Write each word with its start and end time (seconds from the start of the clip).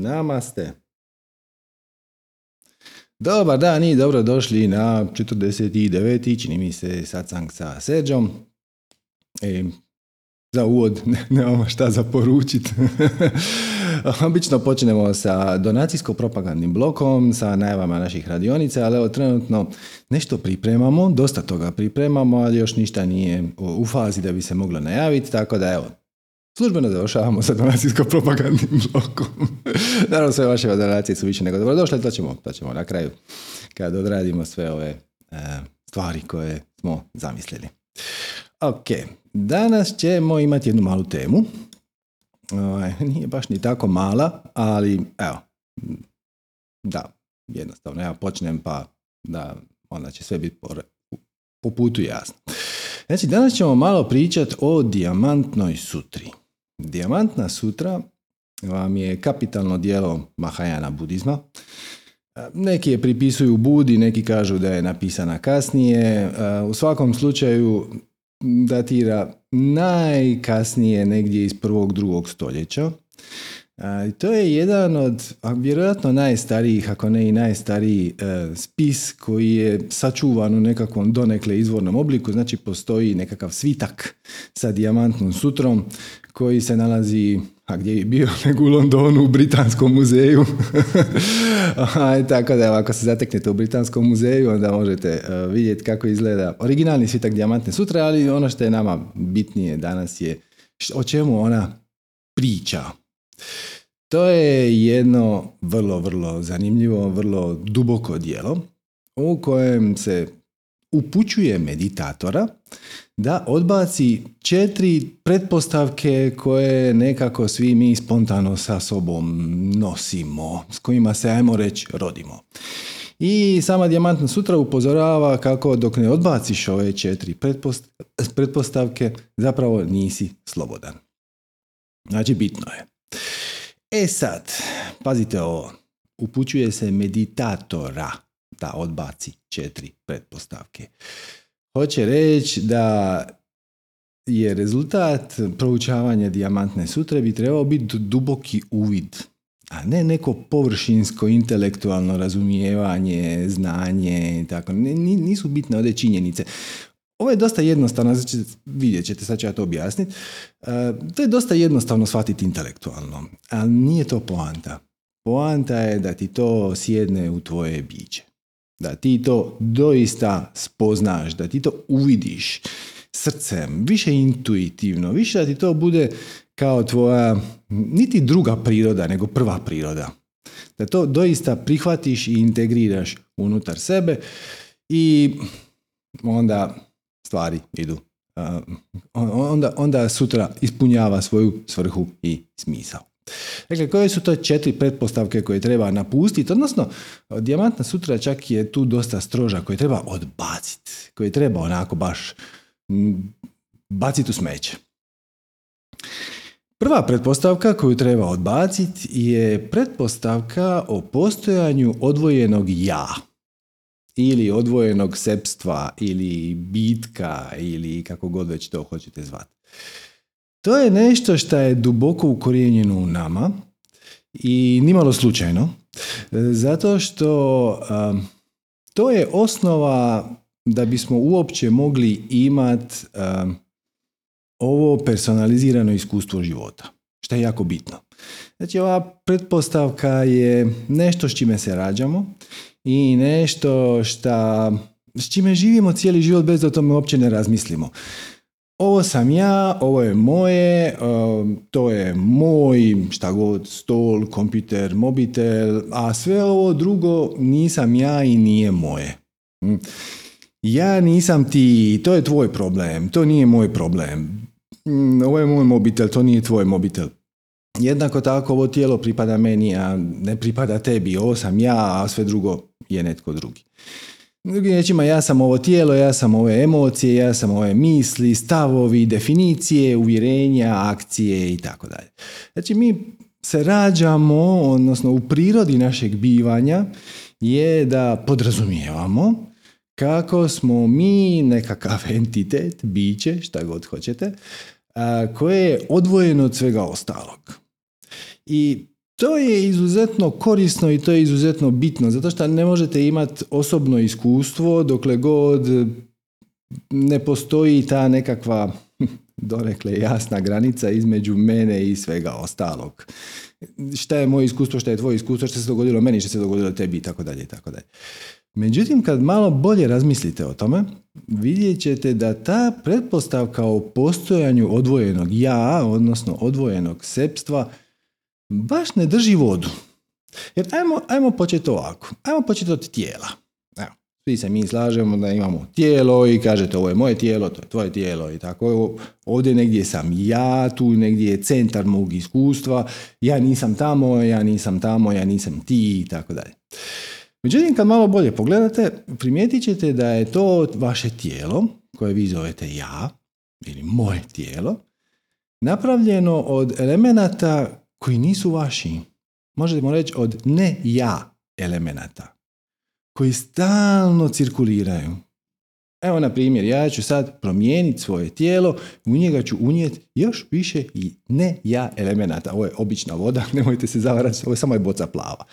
Namaste. 0.00 0.72
Dobar 3.18 3.58
dan 3.58 3.84
i 3.84 3.96
dobro 3.96 4.22
došli 4.22 4.68
na 4.68 5.06
49. 5.14 6.42
čini 6.42 6.58
mi 6.58 6.72
se 6.72 7.06
satsang 7.06 7.52
sa 7.52 7.80
Seđom. 7.80 8.30
E, 9.42 9.64
za 10.52 10.64
uvod 10.64 11.00
nemamo 11.30 11.68
šta 11.68 11.90
za 11.90 12.04
poručiti. 12.04 12.70
Obično 14.26 14.58
počnemo 14.58 15.14
sa 15.14 15.58
donacijsko-propagandnim 15.58 16.72
blokom, 16.72 17.32
sa 17.32 17.56
najavama 17.56 17.98
naših 17.98 18.28
radionica, 18.28 18.84
ali 18.84 18.96
evo 18.96 19.08
trenutno 19.08 19.66
nešto 20.10 20.38
pripremamo, 20.38 21.10
dosta 21.10 21.42
toga 21.42 21.70
pripremamo, 21.70 22.36
ali 22.36 22.58
još 22.58 22.76
ništa 22.76 23.06
nije 23.06 23.44
u 23.58 23.86
fazi 23.86 24.22
da 24.22 24.32
bi 24.32 24.42
se 24.42 24.54
moglo 24.54 24.80
najaviti, 24.80 25.32
tako 25.32 25.58
da 25.58 25.72
evo, 25.72 25.84
Službeno 26.58 26.88
završavamo 26.88 27.42
sa 27.42 27.54
donacijsko-propagandnim 27.54 28.80
blokom. 28.92 29.26
Naravno, 30.10 30.32
sve 30.32 30.46
vaše 30.46 30.76
donacije 30.76 31.16
su 31.16 31.26
više 31.26 31.44
nego 31.44 31.58
dobrodošle, 31.58 32.00
to 32.00 32.10
ćemo, 32.10 32.34
to 32.34 32.52
ćemo 32.52 32.72
na 32.72 32.84
kraju 32.84 33.10
kad 33.74 33.96
odradimo 33.96 34.44
sve 34.44 34.72
ove 34.72 34.86
e, 34.86 35.36
stvari 35.88 36.20
koje 36.20 36.62
smo 36.80 37.04
zamislili. 37.14 37.68
Ok, 38.60 38.86
danas 39.32 39.96
ćemo 39.96 40.38
imati 40.38 40.68
jednu 40.68 40.82
malu 40.82 41.04
temu. 41.04 41.44
Ovaj, 42.52 42.92
nije 43.00 43.26
baš 43.26 43.48
ni 43.48 43.60
tako 43.60 43.86
mala, 43.86 44.42
ali 44.54 45.00
evo, 45.18 45.38
da, 46.86 47.12
jednostavno, 47.48 48.02
ja 48.02 48.14
počnem 48.14 48.58
pa 48.58 48.86
da 49.28 49.56
onda 49.90 50.10
će 50.10 50.24
sve 50.24 50.38
biti 50.38 50.56
po, 50.56 50.68
po 51.62 51.70
putu 51.70 52.02
jasno. 52.02 52.34
Znači, 53.06 53.26
danas 53.26 53.54
ćemo 53.54 53.74
malo 53.74 54.08
pričati 54.08 54.54
o 54.60 54.82
dijamantnoj 54.82 55.76
sutri. 55.76 56.30
Dijamantna 56.84 57.48
sutra 57.48 58.00
vam 58.62 58.96
je 58.96 59.20
kapitalno 59.20 59.78
dijelo 59.78 60.28
Mahajana 60.36 60.90
budizma. 60.90 61.38
Neki 62.54 62.90
je 62.90 63.02
pripisuju 63.02 63.56
Budi, 63.56 63.98
neki 63.98 64.24
kažu 64.24 64.58
da 64.58 64.74
je 64.74 64.82
napisana 64.82 65.38
kasnije. 65.38 66.30
U 66.68 66.74
svakom 66.74 67.14
slučaju 67.14 67.86
datira 68.68 69.32
najkasnije 69.50 71.06
negdje 71.06 71.44
iz 71.44 71.54
prvog, 71.60 71.92
drugog 71.92 72.28
stoljeća. 72.28 72.90
I 74.08 74.12
to 74.12 74.32
je 74.32 74.54
jedan 74.54 74.96
od, 74.96 75.34
vjerojatno 75.56 76.12
najstarijih, 76.12 76.90
ako 76.90 77.10
ne 77.10 77.28
i 77.28 77.32
najstariji 77.32 78.14
e, 78.18 78.56
spis 78.56 79.12
koji 79.12 79.54
je 79.54 79.80
sačuvan 79.90 80.54
u 80.54 80.60
nekakvom 80.60 81.12
donekle 81.12 81.58
izvornom 81.58 81.96
obliku, 81.96 82.32
znači 82.32 82.56
postoji 82.56 83.14
nekakav 83.14 83.50
svitak 83.50 84.16
sa 84.54 84.72
dijamantnom 84.72 85.32
sutrom 85.32 85.84
koji 86.32 86.60
se 86.60 86.76
nalazi, 86.76 87.40
a 87.66 87.76
gdje 87.76 87.96
je 87.96 88.04
bio, 88.04 88.28
nego 88.44 88.64
u 88.64 88.68
Londonu, 88.68 89.24
u 89.24 89.28
Britanskom 89.28 89.94
muzeju. 89.94 90.44
Tako 92.28 92.56
da 92.56 92.78
ako 92.78 92.92
se 92.92 93.06
zateknete 93.06 93.50
u 93.50 93.54
Britanskom 93.54 94.08
muzeju, 94.08 94.50
onda 94.50 94.72
možete 94.72 95.08
e, 95.08 95.46
vidjeti 95.46 95.84
kako 95.84 96.06
izgleda 96.06 96.56
originalni 96.58 97.08
svitak 97.08 97.34
dijamantne 97.34 97.72
sutre, 97.72 98.00
ali 98.00 98.30
ono 98.30 98.48
što 98.48 98.64
je 98.64 98.70
nama 98.70 99.04
bitnije 99.14 99.76
danas 99.76 100.20
je 100.20 100.40
o 100.94 101.04
čemu 101.04 101.42
ona 101.42 101.72
priča. 102.36 102.84
To 104.08 104.24
je 104.24 104.84
jedno 104.84 105.52
vrlo, 105.60 105.98
vrlo 105.98 106.42
zanimljivo, 106.42 107.08
vrlo 107.08 107.54
duboko 107.54 108.18
dijelo 108.18 108.60
u 109.16 109.40
kojem 109.42 109.96
se 109.96 110.26
upućuje 110.92 111.58
meditatora 111.58 112.46
da 113.16 113.44
odbaci 113.48 114.22
četiri 114.42 115.08
pretpostavke 115.24 116.34
koje 116.38 116.94
nekako 116.94 117.48
svi 117.48 117.74
mi 117.74 117.96
spontano 117.96 118.56
sa 118.56 118.80
sobom 118.80 119.50
nosimo, 119.74 120.64
s 120.70 120.78
kojima 120.78 121.14
se, 121.14 121.30
ajmo 121.30 121.56
reći, 121.56 121.86
rodimo. 121.92 122.40
I 123.18 123.60
sama 123.62 123.88
Dijamantna 123.88 124.28
sutra 124.28 124.56
upozorava 124.56 125.38
kako 125.38 125.76
dok 125.76 125.96
ne 125.96 126.10
odbaciš 126.10 126.68
ove 126.68 126.92
četiri 126.92 127.34
pretpostavke, 128.34 129.14
zapravo 129.36 129.84
nisi 129.84 130.30
slobodan. 130.44 130.94
Znači, 132.10 132.34
bitno 132.34 132.66
je. 132.72 132.86
E 133.90 134.06
sad, 134.06 134.52
pazite 135.04 135.40
ovo, 135.40 135.72
upućuje 136.18 136.72
se 136.72 136.90
meditatora 136.90 138.10
da 138.60 138.72
odbaci 138.74 139.32
četiri 139.48 139.92
pretpostavke. 140.06 140.86
Hoće 141.78 142.06
reći 142.06 142.60
da 142.60 143.26
je 144.26 144.54
rezultat 144.54 145.40
proučavanja 145.58 146.28
dijamantne 146.28 146.86
sutre 146.86 147.22
bi 147.22 147.34
trebao 147.34 147.64
biti 147.64 147.98
duboki 147.98 148.60
uvid, 148.70 149.16
a 149.70 149.84
ne 149.84 150.04
neko 150.04 150.34
površinsko 150.50 151.28
intelektualno 151.28 152.16
razumijevanje, 152.16 153.48
znanje 153.48 154.40
i 154.40 154.46
tako. 154.46 154.72
Nisu 154.72 155.48
bitne 155.48 155.78
ode 155.78 155.92
činjenice. 155.92 156.44
Ovo 157.18 157.30
je 157.30 157.36
dosta 157.36 157.62
jednostavno, 157.62 158.14
znači 158.14 158.38
vidjet 158.64 159.04
ćete, 159.04 159.24
sad 159.24 159.38
ću 159.38 159.46
ja 159.46 159.52
to 159.52 159.62
objasniti. 159.62 160.14
E, 160.62 160.66
to 161.14 161.22
je 161.22 161.28
dosta 161.28 161.54
jednostavno 161.54 162.06
shvatiti 162.06 162.44
intelektualno, 162.44 163.24
ali 163.50 163.70
nije 163.70 164.04
to 164.04 164.20
poanta. 164.20 164.78
Poanta 165.24 165.76
je 165.76 165.98
da 165.98 166.14
ti 166.14 166.26
to 166.26 166.74
sjedne 166.74 167.30
u 167.30 167.40
tvoje 167.40 167.82
biće. 167.82 168.31
Da 168.82 168.94
ti 168.94 169.22
to 169.22 169.56
doista 169.60 170.52
spoznaš, 170.54 171.34
da 171.34 171.48
ti 171.48 171.62
to 171.62 171.72
uvidiš 171.88 172.60
srcem, 173.16 173.84
više 173.88 174.12
intuitivno, 174.12 175.12
više 175.12 175.38
da 175.38 175.46
ti 175.46 175.54
to 175.54 175.74
bude 175.74 176.10
kao 176.54 176.82
tvoja, 176.82 177.36
niti 177.68 178.20
druga 178.20 178.56
priroda, 178.56 179.06
nego 179.06 179.26
prva 179.26 179.58
priroda. 179.58 180.10
Da 180.78 180.86
to 180.86 181.06
doista 181.06 181.56
prihvatiš 181.56 182.28
i 182.28 182.32
integriraš 182.32 183.16
unutar 183.36 183.78
sebe 183.78 184.20
i 184.88 185.34
onda 186.22 186.74
stvari 187.26 187.60
idu. 187.72 187.98
onda, 189.14 189.74
onda 189.76 190.08
sutra 190.08 190.50
ispunjava 190.60 191.22
svoju 191.22 191.62
svrhu 191.66 192.06
i 192.22 192.42
smisao. 192.56 193.11
Dakle, 193.68 193.90
koje 193.90 194.08
su 194.08 194.20
to 194.20 194.36
četiri 194.36 194.72
pretpostavke 194.72 195.42
koje 195.42 195.60
treba 195.60 195.90
napustiti, 195.90 196.52
odnosno 196.52 196.88
dijamantna 197.40 197.84
sutra 197.84 198.18
čak 198.18 198.50
je 198.50 198.72
tu 198.72 198.84
dosta 198.84 199.20
stroža 199.20 199.60
koje 199.60 199.76
treba 199.76 200.02
odbaciti, 200.06 200.92
koje 201.14 201.32
treba 201.32 201.60
onako 201.60 201.96
baš 201.96 202.34
baciti 203.88 204.30
u 204.30 204.34
smeće. 204.34 204.76
Prva 206.78 207.06
pretpostavka 207.06 207.76
koju 207.76 207.96
treba 207.96 208.26
odbaciti 208.26 209.08
je 209.10 209.70
pretpostavka 209.70 210.84
o 210.88 211.00
postojanju 211.00 211.94
odvojenog 212.00 212.66
ja 212.68 213.06
ili 214.16 214.50
odvojenog 214.50 215.16
sepstva 215.16 215.90
ili 216.00 216.54
bitka 216.54 217.50
ili 217.58 218.04
kako 218.04 218.28
god 218.28 218.48
već 218.48 218.68
to 218.68 218.82
hoćete 218.82 219.22
zvati. 219.22 219.54
To 220.62 220.78
je 220.78 220.90
nešto 220.90 221.38
što 221.38 221.56
je 221.56 221.74
duboko 221.74 222.28
ukorijenjeno 222.28 222.98
u 222.98 223.06
nama 223.06 223.50
i 224.32 224.80
nimalo 224.82 225.12
slučajno, 225.12 225.68
zato 226.52 226.98
što 226.98 227.80
to 228.94 229.10
je 229.10 229.28
osnova 229.32 230.30
da 230.64 230.84
bismo 230.84 231.18
uopće 231.18 231.70
mogli 231.70 232.24
imati 232.30 232.94
ovo 234.58 235.04
personalizirano 235.04 235.92
iskustvo 235.92 236.42
života, 236.42 236.84
što 237.24 237.34
je 237.34 237.40
jako 237.40 237.64
bitno. 237.64 237.96
Znači 238.56 238.78
ova 238.78 239.00
pretpostavka 239.24 240.08
je 240.08 240.74
nešto 240.88 241.28
s 241.28 241.34
čime 241.34 241.58
se 241.58 241.74
rađamo 241.74 242.34
i 242.84 243.16
nešto 243.16 244.04
šta, 244.04 244.72
s 245.14 245.32
čime 245.32 245.54
živimo 245.54 245.92
cijeli 245.92 246.22
život 246.22 246.44
bez 246.44 246.60
da 246.60 246.66
o 246.66 246.70
tome 246.70 246.94
uopće 246.94 247.18
ne 247.18 247.30
razmislimo. 247.30 247.90
Ovo 248.82 249.02
sam 249.02 249.30
ja, 249.30 249.78
ovo 249.80 250.02
je 250.02 250.14
moje, 250.14 250.96
um, 251.00 251.58
to 251.70 251.90
je 251.90 252.14
moj, 252.14 252.96
šta 253.10 253.32
god, 253.32 253.68
stol, 253.68 254.26
kompjuter, 254.26 254.94
mobitel, 254.94 255.82
a 255.92 256.14
sve 256.14 256.44
ovo 256.44 256.72
drugo 256.72 257.34
nisam 257.38 257.94
ja 257.94 258.24
i 258.24 258.36
nije 258.36 258.70
moje. 258.70 259.16
Hm. 259.64 259.74
Ja 260.62 261.00
nisam 261.00 261.50
ti, 261.50 262.00
to 262.04 262.14
je 262.14 262.24
tvoj 262.24 262.52
problem, 262.52 263.08
to 263.08 263.24
nije 263.24 263.46
moj 263.46 263.72
problem. 263.72 264.48
Hm, 264.84 265.22
ovo 265.22 265.38
je 265.38 265.46
moj 265.46 265.64
mobitel, 265.64 266.08
to 266.08 266.22
nije 266.22 266.40
tvoj 266.40 266.64
mobitel. 266.64 267.08
Jednako 267.78 268.20
tako 268.20 268.52
ovo 268.52 268.66
tijelo 268.66 268.98
pripada 268.98 269.36
meni, 269.36 269.76
a 269.76 269.96
ne 270.22 270.36
pripada 270.36 270.78
tebi. 270.78 271.16
Ovo 271.16 271.34
sam 271.34 271.58
ja, 271.58 272.02
a 272.02 272.08
sve 272.08 272.24
drugo 272.24 272.62
je 272.88 273.02
netko 273.02 273.32
drugi. 273.32 273.62
Drugim 274.44 274.72
riječima, 274.72 275.04
ja 275.04 275.22
sam 275.22 275.40
ovo 275.40 275.58
tijelo, 275.58 275.94
ja 275.94 276.12
sam 276.12 276.34
ove 276.34 276.62
emocije, 276.62 277.14
ja 277.14 277.34
sam 277.34 277.50
ove 277.50 277.74
misli, 277.74 278.34
stavovi, 278.34 279.06
definicije, 279.06 279.96
uvjerenja, 279.96 280.74
akcije 280.76 281.52
i 281.54 281.56
tako 281.56 281.86
dalje. 281.86 282.08
Znači 282.52 282.74
mi 282.74 283.16
se 283.42 283.64
rađamo, 283.64 284.60
odnosno 284.60 285.10
u 285.10 285.20
prirodi 285.20 285.78
našeg 285.78 286.16
bivanja 286.16 286.84
je 287.40 287.84
da 287.84 288.24
podrazumijevamo 288.26 289.52
kako 289.94 290.48
smo 290.48 290.86
mi 290.86 291.42
nekakav 291.42 292.02
entitet, 292.16 292.84
biće, 292.84 293.40
šta 293.42 293.64
god 293.64 293.84
hoćete, 293.84 294.32
koje 295.34 295.70
je 295.70 295.86
odvojeno 295.88 296.44
od 296.44 296.56
svega 296.56 296.82
ostalog. 296.82 297.54
I 298.46 298.86
to 299.22 299.38
je 299.38 299.68
izuzetno 299.68 300.30
korisno 300.30 300.90
i 300.90 300.98
to 300.98 301.12
je 301.12 301.22
izuzetno 301.22 301.70
bitno, 301.70 302.10
zato 302.10 302.30
što 302.30 302.46
ne 302.46 302.64
možete 302.64 303.06
imati 303.06 303.44
osobno 303.50 303.98
iskustvo 303.98 304.82
dokle 304.82 305.16
god 305.16 305.66
ne 306.90 307.18
postoji 307.18 307.86
ta 307.86 308.08
nekakva 308.08 308.72
dorekle 309.52 309.98
jasna 309.98 310.40
granica 310.40 310.90
između 310.90 311.36
mene 311.36 311.90
i 311.90 311.96
svega 311.96 312.32
ostalog. 312.32 313.06
Šta 313.94 314.16
je 314.16 314.26
moje 314.26 314.44
iskustvo, 314.44 314.80
šta 314.80 314.90
je 314.90 314.96
tvoje 314.96 315.16
iskustvo, 315.16 315.48
što 315.48 315.58
se 315.58 315.66
dogodilo 315.66 316.00
meni, 316.00 316.20
što 316.20 316.28
se 316.28 316.38
dogodilo 316.38 316.70
tebi 316.70 316.96
i 316.96 317.02
tako 317.02 317.22
dalje 317.22 317.42
i 317.42 317.46
tako 317.46 317.70
dalje. 317.70 317.86
Međutim, 318.54 319.02
kad 319.02 319.22
malo 319.22 319.50
bolje 319.50 319.88
razmislite 319.88 320.46
o 320.46 320.54
tome, 320.54 320.84
vidjet 321.26 321.80
ćete 321.80 322.14
da 322.14 322.34
ta 322.34 322.72
pretpostavka 322.84 323.64
o 323.64 323.80
postojanju 323.80 324.74
odvojenog 324.74 325.28
ja, 325.30 325.84
odnosno 325.84 326.38
odvojenog 326.40 327.04
sepstva, 327.04 327.70
baš 328.52 328.94
ne 328.94 329.06
drži 329.06 329.34
vodu. 329.34 329.68
Jer 330.56 330.68
ajmo, 330.74 331.00
ajmo 331.08 331.30
početi 331.30 331.70
ovako. 331.70 332.14
Ajmo 332.22 332.40
početi 332.40 332.72
od 332.72 332.90
tijela. 332.90 333.28
Evo, 333.76 333.90
svi 334.24 334.36
se 334.36 334.48
mi 334.48 334.66
slažemo 334.66 335.16
da 335.16 335.32
imamo 335.32 335.66
tijelo 335.74 336.26
i 336.26 336.40
kažete 336.40 336.78
ovo 336.78 336.88
je 336.88 336.94
moje 336.94 337.14
tijelo, 337.14 337.48
to 337.48 337.62
je 337.62 337.68
tvoje 337.68 337.92
tijelo 337.92 338.30
i 338.30 338.38
tako. 338.38 338.96
Ovdje 339.26 339.54
negdje 339.54 339.84
sam 339.84 340.10
ja, 340.12 340.68
tu 340.68 340.90
negdje 340.90 341.30
je 341.30 341.42
centar 341.42 341.84
mog 341.84 342.12
iskustva, 342.12 342.88
ja 343.20 343.38
nisam 343.38 343.74
tamo, 343.74 344.22
ja 344.22 344.42
nisam 344.42 344.80
tamo, 344.80 345.12
ja 345.12 345.24
nisam 345.24 345.60
ti 345.60 346.00
i 346.00 346.06
tako 346.08 346.32
dalje. 346.32 346.52
Međutim, 347.42 347.74
kad 347.74 347.86
malo 347.86 348.06
bolje 348.06 348.32
pogledate, 348.32 348.90
primijetit 349.18 349.64
ćete 349.64 349.92
da 349.92 350.08
je 350.08 350.24
to 350.24 350.66
vaše 350.74 351.10
tijelo, 351.10 351.66
koje 351.96 352.14
vi 352.14 352.26
zovete 352.26 352.74
ja, 352.74 353.08
ili 353.66 353.82
moje 353.82 354.22
tijelo, 354.32 354.76
napravljeno 355.60 356.40
od 356.40 356.80
elemenata 356.80 357.81
koji 358.02 358.18
nisu 358.18 358.50
vaši. 358.50 359.00
Možemo 359.56 359.90
reći 359.90 360.12
od 360.16 360.42
ne 360.44 360.76
ja 360.84 361.34
elemenata, 361.56 362.34
koji 363.16 363.32
stalno 363.32 364.28
cirkuliraju. 364.28 365.16
Evo 366.00 366.20
na 366.20 366.34
primjer, 366.34 366.64
ja 366.64 366.90
ću 366.90 367.02
sad 367.02 367.40
promijeniti 367.40 367.98
svoje 367.98 368.30
tijelo, 368.30 368.76
u 369.04 369.16
njega 369.16 369.42
ću 369.42 369.56
unijeti 369.60 370.00
još 370.14 370.46
više 370.50 370.84
i 370.94 371.14
ne 371.28 371.60
ja 371.64 371.90
elemenata. 371.96 372.52
Ovo 372.52 372.64
je 372.64 372.72
obična 372.76 373.14
voda, 373.14 373.44
nemojte 373.52 373.86
se 373.86 374.00
zavarati, 374.00 374.42
ovo 374.46 374.52
je 374.52 374.56
samo 374.56 374.74
je 374.74 374.80
boca 374.80 375.06
plava. 375.06 375.44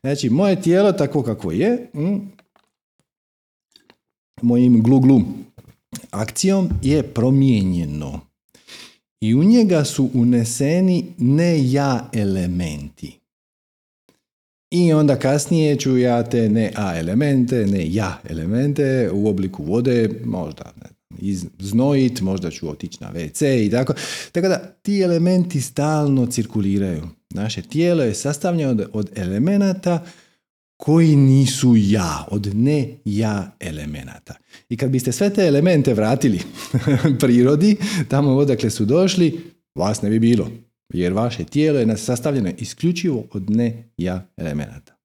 Znači, 0.00 0.30
moje 0.30 0.62
tijelo 0.62 0.92
tako 0.92 1.22
kako 1.22 1.52
je, 1.52 1.90
mm, 1.94 2.16
mojim 4.42 4.82
glu-glu 4.82 5.22
akcijom 6.10 6.68
je 6.82 7.02
promijenjeno. 7.02 8.31
I 9.22 9.34
u 9.34 9.44
njega 9.44 9.84
su 9.84 10.10
uneseni 10.14 11.04
ne 11.18 11.72
ja 11.72 12.10
elementi. 12.12 13.18
I 14.70 14.92
onda 14.92 15.16
kasnije 15.16 15.76
ću 15.76 15.98
ja 15.98 16.22
te 16.22 16.48
ne 16.48 16.72
A 16.76 16.98
elemente, 16.98 17.66
ne 17.66 17.92
ja 17.92 18.20
elemente 18.28 19.10
u 19.12 19.28
obliku 19.28 19.64
vode, 19.64 20.10
možda 20.24 20.72
ne, 20.82 20.88
znojit, 21.58 22.20
možda 22.20 22.50
ću 22.50 22.70
otići 22.70 22.98
na 23.00 23.12
WC 23.12 23.66
i 23.66 23.70
tako. 23.70 23.94
Tako 24.32 24.48
da 24.48 24.58
ti 24.82 25.00
elementi 25.00 25.60
stalno 25.60 26.26
cirkuliraju. 26.26 27.08
Naše 27.30 27.62
tijelo 27.62 28.02
je 28.02 28.14
sastavljeno 28.14 28.70
od, 28.70 28.88
od 28.92 29.10
elemenata 29.16 30.04
koji 30.84 31.16
nisu 31.16 31.74
ja, 31.76 32.26
od 32.30 32.54
ne 32.54 32.88
ja 33.04 33.56
elemenata. 33.60 34.34
I 34.68 34.76
kad 34.76 34.90
biste 34.90 35.12
sve 35.12 35.34
te 35.34 35.46
elemente 35.46 35.94
vratili 35.94 36.40
prirodi, 37.20 37.76
tamo 38.08 38.30
odakle 38.30 38.70
su 38.70 38.84
došli, 38.84 39.40
vas 39.74 40.02
ne 40.02 40.10
bi 40.10 40.18
bilo 40.18 40.50
jer 40.92 41.12
vaše 41.12 41.44
tijelo 41.44 41.78
je 41.78 41.96
sastavljeno 41.96 42.50
isključivo 42.58 43.24
od 43.32 43.50
ne 43.50 43.90
ja 43.96 44.26
elemenata. 44.36 44.96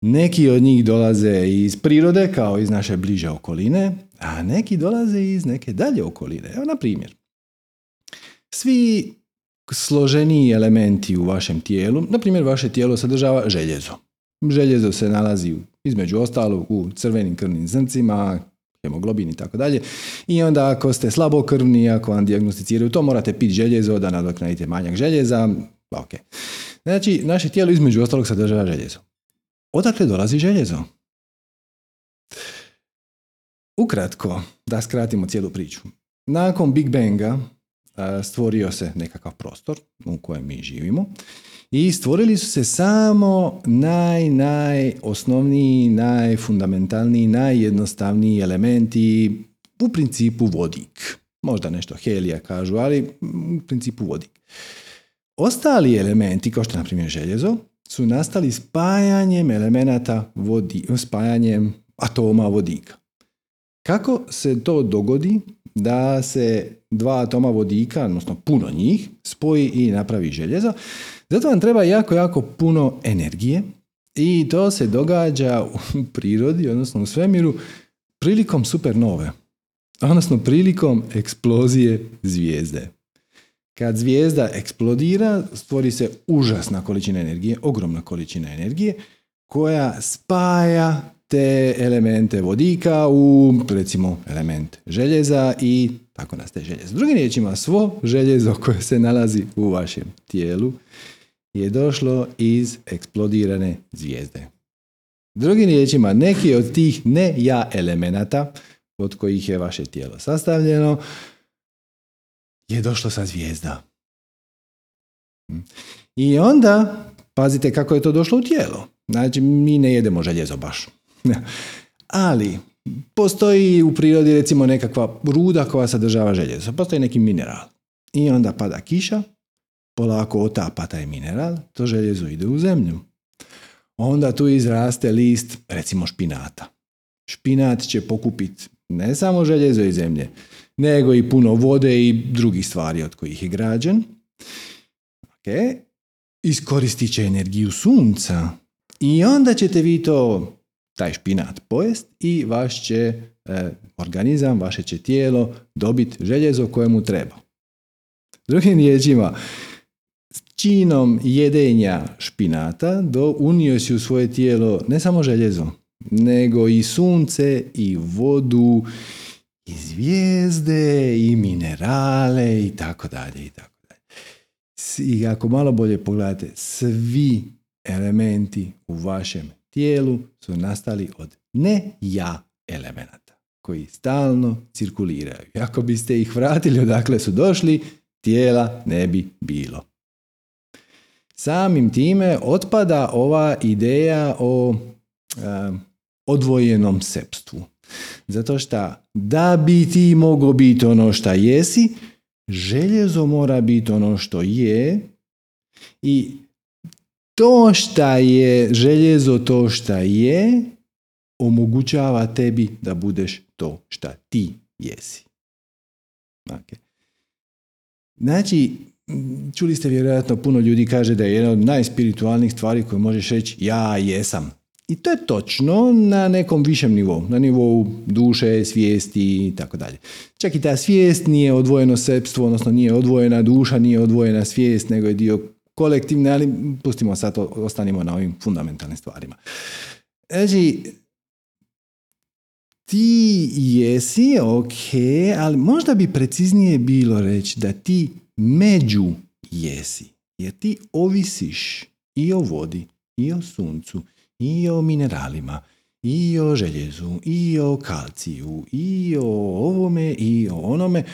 Neki 0.00 0.48
od 0.48 0.62
njih 0.62 0.84
dolaze 0.84 1.48
iz 1.48 1.76
prirode, 1.76 2.32
kao 2.34 2.58
iz 2.58 2.70
naše 2.70 2.96
bliže 2.96 3.28
okoline, 3.28 3.92
a 4.18 4.42
neki 4.42 4.76
dolaze 4.76 5.22
iz 5.22 5.46
neke 5.46 5.72
dalje 5.72 6.04
okoline. 6.04 6.48
Evo, 6.54 6.64
na 6.64 6.76
primjer, 6.76 7.14
svi 8.54 9.12
složeniji 9.72 10.52
elementi 10.52 11.16
u 11.16 11.24
vašem 11.24 11.60
tijelu, 11.60 12.02
na 12.10 12.18
primjer, 12.18 12.44
vaše 12.44 12.68
tijelo 12.68 12.96
sadržava 12.96 13.48
željezo. 13.48 14.09
Željezo 14.48 14.92
se 14.92 15.08
nalazi 15.08 15.54
između 15.84 16.18
ostalog 16.18 16.66
u 16.68 16.90
crvenim 16.90 17.36
krvnim 17.36 17.68
zrncima, 17.68 18.40
hemoglobin 18.82 19.30
i 19.30 19.36
tako 19.36 19.56
dalje. 19.56 19.82
I 20.26 20.42
onda 20.42 20.70
ako 20.70 20.92
ste 20.92 21.10
slabokrvni, 21.10 21.90
ako 21.90 22.12
vam 22.12 22.26
dijagnosticiraju 22.26 22.90
to, 22.90 23.02
morate 23.02 23.32
piti 23.32 23.54
željezo 23.54 23.98
da 23.98 24.10
nadoknadite 24.10 24.66
manjak 24.66 24.96
željeza. 24.96 25.48
Ok. 25.90 26.10
Znači, 26.82 27.20
naše 27.24 27.48
tijelo 27.48 27.70
između 27.70 28.02
ostalog 28.02 28.26
sadržava 28.26 28.66
željezo. 28.66 28.98
Odakle 29.72 30.06
dolazi 30.06 30.38
željezo? 30.38 30.78
Ukratko, 33.76 34.42
da 34.66 34.80
skratimo 34.80 35.26
cijelu 35.26 35.50
priču. 35.50 35.80
Nakon 36.26 36.72
Big 36.72 36.88
Banga 36.88 37.38
stvorio 38.22 38.72
se 38.72 38.92
nekakav 38.94 39.34
prostor 39.34 39.80
u 40.04 40.18
kojem 40.18 40.46
mi 40.46 40.62
živimo 40.62 41.14
i 41.70 41.92
stvorili 41.92 42.36
su 42.36 42.46
se 42.46 42.64
samo 42.64 43.60
naj, 43.66 44.30
najosnovniji, 44.30 45.88
najfundamentalniji, 45.88 47.26
najjednostavniji 47.26 48.40
elementi, 48.40 49.38
u 49.82 49.88
principu 49.88 50.46
vodik. 50.46 51.18
Možda 51.42 51.70
nešto 51.70 51.94
helija 51.94 52.40
kažu, 52.40 52.76
ali 52.76 53.10
u 53.20 53.66
principu 53.66 54.04
vodik. 54.04 54.30
Ostali 55.36 55.96
elementi, 55.96 56.50
kao 56.50 56.64
što 56.64 56.74
je 56.74 56.78
na 56.78 56.84
primjer 56.84 57.08
željezo, 57.08 57.56
su 57.88 58.06
nastali 58.06 58.52
spajanjem 58.52 59.50
elemenata 59.50 60.32
vodi, 60.34 60.86
spajanjem 60.96 61.74
atoma 61.96 62.46
vodika. 62.46 62.94
Kako 63.86 64.22
se 64.30 64.64
to 64.64 64.82
dogodi 64.82 65.40
da 65.74 66.22
se 66.22 66.72
dva 66.90 67.22
atoma 67.22 67.50
vodika, 67.50 68.04
odnosno 68.04 68.34
puno 68.34 68.70
njih, 68.70 69.08
spoji 69.24 69.70
i 69.74 69.90
napravi 69.90 70.30
željezo? 70.30 70.72
Zato 71.30 71.48
vam 71.48 71.60
treba 71.60 71.82
jako, 71.82 72.14
jako 72.14 72.42
puno 72.42 73.00
energije 73.04 73.62
i 74.14 74.48
to 74.50 74.70
se 74.70 74.86
događa 74.86 75.64
u 75.94 76.04
prirodi, 76.12 76.68
odnosno 76.68 77.02
u 77.02 77.06
svemiru, 77.06 77.54
prilikom 78.18 78.64
supernove, 78.64 79.30
odnosno 80.00 80.38
prilikom 80.38 81.02
eksplozije 81.14 82.06
zvijezde. 82.22 82.88
Kad 83.74 83.96
zvijezda 83.96 84.48
eksplodira, 84.54 85.42
stvori 85.52 85.90
se 85.90 86.10
užasna 86.26 86.84
količina 86.84 87.20
energije, 87.20 87.56
ogromna 87.62 88.02
količina 88.02 88.54
energije, 88.54 88.94
koja 89.46 90.00
spaja 90.00 91.12
te 91.28 91.74
elemente 91.78 92.42
vodika 92.42 93.08
u, 93.08 93.54
recimo, 93.68 94.18
element 94.26 94.76
željeza 94.86 95.54
i 95.60 95.90
tako 96.12 96.36
nastaje 96.36 96.64
željezo. 96.64 96.94
Drugim 96.94 97.16
riječima, 97.16 97.56
svo 97.56 98.00
željezo 98.02 98.54
koje 98.54 98.82
se 98.82 98.98
nalazi 98.98 99.44
u 99.56 99.70
vašem 99.70 100.04
tijelu 100.26 100.72
je 101.54 101.70
došlo 101.70 102.28
iz 102.38 102.78
eksplodirane 102.86 103.76
zvijezde. 103.92 104.46
Drugim 105.34 105.68
riječima, 105.68 106.12
neki 106.12 106.54
od 106.54 106.72
tih 106.72 107.06
ne 107.06 107.34
ja 107.36 107.70
elemenata 107.72 108.52
od 108.98 109.14
kojih 109.14 109.48
je 109.48 109.58
vaše 109.58 109.84
tijelo 109.84 110.18
sastavljeno 110.18 110.98
je 112.68 112.82
došlo 112.82 113.10
sa 113.10 113.26
zvijezda. 113.26 113.82
I 116.16 116.38
onda, 116.38 117.04
pazite 117.34 117.72
kako 117.72 117.94
je 117.94 118.02
to 118.02 118.12
došlo 118.12 118.38
u 118.38 118.42
tijelo. 118.42 118.88
Znači, 119.08 119.40
mi 119.40 119.78
ne 119.78 119.94
jedemo 119.94 120.22
željezo 120.22 120.56
baš. 120.56 120.88
Ali, 122.06 122.58
postoji 123.14 123.82
u 123.82 123.94
prirodi 123.94 124.34
recimo 124.34 124.66
nekakva 124.66 125.20
ruda 125.22 125.64
koja 125.64 125.88
sadržava 125.88 126.34
željezo. 126.34 126.72
Postoji 126.72 127.00
neki 127.00 127.18
mineral. 127.18 127.68
I 128.12 128.30
onda 128.30 128.52
pada 128.52 128.80
kiša 128.80 129.22
polako 129.94 130.42
otapa 130.42 130.86
taj 130.86 131.06
mineral, 131.06 131.56
to 131.72 131.86
željezo 131.86 132.28
ide 132.28 132.46
u 132.46 132.58
zemlju. 132.58 133.00
Onda 133.96 134.32
tu 134.32 134.48
izraste 134.48 135.12
list, 135.12 135.58
recimo 135.68 136.06
špinata. 136.06 136.66
Špinat 137.30 137.82
će 137.82 138.00
pokupiti 138.00 138.68
ne 138.88 139.14
samo 139.14 139.44
željezo 139.44 139.82
iz 139.82 139.94
zemlje, 139.94 140.28
nego 140.76 141.14
i 141.14 141.28
puno 141.28 141.54
vode 141.54 142.08
i 142.08 142.12
drugih 142.12 142.66
stvari 142.66 143.02
od 143.02 143.14
kojih 143.14 143.42
je 143.42 143.48
građen. 143.48 144.02
Okay. 145.22 145.76
Iskoristit 146.42 147.12
će 147.12 147.22
energiju 147.22 147.70
sunca 147.70 148.48
i 149.00 149.24
onda 149.24 149.54
ćete 149.54 149.82
vi 149.82 150.02
to, 150.02 150.52
taj 150.96 151.12
špinat 151.12 151.60
pojest 151.68 152.06
i 152.20 152.44
vaš 152.44 152.84
će 152.86 153.22
e, 153.44 153.70
organizam, 153.96 154.60
vaše 154.60 154.82
će 154.82 154.98
tijelo 154.98 155.54
dobiti 155.74 156.24
željezo 156.24 156.66
koje 156.66 156.88
mu 156.88 157.04
treba. 157.04 157.36
Drugim 158.48 158.78
riječima, 158.78 159.34
činom 160.60 161.20
jedenja 161.24 162.04
špinata 162.18 163.02
do 163.02 163.36
unio 163.38 163.80
si 163.80 163.94
u 163.94 163.98
svoje 163.98 164.32
tijelo 164.32 164.80
ne 164.88 165.00
samo 165.00 165.22
željezo, 165.22 165.66
nego 166.10 166.68
i 166.68 166.82
sunce 166.82 167.64
i 167.74 167.96
vodu 167.96 168.84
i 169.66 169.72
zvijezde 169.72 171.18
i 171.18 171.36
minerale 171.36 172.66
i 172.66 172.76
tako 172.76 173.08
dalje 173.08 173.46
i 173.46 173.50
tako 173.50 173.74
dalje. 173.88 174.00
i 175.10 175.26
ako 175.26 175.48
malo 175.48 175.72
bolje 175.72 176.04
pogledate, 176.04 176.50
svi 176.54 177.42
elementi 177.84 178.72
u 178.86 178.94
vašem 178.94 179.50
tijelu 179.70 180.18
su 180.44 180.56
nastali 180.56 181.08
od 181.18 181.36
ne 181.52 181.90
ja 182.00 182.42
elemenata 182.68 183.34
koji 183.62 183.86
stalno 183.86 184.56
cirkuliraju. 184.72 185.50
Ako 185.60 185.82
biste 185.82 186.20
ih 186.20 186.36
vratili 186.36 186.80
odakle 186.80 187.18
su 187.18 187.30
došli, 187.30 187.80
tijela 188.20 188.82
ne 188.86 189.06
bi 189.06 189.28
bilo. 189.40 189.89
Samim 191.42 191.90
time 191.90 192.38
otpada 192.42 193.10
ova 193.12 193.56
ideja 193.62 194.36
o 194.38 194.74
odvojenom 196.26 197.00
sepstvu. 197.00 197.62
Zato 198.28 198.58
što 198.58 198.92
da 199.14 199.62
bi 199.66 199.90
ti 199.92 200.14
mogao 200.14 200.52
biti 200.52 200.86
ono 200.86 201.12
što 201.12 201.32
jesi, 201.32 201.88
željezo 202.48 203.26
mora 203.26 203.60
biti 203.60 203.92
ono 203.92 204.18
što 204.18 204.42
je 204.42 205.00
i 206.02 206.30
to 207.34 207.74
šta 207.74 208.16
je 208.16 208.74
željezo 208.74 209.38
to 209.38 209.68
šta 209.68 209.98
je 209.98 210.62
omogućava 211.38 212.26
tebi 212.34 212.68
da 212.82 212.94
budeš 212.94 213.42
to 213.56 213.80
šta 213.88 214.14
ti 214.28 214.54
jesi. 214.78 215.24
Okay. 216.48 216.78
Znači, 218.16 218.89
čuli 219.54 219.76
ste 219.76 219.88
vjerojatno 219.88 220.36
puno 220.36 220.58
ljudi 220.60 220.86
kaže 220.86 221.14
da 221.14 221.24
je 221.24 221.34
jedna 221.34 221.50
od 221.50 221.58
najspiritualnijih 221.58 222.52
stvari 222.52 222.82
koje 222.82 222.98
možeš 222.98 223.28
reći 223.28 223.56
ja 223.64 223.96
jesam. 223.96 224.50
I 224.88 224.96
to 224.96 225.10
je 225.10 225.26
točno 225.26 225.92
na 225.92 226.28
nekom 226.28 226.62
višem 226.62 226.94
nivou, 226.94 227.28
na 227.28 227.38
nivou 227.38 227.86
duše, 228.06 228.64
svijesti 228.64 229.46
i 229.46 229.52
tako 229.56 229.76
dalje. 229.76 229.96
Čak 230.38 230.54
i 230.54 230.60
ta 230.60 230.76
svijest 230.76 231.26
nije 231.26 231.52
odvojeno 231.52 231.96
sepstvo, 231.96 232.46
odnosno 232.46 232.72
nije 232.72 232.94
odvojena 232.94 233.42
duša, 233.42 233.78
nije 233.78 234.00
odvojena 234.00 234.44
svijest, 234.44 234.88
nego 234.88 235.06
je 235.06 235.14
dio 235.14 235.40
kolektivne, 235.74 236.30
ali 236.30 236.52
pustimo 236.82 237.16
sad, 237.16 237.34
ostanimo 237.38 238.04
na 238.04 238.14
ovim 238.14 238.34
fundamentalnim 238.40 238.96
stvarima. 238.96 239.36
Znači, 240.32 240.82
ti 242.84 243.50
jesi, 243.56 244.38
ok, 244.42 244.72
ali 245.38 245.56
možda 245.56 245.94
bi 245.94 246.12
preciznije 246.12 246.78
bilo 246.78 247.20
reći 247.20 247.60
da 247.60 247.72
ti 247.72 248.08
među 248.36 249.12
jesi. 249.50 250.08
Jer 250.38 250.52
ti 250.58 250.78
ovisiš 250.92 251.84
i 252.14 252.32
o 252.32 252.38
vodi, 252.38 252.86
i 253.16 253.32
o 253.32 253.42
suncu, 253.42 254.02
i 254.38 254.68
o 254.68 254.82
mineralima, 254.82 255.62
i 256.02 256.38
o 256.38 256.56
željezu, 256.56 257.20
i 257.24 257.58
o 257.58 257.76
kalciju, 257.76 258.66
i 258.72 259.16
o 259.20 259.58
ovome, 259.66 260.14
i 260.18 260.48
o 260.52 260.56
onome. 260.56 261.04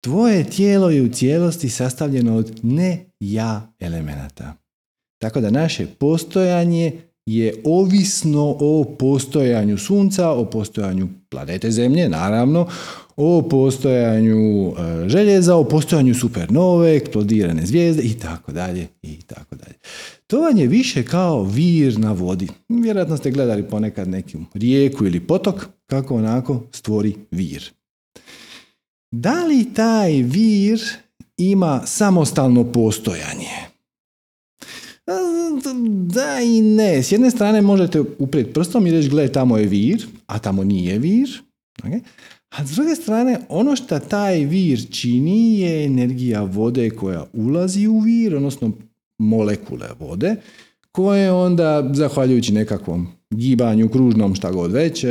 Tvoje 0.00 0.44
tijelo 0.44 0.90
je 0.90 1.02
u 1.02 1.12
cijelosti 1.12 1.68
sastavljeno 1.68 2.36
od 2.36 2.60
ne 2.62 3.04
ja 3.20 3.72
elemenata. 3.80 4.54
Tako 5.20 5.40
da 5.40 5.50
naše 5.50 5.86
postojanje 5.86 7.00
je 7.26 7.62
ovisno 7.64 8.56
o 8.60 8.96
postojanju 8.98 9.78
sunca, 9.78 10.30
o 10.30 10.44
postojanju 10.44 11.08
planete 11.28 11.70
Zemlje, 11.70 12.08
naravno, 12.08 12.68
o 13.20 13.42
postojanju 13.42 14.68
e, 14.68 15.08
željeza, 15.08 15.56
o 15.56 15.64
postojanju 15.64 16.14
supernove, 16.14 16.96
eksplodirane 16.96 17.66
zvijezde 17.66 18.02
i 18.02 18.14
tako 18.14 18.52
dalje 18.52 18.86
i 19.02 19.22
tako 19.22 19.56
dalje. 19.56 19.74
To 20.26 20.40
vam 20.40 20.56
je 20.56 20.66
više 20.66 21.02
kao 21.02 21.42
vir 21.42 21.98
na 21.98 22.12
vodi. 22.12 22.48
Vjerojatno 22.68 23.16
ste 23.16 23.30
gledali 23.30 23.62
ponekad 23.62 24.08
neku 24.08 24.38
rijeku 24.54 25.06
ili 25.06 25.20
potok 25.20 25.66
kako 25.86 26.16
onako 26.16 26.62
stvori 26.72 27.14
vir. 27.30 27.70
Da 29.10 29.44
li 29.44 29.74
taj 29.74 30.12
vir 30.22 30.80
ima 31.36 31.82
samostalno 31.86 32.72
postojanje? 32.72 33.68
Da 36.06 36.40
i 36.40 36.62
ne. 36.62 37.02
S 37.02 37.12
jedne 37.12 37.30
strane 37.30 37.62
možete 37.62 38.00
uprijeti 38.18 38.52
prstom 38.52 38.86
i 38.86 38.90
reći 38.90 39.08
gle 39.08 39.32
tamo 39.32 39.58
je 39.58 39.66
vir, 39.66 40.06
a 40.26 40.38
tamo 40.38 40.64
nije 40.64 40.98
vir. 40.98 41.42
Okay? 41.82 42.00
A 42.48 42.66
s 42.66 42.70
druge 42.70 42.94
strane, 42.94 43.40
ono 43.48 43.76
što 43.76 43.98
taj 43.98 44.44
vir 44.44 44.86
čini 44.90 45.60
je 45.60 45.84
energija 45.84 46.42
vode 46.42 46.90
koja 46.90 47.24
ulazi 47.32 47.86
u 47.86 48.00
vir, 48.00 48.36
odnosno 48.36 48.72
molekule 49.18 49.88
vode, 49.98 50.36
koje 50.92 51.32
onda, 51.32 51.90
zahvaljujući 51.94 52.52
nekakvom 52.52 53.06
gibanju, 53.30 53.88
kružnom, 53.88 54.34
šta 54.34 54.50
god 54.50 54.72
već, 54.72 55.04
e, 55.04 55.08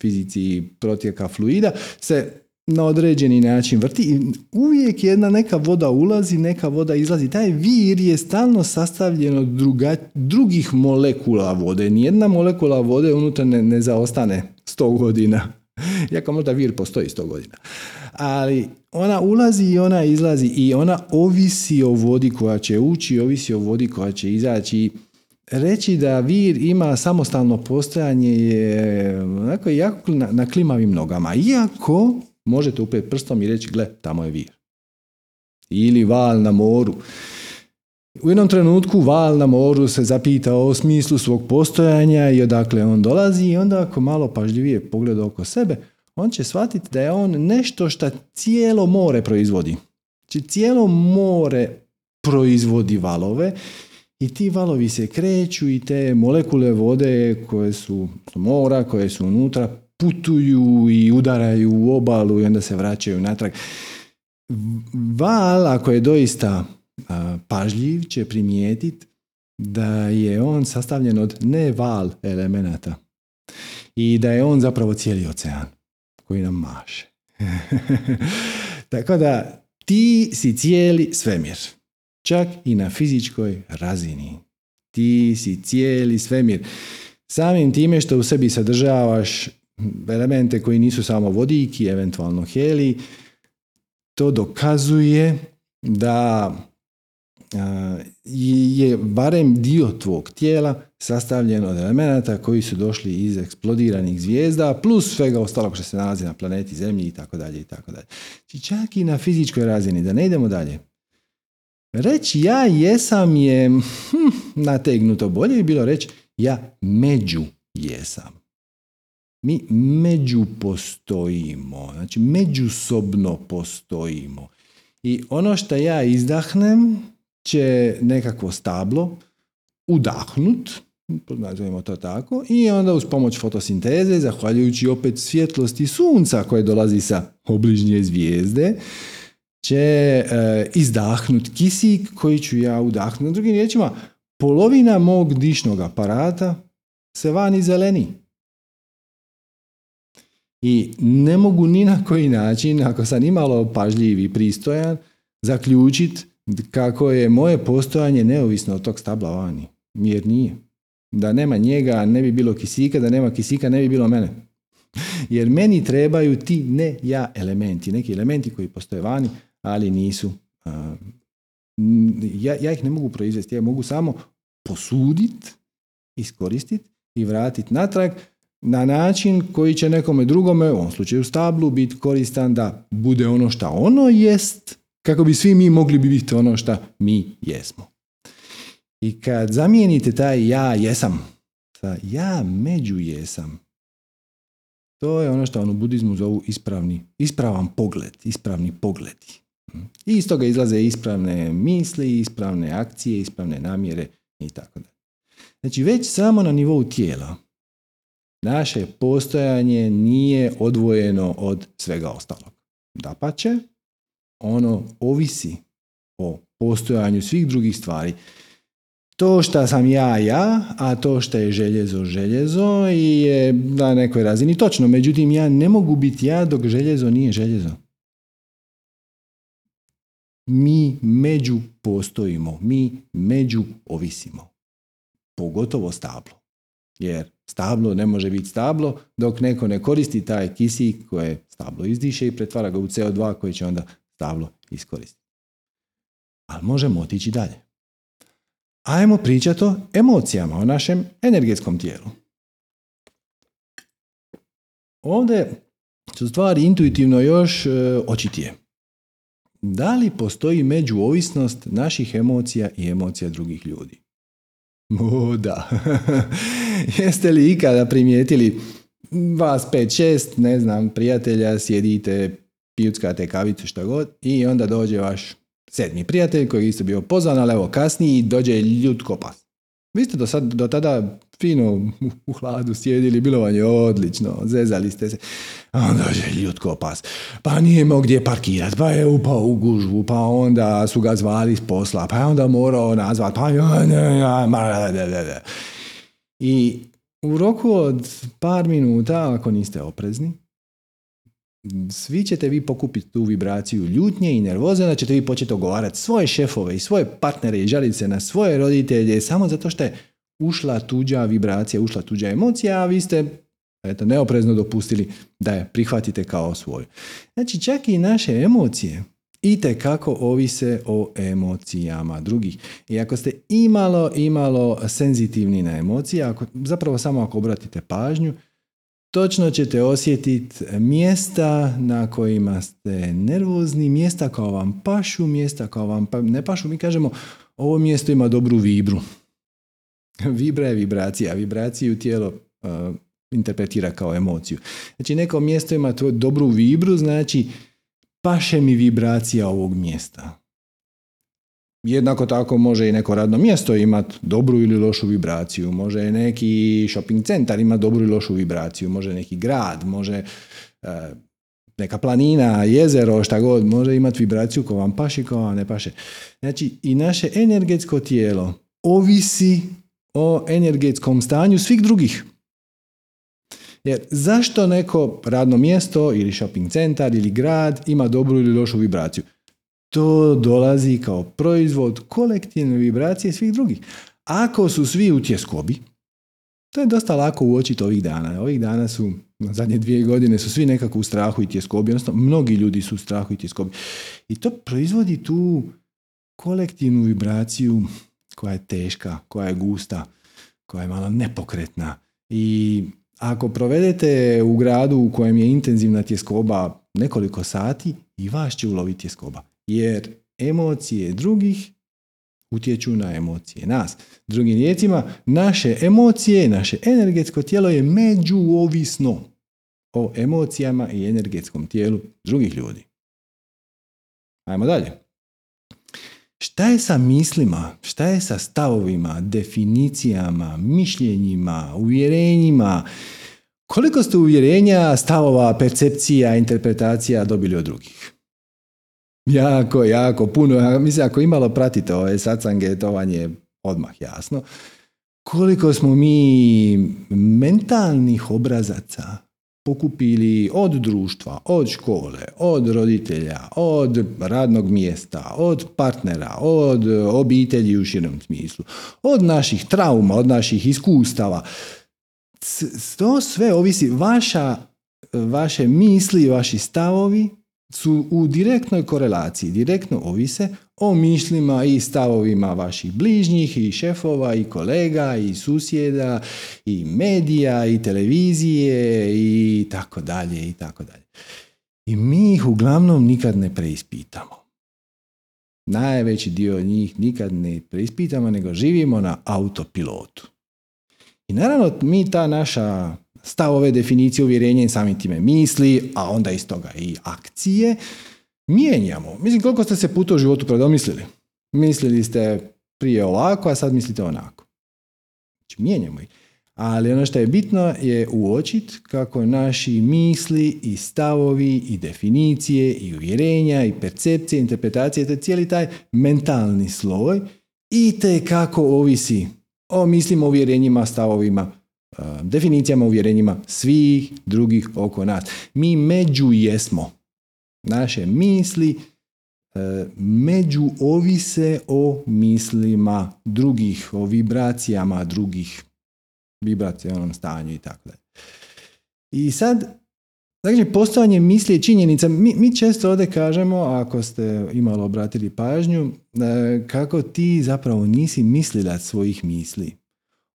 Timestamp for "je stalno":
8.00-8.64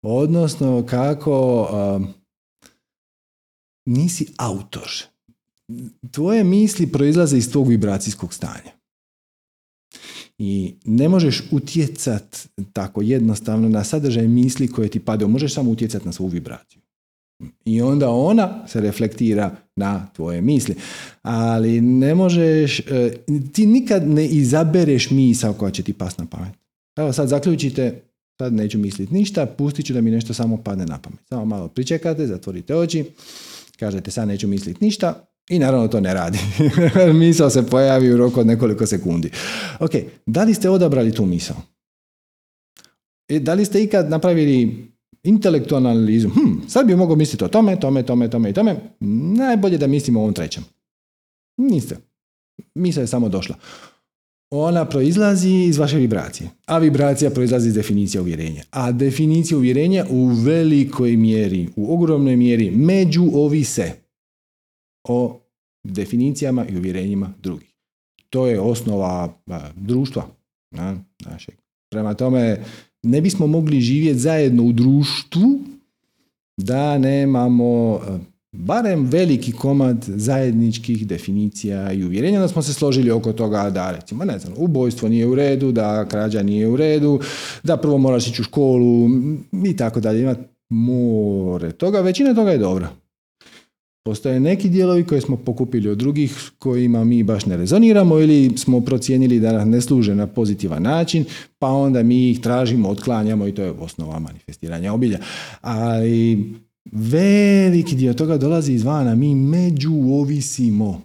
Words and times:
Odnosno, 0.04 0.86
kako 0.86 1.68
nisi 3.86 4.28
autor. 4.38 4.90
Tvoje 6.12 6.44
misli 6.44 6.88
proizlaze 6.88 7.38
iz 7.38 7.52
tvog 7.52 7.68
vibracijskog 7.68 8.34
stanja. 8.34 8.72
I 10.38 10.76
ne 10.86 11.10
možeš 11.10 11.44
utjecat 11.52 12.48
tako 12.74 13.02
jednostavno 13.02 13.70
na 13.70 13.84
sadržaj 13.84 14.28
misli 14.28 14.68
koje 14.68 14.90
ti 14.90 15.00
padaju. 15.00 15.30
Možeš 15.30 15.54
samo 15.54 15.72
utjecati 15.72 16.06
na 16.06 16.12
svu 16.12 16.28
vibraciju. 16.28 16.82
I 17.66 17.82
onda 17.82 18.10
ona 18.10 18.68
se 18.68 18.82
reflektira 18.82 19.56
na 19.76 20.08
tvoje 20.16 20.42
misli. 20.42 20.76
Ali 21.22 21.82
ne 21.82 22.16
možeš, 22.16 22.80
e, 22.80 23.18
ti 23.54 23.66
nikad 23.66 24.08
ne 24.08 24.28
izabereš 24.28 25.10
misao 25.10 25.54
koja 25.54 25.72
će 25.72 25.84
ti 25.84 25.94
pas 25.94 26.18
na 26.18 26.26
pamet. 26.26 26.54
Evo 26.96 27.14
sad 27.14 27.28
zaključite, 27.28 28.02
sad 28.38 28.54
neću 28.54 28.78
misliti 28.78 29.14
ništa, 29.14 29.46
pustit 29.46 29.86
ću 29.86 29.94
da 29.94 30.02
mi 30.02 30.12
nešto 30.12 30.34
samo 30.34 30.58
padne 30.58 30.86
na 30.86 31.00
pamet. 31.00 31.20
Samo 31.30 31.46
malo 31.46 31.68
pričekate, 31.68 32.28
zatvorite 32.28 32.76
oči, 32.76 33.06
kažete 33.80 34.12
sad 34.12 34.28
neću 34.28 34.48
misliti 34.48 34.86
ništa 34.86 35.28
i 35.50 35.60
naravno 35.60 35.88
to 35.88 36.00
ne 36.00 36.14
radi. 36.14 36.38
misao 37.14 37.50
se 37.50 37.68
pojavi 37.68 38.14
u 38.14 38.18
roku 38.18 38.40
od 38.40 38.48
nekoliko 38.48 38.86
sekundi. 38.86 39.32
Ok, 39.80 39.92
da 40.26 40.44
li 40.44 40.54
ste 40.54 40.70
odabrali 40.70 41.14
tu 41.14 41.26
misao? 41.26 41.56
E, 43.30 43.40
da 43.40 43.54
li 43.54 43.66
ste 43.66 43.84
ikad 43.84 44.10
napravili 44.10 44.88
intelektualnu 45.24 45.90
analizu? 45.90 46.30
Hm, 46.30 46.68
sad 46.68 46.88
bi 46.88 46.96
mogao 46.96 47.16
misliti 47.16 47.44
o 47.44 47.48
tome, 47.48 47.80
tome, 47.80 48.04
tome, 48.04 48.30
tome 48.30 48.50
i 48.50 48.54
tome. 48.54 48.76
Najbolje 49.38 49.78
da 49.78 49.88
mislimo 49.88 50.20
o 50.20 50.24
ovom 50.24 50.34
trećem. 50.34 50.64
Niste. 51.58 51.98
Misao 52.76 53.02
je 53.02 53.08
samo 53.08 53.30
došla 53.30 53.56
ona 54.60 54.86
proizlazi 54.86 55.50
iz 55.50 55.78
vaše 55.78 55.98
vibracije, 55.98 56.50
a 56.66 56.78
vibracija 56.78 57.32
proizlazi 57.32 57.68
iz 57.68 57.74
definicije 57.74 58.22
uvjerenja. 58.22 58.64
A 58.72 58.92
definicija 58.92 59.58
uvjerenja 59.58 60.06
u 60.10 60.28
velikoj 60.28 61.18
mjeri, 61.18 61.70
u 61.76 61.94
ogromnoj 61.94 62.36
mjeri 62.36 62.72
među 62.72 63.24
ovise 63.34 63.92
o 65.08 65.40
definicijama 65.84 66.66
i 66.68 66.78
uvjerenjima 66.78 67.34
drugih. 67.42 67.74
To 68.30 68.48
je 68.48 68.60
osnova 68.60 69.34
društva 69.76 70.28
našeg. 71.26 71.56
Prema 71.92 72.14
tome, 72.14 72.64
ne 73.04 73.22
bismo 73.22 73.48
mogli 73.48 73.82
živjeti 73.82 74.20
zajedno 74.20 74.64
u 74.64 74.72
društvu 74.72 75.60
da 76.58 76.98
nemamo 76.98 78.02
barem 78.54 79.06
veliki 79.06 79.52
komad 79.52 80.06
zajedničkih 80.08 81.08
definicija 81.08 81.92
i 81.92 82.06
uvjerenja 82.06 82.40
da 82.40 82.48
smo 82.48 82.62
se 82.62 82.74
složili 82.74 83.12
oko 83.12 83.34
toga 83.34 83.70
da 83.70 83.92
recimo 83.92 84.26
ne 84.26 84.40
znam, 84.40 84.54
ubojstvo 84.58 85.10
nije 85.10 85.28
u 85.28 85.36
redu, 85.36 85.72
da 85.72 86.06
krađa 86.06 86.44
nije 86.44 86.68
u 86.68 86.76
redu, 86.76 87.20
da 87.64 87.78
prvo 87.78 87.98
moraš 87.98 88.28
ići 88.28 88.42
u 88.42 88.46
školu 88.46 89.10
i 89.66 89.78
tako 89.78 90.00
dalje. 90.00 90.22
Ima 90.22 90.36
more 90.70 91.72
toga, 91.72 92.02
većina 92.02 92.34
toga 92.34 92.52
je 92.52 92.58
dobra. 92.58 92.90
Postoje 94.06 94.40
neki 94.40 94.70
dijelovi 94.70 95.04
koje 95.04 95.22
smo 95.22 95.38
pokupili 95.38 95.90
od 95.90 95.98
drugih 95.98 96.52
kojima 96.60 97.04
mi 97.04 97.24
baš 97.24 97.46
ne 97.46 97.58
rezoniramo 97.58 98.20
ili 98.20 98.58
smo 98.58 98.82
procijenili 98.82 99.40
da 99.40 99.52
nas 99.52 99.68
ne 99.68 99.82
služe 99.82 100.16
na 100.16 100.28
pozitivan 100.28 100.84
način, 100.84 101.26
pa 101.60 101.68
onda 101.68 102.04
mi 102.04 102.30
ih 102.30 102.40
tražimo, 102.40 102.90
otklanjamo 102.90 103.48
i 103.48 103.52
to 103.52 103.62
je 103.62 103.72
osnova 103.72 104.20
manifestiranja 104.20 104.94
obilja. 104.94 105.20
Ali 105.62 106.54
veliki 106.92 107.96
dio 107.96 108.14
toga 108.14 108.38
dolazi 108.38 108.74
izvana. 108.74 109.16
Mi 109.16 109.36
među 109.36 109.94
ovisimo 109.94 111.02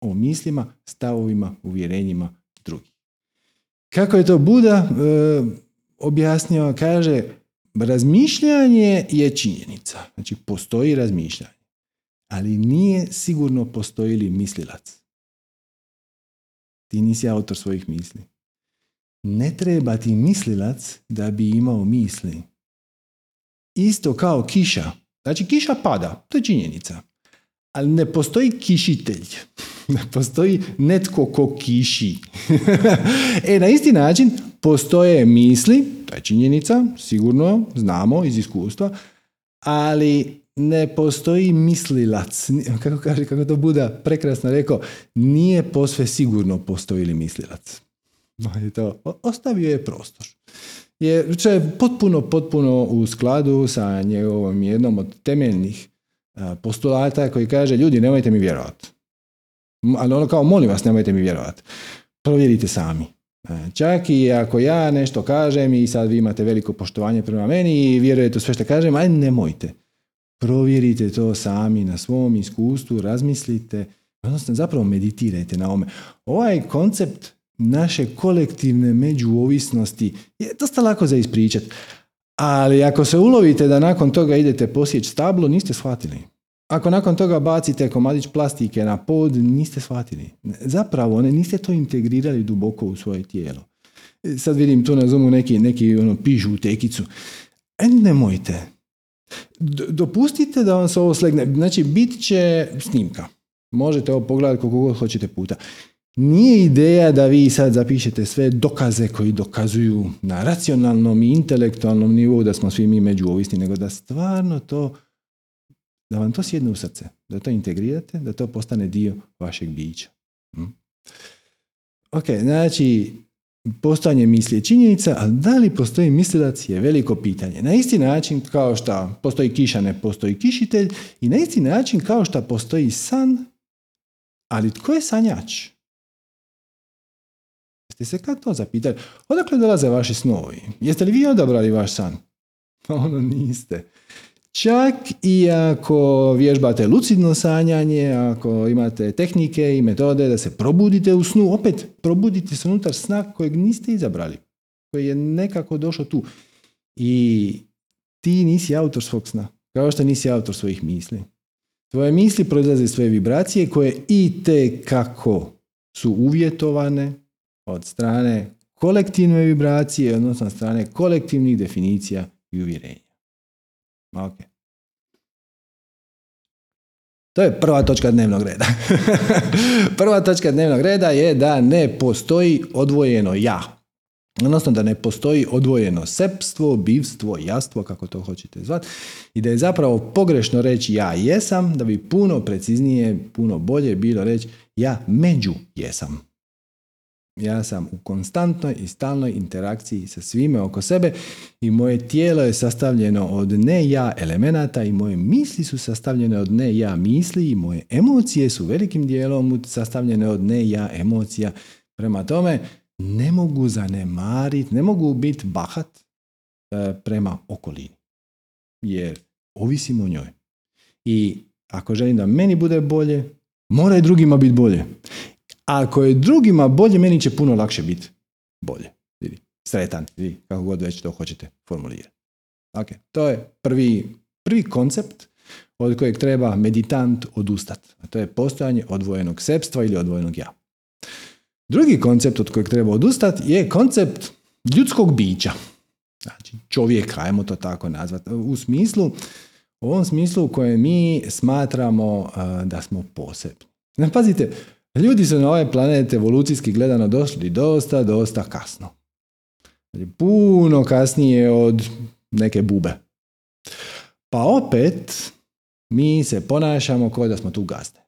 o 0.00 0.14
mislima, 0.14 0.72
stavovima, 0.84 1.54
uvjerenjima 1.62 2.34
drugih. 2.64 2.92
Kako 3.94 4.16
je 4.16 4.26
to 4.26 4.38
Buda 4.38 4.76
e, 4.76 5.42
objasnio? 5.98 6.74
Kaže, 6.78 7.24
razmišljanje 7.74 9.06
je 9.10 9.36
činjenica. 9.36 9.98
Znači, 10.14 10.36
postoji 10.36 10.94
razmišljanje. 10.94 11.54
Ali 12.28 12.58
nije 12.58 13.12
sigurno 13.12 13.72
postoji 13.72 14.16
li 14.16 14.30
mislilac. 14.30 15.02
Ti 16.90 17.00
nisi 17.00 17.28
autor 17.28 17.56
svojih 17.56 17.88
misli. 17.88 18.20
Ne 19.22 19.56
treba 19.56 19.96
ti 19.96 20.14
mislilac 20.14 20.98
da 21.08 21.30
bi 21.30 21.50
imao 21.50 21.84
misli. 21.84 22.42
Isto 23.74 24.16
kao 24.16 24.42
kiša 24.42 25.03
Znači 25.24 25.44
kiša 25.44 25.74
pada, 25.82 26.24
to 26.28 26.38
je 26.38 26.44
činjenica. 26.44 27.00
Ali 27.72 27.88
ne 27.88 28.12
postoji 28.12 28.50
kišitelj. 28.50 29.26
Ne 29.88 30.00
postoji 30.12 30.62
netko 30.78 31.26
ko 31.26 31.56
kiši. 31.60 32.16
e, 33.48 33.58
na 33.58 33.68
isti 33.68 33.92
način 33.92 34.30
postoje 34.60 35.26
misli, 35.26 35.84
to 36.06 36.14
je 36.14 36.20
činjenica, 36.20 36.84
sigurno, 36.98 37.66
znamo 37.76 38.24
iz 38.24 38.38
iskustva, 38.38 38.96
ali 39.60 40.40
ne 40.56 40.94
postoji 40.94 41.52
mislilac. 41.52 42.50
Kako 42.82 42.98
kaže, 42.98 43.24
kako 43.24 43.44
to 43.44 43.56
Buda 43.56 44.00
prekrasno 44.04 44.50
rekao, 44.50 44.80
nije 45.14 45.62
posve 45.62 46.06
sigurno 46.06 46.64
postoji 46.64 47.04
li 47.04 47.14
mislilac. 47.14 47.80
Ostavio 49.22 49.70
je 49.70 49.84
prostor 49.84 50.26
je 51.04 51.34
će 51.34 51.60
potpuno, 51.78 52.20
potpuno 52.20 52.82
u 52.82 53.06
skladu 53.06 53.66
sa 53.66 54.02
njegovom 54.02 54.62
jednom 54.62 54.98
od 54.98 55.22
temeljnih 55.22 55.88
postulata 56.62 57.30
koji 57.30 57.46
kaže 57.46 57.76
ljudi 57.76 58.00
nemojte 58.00 58.30
mi 58.30 58.38
vjerovati. 58.38 58.88
Ali 59.98 60.14
ono 60.14 60.28
kao 60.28 60.42
molim 60.42 60.70
vas 60.70 60.84
nemojte 60.84 61.12
mi 61.12 61.20
vjerovati. 61.20 61.62
Provjerite 62.22 62.68
sami. 62.68 63.04
Čak 63.74 64.10
i 64.10 64.32
ako 64.32 64.58
ja 64.58 64.90
nešto 64.90 65.22
kažem 65.22 65.74
i 65.74 65.86
sad 65.86 66.08
vi 66.08 66.18
imate 66.18 66.44
veliko 66.44 66.72
poštovanje 66.72 67.22
prema 67.22 67.46
meni 67.46 67.94
i 67.94 68.00
vjerujete 68.00 68.38
u 68.38 68.40
sve 68.40 68.54
što 68.54 68.64
kažem, 68.64 68.94
aj 68.94 69.08
nemojte. 69.08 69.72
Provjerite 70.40 71.10
to 71.10 71.34
sami 71.34 71.84
na 71.84 71.98
svom 71.98 72.36
iskustvu, 72.36 73.00
razmislite, 73.00 73.84
odnosno 74.22 74.54
zapravo 74.54 74.84
meditirajte 74.84 75.56
na 75.56 75.72
ome. 75.72 75.86
Ovaj 76.26 76.62
koncept 76.62 77.32
naše 77.58 78.06
kolektivne 78.06 78.94
međuovisnosti 78.94 80.14
je 80.38 80.50
dosta 80.60 80.82
lako 80.82 81.06
za 81.06 81.16
ispričati. 81.16 81.66
Ali 82.36 82.84
ako 82.84 83.04
se 83.04 83.18
ulovite 83.18 83.68
da 83.68 83.78
nakon 83.78 84.10
toga 84.10 84.36
idete 84.36 84.66
posjeći 84.66 85.10
stablo, 85.10 85.48
niste 85.48 85.74
shvatili. 85.74 86.18
ako 86.68 86.90
nakon 86.90 87.16
toga 87.16 87.40
bacite 87.40 87.90
komadić 87.90 88.26
plastike 88.26 88.84
na 88.84 88.96
pod, 88.96 89.36
niste 89.36 89.80
shvatili. 89.80 90.30
Zapravo, 90.60 91.22
ne, 91.22 91.32
niste 91.32 91.58
to 91.58 91.72
integrirali 91.72 92.42
duboko 92.42 92.86
u 92.86 92.96
svoje 92.96 93.22
tijelo. 93.22 93.60
E, 94.22 94.38
sad 94.38 94.56
vidim 94.56 94.84
tu 94.84 94.96
na 94.96 95.06
Zoomu 95.06 95.30
neki, 95.30 95.58
neki 95.58 95.96
ono, 95.96 96.16
pišu 96.16 96.54
u 96.54 96.56
tekicu. 96.56 97.02
E, 97.78 97.88
nemojte. 97.88 98.62
dopustite 99.88 100.64
da 100.64 100.74
vam 100.74 100.88
se 100.88 101.00
ovo 101.00 101.14
slegne. 101.14 101.46
Znači, 101.54 101.84
bit 101.84 102.22
će 102.22 102.68
snimka. 102.80 103.26
Možete 103.70 104.12
ovo 104.12 104.26
pogledati 104.26 104.60
koliko 104.60 104.78
god 104.78 104.96
hoćete 104.96 105.28
puta. 105.28 105.54
Nije 106.16 106.64
ideja 106.64 107.12
da 107.12 107.26
vi 107.26 107.50
sad 107.50 107.72
zapišete 107.72 108.26
sve 108.26 108.50
dokaze 108.50 109.08
koji 109.08 109.32
dokazuju 109.32 110.10
na 110.22 110.44
racionalnom 110.44 111.22
i 111.22 111.32
intelektualnom 111.32 112.14
nivou 112.14 112.42
da 112.42 112.54
smo 112.54 112.70
svi 112.70 112.86
mi 112.86 113.00
međuovisni, 113.00 113.58
nego 113.58 113.76
da 113.76 113.90
stvarno 113.90 114.60
to, 114.60 114.96
da 116.10 116.18
vam 116.18 116.32
to 116.32 116.42
sjedne 116.42 116.70
u 116.70 116.76
srce, 116.76 117.08
da 117.28 117.40
to 117.40 117.50
integrirate, 117.50 118.18
da 118.18 118.32
to 118.32 118.46
postane 118.46 118.88
dio 118.88 119.14
vašeg 119.38 119.68
bića. 119.68 120.08
Hm? 120.56 120.64
Ok, 122.12 122.30
znači, 122.40 123.12
postojanje 123.82 124.26
misli 124.26 124.56
je 124.56 124.64
činjenica, 124.64 125.16
ali 125.18 125.32
da 125.32 125.56
li 125.58 125.74
postoji 125.74 126.10
mislilac 126.10 126.68
je 126.68 126.80
veliko 126.80 127.14
pitanje. 127.14 127.62
Na 127.62 127.74
isti 127.74 127.98
način 127.98 128.40
kao 128.40 128.76
što 128.76 129.20
postoji 129.22 129.54
kiša, 129.54 129.80
ne 129.80 130.00
postoji 130.00 130.38
kišitelj 130.38 130.88
i 131.20 131.28
na 131.28 131.36
isti 131.36 131.60
način 131.60 132.00
kao 132.00 132.24
što 132.24 132.42
postoji 132.42 132.90
san, 132.90 133.44
ali 134.48 134.70
tko 134.70 134.92
je 134.92 135.00
sanjač? 135.00 135.73
Jeste 137.98 138.16
se 138.16 138.22
kad 138.22 138.40
to 138.40 138.54
zapitali? 138.54 138.96
Odakle 139.28 139.58
dolaze 139.58 139.88
vaši 139.88 140.14
snovi? 140.14 140.62
Jeste 140.80 141.04
li 141.04 141.12
vi 141.12 141.26
odabrali 141.26 141.70
vaš 141.70 141.92
san? 141.92 142.16
Ono 142.88 143.20
niste. 143.20 143.84
Čak 144.52 144.94
i 145.22 145.50
ako 145.50 146.32
vježbate 146.32 146.86
lucidno 146.86 147.34
sanjanje, 147.34 148.12
ako 148.12 148.68
imate 148.68 149.12
tehnike 149.12 149.76
i 149.76 149.82
metode 149.82 150.28
da 150.28 150.38
se 150.38 150.56
probudite 150.56 151.14
u 151.14 151.24
snu, 151.24 151.52
opet 151.52 151.86
probudite 152.02 152.56
se 152.56 152.68
unutar 152.68 152.94
sna 152.94 153.32
kojeg 153.32 153.56
niste 153.56 153.92
izabrali, 153.92 154.36
koji 154.92 155.06
je 155.06 155.14
nekako 155.14 155.78
došao 155.78 156.04
tu. 156.04 156.22
I 156.96 157.52
ti 158.20 158.44
nisi 158.44 158.76
autor 158.76 159.02
svog 159.02 159.28
sna, 159.28 159.48
kao 159.72 159.90
što 159.90 160.04
nisi 160.04 160.30
autor 160.30 160.54
svojih 160.54 160.84
misli. 160.84 161.22
Tvoje 161.90 162.12
misli 162.12 162.44
proizlaze 162.44 162.84
iz 162.84 162.90
svoje 162.90 163.10
vibracije 163.10 163.70
koje 163.70 163.96
i 164.08 164.32
te 164.44 164.82
kako 164.82 165.52
su 165.96 166.12
uvjetovane 166.12 167.12
od 167.66 167.84
strane 167.84 168.54
kolektivne 168.74 169.44
vibracije, 169.44 170.16
odnosno 170.16 170.46
od 170.46 170.52
strane 170.52 170.86
kolektivnih 170.86 171.58
definicija 171.58 172.26
i 172.50 172.62
uvjerenja. 172.62 173.00
Ok. 174.16 174.54
To 177.32 177.42
je 177.42 177.60
prva 177.60 177.82
točka 177.82 178.10
dnevnog 178.10 178.42
reda. 178.42 178.66
prva 179.98 180.20
točka 180.20 180.52
dnevnog 180.52 180.80
reda 180.80 181.10
je 181.10 181.34
da 181.34 181.60
ne 181.60 181.98
postoji 181.98 182.62
odvojeno 182.74 183.34
ja. 183.34 183.62
Odnosno 184.42 184.72
da 184.72 184.82
ne 184.82 184.94
postoji 184.94 185.46
odvojeno 185.50 186.06
sepstvo, 186.06 186.76
bivstvo, 186.76 187.38
jastvo, 187.38 187.82
kako 187.82 188.06
to 188.06 188.20
hoćete 188.20 188.60
zvati. 188.64 188.88
I 189.34 189.40
da 189.40 189.50
je 189.50 189.58
zapravo 189.58 189.98
pogrešno 189.98 190.62
reći 190.62 190.94
ja 190.94 191.12
jesam, 191.12 191.74
da 191.76 191.84
bi 191.84 192.08
puno 192.08 192.40
preciznije, 192.40 193.18
puno 193.32 193.58
bolje 193.58 193.96
bilo 193.96 194.24
reći 194.24 194.48
ja 194.76 195.00
među 195.06 195.54
jesam. 195.74 196.33
Ja 197.40 197.64
sam 197.64 197.88
u 197.92 197.98
konstantnoj 197.98 198.74
i 198.78 198.86
stalnoj 198.86 199.30
interakciji 199.30 200.06
sa 200.06 200.20
svime 200.20 200.60
oko 200.60 200.82
sebe 200.82 201.12
i 201.60 201.70
moje 201.70 202.08
tijelo 202.08 202.42
je 202.42 202.52
sastavljeno 202.52 203.26
od 203.26 203.52
ne 203.52 203.88
ja 203.90 204.12
elemenata 204.16 204.82
i 204.82 204.92
moje 204.92 205.16
misli 205.16 205.64
su 205.64 205.78
sastavljene 205.78 206.38
od 206.38 206.52
ne 206.52 206.78
ja 206.78 206.96
misli 206.96 207.50
i 207.50 207.54
moje 207.54 207.82
emocije 207.90 208.50
su 208.50 208.66
velikim 208.66 209.06
dijelom 209.06 209.62
sastavljene 209.66 210.28
od 210.28 210.42
ne 210.42 210.68
ja 210.68 210.90
emocija. 210.92 211.52
Prema 211.96 212.24
tome, 212.24 212.60
ne 212.98 213.32
mogu 213.32 213.68
zanemariti, 213.68 214.74
ne 214.74 214.82
mogu 214.82 215.14
biti 215.14 215.46
bahat 215.46 215.86
e, 216.70 216.94
prema 217.04 217.38
okolini. 217.48 217.96
Jer 218.82 219.18
ovisim 219.54 220.00
o 220.00 220.08
njoj. 220.08 220.26
I 221.04 221.38
ako 221.70 221.94
želim 221.94 222.16
da 222.16 222.26
meni 222.26 222.56
bude 222.56 222.80
bolje, 222.80 223.30
mora 223.68 223.96
i 223.96 224.02
drugima 224.02 224.36
biti 224.36 224.52
bolje. 224.52 224.84
Ako 225.64 226.04
je 226.04 226.14
drugima 226.14 226.68
bolje, 226.68 226.98
meni 226.98 227.20
će 227.20 227.36
puno 227.36 227.54
lakše 227.54 227.82
biti 227.82 228.08
bolje. 228.60 228.90
Vidi, 229.20 229.38
sretan, 229.68 230.06
vidi, 230.16 230.36
kako 230.48 230.62
god 230.62 230.82
već 230.82 231.00
to 231.00 231.10
hoćete 231.10 231.50
formulirati. 231.68 232.14
Ok, 232.72 232.86
to 233.12 233.28
je 233.28 233.50
prvi, 233.62 234.16
prvi 234.42 234.62
koncept 234.62 235.28
od 235.78 235.98
kojeg 235.98 236.18
treba 236.18 236.56
meditant 236.56 237.26
odustati. 237.34 237.88
A 238.00 238.06
to 238.06 238.18
je 238.18 238.26
postojanje 238.26 238.84
odvojenog 238.88 239.42
sepstva 239.42 239.84
ili 239.84 239.96
odvojenog 239.96 240.38
ja. 240.38 240.52
Drugi 241.68 242.00
koncept 242.00 242.40
od 242.40 242.50
kojeg 242.50 242.68
treba 242.68 242.90
odustati 242.90 243.52
je 243.52 243.68
koncept 243.68 244.32
ljudskog 244.76 245.16
bića. 245.16 245.52
Znači 246.22 246.56
čovjeka, 246.68 247.20
ajmo 247.20 247.44
to 247.44 247.56
tako 247.56 247.88
nazvati. 247.88 248.30
U 248.30 248.56
smislu, 248.56 249.10
u 249.80 249.92
ovom 249.92 250.04
smislu 250.04 250.44
u 250.44 250.48
kojem 250.48 250.80
mi 250.80 251.22
smatramo 251.28 252.30
da 252.64 252.82
smo 252.82 253.04
posebni. 253.14 253.66
Pazite, 254.12 254.50
Ljudi 254.98 255.24
su 255.24 255.38
na 255.38 255.48
ovaj 255.48 255.70
planet 255.72 256.12
evolucijski 256.12 256.72
gledano 256.72 257.08
došli 257.08 257.50
dosta, 257.50 258.02
dosta 258.02 258.42
kasno. 258.42 258.88
Znači, 259.92 260.10
puno 260.10 260.84
kasnije 260.84 261.50
od 261.50 261.88
neke 262.30 262.62
bube. 262.62 262.92
Pa 264.30 264.42
opet 264.42 265.32
mi 265.90 266.24
se 266.24 266.48
ponašamo 266.48 267.10
kao 267.10 267.28
da 267.28 267.36
smo 267.36 267.50
tu 267.50 267.64
gazde. 267.64 268.00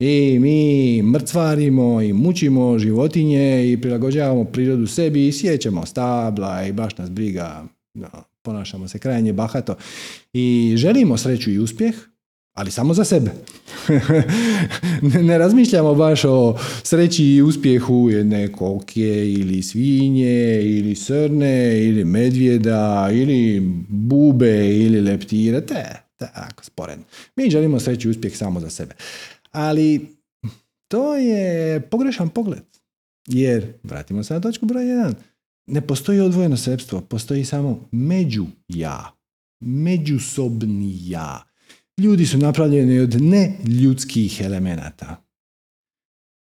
I 0.00 0.38
mi 0.40 1.02
mrcvarimo 1.02 2.02
i 2.02 2.12
mučimo 2.12 2.78
životinje 2.78 3.72
i 3.72 3.80
prilagođavamo 3.80 4.44
prirodu 4.44 4.86
sebi 4.86 5.28
i 5.28 5.32
sjećemo 5.32 5.86
stabla 5.86 6.66
i 6.66 6.72
baš 6.72 6.96
nas 6.96 7.10
briga. 7.10 7.64
ponašamo 8.42 8.88
se 8.88 8.98
krajnje 8.98 9.32
bahato. 9.32 9.74
I 10.32 10.74
želimo 10.76 11.16
sreću 11.16 11.50
i 11.50 11.58
uspjeh, 11.58 11.94
ali 12.58 12.70
samo 12.70 12.94
za 12.94 13.04
sebe. 13.04 13.30
ne 15.28 15.38
razmišljamo 15.38 15.94
baš 15.94 16.24
o 16.24 16.58
sreći 16.82 17.24
i 17.24 17.42
uspjehu 17.42 18.10
jedne 18.10 18.52
koke 18.52 19.32
ili 19.32 19.62
svinje 19.62 20.62
ili 20.62 20.94
srne 20.94 21.84
ili 21.84 22.04
medvjeda 22.04 23.08
ili 23.12 23.60
bube 23.88 24.76
ili 24.76 25.00
leptire. 25.00 25.60
Te, 25.60 25.84
tako, 26.16 26.64
sporedno. 26.64 27.04
Mi 27.36 27.50
želimo 27.50 27.80
sreći 27.80 28.08
i 28.08 28.10
uspjeh 28.10 28.36
samo 28.36 28.60
za 28.60 28.70
sebe. 28.70 28.94
Ali 29.50 30.16
to 30.88 31.16
je 31.16 31.80
pogrešan 31.80 32.28
pogled. 32.28 32.62
Jer, 33.28 33.72
vratimo 33.82 34.22
se 34.24 34.34
na 34.34 34.40
točku 34.40 34.66
broj 34.66 34.84
1, 34.84 35.14
ne 35.66 35.80
postoji 35.80 36.20
odvojeno 36.20 36.56
sredstvo, 36.56 37.00
postoji 37.00 37.44
samo 37.44 37.88
među 37.90 38.46
ja. 38.68 39.12
Međusobni 39.60 41.10
ja 41.10 41.47
Ljudi 41.98 42.26
su 42.26 42.38
napravljeni 42.38 42.98
od 42.98 43.22
neljudskih 43.22 44.40
elemenata. 44.40 45.16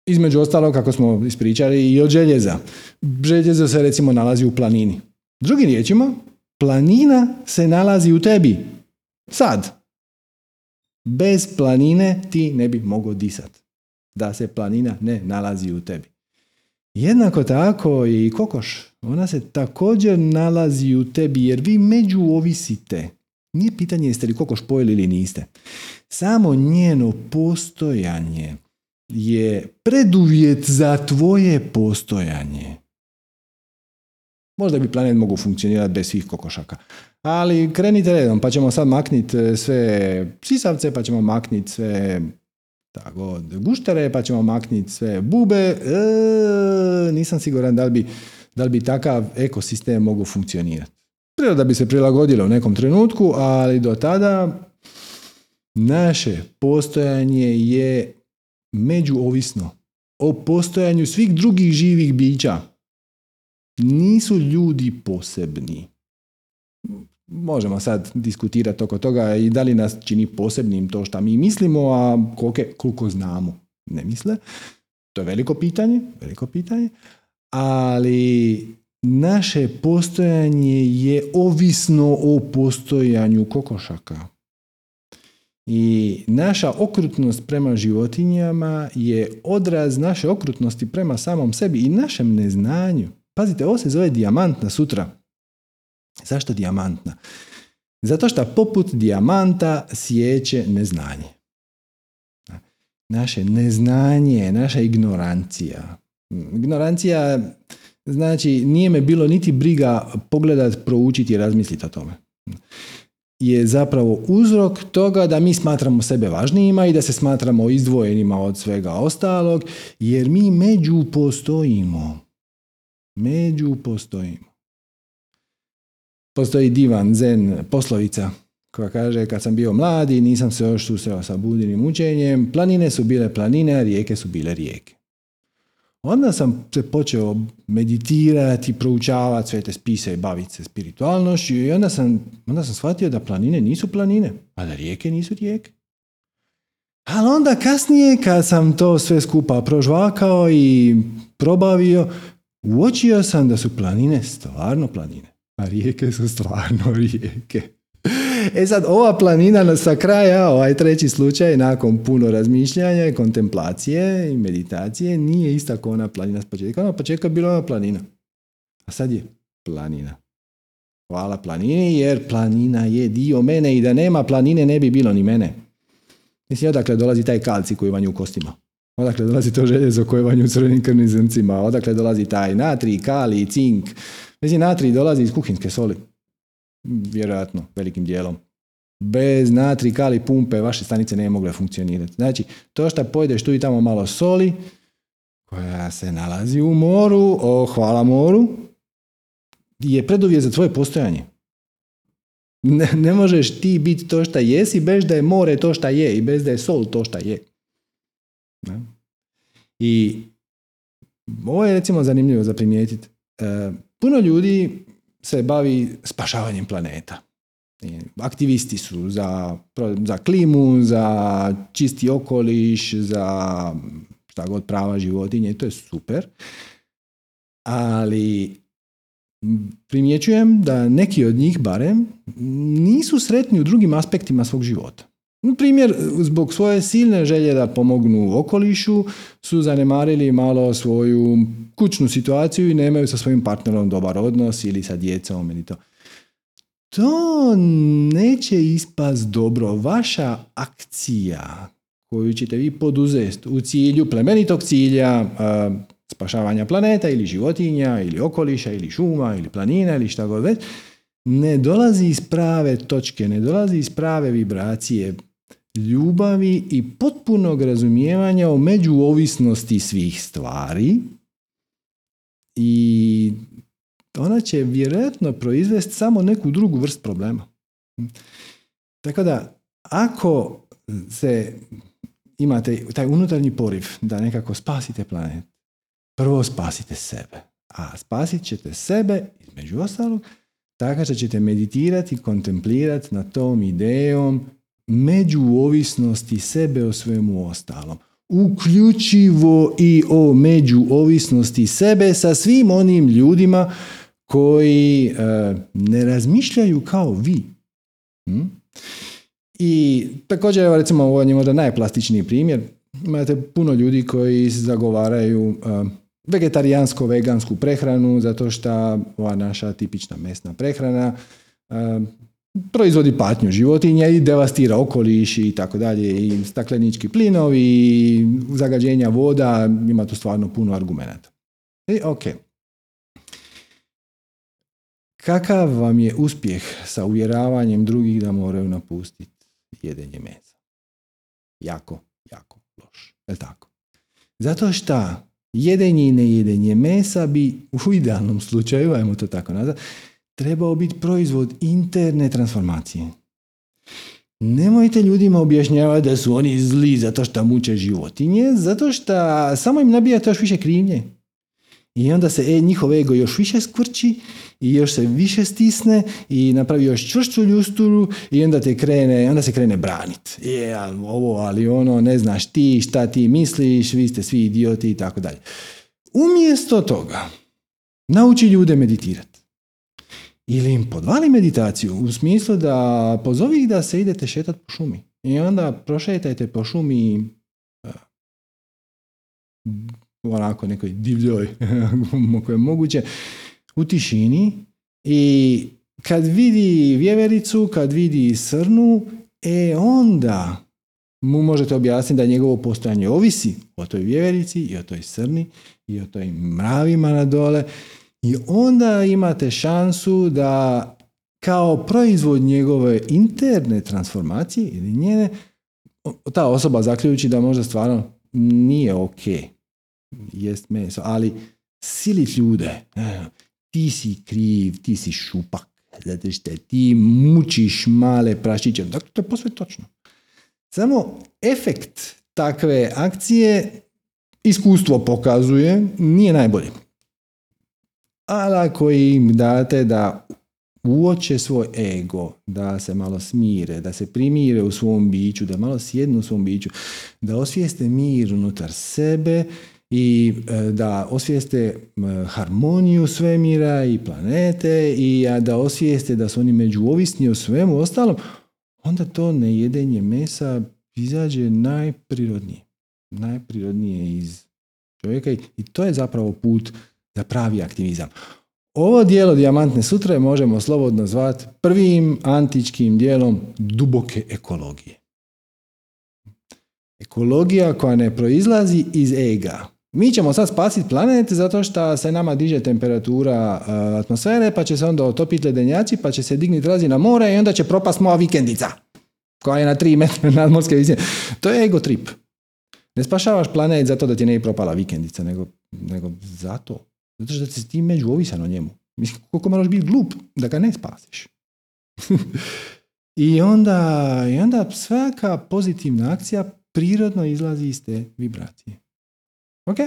Između 0.06 0.40
ostalog, 0.40 0.74
kako 0.74 0.92
smo 0.92 1.26
ispričali, 1.26 1.92
i 1.92 2.00
od 2.00 2.10
željeza. 2.10 2.58
Željezo 3.24 3.68
se 3.68 3.82
recimo 3.82 4.12
nalazi 4.12 4.44
u 4.44 4.54
planini. 4.54 5.00
Drugim 5.40 5.66
riječima, 5.66 6.14
planina 6.60 7.34
se 7.46 7.68
nalazi 7.68 8.12
u 8.12 8.20
tebi. 8.20 8.56
Sad. 9.30 9.82
Bez 11.08 11.56
planine 11.56 12.22
ti 12.30 12.52
ne 12.52 12.68
bi 12.68 12.80
mogao 12.80 13.14
disati. 13.14 13.60
Da 14.14 14.34
se 14.34 14.48
planina 14.48 14.96
ne 15.00 15.20
nalazi 15.24 15.72
u 15.72 15.80
tebi. 15.80 16.08
Jednako 16.94 17.44
tako 17.44 18.06
i 18.06 18.30
kokoš. 18.36 18.86
Ona 19.02 19.26
se 19.26 19.40
također 19.40 20.18
nalazi 20.18 20.94
u 20.94 21.12
tebi 21.12 21.46
jer 21.46 21.60
vi 21.60 21.78
među 21.78 22.20
ovisite. 22.20 23.08
Nije 23.52 23.76
pitanje 23.76 24.08
jeste 24.08 24.26
li 24.26 24.34
kokoš 24.34 24.66
pojeli 24.66 24.92
ili 24.92 25.06
niste. 25.06 25.46
Samo 26.08 26.54
njeno 26.54 27.12
postojanje 27.30 28.56
je 29.08 29.66
preduvjet 29.82 30.70
za 30.70 30.96
tvoje 31.06 31.72
postojanje. 31.72 32.76
Možda 34.58 34.78
bi 34.78 34.92
planet 34.92 35.16
mogao 35.16 35.36
funkcionirati 35.36 35.92
bez 35.92 36.06
svih 36.06 36.26
kokošaka. 36.26 36.76
Ali 37.22 37.72
krenite 37.72 38.12
redom, 38.12 38.40
pa 38.40 38.50
ćemo 38.50 38.70
sad 38.70 38.88
makniti 38.88 39.36
e, 39.36 39.56
sve 39.56 40.32
sisavce, 40.42 40.94
pa 40.94 41.02
ćemo 41.02 41.20
makniti 41.20 41.70
sve 41.70 42.20
tako, 42.92 43.40
guštere, 43.60 44.12
pa 44.12 44.22
ćemo 44.22 44.42
makniti 44.42 44.90
sve 44.90 45.20
bube. 45.20 45.56
E, 45.56 47.12
nisam 47.12 47.40
siguran 47.40 47.76
da 47.76 47.84
li 47.84 47.90
bi, 47.90 48.06
da 48.54 48.64
li 48.64 48.70
bi 48.70 48.80
takav 48.80 49.24
ekosistem 49.36 50.02
mogao 50.02 50.24
funkcionirati 50.24 51.01
da 51.36 51.64
bi 51.64 51.74
se 51.74 51.88
prilagodila 51.88 52.44
u 52.44 52.48
nekom 52.48 52.74
trenutku, 52.74 53.32
ali 53.36 53.80
do 53.80 53.94
tada 53.94 54.60
naše 55.74 56.42
postojanje 56.58 57.56
je 57.56 58.14
međuovisno 58.72 59.70
o 60.18 60.32
postojanju 60.32 61.06
svih 61.06 61.34
drugih 61.34 61.72
živih 61.72 62.14
bića. 62.14 62.60
Nisu 63.78 64.38
ljudi 64.38 64.92
posebni. 65.04 65.88
možemo 67.26 67.80
sad 67.80 68.10
diskutirati 68.14 68.84
oko 68.84 68.98
toga 68.98 69.36
i 69.36 69.50
da 69.50 69.62
li 69.62 69.74
nas 69.74 69.96
čini 70.04 70.26
posebnim 70.26 70.88
to 70.88 71.04
što 71.04 71.20
mi 71.20 71.36
mislimo, 71.36 71.92
a 71.92 72.34
koliko, 72.36 72.62
koliko 72.76 73.10
znamo 73.10 73.60
ne 73.86 74.04
misle. 74.04 74.36
To 75.12 75.20
je 75.20 75.24
veliko 75.24 75.54
pitanje, 75.54 76.00
veliko 76.20 76.46
pitanje, 76.46 76.88
ali 77.50 78.81
naše 79.02 79.68
postojanje 79.82 80.86
je 80.86 81.24
ovisno 81.34 82.18
o 82.20 82.40
postojanju 82.52 83.44
kokošaka. 83.44 84.28
I 85.66 86.24
naša 86.26 86.70
okrutnost 86.70 87.46
prema 87.46 87.76
životinjama 87.76 88.88
je 88.94 89.40
odraz 89.44 89.98
naše 89.98 90.28
okrutnosti 90.28 90.92
prema 90.92 91.18
samom 91.18 91.52
sebi 91.52 91.80
i 91.80 91.88
našem 91.88 92.34
neznanju. 92.34 93.08
Pazite, 93.34 93.66
ovo 93.66 93.78
se 93.78 93.90
zove 93.90 94.10
dijamantna 94.10 94.70
sutra. 94.70 95.10
Zašto 96.24 96.52
dijamantna? 96.52 97.16
Zato 98.02 98.28
što 98.28 98.44
poput 98.44 98.94
dijamanta 98.94 99.86
sjeće 99.92 100.66
neznanje. 100.66 101.28
Naše 103.08 103.44
neznanje, 103.44 104.52
naša 104.52 104.80
ignorancija. 104.80 105.98
Ignorancija 106.54 107.38
znači 108.06 108.64
nije 108.64 108.90
me 108.90 109.00
bilo 109.00 109.26
niti 109.26 109.52
briga 109.52 110.12
pogledat, 110.30 110.84
proučiti 110.84 111.32
i 111.32 111.36
razmisliti 111.36 111.86
o 111.86 111.88
tome 111.88 112.12
je 113.42 113.66
zapravo 113.66 114.20
uzrok 114.28 114.84
toga 114.92 115.26
da 115.26 115.40
mi 115.40 115.54
smatramo 115.54 116.02
sebe 116.02 116.28
važnijima 116.28 116.86
i 116.86 116.92
da 116.92 117.02
se 117.02 117.12
smatramo 117.12 117.70
izdvojenima 117.70 118.40
od 118.40 118.58
svega 118.58 118.92
ostalog, 118.92 119.64
jer 119.98 120.28
mi 120.28 120.50
među 120.50 121.04
postojimo. 121.12 122.18
Među 123.16 123.76
postojimo. 123.84 124.52
Postoji 126.34 126.70
divan 126.70 127.14
zen 127.14 127.58
poslovica 127.70 128.30
koja 128.74 128.88
kaže 128.88 129.26
kad 129.26 129.42
sam 129.42 129.56
bio 129.56 129.72
mladi 129.72 130.20
nisam 130.20 130.50
se 130.50 130.64
još 130.64 130.86
susreo 130.86 131.22
sa 131.22 131.36
budinim 131.36 131.86
učenjem, 131.86 132.52
planine 132.52 132.90
su 132.90 133.04
bile 133.04 133.34
planine, 133.34 133.74
a 133.74 133.82
rijeke 133.82 134.16
su 134.16 134.28
bile 134.28 134.54
rijeke. 134.54 134.94
Onda 136.02 136.32
sam 136.32 136.64
se 136.74 136.90
počeo 136.90 137.36
meditirati, 137.66 138.72
proučavati 138.72 139.48
sve 139.48 139.60
te 139.60 139.72
spise 139.72 140.12
i 140.12 140.16
baviti 140.16 140.54
se 140.54 140.64
spiritualnošću 140.64 141.54
i 141.54 141.72
onda 141.72 141.88
sam, 141.88 142.24
onda 142.46 142.64
sam 142.64 142.74
shvatio 142.74 143.10
da 143.10 143.20
planine 143.20 143.60
nisu 143.60 143.92
planine, 143.92 144.32
a 144.54 144.66
da 144.66 144.74
rijeke 144.74 145.10
nisu 145.10 145.34
rijeke. 145.34 145.72
Ali 147.04 147.28
onda 147.28 147.54
kasnije 147.54 148.16
kad 148.24 148.46
sam 148.46 148.76
to 148.76 148.98
sve 148.98 149.20
skupa 149.20 149.62
prožvakao 149.62 150.50
i 150.50 150.96
probavio, 151.36 152.08
uočio 152.62 153.22
sam 153.22 153.48
da 153.48 153.56
su 153.56 153.76
planine 153.76 154.22
stvarno 154.22 154.86
planine, 154.86 155.28
a 155.56 155.64
rijeke 155.64 156.12
su 156.12 156.28
stvarno 156.28 156.92
rijeke. 157.12 157.62
E 158.54 158.66
sad, 158.66 158.84
ova 158.86 159.18
planina 159.18 159.76
sa 159.76 159.96
kraja, 159.96 160.48
ovaj 160.48 160.74
treći 160.74 161.08
slučaj, 161.08 161.56
nakon 161.56 161.98
puno 161.98 162.30
razmišljanja, 162.30 163.14
kontemplacije 163.14 164.32
i 164.32 164.36
meditacije, 164.36 165.18
nije 165.18 165.54
ista 165.54 165.76
kao 165.76 165.92
ona 165.92 166.08
planina 166.08 166.42
s 166.42 166.44
početka. 166.44 166.80
Ona 166.80 166.92
početka 166.92 167.28
bila 167.28 167.52
ona 167.52 167.66
planina. 167.66 168.00
A 168.86 168.92
sad 168.92 169.12
je 169.12 169.22
planina. 169.64 170.16
Hvala 171.08 171.36
planini, 171.36 171.98
jer 171.98 172.28
planina 172.28 172.84
je 172.84 173.08
dio 173.08 173.42
mene 173.42 173.76
i 173.76 173.80
da 173.80 173.92
nema 173.92 174.22
planine 174.22 174.66
ne 174.66 174.80
bi 174.80 174.90
bilo 174.90 175.12
ni 175.12 175.22
mene. 175.22 175.54
Mislim, 176.48 176.68
odakle 176.68 176.96
dolazi 176.96 177.22
taj 177.22 177.38
kalci 177.38 177.74
koji 177.74 177.90
vanju 177.90 178.10
u 178.10 178.14
kostima? 178.14 178.52
Odakle 178.96 179.26
dolazi 179.26 179.52
to 179.52 179.66
željezo 179.66 180.04
koje 180.04 180.22
vanju 180.22 180.44
u 180.44 180.48
crvenim 180.48 180.82
krvnim 180.82 181.08
zrncima? 181.08 181.60
Odakle 181.60 181.94
dolazi 181.94 182.24
taj 182.24 182.54
natrij, 182.54 182.98
kali, 182.98 183.46
cink? 183.46 183.84
Mislim, 184.40 184.60
natrij 184.60 184.92
dolazi 184.92 185.22
iz 185.22 185.32
kuhinske 185.32 185.70
soli 185.70 186.11
vjerojatno 186.84 187.64
velikim 187.76 188.04
dijelom. 188.04 188.36
Bez 189.00 189.50
natri, 189.50 189.94
kali, 189.94 190.20
pumpe 190.20 190.60
vaše 190.60 190.84
stanice 190.84 191.16
ne 191.16 191.30
mogle 191.30 191.52
funkcionirati. 191.52 192.12
Znači, 192.12 192.44
to 192.72 192.90
što 192.90 193.04
pojedeš 193.04 193.42
tu 193.42 193.54
i 193.54 193.60
tamo 193.60 193.80
malo 193.80 194.06
soli, 194.06 194.52
koja 195.44 195.90
se 195.90 196.12
nalazi 196.12 196.60
u 196.60 196.74
moru, 196.74 197.38
o 197.40 197.66
hvala 197.74 198.02
moru, 198.02 198.48
je 199.78 200.06
preduvjet 200.06 200.42
za 200.42 200.50
tvoje 200.50 200.74
postojanje. 200.74 201.24
Ne, 202.62 202.88
ne 202.94 203.14
možeš 203.14 203.60
ti 203.60 203.78
biti 203.78 204.08
to 204.08 204.24
što 204.24 204.38
jesi 204.38 204.80
bez 204.80 205.04
da 205.04 205.14
je 205.14 205.22
more 205.22 205.56
to 205.56 205.74
što 205.74 205.88
je 205.88 206.16
i 206.16 206.22
bez 206.22 206.44
da 206.44 206.50
je 206.50 206.58
sol 206.58 206.84
to 206.84 207.04
što 207.04 207.18
je. 207.18 207.38
I 209.78 210.22
ovo 211.46 211.66
je 211.66 211.74
recimo 211.74 212.04
zanimljivo 212.04 212.44
za 212.44 212.54
primijetiti. 212.54 213.08
E, 213.38 213.72
puno 213.98 214.18
ljudi 214.18 214.84
se 215.24 215.42
bavi 215.42 215.98
spašavanjem 216.04 216.64
planeta. 216.64 217.20
Aktivisti 218.20 218.78
su 218.78 219.10
za, 219.10 219.58
za 220.06 220.18
klimu, 220.18 220.82
za 220.82 221.56
čisti 221.72 222.10
okoliš, 222.10 222.94
za 222.94 223.26
šta 224.26 224.46
god 224.46 224.64
prava 224.64 224.98
životinje 224.98 225.54
to 225.54 225.66
je 225.66 225.70
super. 225.70 226.26
Ali 227.66 228.56
primjećujem 229.86 230.62
da 230.62 230.88
neki 230.88 231.24
od 231.24 231.34
njih 231.34 231.58
barem 231.58 232.06
nisu 232.86 233.20
sretni 233.20 233.60
u 233.60 233.64
drugim 233.64 233.94
aspektima 233.94 234.44
svog 234.44 234.62
života. 234.62 235.11
Primjer, 235.58 235.94
zbog 236.20 236.54
svoje 236.54 236.82
silne 236.82 237.24
želje 237.24 237.54
da 237.54 237.66
pomognu 237.66 238.38
okolišu 238.38 239.04
su 239.42 239.62
zanemarili 239.62 240.32
malo 240.32 240.74
svoju 240.74 241.36
kućnu 241.74 242.08
situaciju 242.08 242.70
i 242.70 242.74
nemaju 242.74 243.06
sa 243.06 243.16
svojim 243.16 243.44
partnerom 243.44 243.88
dobar 243.88 244.18
odnos 244.18 244.64
ili 244.64 244.82
sa 244.82 244.96
djecom 244.96 245.50
ili 245.50 245.62
to. 245.62 245.76
To 246.88 247.54
neće 248.12 248.64
ispast 248.64 249.28
dobro. 249.28 249.76
Vaša 249.76 250.38
akcija 250.54 251.68
koju 252.10 252.32
ćete 252.32 252.56
vi 252.56 252.70
poduzeti 252.70 253.48
u 253.48 253.60
cilju 253.60 254.10
plemenitog 254.10 254.62
cilja 254.62 255.24
spašavanja 256.12 256.66
planeta 256.66 257.08
ili 257.08 257.26
životinja 257.26 258.02
ili 258.02 258.20
okoliša 258.20 258.72
ili 258.72 258.90
šuma 258.90 259.36
ili 259.36 259.48
planina 259.48 259.96
ili 259.96 260.08
šta 260.08 260.26
god 260.26 260.42
već, 260.42 260.58
ne 261.24 261.58
dolazi 261.58 262.06
iz 262.06 262.20
prave 262.20 262.76
točke, 262.76 263.28
ne 263.28 263.40
dolazi 263.40 263.78
iz 263.78 263.90
prave 263.90 264.30
vibracije 264.30 265.14
ljubavi 265.76 266.64
i 266.70 266.90
potpunog 266.98 267.62
razumijevanja 267.62 268.48
o 268.48 268.58
međuovisnosti 268.58 269.80
svih 269.80 270.22
stvari 270.22 271.00
i 272.56 273.32
ona 274.18 274.40
će 274.40 274.62
vjerojatno 274.62 275.32
proizvesti 275.32 275.94
samo 275.94 276.22
neku 276.22 276.50
drugu 276.50 276.78
vrst 276.78 277.02
problema. 277.02 277.48
Tako 279.04 279.22
da, 279.22 279.60
ako 279.82 280.60
se 281.10 281.58
imate 282.38 282.86
taj 282.94 283.06
unutarnji 283.06 283.56
poriv 283.56 283.86
da 284.00 284.20
nekako 284.20 284.54
spasite 284.54 285.04
planet, 285.04 285.44
prvo 286.16 286.44
spasite 286.44 286.94
sebe. 286.94 287.40
A 287.68 287.96
spasit 287.96 288.42
ćete 288.42 288.74
sebe, 288.74 289.26
između 289.40 289.80
ostalog, 289.80 290.24
tako 290.80 291.04
što 291.04 291.14
ćete 291.14 291.40
meditirati, 291.40 292.16
kontemplirati 292.16 293.14
na 293.14 293.22
tom 293.22 293.62
idejom 293.62 294.46
međuovisnosti 294.86 296.38
sebe 296.38 296.84
o 296.84 296.92
svemu 296.92 297.48
ostalom. 297.48 297.98
Uključivo 298.28 299.74
i 299.78 300.02
o 300.10 300.34
međuovisnosti 300.34 301.66
sebe 301.66 302.14
sa 302.14 302.34
svim 302.34 302.70
onim 302.70 303.08
ljudima 303.08 303.72
koji 304.26 305.06
e, 305.06 305.12
ne 305.74 306.04
razmišljaju 306.04 306.80
kao 306.80 307.12
vi. 307.12 307.42
Hm? 308.30 308.42
I 309.58 310.06
također, 310.26 310.64
evo 310.64 310.76
recimo, 310.76 311.04
ovo 311.04 311.22
je 311.22 311.34
možda 311.34 311.52
najplastičniji 311.52 312.22
primjer. 312.22 312.60
Imate 313.04 313.42
puno 313.42 313.72
ljudi 313.72 314.06
koji 314.06 314.50
zagovaraju 314.50 315.48
uh, 315.48 315.56
vegetarijansko-vegansku 316.26 317.56
prehranu 317.56 318.20
zato 318.20 318.50
što 318.50 318.98
ova 319.16 319.36
naša 319.36 319.72
tipična 319.72 320.16
mesna 320.16 320.54
prehrana 320.54 321.16
proizvodi 322.72 323.18
patnju 323.18 323.50
životinja 323.50 324.08
i 324.08 324.20
devastira 324.20 324.76
okoliš 324.76 325.38
i 325.38 325.54
tako 325.54 325.78
dalje 325.78 326.26
i 326.26 326.44
staklenički 326.44 327.08
plinovi 327.08 327.60
i 327.60 328.26
zagađenja 328.48 329.08
voda, 329.08 329.68
ima 329.88 330.06
tu 330.06 330.14
stvarno 330.14 330.52
puno 330.52 330.74
argumenata. 330.74 331.30
I 331.86 331.94
e, 331.94 332.04
ok. 332.04 332.22
Kakav 335.24 335.80
vam 335.80 335.98
je 335.98 336.14
uspjeh 336.14 336.62
sa 336.84 337.04
uvjeravanjem 337.04 337.84
drugih 337.84 338.20
da 338.20 338.32
moraju 338.32 338.68
napustiti 338.68 339.46
jedenje 339.82 340.18
mesa? 340.18 340.56
Jako, 341.60 342.00
jako 342.30 342.60
loš. 342.78 343.14
Je 343.26 343.36
tako? 343.36 343.68
Zato 344.38 344.72
što 344.72 345.10
jedenje 345.52 346.08
i 346.08 346.12
nejedenje 346.12 346.74
mesa 346.74 347.26
bi 347.26 347.60
u 347.86 347.92
idealnom 347.92 348.40
slučaju, 348.40 348.92
ajmo 348.92 349.14
to 349.14 349.26
tako 349.26 349.52
nazvati, 349.52 349.80
trebao 350.42 350.74
biti 350.74 351.00
proizvod 351.00 351.54
interne 351.60 352.30
transformacije. 352.30 353.06
Nemojte 354.40 355.02
ljudima 355.02 355.40
objašnjavati 355.40 356.08
da 356.08 356.16
su 356.16 356.34
oni 356.34 356.60
zli 356.60 356.96
zato 356.96 357.24
što 357.24 357.44
muče 357.44 357.76
životinje, 357.76 358.52
zato 358.56 358.92
što 358.92 359.12
samo 359.56 359.80
im 359.80 359.90
nabijate 359.90 360.30
još 360.30 360.40
više 360.40 360.56
krivnje. 360.56 361.02
i 361.94 362.12
onda 362.12 362.30
se 362.30 362.56
e, 362.56 362.60
njihov 362.60 362.92
ego 362.92 363.14
još 363.14 363.38
više 363.38 363.60
skvrči 363.60 364.14
i 364.60 364.74
još 364.74 364.92
se 364.92 365.06
više 365.06 365.44
stisne 365.44 366.02
i 366.28 366.52
napravi 366.52 366.84
još 366.84 367.10
čvršću 367.10 367.44
ljusturu 367.44 368.08
i 368.30 368.44
onda 368.44 368.60
te 368.60 368.76
krene, 368.76 369.30
onda 369.30 369.42
se 369.42 369.52
krene 369.52 369.76
branit. 369.76 370.38
Je, 370.42 370.76
ovo, 370.86 371.36
ali 371.36 371.68
ono, 371.68 372.00
ne 372.00 372.18
znaš 372.18 372.46
ti, 372.46 372.80
šta 372.80 373.06
ti 373.06 373.28
misliš, 373.28 373.92
vi 373.92 374.08
ste 374.08 374.22
svi 374.22 374.44
idioti 374.44 374.90
i 374.90 374.96
tako 374.96 375.20
dalje. 375.20 375.38
Umjesto 376.12 376.80
toga, 376.80 377.30
nauči 378.08 378.46
ljude 378.46 378.76
meditirati. 378.76 379.31
Ili 380.46 380.72
im 380.72 380.90
podvali 380.90 381.30
meditaciju 381.30 381.96
u 381.96 382.12
smislu 382.12 382.56
da 382.56 383.20
pozovi 383.24 383.62
ih 383.62 383.68
da 383.68 383.82
se 383.82 384.00
idete 384.00 384.26
šetati 384.26 384.58
po 384.58 384.72
šumi. 384.72 385.02
I 385.22 385.38
onda 385.38 385.72
prošetajte 385.86 386.46
po 386.46 386.64
šumi 386.64 387.30
onako 390.22 390.66
nekoj 390.66 390.90
divljoj 390.90 391.48
ako 392.42 392.52
je 392.52 392.58
moguće 392.58 393.02
u 393.76 393.84
tišini 393.84 394.52
i 395.04 395.64
kad 396.02 396.26
vidi 396.26 396.96
vjevericu, 396.96 397.70
kad 397.74 397.92
vidi 397.92 398.36
srnu, 398.36 399.06
e 399.42 399.76
onda 399.76 400.64
mu 401.22 401.42
možete 401.42 401.74
objasniti 401.74 402.16
da 402.16 402.26
njegovo 402.26 402.56
postojanje 402.56 403.08
ovisi 403.08 403.54
o 403.76 403.86
toj 403.86 404.00
vjeverici 404.00 404.60
i 404.60 404.76
o 404.76 404.82
toj 404.82 405.02
srni 405.02 405.50
i 405.86 406.00
o 406.00 406.06
toj 406.06 406.26
mravima 406.32 407.10
na 407.10 407.24
dole 407.24 407.64
i 408.22 408.36
onda 408.46 409.04
imate 409.04 409.50
šansu 409.50 410.30
da 410.30 410.96
kao 411.40 411.86
proizvod 411.86 412.42
njegove 412.42 413.00
interne 413.08 413.80
transformacije 413.80 414.68
ili 414.68 414.92
njene 414.92 415.28
ta 416.32 416.46
osoba 416.46 416.82
zaključi 416.82 417.28
da 417.28 417.40
možda 417.40 417.64
stvarno 417.64 418.02
nije 418.32 418.94
ok 418.94 419.20
jest 420.32 420.70
meso, 420.70 421.00
ali 421.04 421.32
silit 421.84 422.36
ljude, 422.36 422.80
ti 423.70 423.90
si 423.90 424.22
kriv, 424.24 424.82
ti 424.82 424.96
si 424.96 425.12
šupak, 425.12 425.66
zato 426.04 426.30
što 426.30 426.50
ti 426.66 426.94
mučiš 426.94 427.84
male 427.86 428.42
prašiće. 428.42 428.84
Dakle, 428.84 429.08
to 429.12 429.22
je 429.22 429.28
posve 429.28 429.50
točno. 429.50 429.84
Samo 430.74 431.18
efekt 431.42 432.16
takve 432.34 432.90
akcije 432.94 433.82
iskustvo 434.44 435.04
pokazuje, 435.04 435.88
nije 435.98 436.32
najbolji. 436.32 436.68
Ali 438.32 438.56
ako 438.56 438.90
im 438.90 439.36
date 439.36 439.84
da 439.84 440.26
uoče 440.84 441.38
svoj 441.38 441.66
ego, 441.76 442.32
da 442.46 442.78
se 442.78 442.94
malo 442.94 443.20
smire, 443.20 443.80
da 443.80 443.92
se 443.92 444.12
primire 444.12 444.62
u 444.62 444.70
svom 444.70 445.10
biću, 445.10 445.46
da 445.46 445.56
malo 445.56 445.78
sjednu 445.78 446.18
u 446.18 446.22
svom 446.22 446.44
biću, 446.44 446.70
da 447.20 447.36
osvijeste 447.36 447.88
mir 447.88 448.34
unutar 448.34 448.72
sebe 448.72 449.44
i 449.90 450.34
e, 450.48 450.72
da 450.72 451.08
osvijeste 451.10 451.76
harmoniju 452.26 453.06
svemira 453.06 453.84
i 453.84 453.98
planete 453.98 454.94
i 454.98 455.26
da 455.40 455.56
osvijeste 455.56 456.16
da 456.16 456.28
su 456.28 456.40
oni 456.40 456.52
međuovisni 456.52 457.28
o 457.28 457.34
svemu 457.34 457.78
ostalom, 457.78 458.16
onda 458.84 459.04
to 459.04 459.32
nejedenje 459.32 460.02
mesa 460.02 460.62
izađe 460.94 461.50
najprirodnije. 461.50 462.60
Najprirodnije 463.10 464.18
iz 464.18 464.44
čovjeka 465.00 465.30
i 465.56 465.62
to 465.72 465.84
je 465.84 465.92
zapravo 465.92 466.32
put 466.32 466.72
za 467.16 467.24
pravi 467.24 467.62
aktivizam. 467.62 468.08
Ovo 468.74 469.04
dijelo 469.04 469.34
Dijamantne 469.34 469.82
sutre 469.82 470.18
možemo 470.18 470.60
slobodno 470.60 471.06
zvati 471.06 471.44
prvim 471.60 472.18
antičkim 472.22 472.98
dijelom 472.98 473.40
duboke 473.58 474.24
ekologije. 474.30 474.96
Ekologija 477.00 477.72
koja 477.72 477.96
ne 477.96 478.16
proizlazi 478.16 478.84
iz 478.92 479.12
ega. 479.12 479.66
Mi 479.94 480.12
ćemo 480.12 480.32
sad 480.32 480.48
spasiti 480.48 480.88
planet 480.88 481.32
zato 481.32 481.62
što 481.62 481.96
se 481.96 482.12
nama 482.12 482.34
diže 482.34 482.60
temperatura 482.60 483.60
uh, 483.60 484.00
atmosfere, 484.00 484.50
pa 484.50 484.64
će 484.64 484.76
se 484.76 484.86
onda 484.86 485.04
otopiti 485.04 485.46
ledenjaci, 485.46 485.96
pa 485.96 486.10
će 486.10 486.22
se 486.22 486.36
dignuti 486.36 486.68
razina 486.68 486.98
more 486.98 487.34
i 487.34 487.36
onda 487.36 487.52
će 487.52 487.64
propast 487.64 488.00
moja 488.00 488.16
vikendica 488.16 488.70
koja 489.42 489.58
je 489.58 489.66
na 489.66 489.74
3 489.74 489.96
metra 489.96 490.30
nadmorske 490.42 490.76
visine. 490.76 490.98
To 491.40 491.50
je 491.50 491.64
ego 491.64 491.80
trip. 491.80 492.08
Ne 492.96 493.04
spašavaš 493.04 493.52
planet 493.52 493.86
zato 493.86 494.06
da 494.06 494.16
ti 494.16 494.26
ne 494.26 494.32
je 494.32 494.42
propala 494.42 494.72
vikendica, 494.72 495.24
nego, 495.24 495.46
nego 495.72 496.10
zato 496.22 496.78
zato 497.22 497.34
što 497.34 497.46
si 497.46 497.68
ti 497.68 497.82
među 497.82 498.10
ovisan 498.10 498.42
o 498.42 498.46
njemu. 498.46 498.70
Mislim, 498.96 499.22
koliko 499.30 499.48
moraš 499.48 499.68
biti 499.68 499.86
glup 499.86 500.14
da 500.36 500.48
ga 500.48 500.58
ne 500.58 500.72
spasiš. 500.72 501.28
I 503.16 503.40
onda, 503.40 504.26
I 504.30 504.38
onda 504.38 504.70
svaka 504.70 505.38
pozitivna 505.38 506.12
akcija 506.12 506.44
prirodno 506.72 507.24
izlazi 507.24 507.66
iz 507.66 507.84
te 507.84 508.04
vibracije. 508.16 508.76
Ok? 509.66 509.78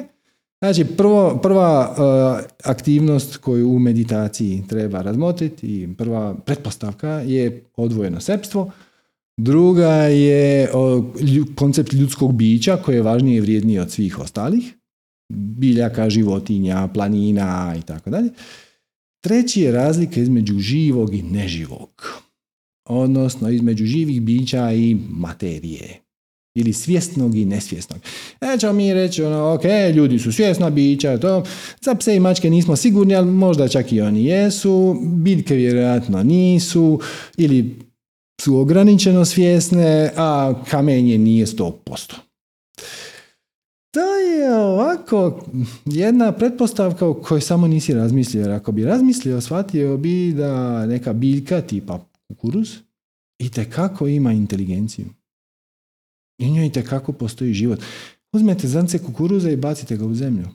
Znači, 0.62 0.86
prvo, 0.98 1.40
prva 1.44 1.92
uh, 1.92 2.46
aktivnost 2.64 3.38
koju 3.38 3.70
u 3.70 3.80
meditaciji 3.80 4.64
treba 4.70 5.02
razmotriti 5.02 5.68
i 5.68 5.96
prva 5.98 6.36
pretpostavka 6.36 7.10
je 7.10 7.64
odvojeno 7.76 8.20
sepstvo. 8.20 8.72
Druga 9.38 9.94
je 9.94 10.70
koncept 11.56 11.94
ljudskog 11.94 12.34
bića 12.34 12.78
koje 12.78 12.96
je 12.96 13.02
važnije 13.02 13.38
i 13.38 13.42
vrijednije 13.42 13.82
od 13.82 13.92
svih 13.92 14.20
ostalih 14.20 14.74
biljaka, 15.34 16.10
životinja, 16.10 16.88
planina 16.94 17.76
i 17.80 17.82
tako 17.82 18.10
dalje. 18.10 18.30
Treći 19.24 19.62
je 19.62 19.72
razlika 19.72 20.20
između 20.20 20.60
živog 20.60 21.14
i 21.14 21.22
neživog. 21.22 22.22
Odnosno 22.90 23.50
između 23.50 23.86
živih 23.86 24.22
bića 24.22 24.72
i 24.72 24.98
materije. 25.10 26.00
Ili 26.56 26.74
svjesnog 26.74 27.36
i 27.36 27.46
nesvjesnog. 27.46 28.00
E 28.42 28.58
ćemo 28.60 28.74
mi 28.74 28.94
reći, 28.94 29.24
ono, 29.24 29.54
ok, 29.54 29.64
ljudi 29.96 30.20
su 30.20 30.32
svjesna 30.32 30.70
bića, 30.70 31.18
to, 31.18 31.44
za 31.82 31.96
pse 31.96 32.16
i 32.16 32.20
mačke 32.20 32.50
nismo 32.50 32.76
sigurni, 32.76 33.16
ali 33.16 33.32
možda 33.32 33.68
čak 33.68 33.94
i 33.94 34.02
oni 34.02 34.26
jesu, 34.26 34.96
biljke 35.02 35.56
vjerojatno 35.56 36.24
nisu, 36.24 37.00
ili 37.38 37.76
su 38.42 38.58
ograničeno 38.58 39.26
svjesne, 39.26 40.12
a 40.16 40.54
kamenje 40.70 41.18
nije 41.18 41.46
100%. 41.46 42.14
To 43.96 44.16
je 44.16 44.56
ovako 44.56 45.46
jedna 45.86 46.32
pretpostavka 46.32 47.08
o 47.08 47.14
kojoj 47.14 47.42
samo 47.42 47.68
nisi 47.68 47.94
razmislio. 47.94 48.42
Jer 48.42 48.52
ako 48.52 48.72
bi 48.72 48.86
razmislio, 48.86 49.42
shvatio 49.42 49.98
bi 49.98 50.34
da 50.34 50.86
neka 50.86 51.14
biljka 51.14 51.62
tipa 51.62 52.06
kukuruz 52.28 52.70
i 53.40 53.50
kako 53.70 54.08
ima 54.08 54.32
inteligenciju. 54.32 55.06
I 56.40 56.52
njoj 56.52 56.72
kako 56.90 57.14
postoji 57.14 57.54
život. 57.54 57.80
Uzmete 58.34 58.68
zance 58.68 59.00
kukuruza 59.00 59.52
i 59.52 59.58
bacite 59.58 59.98
ga 59.98 60.06
u 60.06 60.14
zemlju. 60.14 60.48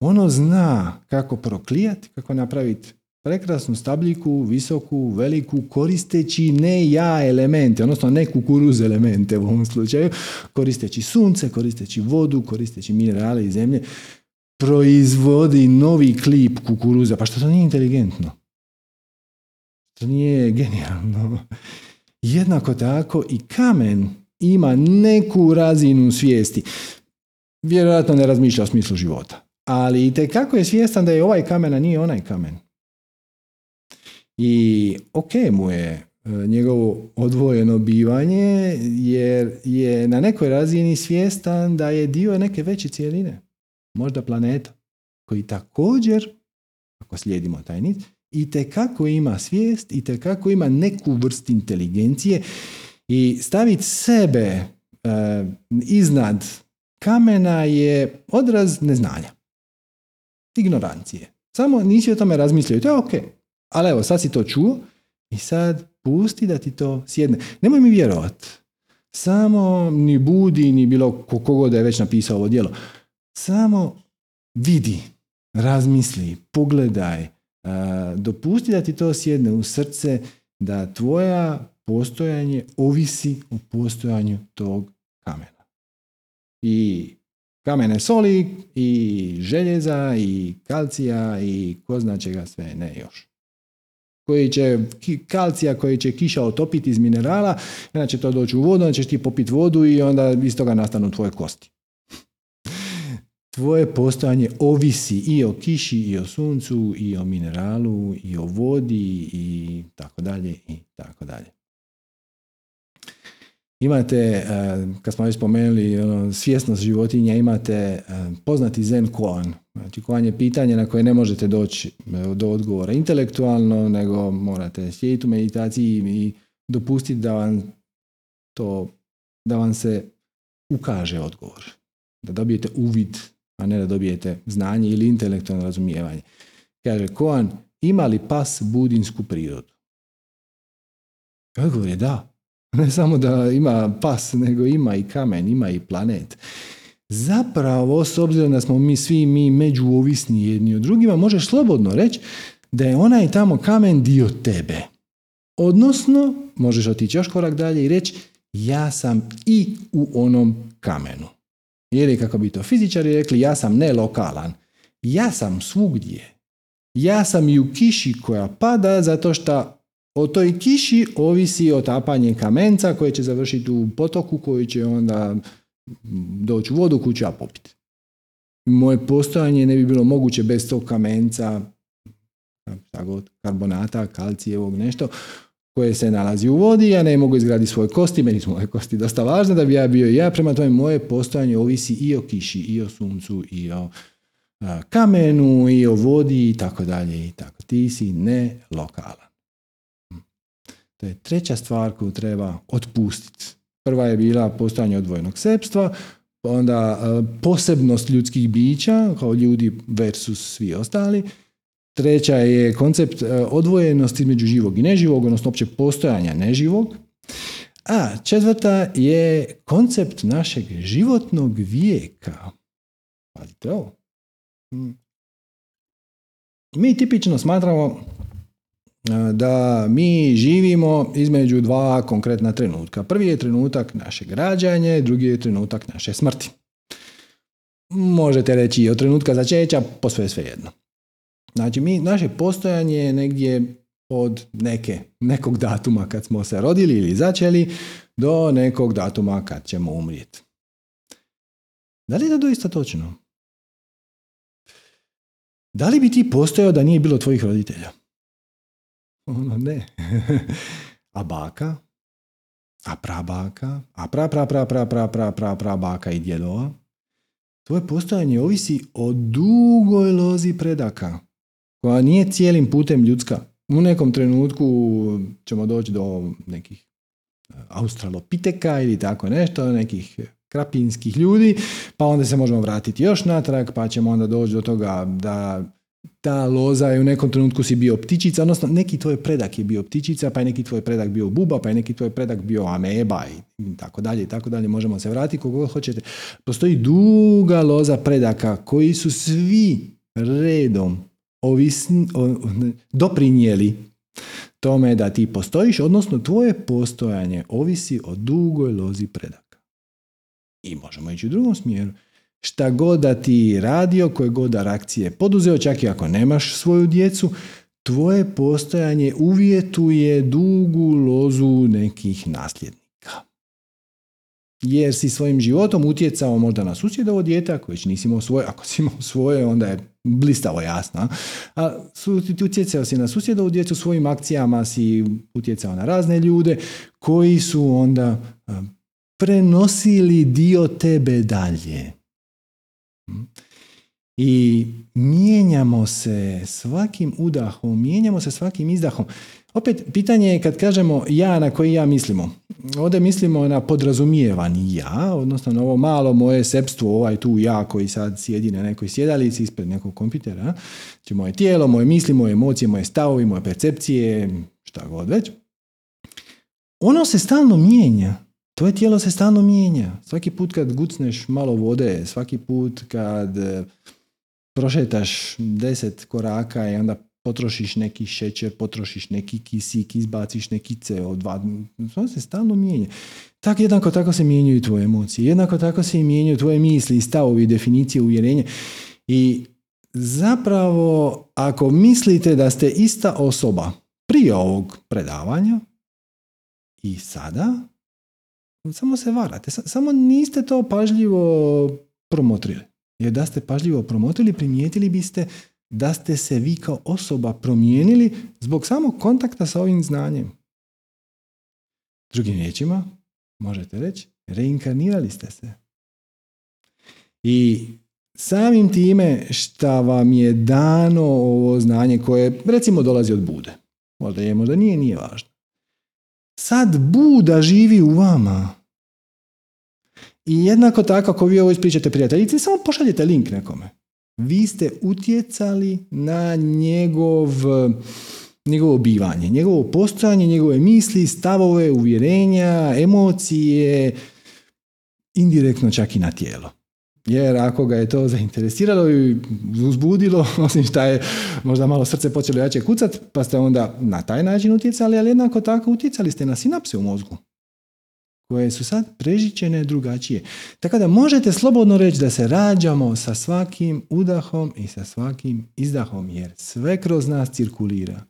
Ono 0.00 0.28
zna 0.28 1.00
kako 1.06 1.36
proklijati, 1.36 2.08
kako 2.08 2.34
napraviti 2.34 2.94
prekrasnu 3.26 3.74
stabljiku, 3.74 4.42
visoku, 4.42 5.10
veliku, 5.10 5.62
koristeći 5.68 6.52
ne 6.52 6.90
ja 6.90 7.28
elemente, 7.28 7.82
odnosno 7.82 8.10
ne 8.10 8.26
kukuruz 8.26 8.80
elemente 8.80 9.38
u 9.38 9.42
ovom 9.42 9.66
slučaju, 9.66 10.10
koristeći 10.52 11.02
sunce, 11.02 11.48
koristeći 11.48 12.00
vodu, 12.00 12.42
koristeći 12.42 12.92
minerale 12.92 13.44
i 13.44 13.50
zemlje, 13.50 13.82
proizvodi 14.58 15.68
novi 15.68 16.16
klip 16.16 16.58
kukuruza. 16.66 17.16
Pa 17.16 17.26
što 17.26 17.40
to 17.40 17.48
nije 17.48 17.64
inteligentno? 17.64 18.30
To 19.98 20.06
nije 20.06 20.50
genijalno. 20.50 21.38
Jednako 22.22 22.74
tako 22.74 23.24
i 23.30 23.38
kamen 23.38 24.08
ima 24.40 24.76
neku 24.76 25.54
razinu 25.54 26.12
svijesti. 26.12 26.62
Vjerojatno 27.62 28.14
ne 28.14 28.26
razmišlja 28.26 28.64
o 28.64 28.66
smislu 28.66 28.96
života. 28.96 29.44
Ali 29.64 30.06
i 30.06 30.28
kako 30.32 30.56
je 30.56 30.64
svjestan 30.64 31.04
da 31.04 31.12
je 31.12 31.24
ovaj 31.24 31.44
kamen, 31.44 31.74
a 31.74 31.78
nije 31.78 32.00
onaj 32.00 32.20
kamen. 32.20 32.65
I 34.38 34.96
ok 35.12 35.32
mu 35.50 35.70
je 35.70 36.06
e, 36.24 36.30
njegovo 36.46 37.10
odvojeno 37.16 37.78
bivanje 37.78 38.78
jer 38.82 39.50
je 39.64 40.08
na 40.08 40.20
nekoj 40.20 40.48
razini 40.48 40.96
svjestan 40.96 41.76
da 41.76 41.90
je 41.90 42.06
dio 42.06 42.38
neke 42.38 42.62
veće 42.62 42.88
cijeline, 42.88 43.40
možda 43.94 44.22
planeta, 44.22 44.72
koji 45.28 45.42
također, 45.42 46.28
ako 47.00 47.16
slijedimo 47.16 47.62
taj 47.62 47.80
nit, 47.80 47.98
i 48.30 48.70
kako 48.70 49.06
ima 49.06 49.38
svijest 49.38 49.92
i 49.92 50.18
kako 50.22 50.50
ima 50.50 50.68
neku 50.68 51.12
vrst 51.12 51.50
inteligencije 51.50 52.42
i 53.08 53.38
staviti 53.42 53.82
sebe 53.82 54.40
e, 54.40 54.66
iznad 55.82 56.44
kamena 57.02 57.64
je 57.64 58.24
odraz 58.28 58.82
neznanja, 58.82 59.30
ignorancije. 60.58 61.32
Samo 61.56 61.82
nisi 61.82 62.12
o 62.12 62.14
tome 62.14 62.36
razmislio 62.36 62.76
i 62.76 62.80
to 62.80 62.88
je 62.88 62.94
ok. 62.94 63.10
Ali 63.68 63.90
evo, 63.90 64.02
sad 64.02 64.20
si 64.20 64.32
to 64.32 64.44
čuo 64.44 64.78
i 65.30 65.38
sad 65.38 65.88
pusti 66.02 66.46
da 66.46 66.58
ti 66.58 66.70
to 66.70 67.02
sjedne. 67.06 67.38
Nemoj 67.60 67.80
mi 67.80 67.90
vjerovat. 67.90 68.46
Samo 69.14 69.90
ni 69.90 70.18
budi, 70.18 70.72
ni 70.72 70.86
bilo 70.86 71.22
kogod 71.22 71.70
da 71.70 71.76
je 71.76 71.82
već 71.82 71.98
napisao 71.98 72.36
ovo 72.36 72.48
djelo. 72.48 72.72
Samo 73.38 74.02
vidi, 74.54 75.02
razmisli, 75.54 76.36
pogledaj, 76.50 77.28
dopusti 78.16 78.72
da 78.72 78.82
ti 78.82 78.96
to 78.96 79.14
sjedne 79.14 79.52
u 79.52 79.62
srce, 79.62 80.22
da 80.60 80.94
tvoja 80.94 81.72
postojanje 81.84 82.64
ovisi 82.76 83.42
o 83.50 83.58
postojanju 83.70 84.38
tog 84.54 84.92
kamena. 85.24 85.64
I 86.62 87.10
kamene 87.64 88.00
soli 88.00 88.46
i 88.74 89.36
željeza 89.40 90.14
i 90.18 90.54
kalcija 90.66 91.40
i 91.40 91.76
ko 91.86 92.00
zna 92.00 92.18
čega 92.18 92.46
sve 92.46 92.74
ne 92.74 92.98
još. 93.00 93.28
Koji 94.26 94.48
će, 94.48 94.78
kalcija 95.28 95.78
koji 95.78 95.96
će 95.96 96.12
kiša 96.12 96.42
otopiti 96.42 96.90
iz 96.90 96.98
minerala, 96.98 97.58
onda 97.94 98.06
će 98.06 98.18
to 98.18 98.30
doći 98.30 98.56
u 98.56 98.62
vodu, 98.62 98.84
onda 98.84 98.92
ćeš 98.92 99.06
ti 99.06 99.18
popiti 99.18 99.52
vodu 99.52 99.84
i 99.84 100.02
onda 100.02 100.32
iz 100.42 100.56
toga 100.56 100.74
nastanu 100.74 101.10
tvoje 101.10 101.30
kosti. 101.30 101.70
Tvoje 103.54 103.94
postojanje 103.94 104.48
ovisi 104.58 105.18
i 105.18 105.44
o 105.44 105.52
kiši, 105.52 105.98
i 105.98 106.18
o 106.18 106.24
suncu, 106.24 106.94
i 106.96 107.16
o 107.16 107.24
mineralu, 107.24 108.14
i 108.22 108.36
o 108.36 108.44
vodi, 108.44 109.30
i 109.32 109.84
tako 109.94 110.22
dalje, 110.22 110.54
i 110.68 110.76
tako 110.96 111.24
dalje. 111.24 111.55
Imate, 113.86 114.16
eh, 114.16 114.44
kad 115.02 115.14
smo 115.14 115.24
već 115.24 115.36
spomenuli 115.36 116.00
ono, 116.00 116.32
svjesnost 116.32 116.82
životinja, 116.82 117.34
imate 117.34 117.72
eh, 117.72 118.02
poznati 118.44 118.84
zen 118.84 119.06
koan. 119.06 119.54
Znači, 119.74 120.02
koan 120.02 120.24
je 120.24 120.38
pitanje 120.38 120.76
na 120.76 120.86
koje 120.86 121.02
ne 121.02 121.14
možete 121.14 121.46
doći 121.46 121.88
eh, 121.88 122.34
do 122.34 122.50
odgovora 122.50 122.92
intelektualno, 122.92 123.88
nego 123.88 124.30
morate 124.30 124.92
sjediti 124.92 125.26
u 125.26 125.30
meditaciji 125.30 126.02
i 126.06 126.34
dopustiti 126.68 127.20
da 127.20 127.32
vam 127.34 127.72
to, 128.56 128.88
da 129.48 129.56
vam 129.56 129.74
se 129.74 130.04
ukaže 130.72 131.20
odgovor. 131.20 131.64
Da 132.26 132.32
dobijete 132.32 132.68
uvid, 132.76 133.16
a 133.62 133.66
ne 133.66 133.78
da 133.78 133.86
dobijete 133.86 134.38
znanje 134.46 134.88
ili 134.88 135.08
intelektualno 135.08 135.64
razumijevanje. 135.64 136.20
Kaže, 136.86 137.08
koan, 137.08 137.50
ima 137.80 138.06
li 138.06 138.18
pas 138.28 138.62
budinsku 138.62 139.22
prirodu? 139.22 139.72
Odgovor 141.58 141.88
je 141.88 141.96
da. 141.96 142.35
Ne 142.78 142.90
samo 142.90 143.18
da 143.18 143.50
ima 143.52 143.98
pas, 144.00 144.32
nego 144.32 144.66
ima 144.66 144.96
i 144.96 145.02
kamen, 145.02 145.48
ima 145.48 145.70
i 145.70 145.80
planet. 145.80 146.38
Zapravo, 147.08 148.04
s 148.04 148.18
obzirom 148.18 148.52
da 148.52 148.60
smo 148.60 148.78
mi 148.78 148.96
svi 148.96 149.26
mi 149.26 149.50
međuovisni 149.50 150.48
jedni 150.48 150.74
od 150.74 150.82
drugima, 150.82 151.16
možeš 151.16 151.46
slobodno 151.46 151.94
reći 151.94 152.20
da 152.72 152.84
je 152.84 152.96
onaj 152.96 153.30
tamo 153.30 153.56
kamen 153.56 154.02
dio 154.02 154.28
tebe. 154.28 154.80
Odnosno, 155.56 156.34
možeš 156.56 156.86
otići 156.86 157.16
još 157.16 157.28
korak 157.28 157.54
dalje 157.54 157.84
i 157.84 157.88
reći 157.88 158.14
ja 158.52 158.90
sam 158.90 159.28
i 159.46 159.76
u 159.92 160.24
onom 160.24 160.70
kamenu. 160.80 161.26
Ili 161.90 162.18
kako 162.18 162.38
bi 162.38 162.50
to 162.50 162.62
fizičari 162.62 163.14
rekli, 163.14 163.40
ja 163.40 163.54
sam 163.54 163.76
ne 163.76 163.92
lokalan. 163.92 164.52
Ja 165.02 165.30
sam 165.30 165.60
svugdje. 165.60 166.32
Ja 166.94 167.24
sam 167.24 167.48
i 167.48 167.58
u 167.58 167.72
kiši 167.74 168.14
koja 168.22 168.48
pada 168.48 169.02
zato 169.02 169.34
što 169.34 169.75
o 170.16 170.26
toj 170.26 170.58
kiši 170.58 171.06
ovisi 171.16 171.72
otapanje 171.72 172.34
kamenca 172.34 172.94
koje 172.94 173.10
će 173.10 173.22
završiti 173.22 173.70
u 173.70 173.88
potoku 173.96 174.38
koji 174.38 174.66
će 174.66 174.84
onda 174.84 175.36
doći 176.40 176.72
u 176.72 176.76
vodu 176.76 176.98
koju 176.98 177.12
ću 177.12 177.24
ja 177.24 177.30
popiti. 177.30 177.74
Moje 178.68 179.06
postojanje 179.06 179.66
ne 179.66 179.76
bi 179.76 179.86
bilo 179.86 180.04
moguće 180.04 180.42
bez 180.42 180.68
tog 180.68 180.84
kamenca, 180.84 181.60
karbonata, 183.42 184.06
kalcijevog, 184.06 184.76
nešto, 184.76 185.08
koje 185.74 185.94
se 185.94 186.10
nalazi 186.10 186.48
u 186.48 186.56
vodi, 186.56 186.90
ja 186.90 187.02
ne 187.02 187.16
mogu 187.16 187.36
izgraditi 187.36 187.70
svoje 187.70 187.88
kosti, 187.88 188.22
meni 188.22 188.40
su 188.40 188.50
moje 188.50 188.66
kosti 188.66 188.96
dosta 188.96 189.22
važne 189.22 189.54
da 189.54 189.64
bi 189.64 189.74
ja 189.74 189.88
bio 189.88 190.10
ja, 190.10 190.30
prema 190.30 190.54
tome 190.54 190.68
moje 190.68 190.98
postojanje 190.98 191.58
ovisi 191.58 191.94
i 191.94 192.16
o 192.16 192.22
kiši, 192.22 192.60
i 192.60 192.80
o 192.80 192.88
suncu, 192.88 193.44
i 193.50 193.72
o 193.72 193.90
kamenu, 194.88 195.68
i 195.68 195.86
o 195.86 195.94
vodi, 195.94 196.50
i 196.50 196.56
tako 196.56 196.84
dalje, 196.84 197.28
i 197.28 197.32
tako. 197.32 197.62
Ti 197.62 197.90
si 197.90 198.12
ne 198.12 198.60
lokalan. 198.70 199.25
To 200.96 201.06
je 201.06 201.14
treća 201.14 201.56
stvar 201.56 201.92
koju 201.92 202.10
treba 202.10 202.58
otpustiti. 202.68 203.44
Prva 203.84 204.06
je 204.06 204.16
bila 204.16 204.50
postojanje 204.50 204.98
odvojenog 204.98 205.38
sepstva, 205.38 205.94
pa 206.42 206.50
onda 206.50 206.98
e, 207.00 207.40
posebnost 207.42 208.10
ljudskih 208.10 208.48
bića 208.48 209.14
kao 209.18 209.34
ljudi 209.34 209.78
versus 209.86 210.54
svi 210.54 210.74
ostali. 210.74 211.22
Treća 211.96 212.36
je 212.36 212.74
koncept 212.74 213.22
e, 213.22 213.44
odvojenosti 213.50 214.22
između 214.22 214.46
živog 214.46 214.78
i 214.78 214.82
neživog, 214.82 215.24
odnosno 215.24 215.48
opće 215.48 215.66
postojanja 215.66 216.34
neživog. 216.34 216.96
A 217.84 218.16
četvrta 218.24 218.92
je 218.94 219.54
koncept 219.64 220.22
našeg 220.22 220.64
životnog 220.80 221.58
vijeka. 221.58 222.50
Pazite 223.38 223.72
ovo. 223.72 223.92
Hmm. 224.74 224.98
Mi 226.76 226.96
tipično 226.96 227.38
smatramo 227.38 228.00
da 229.32 229.86
mi 229.88 230.36
živimo 230.36 231.12
između 231.16 231.60
dva 231.60 232.02
konkretna 232.02 232.52
trenutka. 232.52 233.02
Prvi 233.02 233.26
je 233.26 233.36
trenutak 233.36 233.94
našeg 233.94 234.32
rađanja, 234.32 235.00
drugi 235.00 235.26
je 235.26 235.40
trenutak 235.40 235.88
naše 235.88 236.12
smrti. 236.12 236.50
Možete 237.90 238.54
reći 238.54 238.82
i 238.82 238.90
od 238.90 238.98
trenutka 238.98 239.34
začeća, 239.34 239.82
posve 240.00 240.28
sve 240.28 240.44
jedno. 240.44 240.70
Znači, 241.54 241.80
mi, 241.80 242.00
naše 242.00 242.28
postojanje 242.28 242.96
je 242.96 243.12
negdje 243.12 243.74
od 244.10 244.46
neke, 244.52 245.00
nekog 245.20 245.58
datuma 245.58 246.08
kad 246.08 246.24
smo 246.24 246.44
se 246.44 246.60
rodili 246.60 246.94
ili 246.94 247.14
začeli 247.14 247.70
do 248.16 248.52
nekog 248.52 248.92
datuma 248.92 249.44
kad 249.44 249.64
ćemo 249.64 249.92
umrijeti. 249.92 250.42
Da 252.10 252.16
li 252.16 252.24
je 252.24 252.30
to 252.30 252.38
doista 252.38 252.68
točno? 252.68 253.14
Da 255.76 255.88
li 255.88 256.00
bi 256.00 256.10
ti 256.10 256.30
postojao 256.30 256.72
da 256.72 256.82
nije 256.82 257.00
bilo 257.00 257.18
tvojih 257.18 257.44
roditelja? 257.44 257.92
Ono 259.26 259.56
ne. 259.58 259.86
a 261.18 261.24
baka? 261.24 261.76
A 262.86 262.96
prabaka? 262.96 263.82
A 263.94 264.08
pra, 264.08 264.28
pra, 264.28 264.46
pra, 264.46 264.66
pra, 264.66 264.86
pra, 264.86 265.08
pra, 265.08 265.32
pra, 265.32 265.56
pra 265.56 265.76
baka 265.76 266.10
i 266.10 266.20
djedova? 266.20 266.70
Tvoje 267.66 267.86
postojanje 267.86 268.40
ovisi 268.40 268.80
o 268.94 269.12
dugoj 269.12 270.12
lozi 270.12 270.58
predaka, 270.58 271.18
koja 271.80 272.02
nije 272.02 272.30
cijelim 272.32 272.70
putem 272.70 273.04
ljudska. 273.04 273.40
U 273.68 273.80
nekom 273.80 274.12
trenutku 274.12 274.66
ćemo 275.44 275.66
doći 275.66 275.92
do 275.92 276.32
nekih 276.46 276.86
e, 277.48 277.54
australopiteka 277.68 278.80
ili 278.80 278.98
tako 278.98 279.28
nešto, 279.28 279.72
nekih 279.72 280.20
krapinskih 280.48 281.16
ljudi, 281.16 281.56
pa 281.96 282.06
onda 282.06 282.24
se 282.24 282.36
možemo 282.36 282.60
vratiti 282.60 283.02
još 283.02 283.24
natrag, 283.24 283.70
pa 283.74 283.88
ćemo 283.88 284.10
onda 284.10 284.26
doći 284.26 284.52
do 284.52 284.60
toga 284.62 285.04
da 285.04 285.64
ta 286.26 286.46
loza 286.46 286.88
je 286.88 287.00
u 287.00 287.04
nekom 287.04 287.30
trenutku 287.30 287.62
si 287.62 287.76
bio 287.76 287.96
ptičica, 287.96 288.42
odnosno 288.42 288.68
neki 288.68 288.98
tvoj 288.98 289.16
predak 289.16 289.58
je 289.58 289.64
bio 289.64 289.82
ptičica, 289.82 290.30
pa 290.30 290.40
je 290.40 290.44
neki 290.44 290.62
tvoj 290.62 290.80
predak 290.80 291.08
bio 291.08 291.30
buba, 291.30 291.58
pa 291.58 291.68
je 291.68 291.74
neki 291.74 291.94
tvoj 291.94 292.10
predak 292.10 292.42
bio 292.42 292.64
ameba 292.64 293.22
i 293.58 293.76
tako 293.76 294.00
dalje 294.00 294.22
i 294.22 294.26
tako 294.26 294.50
dalje. 294.50 294.68
Možemo 294.68 294.98
se 294.98 295.10
vratiti 295.10 295.42
kogo 295.42 295.66
hoćete. 295.66 296.00
Postoji 296.44 296.76
duga 296.76 297.62
loza 297.62 297.96
predaka 297.96 298.56
koji 298.56 298.94
su 298.94 299.10
svi 299.10 299.90
redom 300.14 300.98
ovisni, 301.42 302.08
doprinijeli 302.92 303.76
tome 304.60 304.94
da 304.94 305.10
ti 305.10 305.26
postojiš, 305.26 305.80
odnosno 305.80 306.18
tvoje 306.18 306.54
postojanje 306.54 307.44
ovisi 307.48 308.00
o 308.04 308.14
dugoj 308.14 308.72
lozi 308.72 309.06
predaka. 309.06 309.58
I 310.62 310.74
možemo 310.74 311.10
ići 311.10 311.26
u 311.26 311.30
drugom 311.30 311.54
smjeru 311.54 311.90
šta 312.40 312.70
god 312.70 313.00
da 313.00 313.14
ti 313.14 313.60
radio, 313.60 314.08
koje 314.08 314.30
god 314.30 314.50
da 314.50 314.62
reakcije 314.62 315.10
poduzeo, 315.10 315.58
čak 315.58 315.82
i 315.82 315.88
ako 315.88 316.08
nemaš 316.08 316.54
svoju 316.54 316.86
djecu, 316.86 317.30
tvoje 317.82 318.34
postojanje 318.34 319.12
uvjetuje 319.18 320.22
dugu 320.22 320.94
lozu 320.94 321.68
nekih 321.68 322.28
nasljednika. 322.28 322.86
Jer 324.62 324.94
si 324.94 325.08
svojim 325.08 325.40
životom 325.40 325.84
utjecao 325.84 326.38
možda 326.38 326.64
na 326.64 326.74
susjedovo 326.74 327.22
dijete, 327.22 327.52
ako 327.52 327.72
već 327.72 327.84
nisi 327.84 328.08
imao 328.08 328.20
svoje, 328.20 328.46
ako 328.46 328.64
si 328.64 328.82
imao 328.82 329.00
svoje, 329.00 329.46
onda 329.46 329.66
je 329.66 329.78
blistavo 330.04 330.60
jasno. 330.60 331.08
A 331.56 331.78
utjecao 332.44 332.84
si 332.84 332.98
na 332.98 333.08
susjedovu 333.08 333.50
djecu, 333.50 333.74
svojim 333.74 334.06
akcijama 334.06 334.64
si 334.64 335.04
utjecao 335.34 335.74
na 335.76 335.84
razne 335.84 336.20
ljude 336.20 336.58
koji 336.98 337.40
su 337.40 337.74
onda 337.76 338.20
prenosili 339.18 340.24
dio 340.24 340.68
tebe 340.68 341.22
dalje. 341.22 341.95
I 344.16 344.66
mijenjamo 344.94 345.86
se 345.86 346.42
svakim 346.46 347.12
udahom, 347.18 347.82
mijenjamo 347.82 348.20
se 348.20 348.30
svakim 348.30 348.70
izdahom. 348.70 349.06
Opet, 349.54 349.84
pitanje 349.92 350.28
je 350.28 350.42
kad 350.42 350.56
kažemo 350.56 351.04
ja 351.08 351.38
na 351.38 351.50
koji 351.50 351.72
ja 351.72 351.86
mislimo. 351.86 352.30
Ovdje 352.78 353.00
mislimo 353.00 353.48
na 353.48 353.60
podrazumijevani 353.60 354.74
ja, 354.74 355.14
odnosno 355.14 355.52
na 355.52 355.62
ovo 355.62 355.76
malo 355.76 356.12
moje 356.12 356.44
sepstvo, 356.44 356.96
ovaj 356.96 357.16
tu 357.16 357.38
ja 357.38 357.64
koji 357.64 357.88
sad 357.88 358.20
sjedi 358.20 358.50
na 358.50 358.62
nekoj 358.62 358.88
sjedalici 358.88 359.42
ispred 359.42 359.68
nekog 359.68 359.94
kompitera. 359.94 360.54
Znači 360.94 361.14
moje 361.14 361.32
tijelo, 361.32 361.66
moje 361.66 361.86
misli, 361.86 362.14
moje 362.14 362.32
emocije, 362.32 362.68
moje 362.68 362.84
stavovi, 362.84 363.24
moje 363.24 363.44
percepcije, 363.44 364.30
šta 364.62 364.88
god 364.88 365.08
već. 365.08 365.30
Ono 366.80 367.04
se 367.04 367.18
stalno 367.18 367.56
mijenja. 367.56 368.14
Tvoje 368.54 368.74
tijelo 368.74 368.98
se 368.98 369.10
stalno 369.10 369.42
mijenja. 369.42 369.92
Svaki 370.04 370.30
put 370.30 370.52
kad 370.52 370.74
gucneš 370.74 371.28
malo 371.28 371.52
vode, 371.52 372.06
svaki 372.06 372.38
put 372.38 372.84
kad 372.88 373.36
prošetaš 374.56 375.34
deset 375.38 376.04
koraka 376.04 376.70
i 376.70 376.76
onda 376.76 376.96
potrošiš 377.24 377.76
neki 377.76 378.06
šećer, 378.06 378.56
potrošiš 378.56 379.10
neki 379.10 379.38
kisik, 379.38 379.96
izbaciš 379.96 380.50
neki 380.50 380.74
CO2, 380.74 381.64
to 381.94 382.08
se 382.08 382.20
stalno 382.20 382.54
mijenja. 382.54 382.86
Tako 383.40 383.62
jednako 383.62 383.90
tako 383.90 384.12
se 384.12 384.24
mijenjaju 384.24 384.62
tvoje 384.62 384.84
emocije, 384.84 385.28
jednako 385.28 385.58
tako 385.58 385.82
se 385.82 386.00
i 386.00 386.04
mijenjaju 386.04 386.36
tvoje 386.36 386.58
misli, 386.58 387.00
stavovi, 387.00 387.46
definicije, 387.46 388.02
uvjerenje. 388.02 388.44
I 389.06 389.46
zapravo, 389.92 391.24
ako 391.34 391.70
mislite 391.70 392.34
da 392.34 392.50
ste 392.50 392.70
ista 392.70 393.12
osoba 393.12 393.72
prije 394.06 394.34
ovog 394.34 394.78
predavanja 394.88 395.60
i 396.82 396.98
sada, 396.98 397.54
samo 398.72 398.96
se 398.96 399.10
varate. 399.10 399.50
Samo 399.50 399.92
niste 399.92 400.42
to 400.42 400.68
pažljivo 400.68 401.68
promotrili. 402.10 402.75
Jer 402.98 403.12
da 403.12 403.26
ste 403.26 403.40
pažljivo 403.40 403.82
promotrili, 403.82 404.32
primijetili 404.32 404.88
biste 404.88 405.26
da 405.70 405.94
ste 405.94 406.16
se 406.16 406.38
vi 406.38 406.56
kao 406.56 406.80
osoba 406.84 407.32
promijenili 407.32 408.16
zbog 408.40 408.66
samog 408.66 409.00
kontakta 409.00 409.46
sa 409.46 409.60
ovim 409.60 409.82
znanjem. 409.82 410.32
Drugim 412.12 412.34
riječima, 412.34 412.84
možete 413.38 413.78
reći, 413.78 414.08
reinkarnirali 414.26 415.10
ste 415.10 415.30
se. 415.30 415.52
I 417.22 417.66
samim 418.14 418.72
time 418.72 419.26
šta 419.30 419.80
vam 419.80 420.12
je 420.12 420.32
dano 420.32 421.02
ovo 421.02 421.60
znanje 421.60 421.98
koje 421.98 422.42
recimo 422.44 422.82
dolazi 422.82 423.12
od 423.12 423.20
Bude. 423.20 423.52
Možda 423.98 424.22
je, 424.22 424.34
možda 424.34 424.56
nije, 424.56 424.76
nije 424.76 424.96
važno. 424.96 425.28
Sad 426.40 426.78
Buda 426.78 427.42
živi 427.42 427.80
u 427.82 427.90
vama. 427.90 428.54
I 430.26 430.44
jednako 430.44 430.82
tako 430.82 431.10
ako 431.10 431.26
vi 431.26 431.40
ovo 431.40 431.50
ispričate 431.50 431.90
prijateljici, 431.90 432.38
samo 432.38 432.56
pošaljete 432.64 433.04
link 433.04 433.30
nekome. 433.30 433.70
Vi 434.16 434.46
ste 434.46 434.70
utjecali 434.82 435.78
na 435.90 436.36
njegov, 436.36 437.28
njegovo 438.46 438.78
bivanje, 438.78 439.28
njegovo 439.28 439.70
postojanje, 439.70 440.26
njegove 440.26 440.58
misli, 440.58 441.06
stavove, 441.06 441.70
uvjerenja, 441.70 442.74
emocije, 442.78 443.94
indirektno 445.14 445.70
čak 445.70 445.96
i 445.96 445.98
na 445.98 446.10
tijelo. 446.10 446.50
Jer 447.06 447.36
ako 447.36 447.66
ga 447.66 447.76
je 447.76 447.88
to 447.88 448.08
zainteresiralo 448.08 448.90
i 448.90 449.16
uzbudilo, 449.68 450.26
osim 450.46 450.64
šta 450.64 450.84
je 450.84 451.02
možda 451.44 451.66
malo 451.66 451.84
srce 451.84 452.12
počelo 452.12 452.38
jače 452.38 452.60
kucat, 452.60 453.00
pa 453.12 453.24
ste 453.24 453.38
onda 453.38 453.74
na 453.80 454.02
taj 454.02 454.22
način 454.22 454.52
utjecali, 454.52 454.98
ali 454.98 455.10
jednako 455.10 455.40
tako 455.40 455.70
utjecali 455.70 456.10
ste 456.10 456.26
na 456.26 456.36
sinapse 456.36 456.78
u 456.78 456.82
mozgu 456.82 457.16
koje 458.28 458.50
su 458.50 458.64
sad 458.64 458.96
prežičene 458.98 459.64
drugačije. 459.64 460.22
Tako 460.60 460.78
da 460.78 460.88
možete 460.88 461.32
slobodno 461.32 461.78
reći 461.78 462.00
da 462.00 462.10
se 462.10 462.28
rađamo 462.28 462.96
sa 462.96 463.14
svakim 463.14 463.82
udahom 463.90 464.52
i 464.56 464.66
sa 464.66 464.84
svakim 464.84 465.48
izdahom, 465.56 466.10
jer 466.10 466.32
sve 466.36 466.80
kroz 466.80 467.08
nas 467.08 467.30
cirkulira. 467.30 468.00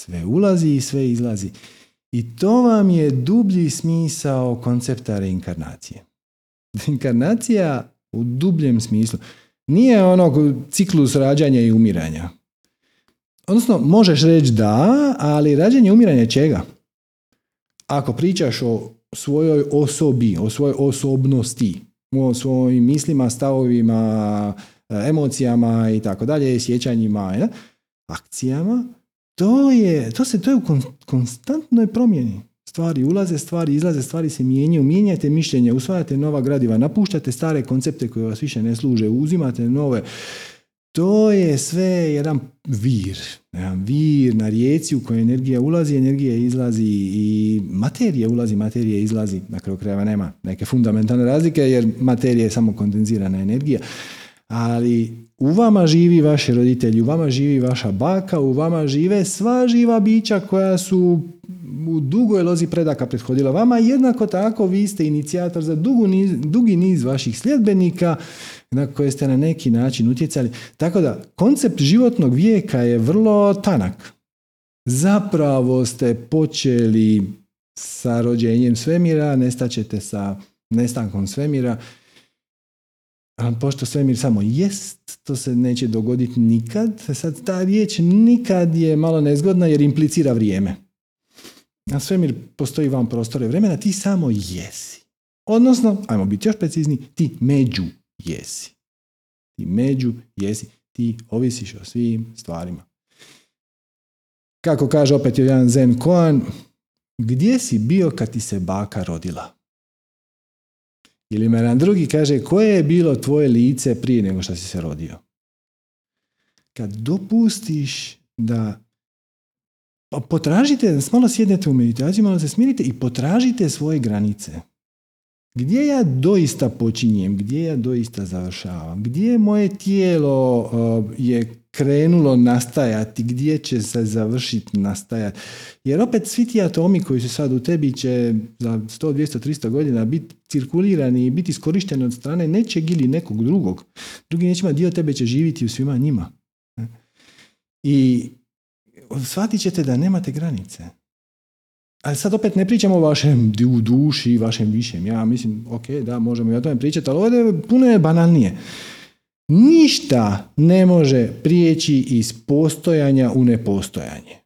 Sve 0.00 0.24
ulazi 0.24 0.68
i 0.68 0.80
sve 0.80 1.10
izlazi. 1.10 1.50
I 2.12 2.36
to 2.36 2.62
vam 2.62 2.90
je 2.90 3.10
dublji 3.10 3.70
smisao 3.70 4.60
koncepta 4.64 5.18
reinkarnacije. 5.18 6.04
Reinkarnacija 6.86 7.92
u 8.12 8.24
dubljem 8.24 8.80
smislu 8.80 9.18
nije 9.66 10.04
ono 10.04 10.54
ciklus 10.70 11.14
rađanja 11.14 11.60
i 11.60 11.72
umiranja. 11.72 12.28
Odnosno, 13.46 13.78
možeš 13.78 14.22
reći 14.22 14.52
da, 14.52 15.14
ali 15.18 15.56
rađanje 15.56 15.88
i 15.88 15.92
umiranje 15.92 16.30
čega? 16.30 16.62
Ako 17.86 18.12
pričaš 18.12 18.62
o 18.62 18.90
svojoj 19.14 19.64
osobi, 19.72 20.36
o 20.40 20.50
svojoj 20.50 20.74
osobnosti, 20.78 21.80
o 22.16 22.34
svojim 22.34 22.84
mislima, 22.84 23.30
stavovima, 23.30 24.54
emocijama 24.88 25.90
i 25.90 26.00
tako 26.00 26.26
dalje, 26.26 26.60
sjećanjima, 26.60 27.48
akcijama, 28.06 28.84
to 29.34 29.70
je, 29.70 30.10
to 30.10 30.24
se 30.24 30.40
to 30.40 30.50
je 30.50 30.56
u 30.56 30.62
konstantnoj 31.06 31.86
promjeni. 31.86 32.40
Stvari 32.68 33.04
ulaze, 33.04 33.38
stvari 33.38 33.74
izlaze, 33.74 34.02
stvari 34.02 34.30
se 34.30 34.44
mijenjaju, 34.44 34.82
mijenjate 34.82 35.30
mišljenje, 35.30 35.72
usvajate 35.72 36.16
nova 36.16 36.40
gradiva, 36.40 36.78
napuštate 36.78 37.32
stare 37.32 37.62
koncepte 37.62 38.08
koje 38.08 38.26
vas 38.26 38.42
više 38.42 38.62
ne 38.62 38.76
služe, 38.76 39.08
uzimate 39.08 39.68
nove. 39.68 40.02
To 40.94 41.32
je 41.32 41.58
sve 41.58 42.14
jedan 42.14 42.40
vir, 42.66 43.18
jedan 43.52 43.84
vir 43.84 44.34
na 44.34 44.48
rijeci 44.48 44.96
u 44.96 45.00
kojoj 45.00 45.22
energija 45.22 45.60
ulazi, 45.60 45.96
energija 45.96 46.36
izlazi 46.36 46.84
i 47.14 47.60
materija 47.70 48.28
ulazi, 48.28 48.56
materija 48.56 48.98
izlazi. 48.98 49.40
Na 49.48 49.58
kraju 49.58 49.78
krajeva 49.78 50.04
nema 50.04 50.32
neke 50.42 50.64
fundamentalne 50.64 51.24
razlike 51.24 51.60
jer 51.60 51.88
materija 52.00 52.44
je 52.44 52.50
samo 52.50 52.72
kondenzirana 52.72 53.38
energija. 53.38 53.80
Ali 54.48 55.28
u 55.38 55.46
vama 55.46 55.86
živi 55.86 56.20
vaši 56.20 56.54
roditelji, 56.54 57.00
u 57.00 57.04
vama 57.04 57.30
živi 57.30 57.60
vaša 57.60 57.92
baka, 57.92 58.40
u 58.40 58.52
vama 58.52 58.86
žive 58.86 59.24
sva 59.24 59.68
živa 59.68 60.00
bića 60.00 60.40
koja 60.40 60.78
su 60.78 61.20
u 61.88 62.00
dugoj 62.00 62.42
lozi 62.42 62.66
predaka 62.66 63.06
prethodila 63.06 63.50
vama. 63.50 63.78
Jednako 63.78 64.26
tako 64.26 64.66
vi 64.66 64.86
ste 64.86 65.06
inicijator 65.06 65.62
za 65.62 65.74
dugu 65.74 66.06
niz, 66.06 66.30
dugi 66.44 66.76
niz 66.76 67.04
vaših 67.04 67.38
sljedbenika 67.38 68.16
na 68.74 68.86
koje 68.86 69.10
ste 69.10 69.28
na 69.28 69.36
neki 69.36 69.70
način 69.70 70.08
utjecali. 70.08 70.50
Tako 70.76 71.00
da, 71.00 71.22
koncept 71.34 71.80
životnog 71.80 72.34
vijeka 72.34 72.78
je 72.78 72.98
vrlo 72.98 73.54
tanak. 73.54 74.12
Zapravo 74.88 75.86
ste 75.86 76.14
počeli 76.14 77.32
sa 77.78 78.20
rođenjem 78.20 78.76
svemira, 78.76 79.36
nestaćete 79.36 80.00
sa 80.00 80.36
nestankom 80.70 81.26
svemira. 81.26 81.78
A 83.40 83.52
pošto 83.60 83.86
svemir 83.86 84.18
samo 84.18 84.42
jest, 84.42 85.20
to 85.24 85.36
se 85.36 85.56
neće 85.56 85.86
dogoditi 85.86 86.40
nikad. 86.40 87.02
Sad 87.14 87.44
ta 87.44 87.62
riječ 87.62 87.98
nikad 87.98 88.74
je 88.74 88.96
malo 88.96 89.20
nezgodna 89.20 89.66
jer 89.66 89.80
implicira 89.80 90.32
vrijeme. 90.32 90.76
A 91.92 92.00
svemir 92.00 92.34
postoji 92.56 92.88
vam 92.88 93.08
prostore 93.08 93.48
vremena, 93.48 93.76
ti 93.76 93.92
samo 93.92 94.30
jesi. 94.30 95.00
Odnosno, 95.46 96.02
ajmo 96.08 96.24
biti 96.24 96.48
još 96.48 96.56
precizni, 96.58 96.96
ti 97.14 97.30
među 97.40 97.82
jesi. 98.18 98.74
Ti 99.56 99.66
među 99.66 100.12
jesi, 100.36 100.66
ti 100.92 101.16
ovisiš 101.30 101.74
o 101.74 101.84
svim 101.84 102.34
stvarima. 102.36 102.84
Kako 104.64 104.88
kaže 104.88 105.14
opet 105.14 105.38
jedan 105.38 105.68
Zen 105.68 105.98
Koan, 105.98 106.42
gdje 107.18 107.58
si 107.58 107.78
bio 107.78 108.10
kad 108.10 108.32
ti 108.32 108.40
se 108.40 108.60
baka 108.60 109.02
rodila? 109.02 109.54
Ili 111.30 111.44
jedan 111.44 111.78
drugi 111.78 112.06
kaže, 112.06 112.42
koje 112.42 112.76
je 112.76 112.82
bilo 112.82 113.14
tvoje 113.14 113.48
lice 113.48 114.00
prije 114.00 114.22
nego 114.22 114.42
što 114.42 114.56
si 114.56 114.64
se 114.64 114.80
rodio? 114.80 115.18
Kad 116.72 116.92
dopustiš 116.92 118.18
da 118.36 118.80
pa 120.08 120.20
potražite, 120.20 120.98
malo 121.12 121.28
sjednete 121.28 121.70
u 121.70 121.74
meditaciju, 121.74 122.24
malo 122.24 122.38
se 122.38 122.48
smirite 122.48 122.82
i 122.82 122.92
potražite 122.92 123.70
svoje 123.70 123.98
granice. 123.98 124.52
Gdje 125.54 125.86
ja 125.86 126.02
doista 126.02 126.68
počinjem, 126.68 127.36
gdje 127.36 127.62
ja 127.62 127.76
doista 127.76 128.24
završavam, 128.24 129.02
gdje 129.02 129.38
moje 129.38 129.68
tijelo 129.68 130.60
uh, 130.60 131.04
je 131.18 131.54
krenulo 131.70 132.36
nastajati, 132.36 133.22
gdje 133.22 133.58
će 133.58 133.82
se 133.82 134.04
završiti 134.04 134.78
nastajati. 134.78 135.40
Jer 135.84 136.00
opet 136.00 136.26
svi 136.26 136.46
ti 136.46 136.62
atomi 136.62 137.00
koji 137.00 137.20
su 137.20 137.28
sad 137.28 137.52
u 137.52 137.60
tebi 137.60 137.92
će 137.92 138.34
za 138.58 138.70
100, 138.70 139.12
200, 139.12 139.48
300 139.48 139.68
godina 139.68 140.04
biti 140.04 140.34
cirkulirani 140.48 141.26
i 141.26 141.30
biti 141.30 141.50
iskorišteni 141.50 142.04
od 142.04 142.14
strane 142.14 142.48
nečeg 142.48 142.90
ili 142.90 143.08
nekog 143.08 143.44
drugog. 143.44 143.84
Drugi 144.30 144.46
nećima 144.46 144.72
dio 144.72 144.90
tebe 144.90 145.12
će 145.12 145.26
živiti 145.26 145.64
u 145.64 145.68
svima 145.68 145.98
njima. 145.98 146.32
I 147.82 148.30
shvatit 149.24 149.60
ćete 149.60 149.82
da 149.82 149.96
nemate 149.96 150.32
granice. 150.32 150.84
Ali 152.04 152.16
sad 152.16 152.34
opet 152.34 152.56
ne 152.56 152.66
pričamo 152.66 152.96
o 152.96 153.00
vašem 153.00 153.52
u 153.68 153.80
duši, 153.80 154.38
vašem 154.38 154.70
višem. 154.70 155.06
Ja 155.06 155.24
mislim, 155.24 155.66
ok, 155.70 155.88
da, 155.88 156.18
možemo 156.18 156.52
i 156.52 156.56
o 156.56 156.60
tome 156.60 156.78
pričati, 156.78 157.10
ali 157.10 157.18
ovdje 157.18 157.62
puno 157.68 157.86
je 157.86 157.98
banalnije. 157.98 158.56
Ništa 159.48 160.52
ne 160.56 160.86
može 160.86 161.28
prijeći 161.42 161.98
iz 161.98 162.32
postojanja 162.46 163.30
u 163.34 163.44
nepostojanje. 163.44 164.36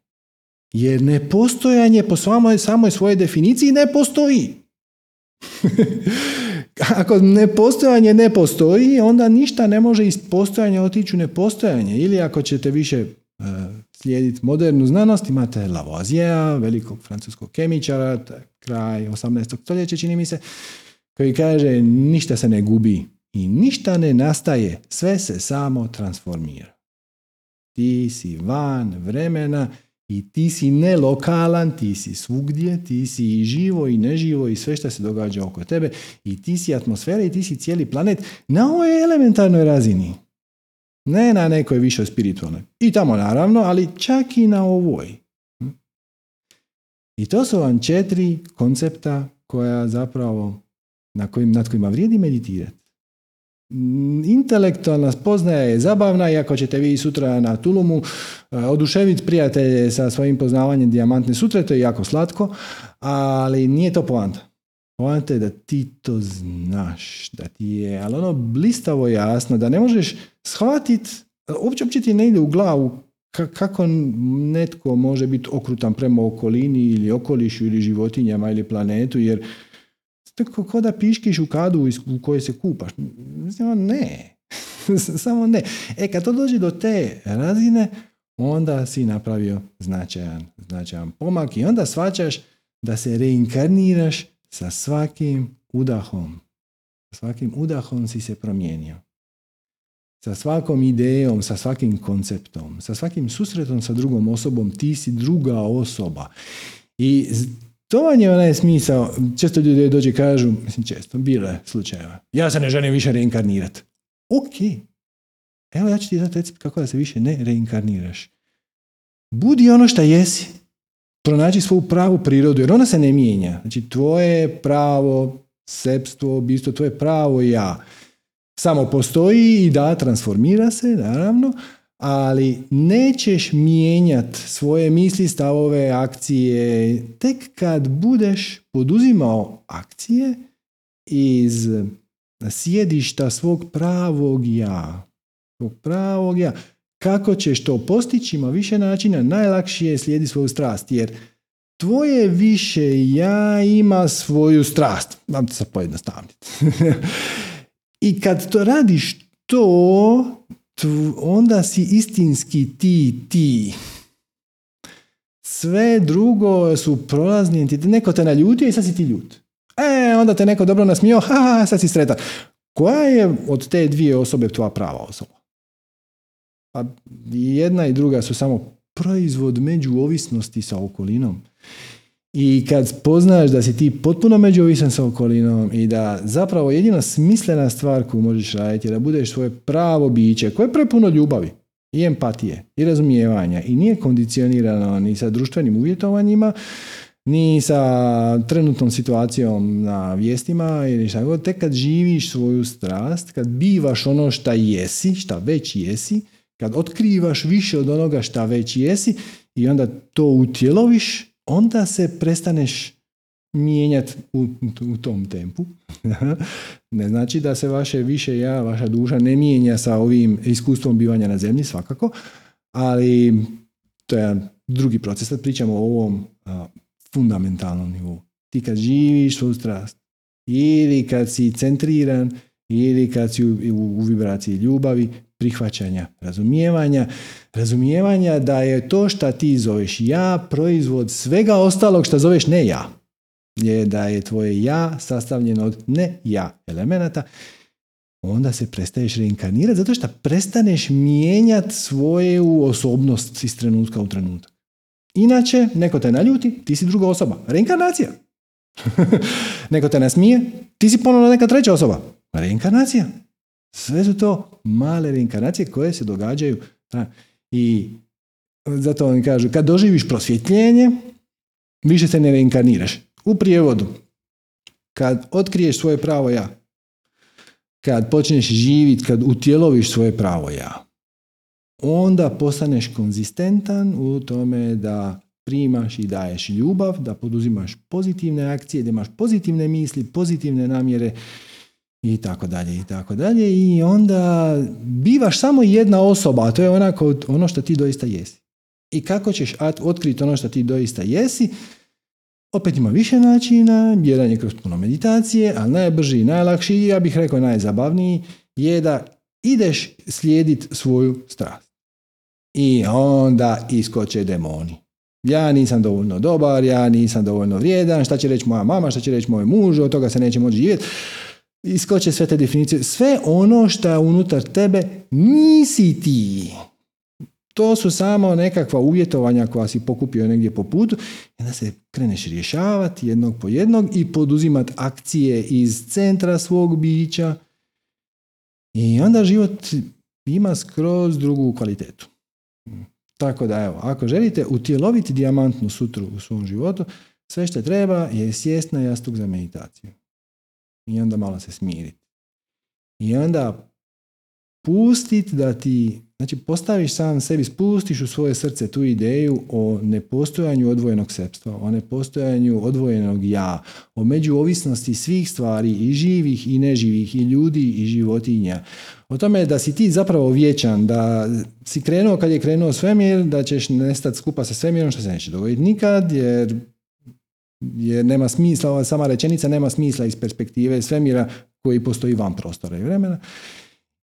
Jer 0.72 1.02
nepostojanje 1.02 2.02
po 2.02 2.16
samoj, 2.16 2.58
samoj 2.58 2.90
svojoj 2.90 3.16
definiciji 3.16 3.72
ne 3.72 3.92
postoji. 3.92 4.54
Ako 7.00 7.18
nepostojanje 7.18 8.14
ne 8.14 8.34
postoji, 8.34 9.00
onda 9.00 9.28
ništa 9.28 9.66
ne 9.66 9.80
može 9.80 10.06
iz 10.06 10.18
postojanja 10.30 10.82
otići 10.82 11.16
u 11.16 11.18
nepostojanje. 11.18 11.98
Ili 11.98 12.20
ako 12.20 12.42
ćete 12.42 12.70
više 12.70 13.04
slijediti 14.02 14.40
modernu 14.42 14.86
znanost, 14.86 15.28
imate 15.28 15.68
Lavoisier, 15.68 16.58
velikog 16.58 17.02
francuskog 17.02 17.50
kemičara, 17.50 18.24
kraj 18.60 19.08
18. 19.08 19.56
stoljeća 19.62 19.96
čini 19.96 20.16
mi 20.16 20.26
se, 20.26 20.40
koji 21.16 21.34
kaže 21.34 21.82
ništa 21.82 22.36
se 22.36 22.48
ne 22.48 22.62
gubi 22.62 23.04
i 23.32 23.48
ništa 23.48 23.98
ne 23.98 24.14
nastaje, 24.14 24.80
sve 24.88 25.18
se 25.18 25.40
samo 25.40 25.88
transformira. 25.88 26.72
Ti 27.74 28.10
si 28.10 28.36
van 28.36 28.94
vremena 29.06 29.68
i 30.08 30.30
ti 30.32 30.50
si 30.50 30.70
nelokalan, 30.70 31.76
ti 31.76 31.94
si 31.94 32.14
svugdje, 32.14 32.84
ti 32.84 33.06
si 33.06 33.40
i 33.40 33.44
živo 33.44 33.88
i 33.88 33.98
neživo 33.98 34.48
i 34.48 34.56
sve 34.56 34.76
što 34.76 34.90
se 34.90 35.02
događa 35.02 35.44
oko 35.44 35.64
tebe 35.64 35.90
i 36.24 36.42
ti 36.42 36.58
si 36.58 36.74
atmosfera 36.74 37.22
i 37.22 37.32
ti 37.32 37.42
si 37.42 37.56
cijeli 37.56 37.86
planet 37.86 38.22
na 38.48 38.72
ovoj 38.72 39.02
elementarnoj 39.02 39.64
razini. 39.64 40.14
Ne 41.08 41.34
na 41.34 41.48
nekoj 41.48 41.78
višoj 41.78 42.06
spiritualnoj. 42.06 42.62
I 42.80 42.92
tamo 42.92 43.16
naravno, 43.16 43.60
ali 43.60 43.88
čak 43.96 44.38
i 44.38 44.46
na 44.46 44.64
ovoj. 44.64 45.16
I 47.16 47.26
to 47.26 47.44
su 47.44 47.58
vam 47.58 47.78
četiri 47.78 48.38
koncepta 48.56 49.28
koja 49.46 49.88
zapravo 49.88 50.60
na 51.14 51.26
kojim, 51.26 51.52
nad 51.52 51.68
kojima 51.68 51.88
vrijedi 51.88 52.18
meditirati. 52.18 52.76
Intelektualna 54.24 55.12
spoznaja 55.12 55.62
je 55.62 55.80
zabavna 55.80 56.30
i 56.30 56.36
ako 56.36 56.56
ćete 56.56 56.78
vi 56.78 56.96
sutra 56.96 57.40
na 57.40 57.56
Tulumu 57.56 58.02
eh, 58.50 58.56
oduševiti 58.56 59.26
prijatelje 59.26 59.90
sa 59.90 60.10
svojim 60.10 60.36
poznavanjem 60.36 60.90
dijamantne 60.90 61.34
sutre, 61.34 61.66
to 61.66 61.74
je 61.74 61.80
jako 61.80 62.04
slatko, 62.04 62.54
ali 63.00 63.68
nije 63.68 63.92
to 63.92 64.06
poanta. 64.06 64.47
Poanta 64.98 65.38
da 65.38 65.50
ti 65.50 65.90
to 66.02 66.20
znaš, 66.20 67.30
da 67.30 67.48
ti 67.48 67.66
je, 67.66 67.98
ali 67.98 68.14
ono 68.14 68.32
blistavo 68.32 69.08
jasno, 69.08 69.58
da 69.58 69.68
ne 69.68 69.80
možeš 69.80 70.16
shvatiti, 70.42 71.10
uopće, 71.62 71.84
uopće 71.84 72.00
ti 72.00 72.14
ne 72.14 72.28
ide 72.28 72.40
u 72.40 72.46
glavu 72.46 72.98
kako 73.30 73.86
netko 74.52 74.96
može 74.96 75.26
biti 75.26 75.48
okrutan 75.52 75.94
prema 75.94 76.26
okolini 76.26 76.86
ili 76.86 77.10
okolišu 77.10 77.66
ili 77.66 77.80
životinjama 77.80 78.50
ili 78.50 78.64
planetu, 78.64 79.18
jer 79.18 79.44
to 80.34 80.44
ko 80.44 80.80
da 80.80 80.92
piškiš 80.92 81.38
u 81.38 81.46
kadu 81.46 81.88
u 82.06 82.22
kojoj 82.22 82.40
se 82.40 82.58
kupaš. 82.58 82.92
Ne. 83.76 84.36
Samo 85.24 85.46
ne. 85.46 85.62
E, 85.96 86.08
kad 86.08 86.24
to 86.24 86.32
dođe 86.32 86.58
do 86.58 86.70
te 86.70 87.20
razine, 87.24 87.88
onda 88.36 88.86
si 88.86 89.04
napravio 89.04 89.60
značajan, 89.78 90.46
značajan 90.56 91.10
pomak 91.10 91.56
i 91.56 91.64
onda 91.64 91.86
svačaš 91.86 92.40
da 92.82 92.96
se 92.96 93.18
reinkarniraš 93.18 94.37
sa 94.54 94.70
svakim 94.70 95.56
udahom. 95.72 96.40
Sa 97.12 97.18
svakim 97.18 97.52
udahom 97.56 98.08
si 98.08 98.20
se 98.20 98.34
promijenio. 98.34 98.96
Sa 100.24 100.34
svakom 100.34 100.82
idejom, 100.82 101.42
sa 101.42 101.56
svakim 101.56 101.98
konceptom, 101.98 102.80
sa 102.80 102.94
svakim 102.94 103.28
susretom 103.30 103.82
sa 103.82 103.92
drugom 103.92 104.28
osobom, 104.28 104.70
ti 104.70 104.94
si 104.94 105.12
druga 105.12 105.60
osoba. 105.60 106.30
I 106.98 107.28
to 107.88 108.02
vam 108.02 108.20
je 108.20 108.32
onaj 108.32 108.54
smisao, 108.54 109.14
često 109.38 109.60
ljudi 109.60 109.88
dođe 109.88 110.10
i 110.10 110.14
kažu, 110.14 110.52
mislim 110.64 110.86
često, 110.86 111.18
bilo 111.18 111.48
je 111.48 111.60
slučajeva, 111.64 112.18
ja 112.32 112.50
se 112.50 112.60
ne 112.60 112.70
želim 112.70 112.92
više 112.92 113.12
reinkarnirati. 113.12 113.82
Ok, 114.30 114.60
evo 115.74 115.88
ja 115.88 115.98
ću 115.98 116.08
ti 116.08 116.18
dati 116.18 116.34
recept 116.34 116.58
kako 116.58 116.80
da 116.80 116.86
se 116.86 116.96
više 116.96 117.20
ne 117.20 117.36
reinkarniraš. 117.44 118.30
Budi 119.30 119.70
ono 119.70 119.88
što 119.88 120.02
jesi, 120.02 120.46
pronaći 121.28 121.60
svoju 121.60 121.80
pravu 121.80 122.18
prirodu, 122.24 122.60
jer 122.60 122.72
ona 122.72 122.86
se 122.86 122.98
ne 122.98 123.12
mijenja. 123.12 123.58
Znači, 123.62 123.88
tvoje 123.88 124.48
pravo, 124.48 125.42
sepstvo, 125.70 126.40
bistvo, 126.40 126.72
tvoje 126.72 126.98
pravo 126.98 127.40
ja. 127.40 127.84
Samo 128.60 128.90
postoji 128.90 129.64
i 129.64 129.70
da, 129.70 129.94
transformira 129.94 130.70
se, 130.70 130.86
naravno, 130.86 131.52
ali 132.02 132.58
nećeš 132.70 133.52
mijenjat 133.52 134.36
svoje 134.36 134.90
misli, 134.90 135.28
stavove, 135.28 135.90
akcije 135.90 137.02
tek 137.18 137.54
kad 137.54 137.88
budeš 137.88 138.60
poduzimao 138.72 139.62
akcije 139.66 140.34
iz 141.10 141.68
sjedišta 142.50 143.30
svog 143.30 143.64
pravog 143.72 144.46
ja. 144.46 145.08
Svog 145.60 145.72
pravog 145.82 146.38
ja. 146.38 146.52
Kako 146.98 147.34
ćeš 147.34 147.64
to 147.64 147.78
postići? 147.86 148.36
Ima 148.36 148.50
više 148.50 148.78
načina. 148.78 149.22
Najlakše 149.22 149.86
je 149.86 149.98
slijedi 149.98 150.26
svoju 150.26 150.48
strast, 150.48 150.92
jer 150.92 151.12
tvoje 151.76 152.28
više 152.28 153.08
ja 153.08 153.62
ima 153.62 154.08
svoju 154.08 154.64
strast. 154.64 155.18
Vam 155.28 155.46
to 155.46 155.54
sad 155.54 155.68
pojednostaviti. 155.68 156.34
I 158.08 158.20
kad 158.20 158.50
to 158.50 158.64
radiš 158.64 159.28
to, 159.46 160.24
onda 161.16 161.62
si 161.62 161.82
istinski 161.82 162.68
ti, 162.78 163.14
ti. 163.28 163.74
Sve 165.46 166.00
drugo 166.00 166.76
su 166.76 167.06
prolazni. 167.06 167.64
Neko 167.84 168.12
te 168.12 168.24
naljutio 168.24 168.68
i 168.68 168.72
sad 168.72 168.84
si 168.84 168.96
ti 168.96 169.02
ljut. 169.02 169.34
E, 169.76 170.16
onda 170.16 170.34
te 170.34 170.46
neko 170.46 170.64
dobro 170.64 170.84
nasmio, 170.84 171.20
ha, 171.26 171.66
sad 171.66 171.80
si 171.80 171.88
sretan. 171.88 172.16
Koja 172.72 173.02
je 173.02 173.34
od 173.48 173.68
te 173.68 173.88
dvije 173.88 174.16
osobe 174.16 174.48
tvoja 174.48 174.70
prava 174.70 174.98
osoba? 174.98 175.37
Pa 176.78 176.84
jedna 177.32 177.86
i 177.86 177.92
druga 177.92 178.22
su 178.22 178.34
samo 178.34 178.72
proizvod 178.94 179.58
međuovisnosti 179.58 180.62
sa 180.62 180.84
okolinom. 180.84 181.42
I 182.32 182.66
kad 182.68 183.02
poznaš 183.02 183.50
da 183.50 183.62
si 183.62 183.76
ti 183.76 183.90
potpuno 183.90 184.38
međuovisan 184.38 184.90
sa 184.90 185.04
okolinom 185.04 185.70
i 185.72 185.86
da 185.86 186.20
zapravo 186.24 186.70
jedina 186.70 187.02
smislena 187.02 187.70
stvar 187.70 188.02
koju 188.02 188.22
možeš 188.22 188.52
raditi 188.52 188.88
je 188.88 188.92
da 188.92 188.98
budeš 188.98 189.32
svoje 189.32 189.50
pravo 189.50 190.08
biće 190.08 190.50
koje 190.50 190.66
je 190.66 190.72
prepuno 190.72 191.08
ljubavi 191.08 191.50
i 191.92 192.04
empatije 192.04 192.64
i 192.76 192.84
razumijevanja 192.84 193.62
i 193.62 193.76
nije 193.76 193.96
kondicionirano 193.96 195.00
ni 195.00 195.16
sa 195.16 195.30
društvenim 195.30 195.76
uvjetovanjima 195.76 196.52
ni 197.24 197.60
sa 197.60 198.42
trenutnom 198.42 198.90
situacijom 198.90 199.82
na 199.82 200.14
vijestima 200.14 200.88
ili 200.88 201.08
šta 201.08 201.24
god, 201.24 201.42
tek 201.42 201.58
kad 201.58 201.72
živiš 201.72 202.30
svoju 202.30 202.64
strast, 202.64 203.32
kad 203.32 203.48
bivaš 203.48 204.06
ono 204.06 204.30
šta 204.30 204.52
jesi, 204.52 205.14
šta 205.14 205.38
već 205.38 205.76
jesi, 205.76 206.20
kad 206.60 206.76
otkrivaš 206.76 207.44
više 207.44 207.78
od 207.78 207.88
onoga 207.88 208.22
šta 208.22 208.44
već 208.44 208.76
jesi 208.76 209.14
i 209.54 209.68
onda 209.68 209.86
to 209.86 210.24
utjeloviš, 210.24 211.34
onda 211.46 211.86
se 211.86 212.18
prestaneš 212.20 212.94
mijenjati 213.52 214.14
u, 214.32 214.46
u 214.80 214.96
tom 214.96 215.24
tempu. 215.24 215.66
ne 216.90 217.08
znači 217.08 217.40
da 217.40 217.54
se 217.54 217.68
vaše 217.68 218.02
više 218.02 218.38
ja, 218.38 218.62
vaša 218.62 218.86
duša 218.86 219.18
ne 219.18 219.36
mijenja 219.36 219.78
sa 219.78 219.96
ovim 219.96 220.38
iskustvom 220.44 220.98
bivanja 220.98 221.28
na 221.28 221.38
zemlji, 221.38 221.64
svakako, 221.64 222.10
ali 222.72 223.44
to 224.06 224.16
je 224.16 224.36
drugi 224.66 224.98
proces. 224.98 225.28
Sad 225.28 225.42
pričamo 225.42 225.74
o 225.74 225.84
ovom 225.84 226.26
fundamentalnom 227.12 227.92
nivou. 227.92 228.22
Ti 228.52 228.60
kad 228.60 228.76
živiš 228.76 229.38
svoju 229.38 229.54
strast, 229.54 229.96
ili 230.46 231.06
kad 231.06 231.32
si 231.32 231.52
centriran, 231.52 232.30
ili 232.68 233.10
kad 233.10 233.34
si 233.34 233.44
u, 233.44 233.58
u, 233.72 233.98
u 233.98 234.00
vibraciji 234.00 234.56
ljubavi, 234.56 235.08
prihvaćanja, 235.38 236.06
razumijevanja, 236.20 237.06
razumijevanja 237.54 238.38
da 238.38 238.62
je 238.62 238.88
to 238.88 239.08
što 239.08 239.32
ti 239.32 239.58
zoveš 239.58 240.00
ja 240.00 240.46
proizvod 240.50 241.10
svega 241.10 241.56
ostalog 241.56 242.06
što 242.06 242.18
zoveš 242.18 242.46
ne 242.46 242.66
ja. 242.66 242.88
Je 243.56 243.84
da 243.84 244.08
je 244.08 244.20
tvoje 244.20 244.62
ja 244.62 244.98
sastavljeno 244.98 245.64
od 245.64 245.84
ne 245.86 246.20
ja 246.24 246.58
elemenata, 246.66 247.22
onda 248.22 248.52
se 248.52 248.70
prestaješ 248.70 249.16
reinkarnirati 249.16 249.76
zato 249.78 249.94
što 249.94 250.08
prestaneš 250.22 250.88
mijenjati 250.88 251.74
svoju 251.74 252.62
osobnost 252.62 253.44
iz 253.44 253.56
trenutka 253.56 254.00
u 254.00 254.06
trenutak. 254.06 254.52
Inače, 255.14 255.68
neko 255.74 255.98
te 255.98 256.12
naljuti, 256.12 256.64
ti 256.64 256.76
si 256.76 256.86
druga 256.86 257.08
osoba. 257.08 257.36
Reinkarnacija. 257.46 258.08
neko 259.70 259.88
te 259.88 260.00
nasmije, 260.00 260.40
ti 260.78 260.90
si 260.90 261.02
ponovno 261.02 261.28
neka 261.28 261.46
treća 261.46 261.72
osoba. 261.72 262.00
Reinkarnacija. 262.32 263.04
Sve 263.74 264.04
su 264.04 264.14
to 264.14 264.60
male 264.64 265.10
reinkarnacije 265.10 265.70
koje 265.70 265.92
se 265.92 266.04
događaju. 266.04 266.62
I 267.50 267.90
zato 268.66 269.06
oni 269.06 269.22
kažu, 269.22 269.48
kad 269.52 269.64
doživiš 269.64 270.08
prosvjetljenje, 270.08 270.90
više 271.84 272.08
se 272.08 272.20
ne 272.20 272.30
reinkarniraš. 272.30 272.98
U 273.24 273.34
prijevodu, 273.34 273.86
kad 274.94 275.28
otkriješ 275.30 275.78
svoje 275.78 275.96
pravo 275.98 276.30
ja, 276.30 276.48
kad 277.84 278.10
počneš 278.10 278.48
živjeti, 278.48 279.04
kad 279.04 279.22
utjeloviš 279.22 279.90
svoje 279.90 280.16
pravo 280.16 280.50
ja, 280.50 280.84
onda 281.82 282.30
postaneš 282.30 282.94
konzistentan 282.96 283.94
u 283.98 284.20
tome 284.20 284.74
da 284.74 285.20
primaš 285.44 285.98
i 285.98 286.06
daješ 286.06 286.48
ljubav, 286.48 286.98
da 287.00 287.14
poduzimaš 287.14 287.76
pozitivne 287.88 288.44
akcije, 288.44 288.82
da 288.82 288.88
imaš 288.88 289.08
pozitivne 289.16 289.68
misli, 289.68 290.04
pozitivne 290.04 290.68
namjere 290.68 291.12
i 292.02 292.16
tako 292.16 292.46
dalje 292.46 292.76
i 292.76 292.84
tako 292.84 293.14
dalje 293.14 293.52
i 293.52 293.82
onda 293.82 294.56
bivaš 294.82 295.40
samo 295.40 295.62
jedna 295.62 296.00
osoba, 296.00 296.48
a 296.48 296.52
to 296.52 296.62
je 296.62 296.70
onako 296.70 297.14
ono 297.28 297.48
što 297.48 297.62
ti 297.62 297.76
doista 297.76 298.06
jesi. 298.06 298.40
I 298.90 299.04
kako 299.04 299.32
ćeš 299.32 299.54
otkriti 299.80 300.22
ono 300.22 300.36
što 300.36 300.48
ti 300.48 300.62
doista 300.62 301.02
jesi? 301.02 301.48
Opet 302.52 302.76
ima 302.76 302.90
više 302.90 303.20
načina, 303.20 303.96
jedan 304.04 304.30
je 304.30 304.38
kroz 304.38 304.54
puno 304.62 304.76
meditacije, 304.76 305.54
ali 305.56 305.70
najbrži 305.70 306.20
i 306.20 306.24
najlakši, 306.24 306.82
ja 306.82 307.00
bih 307.00 307.16
rekao 307.16 307.40
najzabavniji, 307.40 308.22
je 308.56 308.80
da 308.80 309.04
ideš 309.42 309.90
slijediti 310.06 310.74
svoju 310.74 311.22
strast. 311.28 311.68
I 312.54 312.84
onda 312.86 313.68
iskoče 313.70 314.24
demoni. 314.24 314.76
Ja 315.22 315.52
nisam 315.52 315.82
dovoljno 315.82 316.18
dobar, 316.18 316.64
ja 316.64 316.88
nisam 316.88 317.24
dovoljno 317.24 317.56
vrijedan, 317.56 318.04
šta 318.04 318.16
će 318.16 318.28
reći 318.28 318.48
moja 318.48 318.64
mama, 318.64 318.90
šta 318.90 319.00
će 319.00 319.10
reći 319.10 319.30
moj 319.30 319.44
muž, 319.44 319.78
od 319.78 319.92
toga 319.92 320.10
se 320.10 320.20
neće 320.20 320.40
moći 320.40 320.56
živjeti 320.56 320.84
iskoče 321.62 322.12
sve 322.12 322.26
te 322.26 322.36
definicije, 322.36 322.82
sve 322.82 323.18
ono 323.24 323.68
što 323.68 323.88
je 323.88 323.98
unutar 323.98 324.42
tebe 324.42 324.82
nisi 325.10 326.00
ti. 326.00 326.52
To 327.54 327.76
su 327.76 327.90
samo 327.90 328.34
nekakva 328.34 328.80
uvjetovanja 328.80 329.46
koja 329.46 329.68
si 329.68 329.80
pokupio 329.80 330.28
negdje 330.28 330.54
po 330.54 330.64
putu 330.64 330.96
i 331.38 331.42
onda 331.42 331.52
se 331.52 331.72
kreneš 331.90 332.26
rješavati 332.26 333.08
jednog 333.08 333.34
po 333.40 333.48
jednog 333.48 333.96
i 333.96 334.12
poduzimati 334.12 334.72
akcije 334.76 335.42
iz 335.44 335.86
centra 335.88 336.38
svog 336.38 336.80
bića 336.80 337.34
i 338.74 339.00
onda 339.00 339.24
život 339.24 339.66
ima 340.26 340.54
skroz 340.54 341.18
drugu 341.18 341.54
kvalitetu. 341.54 342.08
Tako 343.18 343.46
da 343.46 343.64
evo, 343.64 343.80
ako 343.82 344.08
želite 344.08 344.46
utjeloviti 344.46 345.12
dijamantnu 345.12 345.68
sutru 345.68 346.06
u 346.16 346.20
svom 346.20 346.46
životu, 346.46 346.84
sve 347.32 347.46
što 347.46 347.62
treba 347.62 348.08
je 348.12 348.32
sjest 348.32 348.72
na 348.72 348.80
jastuk 348.80 349.14
za 349.14 349.26
meditaciju. 349.26 349.90
I 350.88 351.00
onda 351.00 351.16
malo 351.16 351.40
se 351.40 351.52
smiriti. 351.52 351.98
I 353.00 353.16
onda 353.16 353.70
pustit 354.66 355.32
da 355.32 355.52
ti, 355.54 356.00
znači 356.18 356.36
postaviš 356.36 356.94
sam 356.94 357.20
sebi, 357.20 357.44
spustiš 357.44 358.00
u 358.00 358.06
svoje 358.06 358.34
srce 358.34 358.68
tu 358.68 358.84
ideju 358.84 359.42
o 359.48 359.78
nepostojanju 359.82 360.70
odvojenog 360.70 361.12
sepstva, 361.12 361.56
o 361.56 361.70
nepostojanju 361.70 362.64
odvojenog 362.64 363.24
ja, 363.24 363.62
o 363.94 364.04
međuovisnosti 364.04 364.94
svih 364.94 365.30
stvari 365.30 365.72
i 365.72 365.92
živih 365.92 366.48
i 366.48 366.58
neživih 366.58 367.14
i 367.14 367.22
ljudi 367.22 367.70
i 367.70 367.86
životinja. 367.86 368.64
O 369.08 369.18
tome 369.18 369.46
da 369.46 369.58
si 369.58 369.74
ti 369.74 369.90
zapravo 369.90 370.30
vječan, 370.30 370.86
da 370.86 371.28
si 371.64 371.80
krenuo 371.80 372.16
kad 372.16 372.30
je 372.30 372.40
krenuo 372.40 372.72
svemir, 372.72 373.24
da 373.24 373.42
ćeš 373.42 373.68
nestati 373.68 374.16
skupa 374.16 374.44
sa 374.44 374.54
svemirom 374.54 374.90
što 374.90 375.02
se 375.02 375.08
neće 375.08 375.30
dogoditi 375.30 375.62
nikad, 375.62 376.12
jer 376.12 376.54
jer 377.60 378.04
nema 378.04 378.28
smisla, 378.28 378.70
ova 378.70 378.84
sama 378.84 379.06
rečenica 379.06 379.48
nema 379.48 379.70
smisla 379.70 380.06
iz 380.06 380.16
perspektive 380.16 380.82
svemira 380.82 381.28
koji 381.62 381.84
postoji 381.84 382.14
van 382.14 382.36
prostora 382.36 382.78
i 382.78 382.82
vremena 382.82 383.18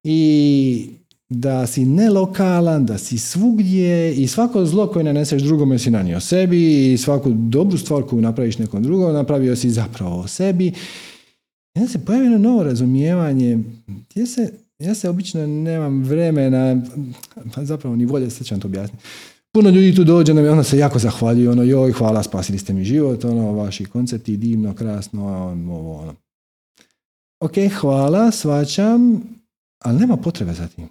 i 0.04 0.90
da 1.30 1.68
si 1.68 1.86
nelokalan, 1.86 2.86
da 2.86 2.98
si 2.98 3.18
svugdje 3.18 4.16
i 4.16 4.28
svako 4.28 4.66
zlo 4.66 4.88
koje 4.88 5.04
naneseš 5.04 5.42
drugome 5.42 5.80
si 5.80 5.92
nanio 5.92 6.20
sebi 6.20 6.94
i 6.94 6.98
svaku 6.98 7.30
dobru 7.34 7.78
stvar 7.78 8.04
koju 8.04 8.22
napraviš 8.22 8.58
nekom 8.58 8.84
drugom 8.84 9.14
napravio 9.14 9.56
si 9.56 9.70
zapravo 9.70 10.20
o 10.20 10.28
sebi. 10.28 10.68
I 10.68 11.80
onda 11.80 11.92
se 11.92 12.06
pojavi 12.06 12.30
novo 12.30 12.64
razumijevanje. 12.64 13.60
Ja 14.16 14.26
se, 14.26 14.54
ja 14.80 14.96
se 14.96 15.10
obično 15.10 15.48
nemam 15.48 16.04
vremena, 16.04 16.82
pa 17.56 17.66
zapravo 17.66 17.96
ni 17.96 18.06
volje, 18.06 18.30
sad 18.30 18.48
ću 18.48 18.60
to 18.60 18.68
objasniti. 18.68 19.04
Puno 19.56 19.70
ljudi 19.70 19.96
tu 19.96 20.04
dođe 20.04 20.34
i 20.34 20.48
onda 20.48 20.64
se 20.64 20.78
jako 20.78 21.00
zahvaljuju, 21.00 21.52
ono, 21.52 21.64
joj, 21.64 21.92
hvala, 21.92 22.24
spasili 22.24 22.58
ste 22.58 22.74
mi 22.74 22.84
život, 22.84 23.26
ono, 23.26 23.52
vaši 23.52 23.86
koncerti, 23.86 24.38
divno, 24.38 24.74
krasno, 24.76 25.26
ovo, 25.26 25.98
ono. 25.98 26.16
Ok, 27.40 27.54
hvala, 27.80 28.32
svačam, 28.32 29.24
ali 29.84 30.00
nema 30.00 30.18
potrebe 30.18 30.54
za 30.54 30.68
tim. 30.68 30.90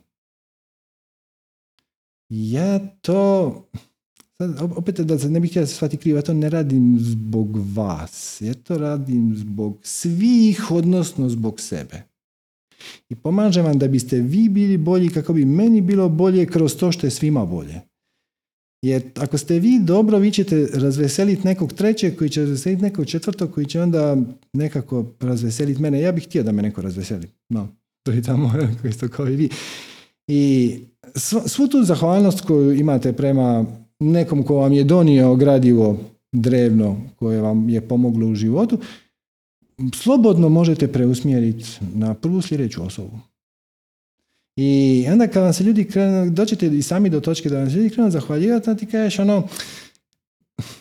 Ja 2.28 2.78
to, 3.00 3.54
sad, 4.38 4.60
opet 4.76 5.00
da 5.00 5.18
se 5.18 5.30
ne 5.30 5.40
bih 5.40 5.50
htio 5.50 5.62
da 5.62 5.66
se 5.66 5.74
shvati 5.74 5.96
krivo, 5.96 6.18
ja 6.18 6.22
to 6.22 6.34
ne 6.34 6.50
radim 6.50 6.96
zbog 7.00 7.76
vas, 7.76 8.40
ja 8.40 8.54
to 8.54 8.78
radim 8.78 9.34
zbog 9.36 9.78
svih, 9.82 10.70
odnosno 10.70 11.28
zbog 11.28 11.60
sebe. 11.60 12.02
I 13.08 13.14
pomažem 13.14 13.64
vam 13.64 13.78
da 13.78 13.88
biste 13.88 14.18
vi 14.18 14.48
bili 14.48 14.76
bolji 14.76 15.08
kako 15.08 15.32
bi 15.32 15.44
meni 15.44 15.80
bilo 15.80 16.08
bolje 16.08 16.46
kroz 16.46 16.76
to 16.76 16.92
što 16.92 17.06
je 17.06 17.10
svima 17.10 17.46
bolje. 17.46 17.93
Jer 18.84 19.02
ako 19.14 19.38
ste 19.38 19.58
vi 19.58 19.78
dobro, 19.82 20.18
vi 20.18 20.30
ćete 20.30 20.68
razveseliti 20.74 21.44
nekog 21.44 21.72
trećeg 21.72 22.16
koji 22.16 22.30
će 22.30 22.40
razveseliti 22.40 22.82
nekog 22.82 23.06
četvrtog 23.06 23.50
koji 23.50 23.66
će 23.66 23.82
onda 23.82 24.16
nekako 24.52 25.06
razveseliti 25.20 25.82
mene. 25.82 26.00
Ja 26.00 26.12
bih 26.12 26.24
htio 26.24 26.42
da 26.42 26.52
me 26.52 26.62
neko 26.62 26.82
razveseli. 26.82 27.28
No, 27.48 27.68
to 28.02 28.12
je 28.12 28.22
tamo 28.22 28.52
isto 28.90 29.08
kao 29.08 29.28
i 29.28 29.36
vi. 29.36 29.48
I 30.28 30.74
svu 31.46 31.68
tu 31.68 31.84
zahvalnost 31.84 32.40
koju 32.40 32.72
imate 32.72 33.12
prema 33.12 33.64
nekom 34.00 34.42
ko 34.42 34.54
vam 34.54 34.72
je 34.72 34.84
donio 34.84 35.34
gradivo 35.34 35.98
drevno 36.32 37.00
koje 37.16 37.40
vam 37.40 37.68
je 37.68 37.80
pomoglo 37.80 38.26
u 38.26 38.34
životu, 38.34 38.78
slobodno 39.94 40.48
možete 40.48 40.92
preusmjeriti 40.92 41.64
na 41.94 42.14
prvu 42.14 42.42
sljedeću 42.42 42.82
osobu. 42.82 43.18
I 44.56 45.06
onda 45.12 45.28
kad 45.28 45.42
vam 45.42 45.52
se 45.52 45.64
ljudi 45.64 45.84
krenu, 45.84 46.30
doćete 46.30 46.66
i 46.66 46.82
sami 46.82 47.10
do 47.10 47.20
točke 47.20 47.48
da 47.48 47.58
vam 47.58 47.70
se 47.70 47.76
ljudi 47.76 47.90
krenu 47.90 48.10
zahvaljivati, 48.10 48.70
onda 48.70 48.80
ti 48.80 48.86
kažeš 48.86 49.18
ono, 49.18 49.48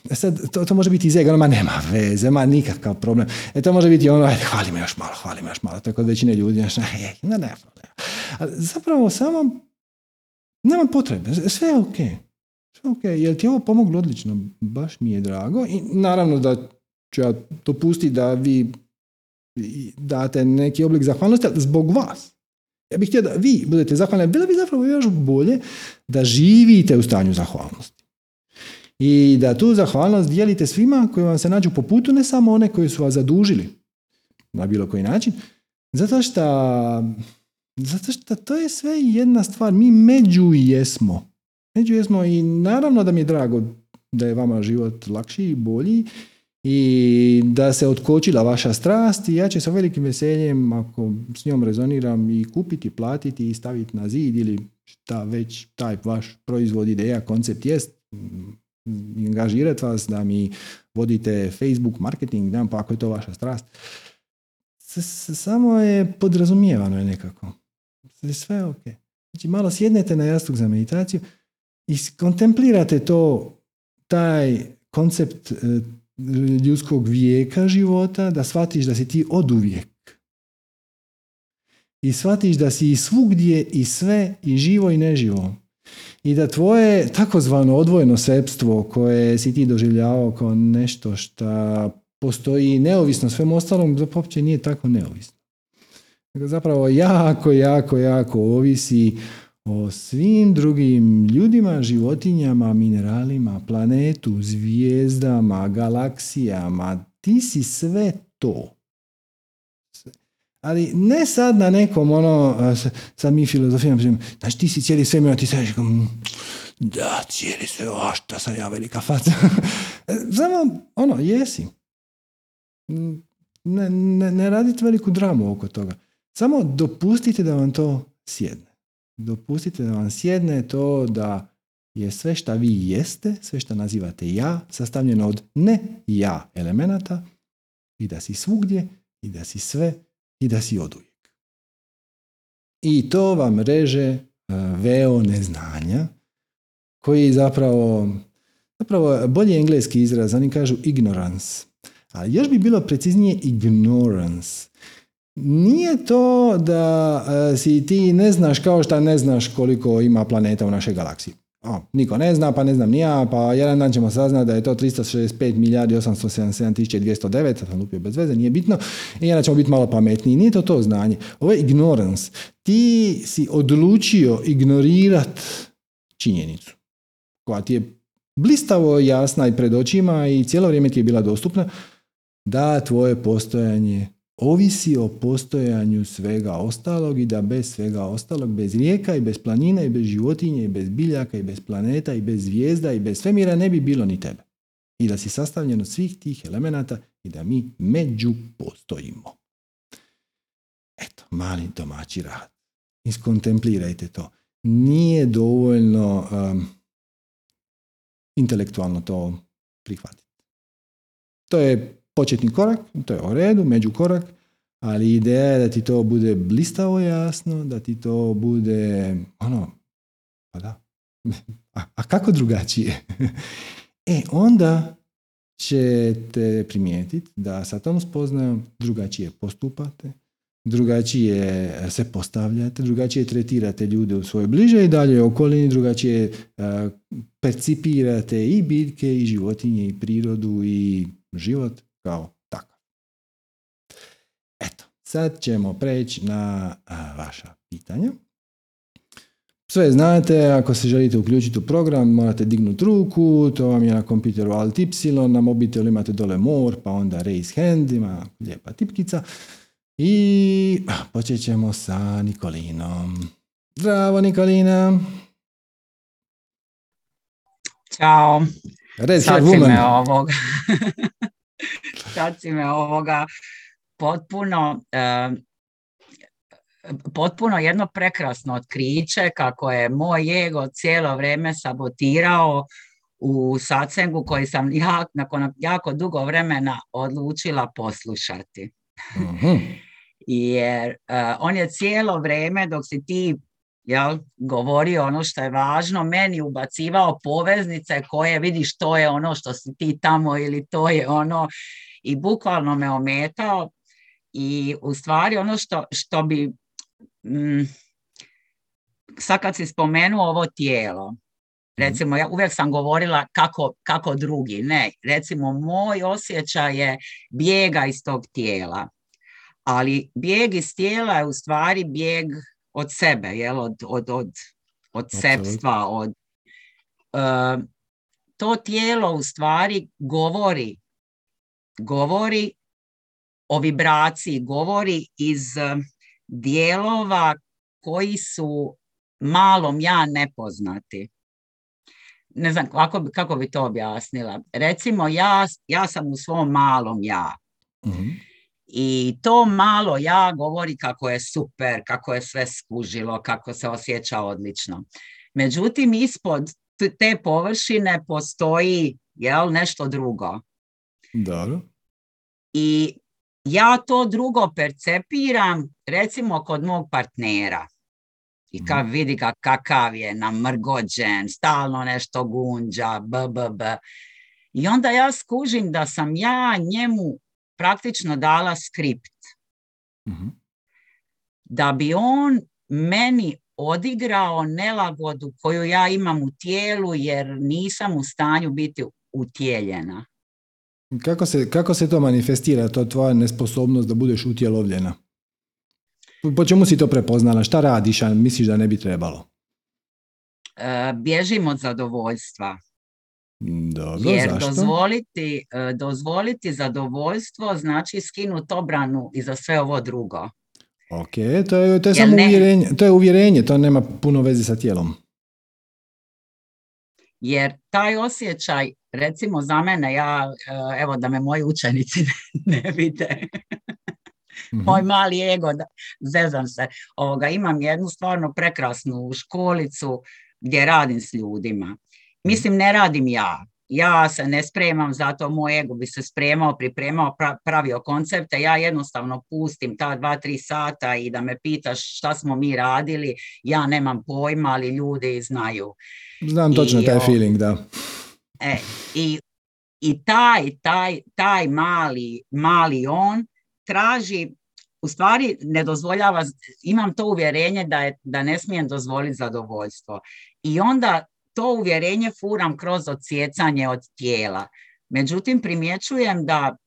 E 0.10 0.16
sad, 0.16 0.52
to, 0.52 0.66
to 0.66 0.76
može 0.76 0.90
biti 0.90 1.08
iz 1.08 1.16
ega, 1.16 1.38
ma 1.38 1.48
nema 1.48 1.72
veze, 1.92 2.32
ma 2.32 2.46
nikakav 2.46 2.96
problem. 2.96 3.28
E 3.54 3.62
to 3.62 3.74
može 3.74 3.90
biti 3.90 4.10
ono, 4.10 4.26
ajde, 4.26 4.44
hvali 4.44 4.72
me 4.72 4.80
još 4.80 4.98
malo, 4.98 5.12
hvali 5.22 5.42
me 5.42 5.50
još 5.50 5.64
malo. 5.64 5.80
To 5.80 5.90
je 5.90 5.94
kod 5.94 6.08
većine 6.08 6.36
ljudi, 6.36 6.60
znaš, 6.60 6.78
ej, 7.02 7.14
ne, 7.22 7.38
ne, 7.38 7.56
A 8.40 8.48
zapravo 8.48 9.10
samo, 9.10 9.60
nema 10.64 10.86
potrebe, 10.92 11.50
sve 11.50 11.68
je 11.68 11.78
ok. 11.78 11.96
Sve 12.78 12.90
ok, 12.92 13.04
jel 13.04 13.36
ti 13.36 13.46
je 13.46 13.50
ovo 13.50 13.60
pomoglo 13.60 14.00
odlično, 14.00 14.38
baš 14.62 15.00
mi 15.00 15.12
je 15.12 15.22
drago. 15.22 15.66
I 15.66 15.82
naravno 15.82 16.40
da 16.40 16.56
ću 17.16 17.22
ja 17.22 17.34
to 17.64 17.74
pustiti 17.74 18.10
da 18.10 18.34
vi 18.34 18.72
date 19.98 20.46
neki 20.46 20.84
oblik 20.84 21.04
zahvalnosti, 21.04 21.48
zbog 21.56 21.92
vas. 21.92 22.33
Ja 22.94 22.98
bih 22.98 23.10
htio 23.10 23.22
da 23.22 23.34
vi 23.34 23.64
budete 23.68 23.96
zahvalni, 23.96 24.28
bilo 24.28 24.46
bi 24.46 24.54
zapravo 24.54 24.86
još 24.86 25.06
bolje 25.08 25.60
da 26.08 26.26
živite 26.26 26.98
u 26.98 27.04
stanju 27.04 27.34
zahvalnosti 27.34 28.04
i 29.00 29.38
da 29.41 29.58
tu 29.58 29.76
zahvalnost 29.76 30.30
dijelite 30.30 30.68
svima 30.68 31.10
koji 31.14 31.24
vam 31.24 31.38
se 31.38 31.50
nađu 31.50 31.70
po 31.76 31.82
putu, 31.82 32.14
ne 32.14 32.24
samo 32.24 32.52
one 32.52 32.68
koji 32.68 32.89
su 32.89 33.04
vas 33.04 33.14
zadužili 33.14 33.70
na 34.54 34.68
bilo 34.68 34.88
koji 34.88 35.04
način, 35.04 35.34
zato 35.94 36.22
što, 36.22 36.44
zato 37.78 38.12
što 38.12 38.36
to 38.36 38.56
je 38.56 38.70
sve 38.70 39.02
jedna 39.02 39.44
stvar. 39.44 39.74
Mi 39.74 39.91
među 39.91 40.52
jesmo. 40.54 41.30
Među 41.76 41.94
jesmo 41.94 42.24
i 42.24 42.44
naravno 42.44 43.04
da 43.04 43.12
mi 43.12 43.20
je 43.20 43.26
drago 43.26 43.64
da 44.12 44.28
je 44.28 44.34
vama 44.34 44.62
život 44.62 45.08
lakši 45.08 45.44
i 45.44 45.56
bolji 45.56 46.06
i 46.64 47.41
da 47.45 47.74
se 47.74 47.88
otkočila 47.88 48.41
vaša 48.41 48.74
strast 48.74 49.30
i 49.30 49.36
ja 49.36 49.49
ću 49.49 49.61
sa 49.61 49.72
velikim 49.72 50.03
veseljem 50.03 50.74
ako 50.74 51.11
s 51.38 51.45
njom 51.45 51.64
rezoniram 51.64 52.30
i 52.30 52.45
kupiti, 52.53 52.89
platiti 52.89 53.49
i 53.49 53.53
staviti 53.53 53.97
na 53.97 54.09
zid 54.09 54.36
ili 54.36 54.59
šta 54.86 55.24
već 55.24 55.68
taj 55.76 55.97
vaš 56.03 56.38
proizvod, 56.45 56.88
ideja, 56.88 57.22
koncept 57.22 57.66
jest 57.66 57.91
angažirati 59.18 59.86
vas 59.86 60.07
da 60.07 60.24
mi 60.24 60.51
vodite 60.93 61.51
Facebook 61.51 61.99
marketing, 61.99 62.49
znam 62.49 62.68
pa 62.68 62.78
ako 62.78 62.93
je 62.93 62.99
to 62.99 63.09
vaša 63.09 63.34
strast. 63.34 63.66
Samo 65.36 65.80
je 65.80 66.14
podrazumijevano 66.20 66.99
je 66.99 67.05
nekako. 67.05 67.51
Sve 68.34 68.55
je 68.55 68.66
ok. 68.66 68.84
Znači 69.32 69.47
malo 69.47 69.72
sjednete 69.72 70.16
na 70.16 70.26
jastuk 70.26 70.55
za 70.55 70.68
meditaciju 70.68 71.20
i 71.88 71.97
kontemplirate 72.18 72.99
to, 72.99 73.53
taj 74.07 74.66
koncept 74.91 75.51
e, 75.51 75.55
ljudskog 76.64 77.07
vijeka 77.07 77.68
života, 77.68 78.32
da 78.32 78.43
shvatiš 78.43 78.86
da 78.86 78.95
si 78.95 79.07
ti 79.07 79.26
od 79.30 79.51
uvijek. 79.51 80.20
I 82.01 82.14
shvatiš 82.14 82.57
da 82.57 82.72
si 82.72 82.91
i 82.91 82.95
svugdje 82.95 83.64
i 83.64 83.86
sve 83.86 84.36
i 84.41 84.57
živo 84.57 84.91
i 84.91 84.97
neživo 84.97 85.55
i 86.24 86.36
da 86.36 86.47
tvoje 86.47 87.07
takozvano 87.07 87.76
odvojeno 87.76 88.18
sepstvo 88.18 88.84
koje 88.84 89.38
si 89.38 89.53
ti 89.53 89.66
doživljavao 89.66 90.32
kao 90.32 90.55
nešto 90.55 91.16
što 91.16 91.45
postoji 92.22 92.80
neovisno 92.80 93.30
svem 93.30 93.51
ostalom, 93.51 93.97
zapravo 93.97 94.20
uopće 94.20 94.41
nije 94.41 94.57
tako 94.57 94.89
neovisno. 94.89 95.38
Zapravo 96.36 96.88
jako, 96.88 97.51
jako, 97.51 97.97
jako 97.97 98.39
ovisi 98.39 99.18
o 99.66 99.91
svim 99.91 100.53
drugim 100.53 101.28
ljudima, 101.28 101.82
životinjama, 101.82 102.74
mineralima, 102.74 103.61
planetu, 103.68 104.41
zvijezdama, 104.41 105.68
galaksijama. 105.68 107.05
Ti 107.22 107.41
si 107.41 107.64
sve 107.64 108.14
to. 108.39 108.70
Ali 110.61 110.91
ne 110.93 111.26
sad 111.26 111.57
na 111.57 111.70
nekom 111.70 112.11
ono, 112.11 112.55
sad 113.16 113.34
mi 113.34 113.45
filozofijama, 113.45 114.18
znači 114.39 114.57
ti 114.57 114.68
si 114.68 114.82
cijeli 114.82 115.05
svemir, 115.05 115.32
a 115.32 115.36
ti 115.36 115.45
sad 115.45 115.59
mm, 115.78 116.07
da, 116.80 117.24
cijeli 117.30 117.68
sve, 117.68 117.89
o, 117.89 118.16
šta 118.16 118.39
sam 118.39 118.55
ja 118.55 118.68
velika 118.68 119.01
faca. 119.01 119.32
Samo, 120.38 120.82
ono, 120.95 121.20
jesi. 121.20 121.68
Ne, 123.64 123.89
ne, 123.89 124.32
ne 124.32 124.49
radite 124.49 124.86
veliku 124.86 125.11
dramu 125.11 125.51
oko 125.51 125.68
toga. 125.68 125.95
Samo 126.38 126.64
dopustite 126.64 127.43
da 127.43 127.55
vam 127.55 127.72
to 127.72 128.05
sjedne. 128.26 128.73
Dopustite 129.18 129.84
da 129.84 129.91
vam 129.91 130.11
sjedne 130.11 130.68
to 130.68 131.05
da 131.05 131.53
je 131.95 132.11
sve 132.11 132.36
što 132.36 132.53
vi 132.53 132.89
jeste, 132.89 133.36
sve 133.41 133.59
što 133.59 133.76
nazivate 133.76 134.34
ja, 134.34 134.61
sastavljeno 134.70 135.28
od 135.28 135.43
ne 135.55 135.80
ja 136.07 136.51
elemenata 136.55 137.26
i 137.99 138.07
da 138.07 138.20
si 138.20 138.34
svugdje 138.34 138.88
i 139.22 139.30
da 139.30 139.43
si 139.43 139.59
sve 139.59 139.93
i 140.39 140.47
da 140.47 140.61
si 140.61 140.80
odujek. 140.80 141.30
I 142.82 143.09
to 143.09 143.36
vam 143.36 143.59
reže 143.59 144.01
e, 144.01 144.20
veo 144.78 145.22
neznanja 145.24 146.07
koji 147.03 147.34
zapravo, 147.34 148.09
zapravo 148.80 149.28
bolji 149.28 149.55
engleski 149.55 150.01
izraz, 150.01 150.34
oni 150.34 150.49
kažu 150.49 150.76
ignorance. 150.84 151.66
Ali 152.11 152.34
još 152.34 152.49
bi 152.49 152.57
bilo 152.57 152.82
preciznije 152.82 153.39
ignorance. 153.43 154.68
Nije 155.36 156.06
to 156.06 156.58
da 156.58 157.26
e, 157.54 157.58
si 157.58 157.86
ti 157.86 158.14
ne 158.14 158.32
znaš 158.32 158.60
kao 158.60 158.84
što 158.84 159.00
ne 159.00 159.18
znaš 159.18 159.48
koliko 159.48 160.02
ima 160.02 160.26
planeta 160.26 160.66
u 160.66 160.72
našoj 160.72 160.94
galaksiji. 160.94 161.34
o, 161.64 161.82
niko 161.94 162.18
ne 162.18 162.36
zna, 162.36 162.52
pa 162.52 162.64
ne 162.64 162.76
znam 162.76 162.90
ni 162.90 163.00
ja, 163.00 163.28
pa 163.32 163.54
jedan 163.54 163.80
dan 163.80 163.92
ćemo 163.92 164.12
saznati 164.12 164.48
da 164.48 164.56
je 164.56 164.64
to 164.64 164.76
365 164.76 165.56
milijardi 165.56 165.96
877 165.96 166.76
tisuća 166.76 167.00
209, 167.00 167.70
sam 167.70 167.80
lupio 167.80 168.00
bez 168.00 168.18
veze, 168.18 168.36
nije 168.36 168.50
bitno, 168.50 168.78
i 169.22 169.28
jedan 169.28 169.44
ćemo 169.44 169.56
biti 169.56 169.70
malo 169.70 169.90
pametniji. 169.90 170.36
Nije 170.36 170.52
to 170.52 170.62
to 170.62 170.82
znanje. 170.82 171.18
Ovo 171.40 171.52
je 171.52 171.60
ignorance. 171.60 172.32
Ti 172.64 173.22
si 173.26 173.48
odlučio 173.52 174.42
ignorirat 174.46 175.40
činjenicu 176.18 176.76
koja 177.44 177.62
ti 177.62 177.74
je 177.74 178.00
blistavo 178.36 179.00
jasna 179.00 179.48
i 179.48 179.56
pred 179.56 179.74
očima 179.74 180.28
i 180.28 180.44
cijelo 180.44 180.68
vrijeme 180.68 180.90
ti 180.90 181.00
je 181.00 181.04
bila 181.04 181.22
dostupna, 181.22 181.70
da 182.46 182.80
tvoje 182.80 183.24
postojanje 183.24 184.08
ovisi 184.38 184.98
o 184.98 185.08
postojanju 185.08 186.06
svega 186.06 186.54
ostalog 186.54 187.20
i 187.20 187.26
da 187.26 187.42
bez 187.42 187.74
svega 187.74 188.04
ostalog, 188.04 188.50
bez 188.50 188.76
rijeka 188.76 189.16
i 189.16 189.22
bez 189.22 189.38
planina 189.38 189.84
i 189.84 189.90
bez 189.90 190.04
životinje 190.04 190.64
i 190.64 190.68
bez 190.68 190.90
biljaka 190.90 191.38
i 191.38 191.44
bez 191.44 191.60
planeta 191.60 192.14
i 192.14 192.22
bez 192.22 192.44
zvijezda 192.44 192.94
i 192.94 193.00
bez 193.00 193.22
svemira 193.22 193.56
ne 193.56 193.70
bi 193.70 193.80
bilo 193.80 194.06
ni 194.06 194.20
tebe. 194.20 194.44
I 195.00 195.08
da 195.08 195.18
si 195.18 195.30
sastavljen 195.30 195.82
od 195.82 195.88
svih 195.88 196.20
tih 196.20 196.46
elemenata 196.46 196.98
i 197.24 197.30
da 197.30 197.44
mi 197.44 197.72
među 197.78 198.34
postojimo. 198.58 199.36
Eto, 200.98 201.24
mali 201.32 201.70
domaći 201.76 202.22
rad. 202.22 202.50
Iskontemplirajte 203.06 204.08
to. 204.08 204.32
Nije 204.64 205.26
dovoljno 205.26 206.28
um, 206.32 206.66
intelektualno 208.36 209.02
to 209.02 209.40
prihvatiti. 209.86 210.24
To 211.50 211.60
je 211.60 212.03
početni 212.16 212.53
korak, 212.53 212.80
to 213.05 213.14
je 213.14 213.22
u 213.22 213.34
redu, 213.34 213.64
među 213.64 213.91
korak, 213.93 214.24
ali 214.80 215.14
ideja 215.14 215.45
je 215.45 215.59
da 215.59 215.70
ti 215.70 215.82
to 215.82 216.03
bude 216.03 216.36
blistavo 216.36 216.99
jasno, 216.99 217.66
da 217.66 217.80
ti 217.80 218.01
to 218.01 218.34
bude 218.34 219.16
ono, 219.39 219.72
pa 220.53 220.59
da, 220.59 220.82
a, 221.74 221.82
a 221.95 222.03
kako 222.03 222.32
drugačije? 222.32 222.99
e, 224.05 224.22
onda 224.32 224.95
ćete 225.59 226.66
primijetiti 226.70 227.32
da 227.36 227.66
sa 227.66 227.80
tom 227.80 228.01
spoznajom 228.01 228.64
drugačije 228.80 229.32
postupate, 229.32 230.11
drugačije 230.66 231.72
se 231.89 232.11
postavljate, 232.11 232.84
drugačije 232.84 233.26
tretirate 233.26 233.86
ljude 233.86 234.16
u 234.16 234.24
svojoj 234.24 234.47
bliže 234.47 234.86
i 234.86 234.88
dalje 234.88 235.22
okolini, 235.22 235.68
drugačije 235.68 236.32
percipirate 237.39 238.49
i 238.49 238.61
biljke 238.61 239.18
i 239.18 239.26
životinje 239.26 239.88
i 239.88 239.99
prirodu 239.99 240.61
i 240.64 241.07
život 241.34 241.82
kao 242.04 242.34
takav. 242.49 242.78
Eto, 244.60 244.84
sad 245.04 245.39
ćemo 245.39 245.74
preći 245.74 246.26
na 246.26 246.76
vaša 247.18 247.54
pitanja. 247.70 248.12
Sve 249.72 249.91
znate, 249.91 250.45
ako 250.51 250.74
se 250.74 250.88
želite 250.88 251.18
uključiti 251.18 251.60
u 251.60 251.62
program, 251.62 252.14
morate 252.14 252.45
dignuti 252.45 252.86
ruku, 252.86 253.51
to 253.56 253.68
vam 253.68 253.84
je 253.84 253.93
na 253.93 254.01
kompjuteru 254.01 254.51
Alt 254.51 254.80
Y, 254.80 254.88
na 255.30 255.41
mobitelu 255.41 255.88
imate 255.88 256.12
dole 256.12 256.38
more, 256.38 256.78
pa 256.84 256.91
onda 256.91 257.22
raise 257.22 257.62
hand, 257.62 257.91
ima 257.91 258.26
lijepa 258.39 258.74
tipkica. 258.74 259.24
I 259.97 260.86
počet 261.12 261.41
ćemo 261.41 261.74
sa 261.74 262.22
Nikolinom. 262.22 263.30
Zdravo 263.76 264.22
Nikolina! 264.22 264.99
Ćao! 267.97 268.41
Sad 269.26 269.43
me 269.43 269.86
ovoga. 269.86 270.34
Sad 272.14 272.41
si 272.41 272.51
me 272.51 272.72
ovoga 272.72 273.26
potpuno 273.97 274.82
potpuno 277.14 277.59
jedno 277.59 277.88
prekrasno 277.88 278.53
otkriće 278.53 279.30
kako 279.36 279.72
je 279.72 279.89
moj 279.89 280.45
ego 280.45 280.68
cijelo 280.68 281.16
vrijeme 281.16 281.53
sabotirao 281.53 282.66
u 283.20 283.57
sacengu 283.59 284.26
koji 284.26 284.45
sam 284.45 284.74
ja, 284.74 285.05
nakon 285.14 285.53
jako 285.57 285.93
dugo 285.93 286.26
vremena 286.26 286.80
odlučila 286.91 287.72
poslušati. 287.76 288.72
Mhm. 289.18 289.55
Jer 290.28 290.89
uh, 290.89 291.16
on 291.39 291.57
je 291.57 291.70
cijelo 291.70 292.20
vrijeme 292.20 292.68
dok 292.68 292.82
si 292.86 293.05
ti 293.05 293.36
jel, 293.84 294.18
govorio 294.38 295.04
ono 295.04 295.24
što 295.24 295.42
je 295.42 295.50
važno, 295.50 296.04
meni 296.04 296.42
ubacivao 296.42 297.20
poveznice 297.24 298.02
koje 298.10 298.40
vidiš 298.40 298.78
to 298.78 298.98
je 298.98 299.10
ono 299.10 299.36
što 299.36 299.54
si 299.54 299.76
ti 299.78 300.00
tamo 300.02 300.38
ili 300.38 300.66
to 300.66 300.90
je 300.90 301.08
ono 301.08 301.48
i 302.04 302.16
bukvalno 302.16 302.76
me 302.76 302.90
ometao 302.90 303.70
i 304.34 304.76
u 304.82 304.94
stvari 304.94 305.38
ono 305.38 305.58
što, 305.58 305.84
što 305.92 306.24
bi 306.24 306.52
mm, 307.24 307.64
sad 309.20 309.40
kad 309.40 309.56
si 309.56 309.66
spomenuo 309.66 310.30
ovo 310.30 310.46
tijelo 310.46 311.12
mhm. 311.12 311.20
recimo 311.78 312.18
ja 312.18 312.28
uvijek 312.28 312.54
sam 312.54 312.72
govorila 312.72 313.28
kako, 313.32 313.74
kako 313.84 314.16
drugi, 314.16 314.64
ne, 314.64 314.92
recimo 315.04 315.54
moj 315.54 316.04
osjećaj 316.04 316.78
je 316.78 316.98
bijega 317.30 317.86
iz 317.86 318.04
tog 318.04 318.26
tijela 318.32 318.90
ali 319.64 320.10
bijeg 320.16 320.54
iz 320.54 320.76
tijela 320.76 321.14
je 321.14 321.26
u 321.26 321.34
stvari 321.34 321.84
bijeg 321.84 322.26
od 322.74 322.88
sebe, 322.92 323.28
jel? 323.28 323.60
od, 323.60 323.76
od, 323.88 324.10
od, 324.10 324.32
od 324.94 325.06
sebstva, 325.12 325.88
od, 325.88 326.10
uh, 327.14 327.64
to 328.38 328.56
tijelo 328.56 329.14
u 329.14 329.24
stvari 329.24 329.88
govori, 330.00 330.80
govori 331.80 332.52
o 333.48 333.60
vibraciji, 333.60 334.40
govori 334.40 335.08
iz 335.18 335.42
uh, 335.58 335.84
dijelova 336.28 337.36
koji 337.80 338.18
su 338.18 338.78
malom 339.20 339.80
ja 339.80 340.06
nepoznati. 340.06 341.10
Ne 342.36 342.52
znam 342.52 342.70
kako, 342.70 343.08
kako 343.14 343.36
bi 343.36 343.52
to 343.52 343.66
objasnila. 343.66 344.40
Recimo 344.54 345.08
ja, 345.08 345.48
ja 345.68 345.88
sam 345.88 346.08
u 346.08 346.18
svom 346.18 346.52
malom 346.52 346.98
ja. 347.02 347.36
mm 347.86 348.33
i 348.76 349.18
to 349.22 349.46
malo 349.46 349.98
ja 349.98 350.32
govori 350.32 350.78
kako 350.78 351.10
je 351.10 351.20
super, 351.20 351.82
kako 351.86 352.14
je 352.14 352.22
sve 352.22 352.46
skužilo, 352.48 353.22
kako 353.22 353.54
se 353.54 353.70
osjeća 353.70 354.22
odlično. 354.22 354.84
Međutim, 355.34 355.94
ispod 355.94 356.50
te 357.00 357.18
površine 357.24 358.04
postoji 358.08 358.98
jel, 359.16 359.52
nešto 359.52 359.88
drugo. 359.88 360.40
Dobro. 361.14 361.62
I 362.54 362.98
ja 363.46 363.78
to 363.88 364.06
drugo 364.06 364.52
percepiram 364.56 365.74
recimo 365.88 366.44
kod 366.44 366.64
mog 366.64 366.88
partnera. 366.92 367.68
I 368.52 368.66
kad 368.66 368.86
mhm. 368.86 368.92
vidi 368.92 369.16
ga 369.16 369.34
kakav 369.40 369.96
je 369.96 370.16
namrgođen, 370.16 371.30
stalno 371.30 371.84
nešto 371.84 372.24
gunđa, 372.24 373.00
b, 373.00 373.28
b, 373.28 373.50
b. 373.50 373.78
I 374.54 374.68
onda 374.68 374.92
ja 374.92 375.12
skužim 375.12 375.72
da 375.72 375.86
sam 375.86 376.16
ja 376.16 376.58
njemu 376.72 377.20
praktično 377.58 378.16
dala 378.16 378.56
skript. 378.56 379.20
Mhm. 380.10 380.28
Da 381.43 381.72
bi 381.72 381.93
on 381.93 382.39
meni 382.70 383.38
odigrao 383.58 384.43
nelagodu 384.43 385.34
koju 385.41 385.64
ja 385.64 385.88
imam 385.88 386.24
u 386.24 386.32
tijelu 386.39 386.95
jer 386.95 387.38
nisam 387.39 387.97
u 387.97 388.04
stanju 388.04 388.51
biti 388.51 388.84
utjeljena. 389.14 390.06
Kako 391.04 391.26
se, 391.26 391.49
kako 391.49 391.74
se 391.74 391.89
to 391.89 391.99
manifestira, 391.99 392.68
to 392.68 392.86
tvoja 392.86 393.14
nesposobnost 393.14 393.88
da 393.88 393.93
budeš 393.93 394.26
utjelovljena? 394.26 394.93
Po 396.36 396.45
čemu 396.45 396.66
si 396.66 396.78
to 396.78 396.88
prepoznala? 396.88 397.43
Šta 397.43 397.62
radiš, 397.62 398.01
a 398.01 398.14
misliš 398.14 398.47
da 398.47 398.58
ne 398.58 398.68
bi 398.68 398.78
trebalo? 398.78 399.28
E, 400.56 400.93
bježim 400.93 401.47
od 401.47 401.60
zadovoljstva. 401.60 402.58
Dobro, 403.46 404.10
Jer 404.10 404.30
zašto? 404.30 404.48
Dozvoliti, 404.48 405.46
e, 405.54 405.74
dozvoliti 405.74 406.54
zadovoljstvo 406.54 407.56
znači 407.56 408.02
skinuti 408.02 408.54
obranu 408.54 409.12
i 409.14 409.22
za 409.22 409.36
sve 409.36 409.62
ovo 409.62 409.82
drugo. 409.82 410.30
Ok, 410.91 411.14
to 411.50 411.58
je, 411.58 411.82
to 411.82 411.89
je 411.89 411.96
samo 411.96 412.14
uvjerenje, 412.14 412.68
to 412.78 412.86
je 412.86 412.91
uvjerenje, 412.91 413.46
to 413.46 413.58
nema 413.58 413.82
puno 413.82 414.22
veze 414.22 414.44
sa 414.44 414.56
tijelom. 414.56 414.94
Jer 417.20 417.54
taj 417.70 417.98
osjećaj, 417.98 418.72
recimo 418.91 419.41
za 419.41 419.62
mene, 419.62 419.94
ja, 419.94 420.32
e, 420.48 420.82
evo 420.82 420.98
da 420.98 421.10
me 421.10 421.20
moji 421.20 421.44
učenici 421.44 422.06
ne 422.46 422.74
vide, 422.76 423.28
mhm. 424.54 424.64
moj 424.64 424.82
mali 424.82 425.34
ego, 425.34 425.54
da, 425.54 425.66
zezam 426.00 426.48
se, 426.48 426.68
ovoga, 426.96 427.30
imam 427.30 427.62
jednu 427.62 427.89
stvarno 427.89 428.34
prekrasnu 428.34 429.10
školicu 429.14 430.02
gdje 430.41 430.66
radim 430.66 431.02
s 431.02 431.14
ljudima 431.14 431.78
Mislim, 432.24 432.56
ne 432.56 432.72
radim 432.74 433.08
ja. 433.08 433.46
Ja 433.68 434.10
se 434.10 434.24
ne 434.24 434.44
spremam, 434.44 434.94
zato 434.94 435.30
moj 435.30 435.60
ego 435.60 435.74
bi 435.74 435.88
se 435.88 436.02
spremao, 436.02 436.58
pripremao, 436.58 437.16
pravio 437.46 437.80
koncepte. 437.80 438.42
Ja 438.42 438.58
jednostavno 438.58 439.24
pustim 439.30 439.78
ta 439.78 439.96
dva, 439.96 440.18
tri 440.18 440.38
sata 440.38 440.96
i 440.96 441.10
da 441.10 441.22
me 441.22 441.38
pitaš 441.40 441.98
šta 441.98 442.16
smo 442.16 442.36
mi 442.36 442.56
radili. 442.56 443.16
Ja 443.44 443.68
nemam 443.68 444.04
pojma, 444.08 444.50
ali 444.50 444.68
ljudi 444.68 445.22
znaju. 445.22 445.74
Znam 446.22 446.56
točno 446.56 446.82
taj 446.82 447.00
feeling, 447.00 447.38
da. 447.38 447.58
E, 448.40 448.58
i, 448.96 449.20
i 449.82 450.04
taj, 450.04 450.52
taj, 450.62 451.00
taj 451.16 451.48
mali, 451.48 452.22
mali 452.32 452.88
on 452.88 453.26
traži 453.68 454.30
u 454.82 454.88
stvari 454.88 455.38
ne 455.42 455.64
dozvoljava, 455.64 456.24
imam 456.64 456.94
to 456.94 457.06
uvjerenje 457.06 457.64
da, 457.64 457.80
je, 457.80 457.98
da 458.04 458.24
ne 458.24 458.40
smijem 458.40 458.68
dozvoliti 458.68 459.14
zadovoljstvo. 459.14 460.00
I 460.44 460.60
onda 460.60 461.06
to 461.34 461.54
uvjerenje 461.54 462.12
furam 462.20 462.58
kroz 462.58 462.88
odsjecanje 462.88 463.70
od 463.70 463.80
tijela. 463.98 464.48
Međutim, 464.90 465.42
primjećujem 465.42 466.26
da 466.26 466.58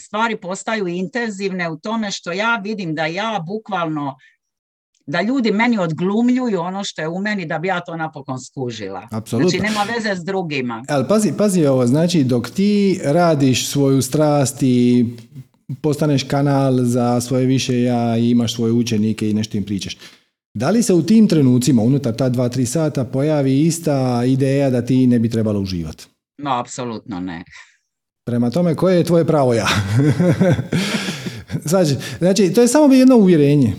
stvari 0.00 0.36
postaju 0.36 0.86
intenzivne 0.86 1.70
u 1.70 1.76
tome 1.76 2.10
što 2.10 2.32
ja 2.32 2.60
vidim 2.64 2.94
da 2.94 3.06
ja 3.06 3.44
bukvalno 3.46 4.16
da 5.06 5.22
ljudi 5.22 5.52
meni 5.52 5.78
odglumljuju 5.78 6.60
ono 6.60 6.84
što 6.84 7.02
je 7.02 7.08
u 7.08 7.18
meni 7.18 7.46
da 7.46 7.58
bi 7.58 7.68
ja 7.68 7.80
to 7.80 7.96
napokon 7.96 8.40
skužila. 8.40 9.08
Apsolutno. 9.10 9.48
Znači 9.48 9.62
nema 9.62 9.82
veze 9.82 10.16
s 10.16 10.24
drugima. 10.24 10.84
Ali 10.88 11.08
pazi, 11.08 11.32
pazi 11.38 11.66
ovo, 11.66 11.86
znači 11.86 12.24
dok 12.24 12.50
ti 12.50 13.00
radiš 13.04 13.68
svoju 13.68 14.02
strast 14.02 14.62
i 14.62 15.06
postaneš 15.80 16.22
kanal 16.22 16.84
za 16.84 17.20
svoje 17.20 17.46
više 17.46 17.82
ja 17.82 18.18
i 18.18 18.30
imaš 18.30 18.54
svoje 18.54 18.72
učenike 18.72 19.30
i 19.30 19.34
nešto 19.34 19.56
im 19.56 19.64
pričaš. 19.64 19.96
Da 20.58 20.70
li 20.70 20.82
se 20.82 20.94
u 20.94 21.02
tim 21.02 21.28
trenucima, 21.28 21.82
unutar 21.82 22.16
ta 22.16 22.28
dva, 22.28 22.48
tri 22.48 22.66
sata, 22.66 23.04
pojavi 23.04 23.60
ista 23.60 24.24
ideja 24.26 24.70
da 24.70 24.82
ti 24.82 25.06
ne 25.06 25.18
bi 25.18 25.28
trebalo 25.28 25.60
uživati? 25.60 26.06
No, 26.38 26.50
apsolutno 26.60 27.20
ne. 27.20 27.44
Prema 28.26 28.50
tome, 28.50 28.74
koje 28.74 28.96
je 28.96 29.04
tvoje 29.04 29.24
pravo 29.24 29.54
ja? 29.54 29.68
znači, 32.20 32.52
to 32.54 32.60
je 32.62 32.68
samo 32.68 32.94
jedno 32.94 33.16
uvjerenje. 33.16 33.72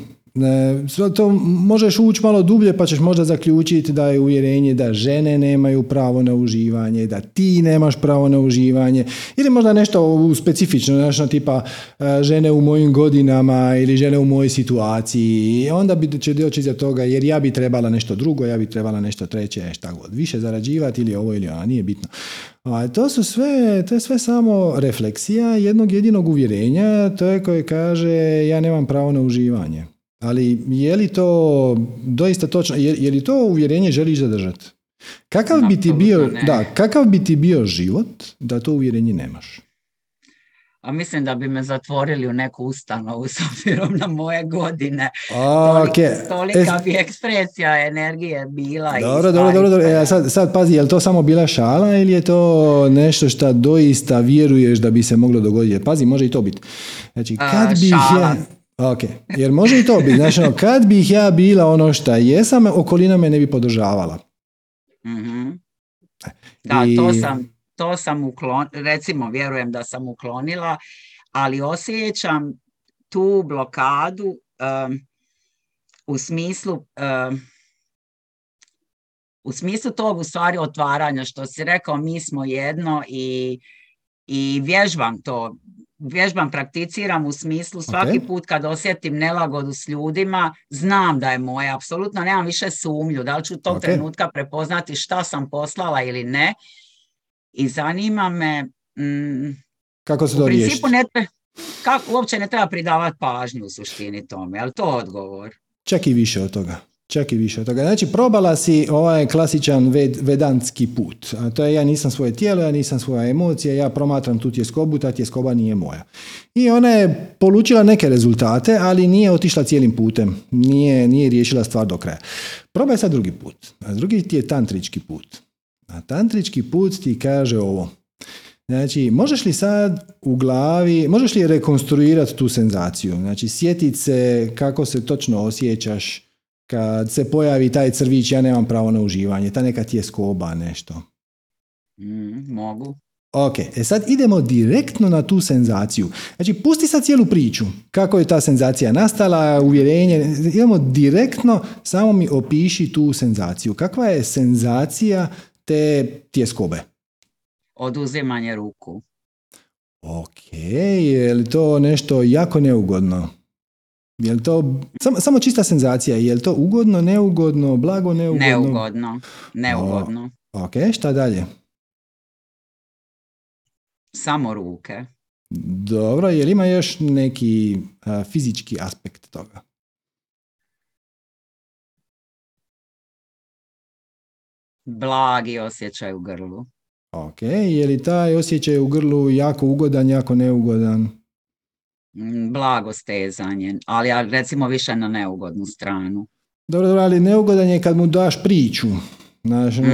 To 1.16 1.30
možeš 1.46 2.00
ući 2.00 2.22
malo 2.24 2.44
dublje 2.44 2.78
pa 2.78 2.86
ćeš 2.86 3.00
možda 3.00 3.26
zaključiti 3.26 3.92
da 3.92 4.08
je 4.08 4.20
uvjerenje 4.20 4.74
da 4.74 4.94
žene 4.94 5.38
nemaju 5.38 5.84
pravo 5.84 6.24
na 6.24 6.34
uživanje, 6.34 7.08
da 7.08 7.22
ti 7.22 7.62
nemaš 7.62 7.96
pravo 7.96 8.30
na 8.30 8.40
uživanje 8.40 9.06
ili 9.38 9.50
možda 9.50 9.74
nešto 9.74 10.32
specifično, 10.36 10.98
nešto 10.98 11.28
tipa 11.28 11.64
e, 12.00 12.24
žene 12.24 12.52
u 12.52 12.62
mojim 12.62 12.94
godinama 12.94 13.76
ili 13.78 13.98
žene 13.98 14.18
u 14.18 14.26
mojoj 14.26 14.50
situaciji 14.50 15.64
i 15.64 15.70
onda 15.70 15.96
bi 15.96 16.20
će 16.20 16.34
doći 16.34 16.60
iza 16.60 16.74
toga 16.74 17.04
jer 17.04 17.24
ja 17.24 17.40
bi 17.40 17.52
trebala 17.52 17.90
nešto 17.90 18.16
drugo, 18.16 18.46
ja 18.46 18.58
bi 18.58 18.66
trebala 18.66 19.02
nešto 19.02 19.26
treće, 19.26 19.62
e, 19.62 19.74
šta 19.74 19.92
god, 19.92 20.14
više 20.14 20.40
zarađivati 20.40 21.02
ili 21.02 21.16
ovo 21.16 21.34
ili 21.34 21.48
a 21.48 21.66
nije 21.66 21.84
bitno. 21.84 22.10
A 22.64 22.88
to 22.88 23.10
su 23.10 23.24
sve, 23.24 23.86
to 23.90 23.96
je 23.96 24.00
sve 24.00 24.20
samo 24.20 24.80
refleksija 24.80 25.48
jednog 25.48 25.92
jedinog 25.92 26.28
uvjerenja, 26.28 27.16
to 27.16 27.26
je 27.26 27.44
koje 27.44 27.66
kaže 27.66 28.48
ja 28.48 28.60
nemam 28.60 28.86
pravo 28.86 29.12
na 29.12 29.22
uživanje. 29.22 29.97
Ali 30.20 30.64
je 30.68 30.96
li 30.96 31.08
to 31.08 31.76
doista 32.04 32.48
točno, 32.48 32.76
je, 32.76 32.96
je 32.98 33.12
li 33.12 33.24
to 33.24 33.44
uvjerenje 33.44 33.92
želiš 33.92 34.20
zadržati? 34.20 34.66
Kakav 35.30 35.62
bi, 35.70 35.82
ti 35.82 35.94
bio, 35.94 36.30
da, 36.46 36.64
kakav 36.74 37.06
bi 37.06 37.24
ti 37.24 37.36
bio 37.36 37.66
život 37.66 38.24
da 38.40 38.60
to 38.60 38.72
uvjerenje 38.72 39.14
nemaš? 39.14 39.60
A 40.82 40.92
mislim 40.92 41.26
da 41.26 41.36
bi 41.36 41.48
me 41.48 41.64
zatvorili 41.64 42.28
u 42.28 42.34
neku 42.34 42.66
ustanovu 42.66 43.28
s 43.28 43.38
obzirom 43.52 43.98
na 43.98 44.08
moje 44.08 44.44
godine. 44.44 45.10
Okay. 45.30 46.28
Tolika, 46.28 46.82
bi 46.84 46.96
ekspresija 46.96 47.88
energije 47.88 48.46
bila. 48.50 49.00
Dobro, 49.00 49.32
dobro, 49.32 49.52
dobro. 49.52 49.70
dobro. 49.70 49.88
E, 49.88 50.06
sad, 50.06 50.32
sad 50.32 50.54
pazi, 50.54 50.74
je 50.74 50.82
li 50.82 50.90
to 50.90 51.00
samo 51.00 51.22
bila 51.22 51.48
šala 51.48 51.98
ili 51.98 52.12
je 52.12 52.22
to 52.22 52.90
nešto 52.90 53.30
što 53.30 53.54
doista 53.54 54.20
vjeruješ 54.20 54.80
da 54.80 54.92
bi 54.92 55.04
se 55.04 55.16
moglo 55.16 55.40
dogoditi? 55.40 55.84
Pazi, 55.84 56.06
može 56.06 56.26
i 56.26 56.32
to 56.32 56.42
biti. 56.42 56.62
Znači, 57.14 57.38
kad 57.38 57.80
bi 57.80 57.90
ja, 57.90 58.36
Ok, 58.78 59.00
jer 59.38 59.52
može 59.52 59.80
i 59.80 59.86
to 59.86 60.00
biti. 60.00 60.16
Znači, 60.16 60.42
ono, 60.42 60.56
kad 60.56 60.86
bih 60.86 61.12
ja 61.12 61.32
bila 61.32 61.66
ono 61.66 61.94
što 61.94 62.16
jesam, 62.16 62.66
okolina 62.66 63.18
me 63.18 63.30
ne 63.30 63.40
bi 63.40 63.52
podržavala. 63.52 64.20
mm 65.06 65.52
Da, 66.64 66.86
to 66.96 67.14
sam, 67.14 67.58
to 67.76 67.98
sam 67.98 68.24
uklon, 68.24 68.68
recimo, 68.74 69.30
vjerujem 69.30 69.72
da 69.72 69.84
sam 69.84 70.08
uklonila, 70.08 70.78
ali 71.32 71.62
osjećam 71.62 72.54
tu 73.10 73.44
blokadu 73.46 74.26
um, 74.26 75.00
u 76.08 76.18
smislu 76.18 76.74
um, 76.74 77.42
u 79.44 79.52
smislu 79.52 79.92
tog 79.92 80.18
u 80.18 80.24
stvari 80.24 80.58
otvaranja, 80.58 81.26
što 81.26 81.46
si 81.46 81.64
rekao, 81.64 81.98
mi 81.98 82.20
smo 82.20 82.46
jedno 82.46 83.04
i, 83.08 83.60
i 84.28 84.62
vježbam 84.64 85.22
to 85.22 85.56
vježbam, 86.00 86.52
prakticiram 86.52 87.26
u 87.26 87.32
smislu 87.32 87.82
svaki 87.82 88.20
put 88.20 88.46
kad 88.46 88.66
osjetim 88.66 89.18
nelagodu 89.18 89.74
s 89.74 89.88
ljudima, 89.88 90.56
znam 90.70 91.20
da 91.20 91.32
je 91.32 91.38
moja, 91.38 91.76
apsolutno 91.76 92.22
nemam 92.22 92.46
više 92.46 92.72
sumnju, 92.72 93.24
da 93.24 93.38
li 93.38 93.46
ću 93.46 93.58
tog 93.58 93.82
trenutka 93.82 94.30
prepoznati 94.34 94.96
šta 94.96 95.24
sam 95.24 95.50
poslala 95.50 96.02
ili 96.02 96.24
ne. 96.24 96.54
I 97.54 97.68
zanima 97.68 98.30
me... 98.30 98.64
Mm, 99.00 99.64
kako 100.04 100.28
se 100.28 100.38
to 100.38 100.46
principu 100.46 100.88
ne, 100.88 101.04
kako, 101.84 102.12
uopće 102.12 102.40
ne 102.40 102.48
treba 102.48 102.68
pridavati 102.68 103.18
pažnju 103.20 103.66
u 103.66 103.70
suštini 103.70 104.28
tome, 104.28 104.60
ali 104.60 104.74
to 104.74 104.84
odgovor. 104.84 105.56
Čak 105.84 106.08
i 106.08 106.14
više 106.14 106.42
od 106.42 106.52
toga. 106.52 106.87
Čak 107.08 107.32
i 107.32 107.38
više 107.38 107.62
od 107.62 107.68
toga. 107.68 107.82
Znači, 107.82 108.08
probala 108.08 108.56
si 108.56 108.88
ovaj 108.92 109.28
klasičan 109.28 109.90
ved, 109.90 110.18
vedantski 110.22 110.88
put. 110.88 111.36
A 111.40 111.50
to 111.50 111.66
je 111.66 111.74
ja 111.74 111.84
nisam 111.84 112.12
svoje 112.12 112.34
tijelo, 112.34 112.62
ja 112.62 112.72
nisam 112.72 113.00
svoja 113.00 113.30
emocija, 113.30 113.74
ja 113.74 113.90
promatram 113.90 114.40
tu 114.40 114.52
tjeskobu, 114.52 115.00
ta 115.00 115.12
tjeskoba 115.12 115.54
nije 115.54 115.76
moja. 115.76 116.04
I 116.56 116.70
ona 116.70 116.90
je 116.90 117.36
polučila 117.40 117.84
neke 117.84 118.10
rezultate, 118.10 118.78
ali 118.82 119.08
nije 119.08 119.32
otišla 119.32 119.64
cijelim 119.64 119.96
putem. 119.96 120.36
Nije, 120.52 121.08
nije 121.08 121.30
riješila 121.30 121.64
stvar 121.64 121.88
do 121.88 121.98
kraja. 121.98 122.18
Probaj 122.72 122.98
sad 122.98 123.12
drugi 123.12 123.32
put. 123.32 123.68
A 123.86 123.94
drugi 123.94 124.22
ti 124.22 124.36
je 124.36 124.48
tantrički 124.48 125.00
put. 125.00 125.38
A 125.88 126.02
tantrički 126.02 126.64
put 126.64 127.04
ti 127.04 127.20
kaže 127.20 127.60
ovo. 127.60 127.90
Znači, 128.68 129.12
možeš 129.12 129.46
li 129.46 129.54
sad 129.54 130.18
u 130.22 130.36
glavi, 130.36 131.08
možeš 131.08 131.36
li 131.36 131.48
rekonstruirati 131.48 132.36
tu 132.36 132.50
senzaciju? 132.50 133.16
Znači, 133.16 133.50
sjetiti 133.50 133.98
se 133.98 134.52
kako 134.56 134.86
se 134.86 135.06
točno 135.06 135.42
osjećaš 135.42 136.27
kad 136.68 137.12
se 137.12 137.32
pojavi 137.32 137.72
taj 137.72 137.92
crvić, 137.92 138.32
ja 138.32 138.42
nemam 138.42 138.66
pravo 138.66 138.92
na 138.92 139.02
uživanje, 139.02 139.50
ta 139.50 139.62
neka 139.62 139.84
ti 139.84 139.98
je 139.98 140.04
skoba 140.04 140.56
nešto. 140.56 141.02
Mm, 142.00 142.54
mogu. 142.54 142.96
Ok, 143.34 143.60
e 143.76 143.84
sad 143.84 144.04
idemo 144.08 144.42
direktno 144.42 145.10
na 145.10 145.22
tu 145.22 145.42
senzaciju. 145.42 146.10
Znači, 146.36 146.54
pusti 146.54 146.88
sad 146.88 147.04
cijelu 147.04 147.26
priču. 147.26 147.66
Kako 147.92 148.20
je 148.20 148.26
ta 148.26 148.42
senzacija 148.42 148.92
nastala, 148.92 149.62
uvjerenje. 149.62 150.36
Idemo 150.40 150.78
direktno, 150.78 151.64
samo 151.84 152.14
mi 152.14 152.28
opiši 152.32 152.92
tu 152.92 153.14
senzaciju. 153.14 153.74
Kakva 153.74 154.06
je 154.06 154.24
senzacija 154.24 155.28
te 155.66 156.06
tjeskobe? 156.32 156.84
Oduzimanje 157.76 158.56
ruku. 158.56 159.02
Ok, 160.02 160.54
je 161.02 161.34
li 161.34 161.46
to 161.46 161.80
nešto 161.80 162.24
jako 162.24 162.60
neugodno? 162.60 163.30
Je 164.18 164.34
li 164.34 164.44
to 164.44 164.82
samo, 165.02 165.20
samo 165.20 165.40
čista 165.40 165.64
senzacija? 165.64 166.18
Je 166.18 166.36
li 166.36 166.42
to 166.42 166.54
ugodno, 166.54 167.02
neugodno, 167.02 167.78
blago, 167.78 168.14
neugodno? 168.14 168.46
Neugodno, 168.46 169.20
neugodno. 169.54 170.32
ok, 170.54 170.74
šta 170.94 171.12
dalje? 171.12 171.46
Samo 174.16 174.54
ruke. 174.54 175.06
Dobro, 175.90 176.30
je 176.30 176.46
li 176.46 176.52
ima 176.52 176.66
još 176.66 177.00
neki 177.00 177.78
fizički 178.32 178.78
aspekt 178.82 179.30
toga? 179.30 179.62
Blagi 184.86 185.60
osjećaj 185.60 186.14
u 186.14 186.20
grlu. 186.20 186.66
Ok, 187.12 187.42
je 187.42 187.88
li 187.88 188.04
taj 188.04 188.36
osjećaj 188.36 188.80
u 188.80 188.88
grlu 188.88 189.30
jako 189.30 189.66
ugodan, 189.66 190.10
jako 190.10 190.36
neugodan? 190.36 191.17
Mm, 192.18 192.54
blago 192.54 192.94
stezanje, 192.94 193.80
ali 193.86 194.10
recimo 194.32 194.68
više 194.68 194.96
na 194.96 195.08
neugodnu 195.08 195.66
stranu. 195.66 196.28
Dobro, 196.68 196.88
dobro, 196.88 197.04
ali 197.04 197.20
neugodan 197.20 197.70
je 197.70 197.82
kad 197.82 197.98
mu 197.98 198.08
daš 198.08 198.44
priču. 198.44 198.88
Znaš, 199.44 199.78
mm. 199.78 199.86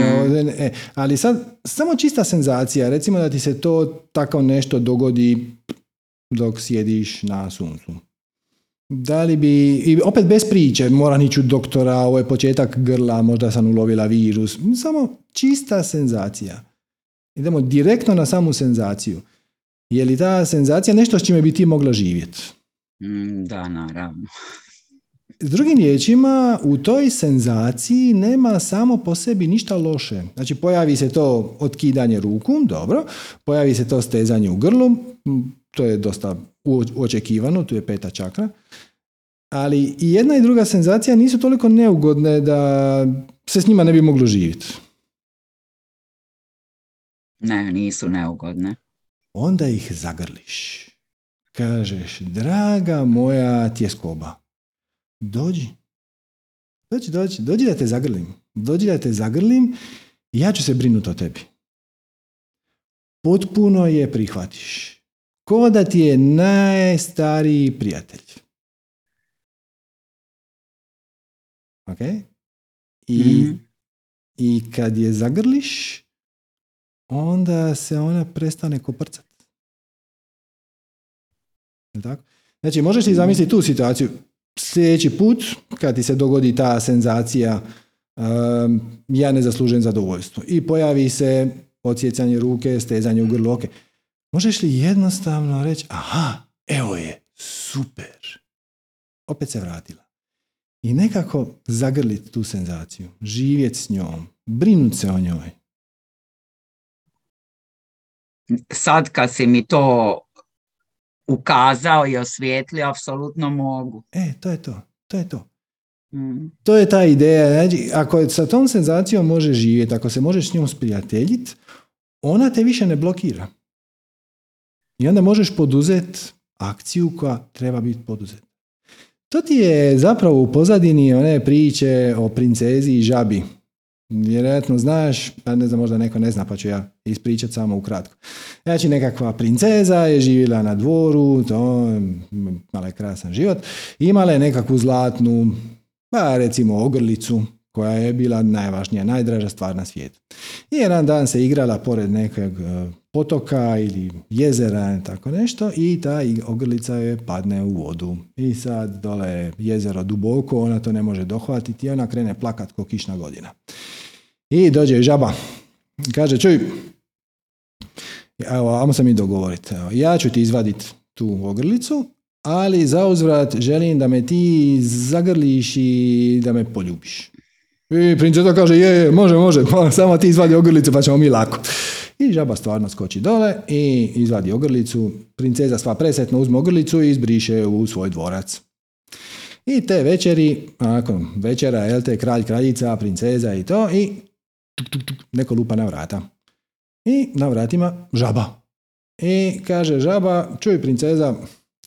e, 0.57 0.71
ali 0.95 1.17
sad, 1.17 1.57
samo 1.65 1.95
čista 1.95 2.23
senzacija, 2.23 2.89
recimo 2.89 3.19
da 3.19 3.29
ti 3.29 3.39
se 3.39 3.61
to 3.61 3.99
tako 4.11 4.41
nešto 4.41 4.79
dogodi 4.79 5.51
dok 6.29 6.59
sjediš 6.59 7.23
na 7.23 7.49
suncu. 7.49 7.91
Da 8.89 9.23
li 9.23 9.35
bi, 9.35 9.75
i 9.75 10.01
opet 10.03 10.25
bez 10.25 10.49
priče, 10.49 10.89
moram 10.89 11.21
ići 11.21 11.39
u 11.39 11.43
doktora, 11.43 11.95
ovo 11.95 12.17
je 12.17 12.27
početak 12.27 12.77
grla, 12.77 13.21
možda 13.21 13.51
sam 13.51 13.67
ulovila 13.67 14.05
virus. 14.05 14.59
Samo 14.81 15.15
čista 15.33 15.83
senzacija. 15.83 16.63
Idemo 17.35 17.61
direktno 17.61 18.13
na 18.13 18.25
samu 18.25 18.53
senzaciju. 18.53 19.21
Je 19.89 20.05
li 20.05 20.17
ta 20.17 20.45
senzacija 20.45 20.93
nešto 20.93 21.19
s 21.19 21.25
čime 21.25 21.41
bi 21.41 21.51
ti 21.51 21.65
mogla 21.65 21.93
živjeti? 21.93 22.39
Mm, 23.03 23.45
da, 23.45 23.67
naravno. 23.67 24.27
S 25.39 25.49
drugim 25.49 25.77
riječima, 25.77 26.59
u 26.63 26.77
toj 26.77 27.09
senzaciji 27.09 28.13
nema 28.13 28.59
samo 28.59 28.97
po 28.97 29.15
sebi 29.15 29.47
ništa 29.47 29.77
loše. 29.77 30.21
Znači, 30.35 30.55
pojavi 30.55 30.95
se 30.95 31.09
to 31.09 31.57
otkidanje 31.59 32.19
ruku, 32.19 32.53
dobro, 32.65 33.05
pojavi 33.43 33.75
se 33.75 33.87
to 33.87 34.01
stezanje 34.01 34.49
u 34.49 34.55
grlu, 34.55 34.95
to 35.71 35.85
je 35.85 35.97
dosta 35.97 36.35
očekivano, 36.95 37.63
tu 37.63 37.75
je 37.75 37.85
peta 37.85 38.09
čakra, 38.09 38.49
ali 39.49 39.95
i 39.99 40.13
jedna 40.13 40.37
i 40.37 40.41
druga 40.41 40.65
senzacija 40.65 41.15
nisu 41.15 41.39
toliko 41.39 41.69
neugodne 41.69 42.41
da 42.41 43.05
se 43.45 43.61
s 43.61 43.67
njima 43.67 43.83
ne 43.83 43.93
bi 43.93 44.01
moglo 44.01 44.25
živjeti. 44.25 44.73
Ne, 47.39 47.71
nisu 47.71 48.09
neugodne 48.09 48.75
onda 49.33 49.67
ih 49.67 49.91
zagrliš. 49.91 50.89
Kažeš, 51.51 52.19
draga 52.19 53.05
moja 53.05 53.73
tjeskoba, 53.73 54.35
dođi. 55.19 55.67
Dođi, 56.89 57.11
dođi, 57.11 57.41
dođi 57.41 57.65
da 57.65 57.77
te 57.77 57.87
zagrlim. 57.87 58.33
Dođi 58.53 58.85
da 58.87 58.97
te 58.97 59.13
zagrlim 59.13 59.75
ja 60.31 60.51
ću 60.51 60.63
se 60.63 60.73
brinuti 60.73 61.09
o 61.09 61.13
tebi. 61.13 61.39
Potpuno 63.23 63.85
je 63.85 64.11
prihvatiš. 64.11 64.99
Ko 65.43 65.69
da 65.69 65.85
ti 65.85 65.99
je 65.99 66.17
najstariji 66.17 67.79
prijatelj. 67.79 68.21
Ok? 71.85 71.99
I, 73.07 73.43
Mhm. 73.43 73.57
I 74.37 74.71
kad 74.75 74.97
je 74.97 75.13
zagrliš, 75.13 76.02
onda 77.17 77.75
se 77.75 77.99
ona 77.99 78.25
prestane 78.25 78.79
koprcat. 78.79 79.25
Tako? 82.03 82.23
Znači, 82.61 82.81
možeš 82.81 83.05
ti 83.05 83.15
zamisliti 83.15 83.49
tu 83.49 83.61
situaciju. 83.61 84.09
Sljedeći 84.59 85.17
put, 85.17 85.43
kad 85.79 85.95
ti 85.95 86.03
se 86.03 86.15
dogodi 86.15 86.55
ta 86.55 86.79
senzacija, 86.79 87.61
um, 88.15 88.81
ja 89.07 89.31
ne 89.31 89.41
zaslužujem 89.41 89.81
zadovoljstvo. 89.81 90.43
I 90.47 90.67
pojavi 90.67 91.09
se 91.09 91.51
odsjecanje 91.83 92.39
ruke, 92.39 92.79
stezanje 92.79 93.23
u 93.23 93.27
grlu, 93.27 93.51
ok. 93.51 93.61
Možeš 94.31 94.61
li 94.61 94.77
jednostavno 94.77 95.63
reći, 95.63 95.85
aha, 95.89 96.33
evo 96.67 96.95
je, 96.95 97.21
super. 97.35 98.39
Opet 99.27 99.49
se 99.49 99.59
vratila. 99.59 100.03
I 100.81 100.93
nekako 100.93 101.47
zagrliti 101.67 102.31
tu 102.31 102.43
senzaciju, 102.43 103.09
živjeti 103.21 103.79
s 103.79 103.89
njom, 103.89 104.27
brinuti 104.45 104.97
se 104.97 105.11
o 105.11 105.19
njoj. 105.19 105.62
Sad 108.71 109.09
kad 109.09 109.31
si 109.31 109.47
mi 109.47 109.65
to 109.65 110.19
ukazao 111.27 112.07
i 112.07 112.17
osvijetlio, 112.17 112.89
apsolutno 112.89 113.49
mogu. 113.49 114.03
E, 114.11 114.33
to 114.39 114.49
je 114.49 114.61
to, 114.61 114.81
to 115.07 115.17
je 115.17 115.29
to. 115.29 115.47
Mm. 116.13 116.47
To 116.63 116.77
je 116.77 116.89
ta 116.89 117.03
ideja. 117.03 117.49
Znači, 117.49 117.89
ako 117.93 118.29
sa 118.29 118.45
tom 118.45 118.67
senzacijom 118.67 119.27
možeš 119.27 119.57
živjeti, 119.57 119.95
ako 119.95 120.09
se 120.09 120.21
možeš 120.21 120.49
s 120.49 120.53
njom 120.53 120.67
sprijateljiti, 120.67 121.55
ona 122.21 122.49
te 122.49 122.63
više 122.63 122.85
ne 122.85 122.95
blokira. 122.95 123.47
I 124.99 125.07
onda 125.07 125.21
možeš 125.21 125.55
poduzeti 125.55 126.19
akciju 126.57 127.11
koja 127.17 127.37
treba 127.51 127.81
biti 127.81 127.99
poduzeta. 128.05 128.47
To 129.29 129.41
ti 129.41 129.53
je 129.53 129.97
zapravo 129.97 130.41
u 130.41 130.51
pozadini 130.51 131.13
one 131.13 131.45
priče 131.45 132.15
o 132.17 132.29
princezi 132.29 132.91
i 132.91 133.01
žabi. 133.01 133.43
Vjerojatno 134.09 134.77
znaš, 134.77 135.31
a 135.45 135.55
ne 135.55 135.67
znam, 135.67 135.79
možda 135.79 135.97
neko 135.97 136.19
ne 136.19 136.31
zna, 136.31 136.45
pa 136.45 136.57
ću 136.57 136.67
ja 136.67 136.92
ispričati 137.05 137.53
samo 137.53 137.75
ukratko. 137.75 138.15
Znači, 138.63 138.89
nekakva 138.89 139.33
princeza 139.33 139.97
je 139.97 140.21
živjela 140.21 140.61
na 140.61 140.75
dvoru, 140.75 141.43
to, 141.43 141.87
imala 142.31 142.87
je 142.87 142.91
krasan 142.91 143.33
život, 143.33 143.57
imala 143.99 144.31
je 144.31 144.39
nekakvu 144.39 144.77
zlatnu, 144.77 145.55
pa 146.09 146.37
recimo 146.37 146.83
ogrlicu, 146.85 147.41
koja 147.71 147.91
je 147.91 148.13
bila 148.13 148.43
najvažnija, 148.43 149.03
najdraža 149.03 149.49
stvar 149.49 149.75
na 149.75 149.85
svijetu. 149.85 150.19
I 150.71 150.75
jedan 150.75 151.05
dan 151.05 151.27
se 151.27 151.45
igrala 151.45 151.77
pored 151.77 152.11
nekog 152.11 152.59
e, 152.59 152.91
potoka 153.11 153.77
ili 153.77 154.11
jezera, 154.29 154.99
tako 155.05 155.31
nešto, 155.31 155.71
i 155.75 156.01
ta 156.01 156.19
ogrlica 156.47 156.95
je 156.95 157.17
padne 157.25 157.63
u 157.63 157.69
vodu. 157.69 158.17
I 158.35 158.55
sad 158.55 159.01
dole 159.01 159.29
je 159.29 159.51
jezero 159.57 160.03
duboko, 160.03 160.59
ona 160.59 160.79
to 160.79 160.91
ne 160.91 161.01
može 161.01 161.25
dohvatiti 161.25 161.87
i 161.87 161.89
ona 161.89 162.07
krene 162.07 162.33
plakat 162.33 162.71
ko 162.71 162.85
kišna 162.85 163.17
godina. 163.17 163.49
I 164.49 164.69
dođe 164.69 165.01
žaba. 165.01 165.33
Kaže, 166.15 166.37
čuj, 166.37 166.59
evo, 168.49 168.75
ajmo 168.75 168.93
se 168.93 169.03
mi 169.03 169.13
dogovoriti. 169.13 169.75
Evo, 169.75 169.89
ja 169.91 170.17
ću 170.17 170.29
ti 170.29 170.41
izvaditi 170.41 170.85
tu 171.13 171.39
ogrlicu, 171.43 172.05
ali 172.41 172.87
za 172.87 173.07
uzvrat 173.07 173.55
želim 173.55 173.99
da 173.99 174.07
me 174.07 174.25
ti 174.25 174.77
zagrliš 174.81 175.73
i 175.75 176.41
da 176.43 176.53
me 176.53 176.73
poljubiš. 176.73 177.31
I 177.89 178.17
princeza 178.17 178.53
kaže, 178.53 178.77
je, 178.77 178.87
je, 178.87 179.11
može, 179.11 179.35
može, 179.35 179.63
pa 179.71 179.91
samo 179.91 180.17
ti 180.17 180.27
izvadi 180.27 180.55
ogrlicu 180.55 180.91
pa 180.91 181.01
ćemo 181.01 181.17
mi 181.17 181.29
lako. 181.29 181.59
I 182.19 182.31
žaba 182.31 182.55
stvarno 182.55 182.89
skoči 182.89 183.19
dole 183.19 183.55
i 183.67 184.11
izvadi 184.15 184.51
ogrlicu. 184.51 185.11
Princeza 185.35 185.77
sva 185.77 185.95
presretno 185.95 186.39
uzme 186.39 186.57
ogrlicu 186.57 187.01
i 187.01 187.09
izbriše 187.09 187.65
u 187.65 187.87
svoj 187.87 188.09
dvorac. 188.09 188.61
I 189.65 189.81
te 189.81 190.03
večeri, 190.03 190.67
onako, 190.79 191.21
večera, 191.35 191.79
jel 191.79 192.01
te, 192.01 192.17
kralj, 192.17 192.43
kraljica, 192.43 192.95
princeza 192.95 193.53
i 193.53 193.63
to, 193.63 193.89
i 193.91 194.11
tuk, 194.75 194.89
tuk, 194.89 195.03
tuk, 195.03 195.17
neko 195.31 195.55
lupa 195.55 195.75
na 195.75 195.85
vrata. 195.85 196.21
I 197.05 197.29
na 197.35 197.47
vratima 197.47 198.07
žaba. 198.13 198.45
I 199.21 199.61
kaže 199.67 199.99
žaba, 199.99 200.57
čuj 200.59 200.81
princeza, 200.81 201.35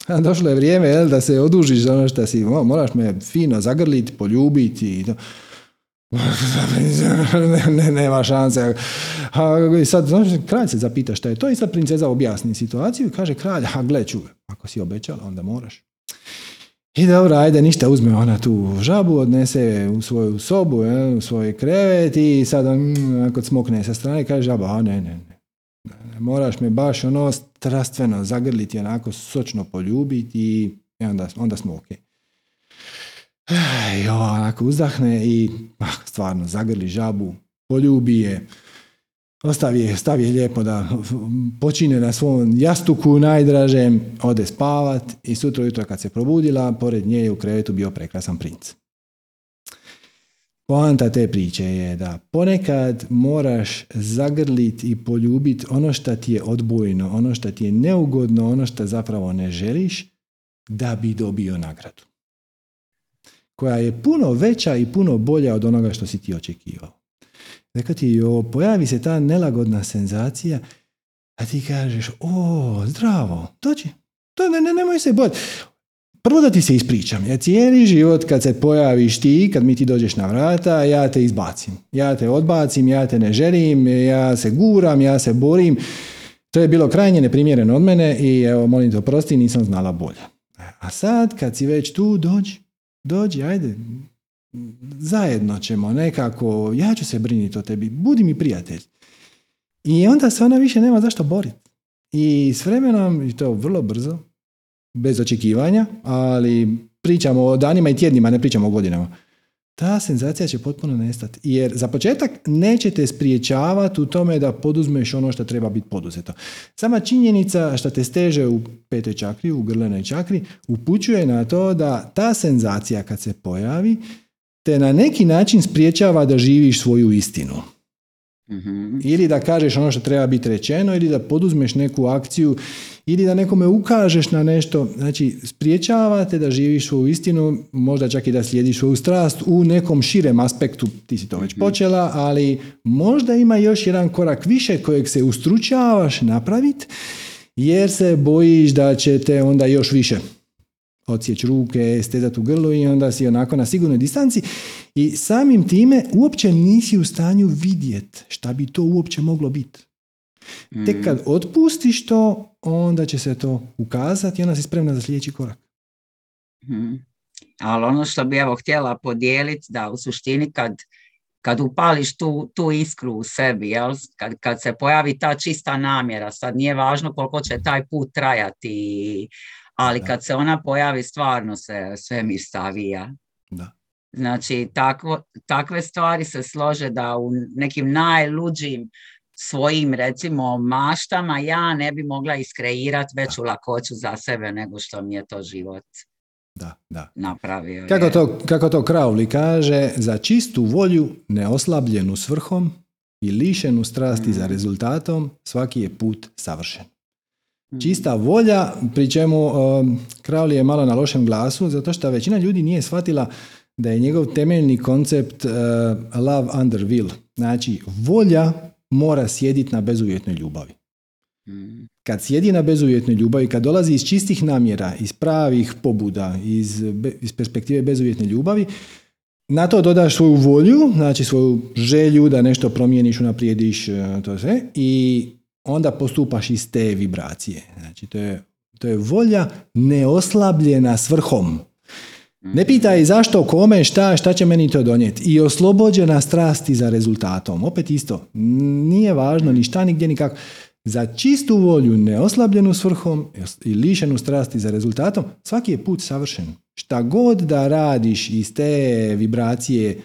došlo 0.26 0.48
je 0.48 0.54
vrijeme 0.54 0.88
jel, 0.88 1.08
da 1.08 1.20
se 1.20 1.40
odužiš 1.40 1.78
za 1.78 1.94
ono 1.94 2.08
što 2.08 2.26
si, 2.26 2.44
mo- 2.44 2.64
moraš 2.64 2.94
me 2.94 3.20
fino 3.20 3.60
zagrliti, 3.60 4.12
poljubiti 4.12 5.00
i 5.00 5.04
to. 5.04 5.14
ne, 7.32 7.64
ne, 7.82 7.92
nema 7.92 8.24
šanse. 8.24 8.74
A, 9.32 9.56
sad, 9.84 10.06
znaš, 10.06 10.28
kralj 10.46 10.68
se 10.68 10.78
zapita 10.78 11.14
šta 11.14 11.28
je 11.28 11.36
to 11.36 11.48
i 11.50 11.56
sad 11.56 11.72
princeza 11.72 12.08
objasni 12.08 12.54
situaciju 12.54 13.06
i 13.06 13.10
kaže 13.10 13.34
kralj, 13.34 13.64
a 13.74 13.82
gle 13.82 14.04
čuj, 14.04 14.22
ako 14.46 14.68
si 14.68 14.80
obećala, 14.80 15.24
onda 15.24 15.42
moraš. 15.42 15.82
I 16.96 17.06
dobro, 17.06 17.36
ajde, 17.36 17.62
ništa, 17.62 17.88
uzme 17.88 18.14
ona 18.14 18.38
tu 18.38 18.74
žabu, 18.80 19.16
odnese 19.16 19.90
u 19.96 20.02
svoju 20.02 20.38
sobu, 20.38 20.82
jel, 20.82 21.18
u 21.18 21.20
svoj 21.20 21.56
krevet 21.56 22.16
i 22.16 22.44
sad 22.44 22.66
on 22.66 22.94
onako 23.16 23.42
smokne 23.42 23.84
sa 23.84 23.94
strane 23.94 24.24
kaže 24.24 24.42
žaba, 24.42 24.66
a 24.66 24.82
ne, 24.82 25.00
ne, 25.00 25.20
ne. 25.28 25.40
Moraš 26.18 26.60
me 26.60 26.70
baš 26.70 27.04
ono 27.04 27.32
strastveno 27.32 28.24
zagrliti, 28.24 28.78
onako 28.78 29.12
sočno 29.12 29.64
poljubiti 29.64 30.38
i 30.98 31.04
onda, 31.04 31.28
onda 31.36 31.56
smo 31.56 31.74
ok. 31.74 31.86
I 34.04 34.08
onako 34.08 34.64
uzdahne 34.64 35.26
i 35.26 35.50
ah, 35.78 35.96
stvarno 36.04 36.46
zagrli 36.46 36.88
žabu, 36.88 37.34
poljubi 37.68 38.20
je, 38.20 38.46
ostavi 39.44 39.80
je, 39.80 39.96
stavi 39.96 40.24
je 40.24 40.32
lijepo 40.32 40.62
da 40.62 40.88
počine 41.60 42.00
na 42.00 42.12
svom 42.12 42.52
jastuku 42.56 43.18
najdražem, 43.18 44.00
ode 44.22 44.46
spavat 44.46 45.02
i 45.22 45.34
sutra 45.34 45.62
ujutro 45.62 45.84
kad 45.84 46.00
se 46.00 46.08
probudila, 46.08 46.72
pored 46.72 47.06
nje 47.06 47.18
je 47.18 47.30
u 47.30 47.36
krevetu 47.36 47.72
bio 47.72 47.90
prekrasan 47.90 48.38
princ. 48.38 48.74
Poanta 50.68 51.10
te 51.10 51.28
priče 51.28 51.64
je 51.64 51.96
da 51.96 52.18
ponekad 52.30 53.06
moraš 53.10 53.84
zagrliti 53.94 54.90
i 54.90 55.04
poljubiti 55.04 55.66
ono 55.70 55.92
što 55.92 56.16
ti 56.16 56.32
je 56.32 56.42
odbojno, 56.42 57.10
ono 57.12 57.34
što 57.34 57.50
ti 57.50 57.64
je 57.64 57.72
neugodno, 57.72 58.50
ono 58.50 58.66
što 58.66 58.86
zapravo 58.86 59.32
ne 59.32 59.50
želiš, 59.50 60.06
da 60.68 60.96
bi 60.96 61.14
dobio 61.14 61.58
nagradu. 61.58 62.02
Koja 63.56 63.76
je 63.76 64.02
puno 64.02 64.32
veća 64.32 64.76
i 64.76 64.92
puno 64.92 65.18
bolja 65.18 65.54
od 65.54 65.64
onoga 65.64 65.92
što 65.92 66.06
si 66.06 66.18
ti 66.18 66.34
očekivao. 66.34 67.05
Dakle 67.76 67.94
ti 67.94 68.22
o, 68.22 68.42
pojavi 68.42 68.86
se 68.86 69.02
ta 69.02 69.20
nelagodna 69.20 69.84
senzacija, 69.84 70.58
a 71.40 71.46
ti 71.46 71.64
kažeš, 71.68 72.10
o, 72.20 72.82
zdravo, 72.86 73.46
dođi, 73.62 73.88
to 74.34 74.48
ne, 74.48 74.60
ne, 74.60 74.74
nemoj 74.74 74.98
se 74.98 75.12
bojati. 75.12 75.38
Prvo 76.22 76.40
da 76.40 76.50
ti 76.50 76.62
se 76.62 76.76
ispričam, 76.76 77.26
ja 77.26 77.36
cijeli 77.36 77.86
život 77.86 78.24
kad 78.24 78.42
se 78.42 78.60
pojaviš 78.60 79.20
ti, 79.20 79.50
kad 79.52 79.64
mi 79.64 79.74
ti 79.74 79.84
dođeš 79.84 80.16
na 80.16 80.26
vrata, 80.26 80.84
ja 80.84 81.10
te 81.10 81.24
izbacim. 81.24 81.74
Ja 81.92 82.16
te 82.16 82.28
odbacim, 82.28 82.88
ja 82.88 83.06
te 83.06 83.18
ne 83.18 83.32
želim, 83.32 83.88
ja 83.88 84.36
se 84.36 84.50
guram, 84.50 85.00
ja 85.00 85.18
se 85.18 85.32
borim. 85.32 85.76
To 86.50 86.60
je 86.60 86.68
bilo 86.68 86.88
krajnje 86.88 87.20
neprimjereno 87.20 87.76
od 87.76 87.82
mene 87.82 88.18
i 88.18 88.42
evo, 88.42 88.66
molim 88.66 88.90
te 88.90 88.98
oprosti, 88.98 89.36
nisam 89.36 89.64
znala 89.64 89.92
bolje. 89.92 90.20
A 90.78 90.90
sad, 90.90 91.38
kad 91.38 91.56
si 91.56 91.66
već 91.66 91.92
tu, 91.92 92.18
dođi, 92.18 92.58
dođi, 93.04 93.42
ajde, 93.42 93.74
zajedno 94.98 95.58
ćemo 95.58 95.92
nekako, 95.92 96.72
ja 96.76 96.94
ću 96.94 97.04
se 97.04 97.18
brinuti 97.18 97.58
o 97.58 97.62
tebi, 97.62 97.90
budi 97.90 98.24
mi 98.24 98.38
prijatelj. 98.38 98.80
I 99.84 100.06
onda 100.06 100.30
se 100.30 100.44
ona 100.44 100.56
više 100.56 100.80
nema 100.80 101.00
zašto 101.00 101.24
boriti. 101.24 101.70
I 102.12 102.52
s 102.54 102.66
vremenom, 102.66 103.22
i 103.28 103.36
to 103.36 103.52
vrlo 103.52 103.82
brzo, 103.82 104.18
bez 104.94 105.20
očekivanja, 105.20 105.86
ali 106.02 106.78
pričamo 107.02 107.44
o 107.44 107.56
danima 107.56 107.90
i 107.90 107.96
tjednima, 107.96 108.30
ne 108.30 108.38
pričamo 108.38 108.66
o 108.66 108.70
godinama. 108.70 109.16
Ta 109.74 110.00
senzacija 110.00 110.46
će 110.46 110.58
potpuno 110.58 110.96
nestati. 110.96 111.40
Jer 111.42 111.72
za 111.74 111.88
početak 111.88 112.30
neće 112.46 112.90
te 112.90 113.06
spriječavati 113.06 114.00
u 114.00 114.06
tome 114.06 114.38
da 114.38 114.52
poduzmeš 114.52 115.14
ono 115.14 115.32
što 115.32 115.44
treba 115.44 115.70
biti 115.70 115.88
poduzeto. 115.88 116.32
Sama 116.76 117.00
činjenica 117.00 117.76
što 117.76 117.90
te 117.90 118.04
steže 118.04 118.46
u 118.46 118.60
petoj 118.88 119.12
čakri, 119.12 119.50
u 119.50 119.62
grlenoj 119.62 120.02
čakri, 120.02 120.44
upućuje 120.68 121.26
na 121.26 121.44
to 121.44 121.74
da 121.74 122.12
ta 122.14 122.34
senzacija 122.34 123.02
kad 123.02 123.20
se 123.20 123.32
pojavi, 123.32 123.96
te 124.66 124.78
na 124.78 124.92
neki 124.92 125.24
način 125.24 125.62
spriječava 125.62 126.24
da 126.24 126.38
živiš 126.38 126.80
svoju 126.80 127.12
istinu. 127.12 127.54
Mhm. 128.50 128.98
Ili 129.04 129.28
da 129.28 129.40
kažeš 129.40 129.76
ono 129.76 129.92
što 129.92 130.00
treba 130.00 130.26
biti 130.26 130.48
rečeno, 130.48 130.96
ili 130.96 131.08
da 131.08 131.18
poduzmeš 131.18 131.74
neku 131.74 132.06
akciju, 132.06 132.56
ili 133.06 133.24
da 133.24 133.34
nekome 133.34 133.66
ukažeš 133.66 134.30
na 134.30 134.42
nešto. 134.42 134.88
Znači, 134.96 135.36
spriječavate 135.44 136.38
da 136.38 136.50
živiš 136.50 136.88
svoju 136.88 137.06
istinu, 137.06 137.58
možda 137.72 138.08
čak 138.08 138.26
i 138.26 138.32
da 138.32 138.42
slijediš 138.42 138.78
svoju 138.78 138.96
strast 138.96 139.42
u 139.46 139.64
nekom 139.64 140.02
širem 140.02 140.40
aspektu, 140.40 140.86
ti 141.06 141.18
si 141.18 141.28
to 141.28 141.38
već 141.38 141.54
počela, 141.58 142.10
ali 142.14 142.60
možda 142.84 143.34
ima 143.34 143.56
još 143.56 143.86
jedan 143.86 144.08
korak 144.08 144.46
više 144.46 144.82
kojeg 144.82 145.08
se 145.08 145.22
ustručavaš 145.22 146.20
napraviti, 146.20 146.86
jer 147.56 147.90
se 147.90 148.16
bojiš 148.16 148.70
da 148.70 148.94
će 148.94 149.18
te 149.18 149.42
onda 149.42 149.66
još 149.66 149.92
više 149.92 150.18
odsjeć 151.06 151.44
ruke, 151.44 152.02
stezati 152.02 152.40
u 152.40 152.42
grlu 152.42 152.72
i 152.72 152.86
onda 152.86 153.12
si 153.12 153.26
onako 153.26 153.56
na 153.56 153.66
sigurnoj 153.66 153.98
distanci 153.98 154.42
i 154.94 155.10
samim 155.10 155.68
time 155.68 156.04
uopće 156.12 156.52
nisi 156.52 156.98
u 156.98 157.04
stanju 157.04 157.46
vidjeti 157.46 158.24
šta 158.28 158.52
bi 158.52 158.66
to 158.66 158.82
uopće 158.82 159.20
moglo 159.20 159.50
biti. 159.50 159.80
Tek 160.86 161.04
kad 161.04 161.22
otpustiš 161.26 162.06
to, 162.06 162.50
onda 162.62 163.06
će 163.06 163.18
se 163.18 163.34
to 163.34 163.62
ukazati 163.78 164.42
i 164.42 164.44
onda 164.44 164.56
si 164.56 164.62
spremna 164.62 164.94
za 164.94 165.00
sljedeći 165.00 165.32
korak. 165.32 165.58
Mhm. 166.64 166.94
Ali 167.60 167.84
ono 167.84 168.04
što 168.04 168.24
bi 168.24 168.36
evo 168.36 168.56
htjela 168.56 168.98
podijeliti, 168.98 169.66
da 169.68 169.90
u 169.90 169.96
suštini 169.96 170.52
kad, 170.52 170.76
kad 171.40 171.60
upališ 171.60 172.16
tu, 172.16 172.50
tu 172.54 172.72
iskru 172.72 173.12
u 173.12 173.24
sebi, 173.24 173.70
jel? 173.70 173.94
Kad, 174.16 174.34
kad 174.40 174.62
se 174.62 174.74
pojavi 174.78 175.18
ta 175.18 175.34
čista 175.34 175.76
namjera, 175.76 176.32
sad 176.32 176.56
nije 176.56 176.74
važno 176.74 177.12
koliko 177.12 177.40
će 177.40 177.62
taj 177.64 177.86
put 177.86 178.12
trajati, 178.14 179.28
ali 179.76 180.04
kad 180.04 180.24
se 180.24 180.34
ona 180.34 180.62
pojavi 180.62 181.02
stvarno 181.02 181.56
se 181.56 181.92
sve 181.96 182.22
mi 182.22 182.38
savija. 182.38 183.12
Da. 183.50 183.70
Znači, 184.12 184.68
takvo, 184.74 185.22
takve 185.46 185.82
stvari 185.82 186.24
se 186.24 186.42
slože 186.42 186.90
da 186.90 187.16
u 187.16 187.30
nekim 187.54 187.92
najluđim 187.92 188.90
svojim 189.38 189.94
recimo 189.94 190.58
maštama 190.58 191.38
ja 191.38 191.74
ne 191.74 191.92
bi 191.92 192.02
mogla 192.02 192.36
iskreirati 192.36 193.14
veću 193.16 193.44
lakoću 193.44 193.94
za 193.94 194.16
sebe 194.16 194.52
nego 194.52 194.78
što 194.78 195.02
mi 195.02 195.14
je 195.14 195.26
to 195.26 195.42
život 195.42 195.84
da, 196.54 196.76
da. 196.90 197.10
napravio. 197.14 197.86
Kako 197.88 198.10
to, 198.10 198.38
kako 198.46 198.68
to 198.68 198.82
Crowley 198.82 199.28
kaže, 199.28 199.90
za 199.96 200.18
čistu 200.18 200.64
volju, 200.64 201.08
neoslabljenu 201.28 202.16
svrhom 202.16 202.72
i 203.20 203.30
lišenu 203.30 203.84
strasti 203.84 204.32
za 204.32 204.46
Mm. 204.46 204.48
rezultatom, 204.48 205.30
svaki 205.44 205.80
je 205.80 205.98
put 205.98 206.28
savršen. 206.36 206.84
Mm. 207.72 207.80
Čista 207.80 208.14
volja, 208.14 208.72
pri 208.94 209.10
čemu 209.10 209.46
um, 209.46 209.98
Crowley 210.26 210.52
je 210.52 210.62
malo 210.62 210.84
na 210.84 210.94
lošem 210.94 211.26
glasu, 211.26 211.68
zato 211.68 211.92
što 211.92 212.10
većina 212.10 212.38
ljudi 212.38 212.62
nije 212.62 212.82
shvatila 212.82 213.30
da 213.76 213.90
je 213.90 213.98
njegov 213.98 214.26
temeljni 214.26 214.78
koncept 214.78 215.44
uh, 215.44 215.50
love 216.20 216.48
under 216.60 216.86
will. 216.86 217.10
Znači, 217.36 217.80
volja 217.86 218.52
mora 218.90 219.28
sjediti 219.28 219.72
na 219.72 219.80
bezuvjetnoj 219.80 220.36
ljubavi. 220.36 220.72
Mm. 221.48 221.86
Kad 222.06 222.22
sjedi 222.22 222.52
na 222.52 222.62
bezuvjetnoj 222.62 223.16
ljubavi, 223.16 223.46
kad 223.46 223.62
dolazi 223.62 223.94
iz 223.94 224.04
čistih 224.04 224.42
namjera, 224.42 224.92
iz 225.00 225.12
pravih 225.12 225.74
pobuda, 225.82 226.38
iz, 226.44 226.82
be- 226.82 227.16
iz 227.20 227.32
perspektive 227.32 227.82
bezuvjetne 227.82 228.26
ljubavi, 228.26 228.66
na 229.48 229.66
to 229.66 229.82
dodaš 229.82 230.16
svoju 230.16 230.34
volju, 230.34 230.92
znači 230.94 231.24
svoju 231.24 231.62
želju 231.76 232.28
da 232.28 232.42
nešto 232.42 232.68
promijeniš, 232.68 233.20
unaprijediš, 233.20 233.88
e, 233.88 234.22
to 234.24 234.38
sve, 234.38 234.62
i 234.74 235.26
onda 235.66 235.90
postupaš 235.90 236.50
iz 236.50 236.70
te 236.70 236.94
vibracije. 236.94 237.62
Znači, 237.80 238.06
to 238.06 238.18
je, 238.18 238.42
to 238.78 238.88
je 238.88 238.96
volja 238.96 239.48
neoslabljena 239.74 240.96
svrhom. 240.96 241.60
Ne 242.54 242.64
pitaj 242.64 243.04
zašto, 243.04 243.44
kome, 243.44 243.84
šta, 243.84 244.16
šta 244.16 244.32
će 244.32 244.44
meni 244.46 244.68
to 244.68 244.82
donijeti. 244.82 245.22
I 245.32 245.40
oslobođena 245.40 246.20
strasti 246.20 246.74
za 246.74 246.90
rezultatom. 246.90 247.64
Opet 247.64 247.90
isto, 247.90 248.26
nije 248.32 249.12
važno 249.12 249.52
ni 249.52 249.62
šta, 249.62 249.84
ni 249.84 249.92
gdje, 249.92 250.08
ni 250.08 250.16
kako. 250.16 250.36
Za 250.84 251.06
čistu 251.06 251.56
volju, 251.56 251.96
neoslabljenu 251.96 252.74
svrhom 252.74 253.26
i 253.64 253.74
lišenu 253.74 254.18
strasti 254.18 254.58
za 254.58 254.70
rezultatom, 254.70 255.24
svaki 255.42 255.72
je 255.72 255.84
put 255.84 256.02
savršen. 256.02 256.46
Šta 256.74 257.02
god 257.02 257.40
da 257.40 257.68
radiš 257.68 258.30
iz 258.30 258.54
te 258.54 259.14
vibracije 259.16 260.00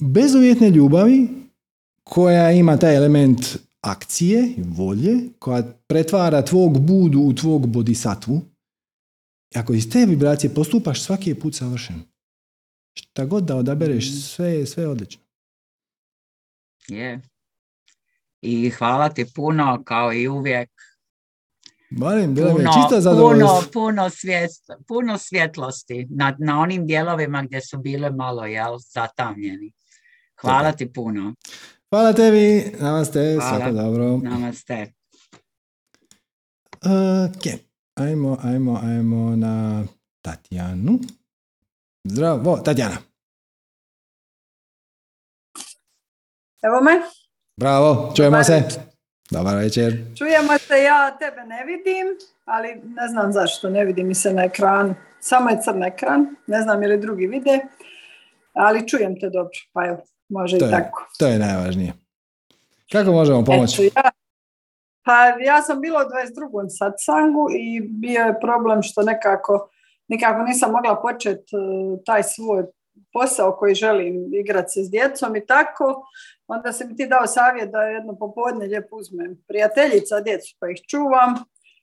bezuvjetne 0.00 0.70
ljubavi, 0.70 1.28
koja 2.04 2.52
ima 2.52 2.76
taj 2.76 2.96
element 2.96 3.58
akcije, 3.82 4.54
volje, 4.58 5.14
koja 5.38 5.62
pretvara 5.86 6.42
tvog 6.42 6.80
budu 6.80 7.20
u 7.20 7.32
tvog 7.32 7.66
bodhisattvu, 7.66 8.40
ako 9.54 9.72
iz 9.72 9.90
te 9.90 10.06
vibracije 10.06 10.54
postupaš, 10.54 11.02
svaki 11.02 11.30
je 11.30 11.40
put 11.40 11.54
savršen. 11.54 12.02
Šta 12.94 13.24
god 13.24 13.44
da 13.44 13.56
odabereš, 13.56 14.22
sve 14.22 14.48
je 14.48 14.66
sve 14.66 14.88
odlično. 14.88 15.22
Je. 16.88 17.20
I 18.42 18.70
hvala 18.70 19.08
ti 19.08 19.26
puno, 19.34 19.82
kao 19.84 20.12
i 20.12 20.28
uvijek. 20.28 20.70
Barem, 21.90 22.36
je 22.36 22.42
Puno, 22.44 22.58
čisto 22.58 22.88
puno, 22.88 23.00
zadovoljstvo. 23.00 23.70
puno, 23.72 24.10
svijest, 24.10 24.70
puno 24.88 25.18
svjetlosti 25.18 26.06
na, 26.10 26.36
na 26.38 26.60
onim 26.60 26.86
dijelovima 26.86 27.42
gdje 27.42 27.60
su 27.60 27.78
bile 27.78 28.10
malo 28.10 28.46
jel, 28.46 28.78
zatamljeni. 28.78 29.72
Hvala 30.40 30.72
Super. 30.72 30.86
ti 30.86 30.92
puno. 30.92 31.34
Hvala 31.92 32.12
tebi, 32.12 32.72
namaste, 32.80 33.20
Hvala. 33.40 33.58
svako 33.58 33.72
dobro. 33.72 34.16
Namaste. 34.22 34.92
Ok, 36.84 37.44
ajmo, 37.94 38.38
ajmo, 38.42 38.80
ajmo 38.82 39.36
na 39.36 39.84
Tatjanu. 40.22 40.98
Zdravo, 42.04 42.56
Tatjana. 42.56 42.96
Evo 46.62 46.80
me, 46.80 46.90
Bravo, 47.60 48.12
čujemo 48.16 48.36
Dobar 48.36 48.44
se. 48.44 48.62
Dobar 49.30 49.56
večer. 49.56 49.92
čujemo 50.18 50.58
se, 50.58 50.82
ja 50.82 51.16
tebe 51.18 51.44
ne 51.46 51.64
vidim, 51.64 52.06
ali 52.44 52.68
ne 52.84 53.08
znam 53.08 53.32
zašto, 53.32 53.70
ne 53.70 53.84
vidi 53.84 54.04
mi 54.04 54.14
se 54.14 54.32
na 54.32 54.44
ekranu. 54.44 54.94
Samo 55.20 55.50
je 55.50 55.60
crn 55.64 55.82
ekran, 55.82 56.36
ne 56.46 56.62
znam 56.62 56.82
je 56.82 56.88
li 56.88 56.98
drugi 57.00 57.26
vide, 57.26 57.60
ali 58.52 58.88
čujem 58.88 59.20
te 59.20 59.30
dobro, 59.30 59.58
pa 59.72 59.86
evo, 59.86 60.02
može 60.32 60.58
To 60.58 60.64
i 60.64 60.68
je, 60.68 60.72
tako. 60.72 61.06
to 61.18 61.26
je 61.26 61.38
najvažnije. 61.38 61.92
Kako 62.92 63.12
možemo 63.12 63.44
pomoći? 63.44 63.86
Eto, 63.86 64.00
ja, 64.00 64.10
pa 65.04 65.26
ja 65.44 65.62
sam 65.62 65.80
bila 65.80 66.00
u 66.00 66.08
22. 66.08 66.66
satsangu 66.78 67.48
i 67.50 67.80
bio 67.80 68.20
je 68.20 68.40
problem 68.40 68.82
što 68.82 69.02
nekako, 69.02 69.68
nekako 70.08 70.42
nisam 70.42 70.72
mogla 70.72 71.00
početi 71.02 71.52
taj 72.06 72.22
svoj 72.22 72.64
posao 73.12 73.56
koji 73.58 73.74
želim 73.74 74.34
igrati 74.34 74.70
se 74.72 74.84
s 74.84 74.90
djecom 74.90 75.36
i 75.36 75.46
tako. 75.46 76.04
Onda 76.46 76.72
si 76.72 76.84
mi 76.84 76.96
ti 76.96 77.06
dao 77.06 77.26
savjet 77.26 77.70
da 77.70 77.82
jedno 77.82 78.16
popodne 78.18 78.66
lijepo 78.66 78.96
uzmem 78.96 79.44
prijateljica 79.48 80.20
djecu 80.20 80.56
pa 80.60 80.66
ih 80.70 80.78
čuvam. 80.88 81.34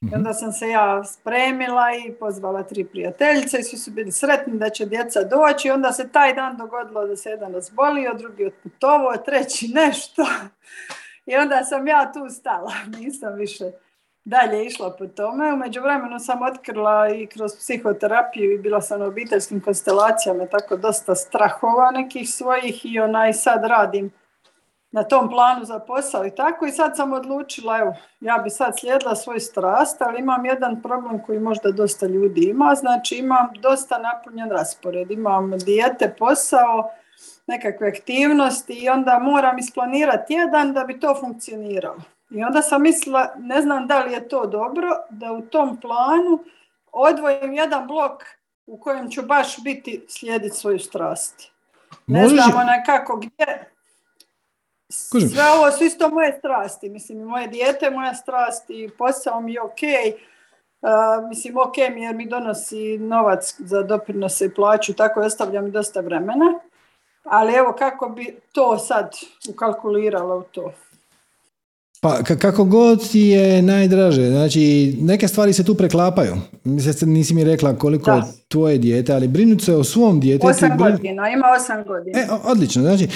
I 0.01 0.05
Mhm. 0.05 0.15
onda 0.15 0.33
sam 0.33 0.51
se 0.51 0.67
ja 0.67 1.03
spremila 1.03 1.85
i 1.95 2.11
pozvala 2.11 2.63
tri 2.63 2.83
prijateljice 2.85 3.59
i 3.59 3.63
svi 3.63 3.77
su 3.77 3.91
bili 3.91 4.11
sretni 4.11 4.57
da 4.57 4.69
će 4.69 4.85
djeca 4.85 5.23
doći. 5.23 5.67
I 5.67 5.71
onda 5.71 5.91
se 5.91 6.09
taj 6.09 6.33
dan 6.33 6.57
dogodilo 6.57 7.07
da 7.07 7.15
se 7.15 7.29
jedan 7.29 7.53
razbolio, 7.53 8.13
drugi 8.13 8.45
otputovao, 8.45 9.17
treći 9.17 9.67
nešto. 9.75 10.25
I 11.25 11.35
onda 11.35 11.63
sam 11.63 11.87
ja 11.87 12.11
tu 12.13 12.29
stala, 12.29 12.71
nisam 12.99 13.33
više 13.33 13.65
dalje 14.25 14.65
išla 14.65 14.95
po 14.95 15.07
tome. 15.07 15.53
U 15.53 15.57
međuvremenu 15.57 16.19
sam 16.19 16.41
otkrila 16.41 17.09
i 17.09 17.27
kroz 17.27 17.51
psihoterapiju 17.55 18.51
i 18.51 18.57
bila 18.57 18.81
sam 18.81 19.01
u 19.01 19.05
obiteljskim 19.05 19.61
konstelacijama, 19.61 20.45
tako 20.45 20.77
dosta 20.77 21.15
strahova 21.15 21.91
nekih 21.91 22.29
svojih 22.29 22.85
i 22.85 22.99
onaj 22.99 23.33
sad 23.33 23.63
radim 23.65 24.11
na 24.91 25.03
tom 25.03 25.29
planu 25.29 25.65
za 25.65 25.79
posao 25.79 26.25
i 26.25 26.35
tako. 26.35 26.65
I 26.65 26.71
sad 26.71 26.95
sam 26.95 27.13
odlučila, 27.13 27.79
evo, 27.79 27.93
ja 28.19 28.37
bi 28.37 28.49
sad 28.49 28.79
slijedila 28.79 29.15
svoj 29.15 29.39
strast, 29.39 30.01
ali 30.01 30.19
imam 30.19 30.45
jedan 30.45 30.81
problem 30.81 31.23
koji 31.25 31.39
možda 31.39 31.71
dosta 31.71 32.05
ljudi 32.05 32.41
ima. 32.41 32.75
Znači 32.75 33.15
imam 33.15 33.47
dosta 33.61 33.97
napunjen 33.97 34.51
raspored. 34.51 35.11
Imam 35.11 35.51
dijete, 35.51 36.15
posao, 36.19 36.91
nekakve 37.47 37.87
aktivnosti 37.87 38.73
i 38.73 38.89
onda 38.89 39.19
moram 39.19 39.57
isplanirati 39.57 40.27
tjedan 40.27 40.73
da 40.73 40.83
bi 40.83 40.99
to 40.99 41.15
funkcioniralo. 41.19 42.01
I 42.29 42.43
onda 42.43 42.61
sam 42.61 42.81
mislila, 42.81 43.33
ne 43.37 43.61
znam 43.61 43.87
da 43.87 44.03
li 44.03 44.13
je 44.13 44.27
to 44.27 44.45
dobro, 44.45 44.89
da 45.09 45.31
u 45.31 45.41
tom 45.41 45.77
planu 45.77 46.39
odvojim 46.91 47.53
jedan 47.53 47.87
blok 47.87 48.23
u 48.65 48.77
kojem 48.79 49.11
ću 49.11 49.21
baš 49.21 49.63
biti 49.63 50.05
slijediti 50.09 50.55
svoju 50.55 50.79
strast. 50.79 51.51
Ne 52.07 52.21
Možeš- 52.21 52.43
znam 52.43 52.61
ona 52.61 52.83
kako 52.83 53.15
gdje. 53.17 53.71
Kužim. 55.11 55.29
Sve 55.29 55.43
ovo 55.51 55.71
su 55.71 55.83
isto 55.83 56.09
moje 56.09 56.35
strasti. 56.39 56.89
Mislim, 56.89 57.19
i 57.19 57.25
moje 57.25 57.47
dijete 57.47 57.85
je 57.85 57.91
moja 57.91 58.15
strast 58.15 58.69
i 58.69 58.89
posao 58.89 59.41
mi 59.41 59.53
je 59.53 59.61
ok. 59.61 59.79
Uh, 60.81 60.89
mislim, 61.29 61.57
ok 61.57 61.77
mi 61.77 62.01
je 62.01 62.05
jer 62.05 62.15
mi 62.15 62.27
donosi 62.27 62.97
novac 62.97 63.55
za 63.59 63.81
doprinose 63.83 64.45
i 64.45 64.53
plaću, 64.53 64.93
tako 64.93 65.21
ostavlja 65.21 65.61
mi 65.61 65.71
dosta 65.71 65.99
vremena. 65.99 66.45
Ali 67.23 67.53
evo 67.53 67.73
kako 67.73 68.09
bi 68.09 68.37
to 68.51 68.77
sad 68.77 69.15
ukalkulirala 69.49 70.35
u 70.35 70.43
to. 70.43 70.73
Pa 72.01 72.09
ka- 72.09 72.37
kako 72.37 72.63
god 72.63 73.11
ti 73.11 73.19
je 73.19 73.61
najdraže, 73.61 74.21
znači 74.21 74.61
neke 75.01 75.27
stvari 75.27 75.53
se 75.53 75.65
tu 75.65 75.75
preklapaju. 75.75 76.35
Nisi 77.01 77.33
mi 77.33 77.43
rekla 77.43 77.75
koliko 77.75 78.05
Da. 78.05 78.13
je 78.13 78.21
tvoje 78.47 78.77
dijete, 78.77 79.13
ali 79.13 79.27
brinuti 79.27 79.63
se 79.65 79.75
o 79.75 79.83
svom 79.83 80.19
djetetu. 80.19 80.47
Osam 80.47 80.69
brin- 80.71 80.91
godina, 80.91 81.29
ima 81.29 81.45
osam 81.55 81.83
godina. 81.83 82.19
E, 82.19 82.27
odlično, 82.45 82.81
znači 82.81 83.07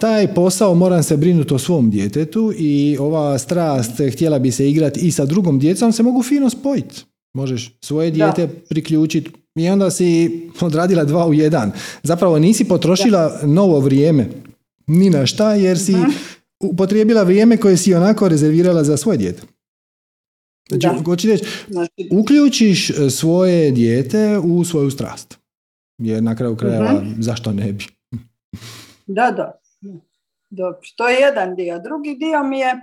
taj 0.00 0.34
posao 0.34 0.74
moram 0.74 1.02
se 1.02 1.16
brinuti 1.16 1.54
o 1.54 1.58
svom 1.58 1.90
djetetu 1.90 2.52
i 2.58 2.96
ova 3.00 3.38
strast 3.38 3.92
htjela 4.12 4.38
bi 4.38 4.50
se 4.50 4.70
igrati 4.70 5.00
i 5.00 5.10
sa 5.10 5.24
drugom 5.24 5.58
djecom 5.58 5.92
se 5.92 6.02
mogu 6.02 6.22
fino 6.22 6.50
spojiti. 6.50 7.02
Možeš 7.34 7.72
svoje 7.80 8.10
dijete 8.10 8.48
priključiti 8.68 9.30
i 9.56 9.68
onda 9.68 9.90
si 9.90 10.30
odradila 10.60 11.04
dva 11.04 11.26
u 11.26 11.34
jedan. 11.34 11.72
Zapravo 12.02 12.38
nisi 12.38 12.64
potrošila 12.64 13.40
novo 13.42 13.80
vrijeme 13.80 14.28
ni 14.86 15.10
na 15.10 15.26
šta 15.26 15.54
jer 15.54 15.78
si 15.78 15.94
upotrijebila 16.64 17.22
vrijeme 17.22 17.56
koje 17.56 17.76
si 17.76 17.94
onako 17.94 18.28
rezervirala 18.28 18.84
za 18.84 18.96
svoje 18.96 19.18
dijete. 19.18 19.42
Znači, 20.68 20.86
Da. 20.86 21.02
hoću 21.04 21.28
reći, 21.28 21.44
Znači, 21.68 22.08
uključiš 22.10 22.90
e, 22.90 23.10
svoje 23.10 23.70
dijete 23.70 24.38
u 24.38 24.64
svoju 24.64 24.90
strast. 24.90 25.38
Jer 25.98 26.22
na 26.22 26.36
kraju 26.36 26.56
krajeva, 26.56 26.92
Mhm. 26.92 27.22
zašto 27.22 27.52
ne 27.52 27.72
bi? 27.72 27.84
Da, 29.14 29.30
da. 29.30 29.58
Dobro, 30.50 30.80
to 30.96 31.08
je 31.08 31.16
jedan 31.20 31.54
dio. 31.54 31.78
Drugi 31.78 32.14
dio 32.14 32.42
mi 32.42 32.58
je, 32.58 32.70
e, 32.70 32.76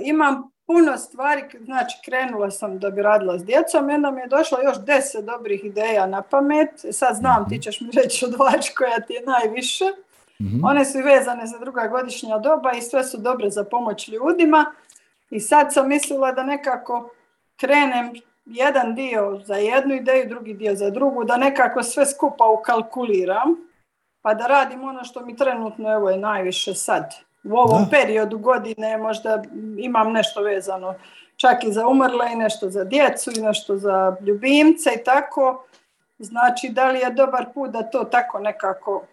imam 0.00 0.50
puno 0.66 0.96
stvari, 0.96 1.42
znači 1.64 1.96
krenula 2.04 2.50
sam 2.50 2.78
da 2.78 2.90
bi 2.90 3.02
radila 3.02 3.38
s 3.38 3.44
djecom 3.44 3.90
i 3.90 3.94
onda 3.94 4.10
mi 4.10 4.20
je 4.20 4.26
došlo 4.26 4.58
još 4.62 4.76
deset 4.84 5.24
dobrih 5.24 5.64
ideja 5.64 6.06
na 6.06 6.22
pamet. 6.22 6.70
Sad 6.92 7.16
znam, 7.16 7.48
ti 7.48 7.58
ćeš 7.58 7.80
mi 7.80 7.90
reći 8.02 8.24
od 8.24 8.34
vač 8.38 8.70
koja 8.78 9.00
ti 9.00 9.12
je 9.12 9.22
najviše. 9.22 9.84
Mhm. 10.42 10.64
One 10.64 10.84
su 10.84 10.98
vezane 10.98 11.46
za 11.46 11.58
druga 11.58 11.88
godišnja 11.88 12.38
doba 12.38 12.72
i 12.72 12.82
sve 12.82 13.04
su 13.04 13.18
dobre 13.18 13.50
za 13.50 13.64
pomoć 13.64 14.08
ljudima. 14.08 14.64
I 15.30 15.40
sad 15.40 15.72
sam 15.72 15.88
mislila 15.88 16.32
da 16.32 16.42
nekako 16.42 17.10
krenem 17.56 18.12
jedan 18.46 18.94
dio 18.94 19.40
za 19.44 19.54
jednu 19.54 19.94
ideju, 19.94 20.28
drugi 20.28 20.54
dio 20.54 20.74
za 20.74 20.90
drugu, 20.90 21.24
da 21.24 21.36
nekako 21.36 21.82
sve 21.82 22.06
skupa 22.06 22.46
ukalkuliram, 22.46 23.56
pa 24.24 24.34
da 24.34 24.46
radim 24.46 24.84
ono 24.84 25.04
što 25.04 25.24
mi 25.26 25.36
trenutno 25.36 25.92
evo 25.92 26.10
je 26.10 26.18
najviše 26.18 26.74
sad. 26.74 27.14
U 27.42 27.56
ovom 27.56 27.84
Da. 27.84 27.90
periodu 27.90 28.38
godine 28.38 28.98
možda 28.98 29.42
imam 29.78 30.12
nešto 30.12 30.42
vezano 30.42 30.94
čak 31.36 31.64
i 31.64 31.72
za 31.72 31.86
umrle 31.86 32.32
i 32.32 32.36
nešto 32.36 32.70
za 32.70 32.84
djecu 32.84 33.30
i 33.36 33.40
nešto 33.40 33.76
za 33.76 34.16
ljubimce 34.20 34.90
i 35.00 35.04
tako. 35.04 35.66
Znači, 36.18 36.68
da 36.68 36.90
li 36.90 36.98
je 36.98 37.10
dobar 37.10 37.52
put 37.54 37.70
da 37.70 37.82
to 37.82 38.04
tako 38.04 38.38
nekako 38.38 39.06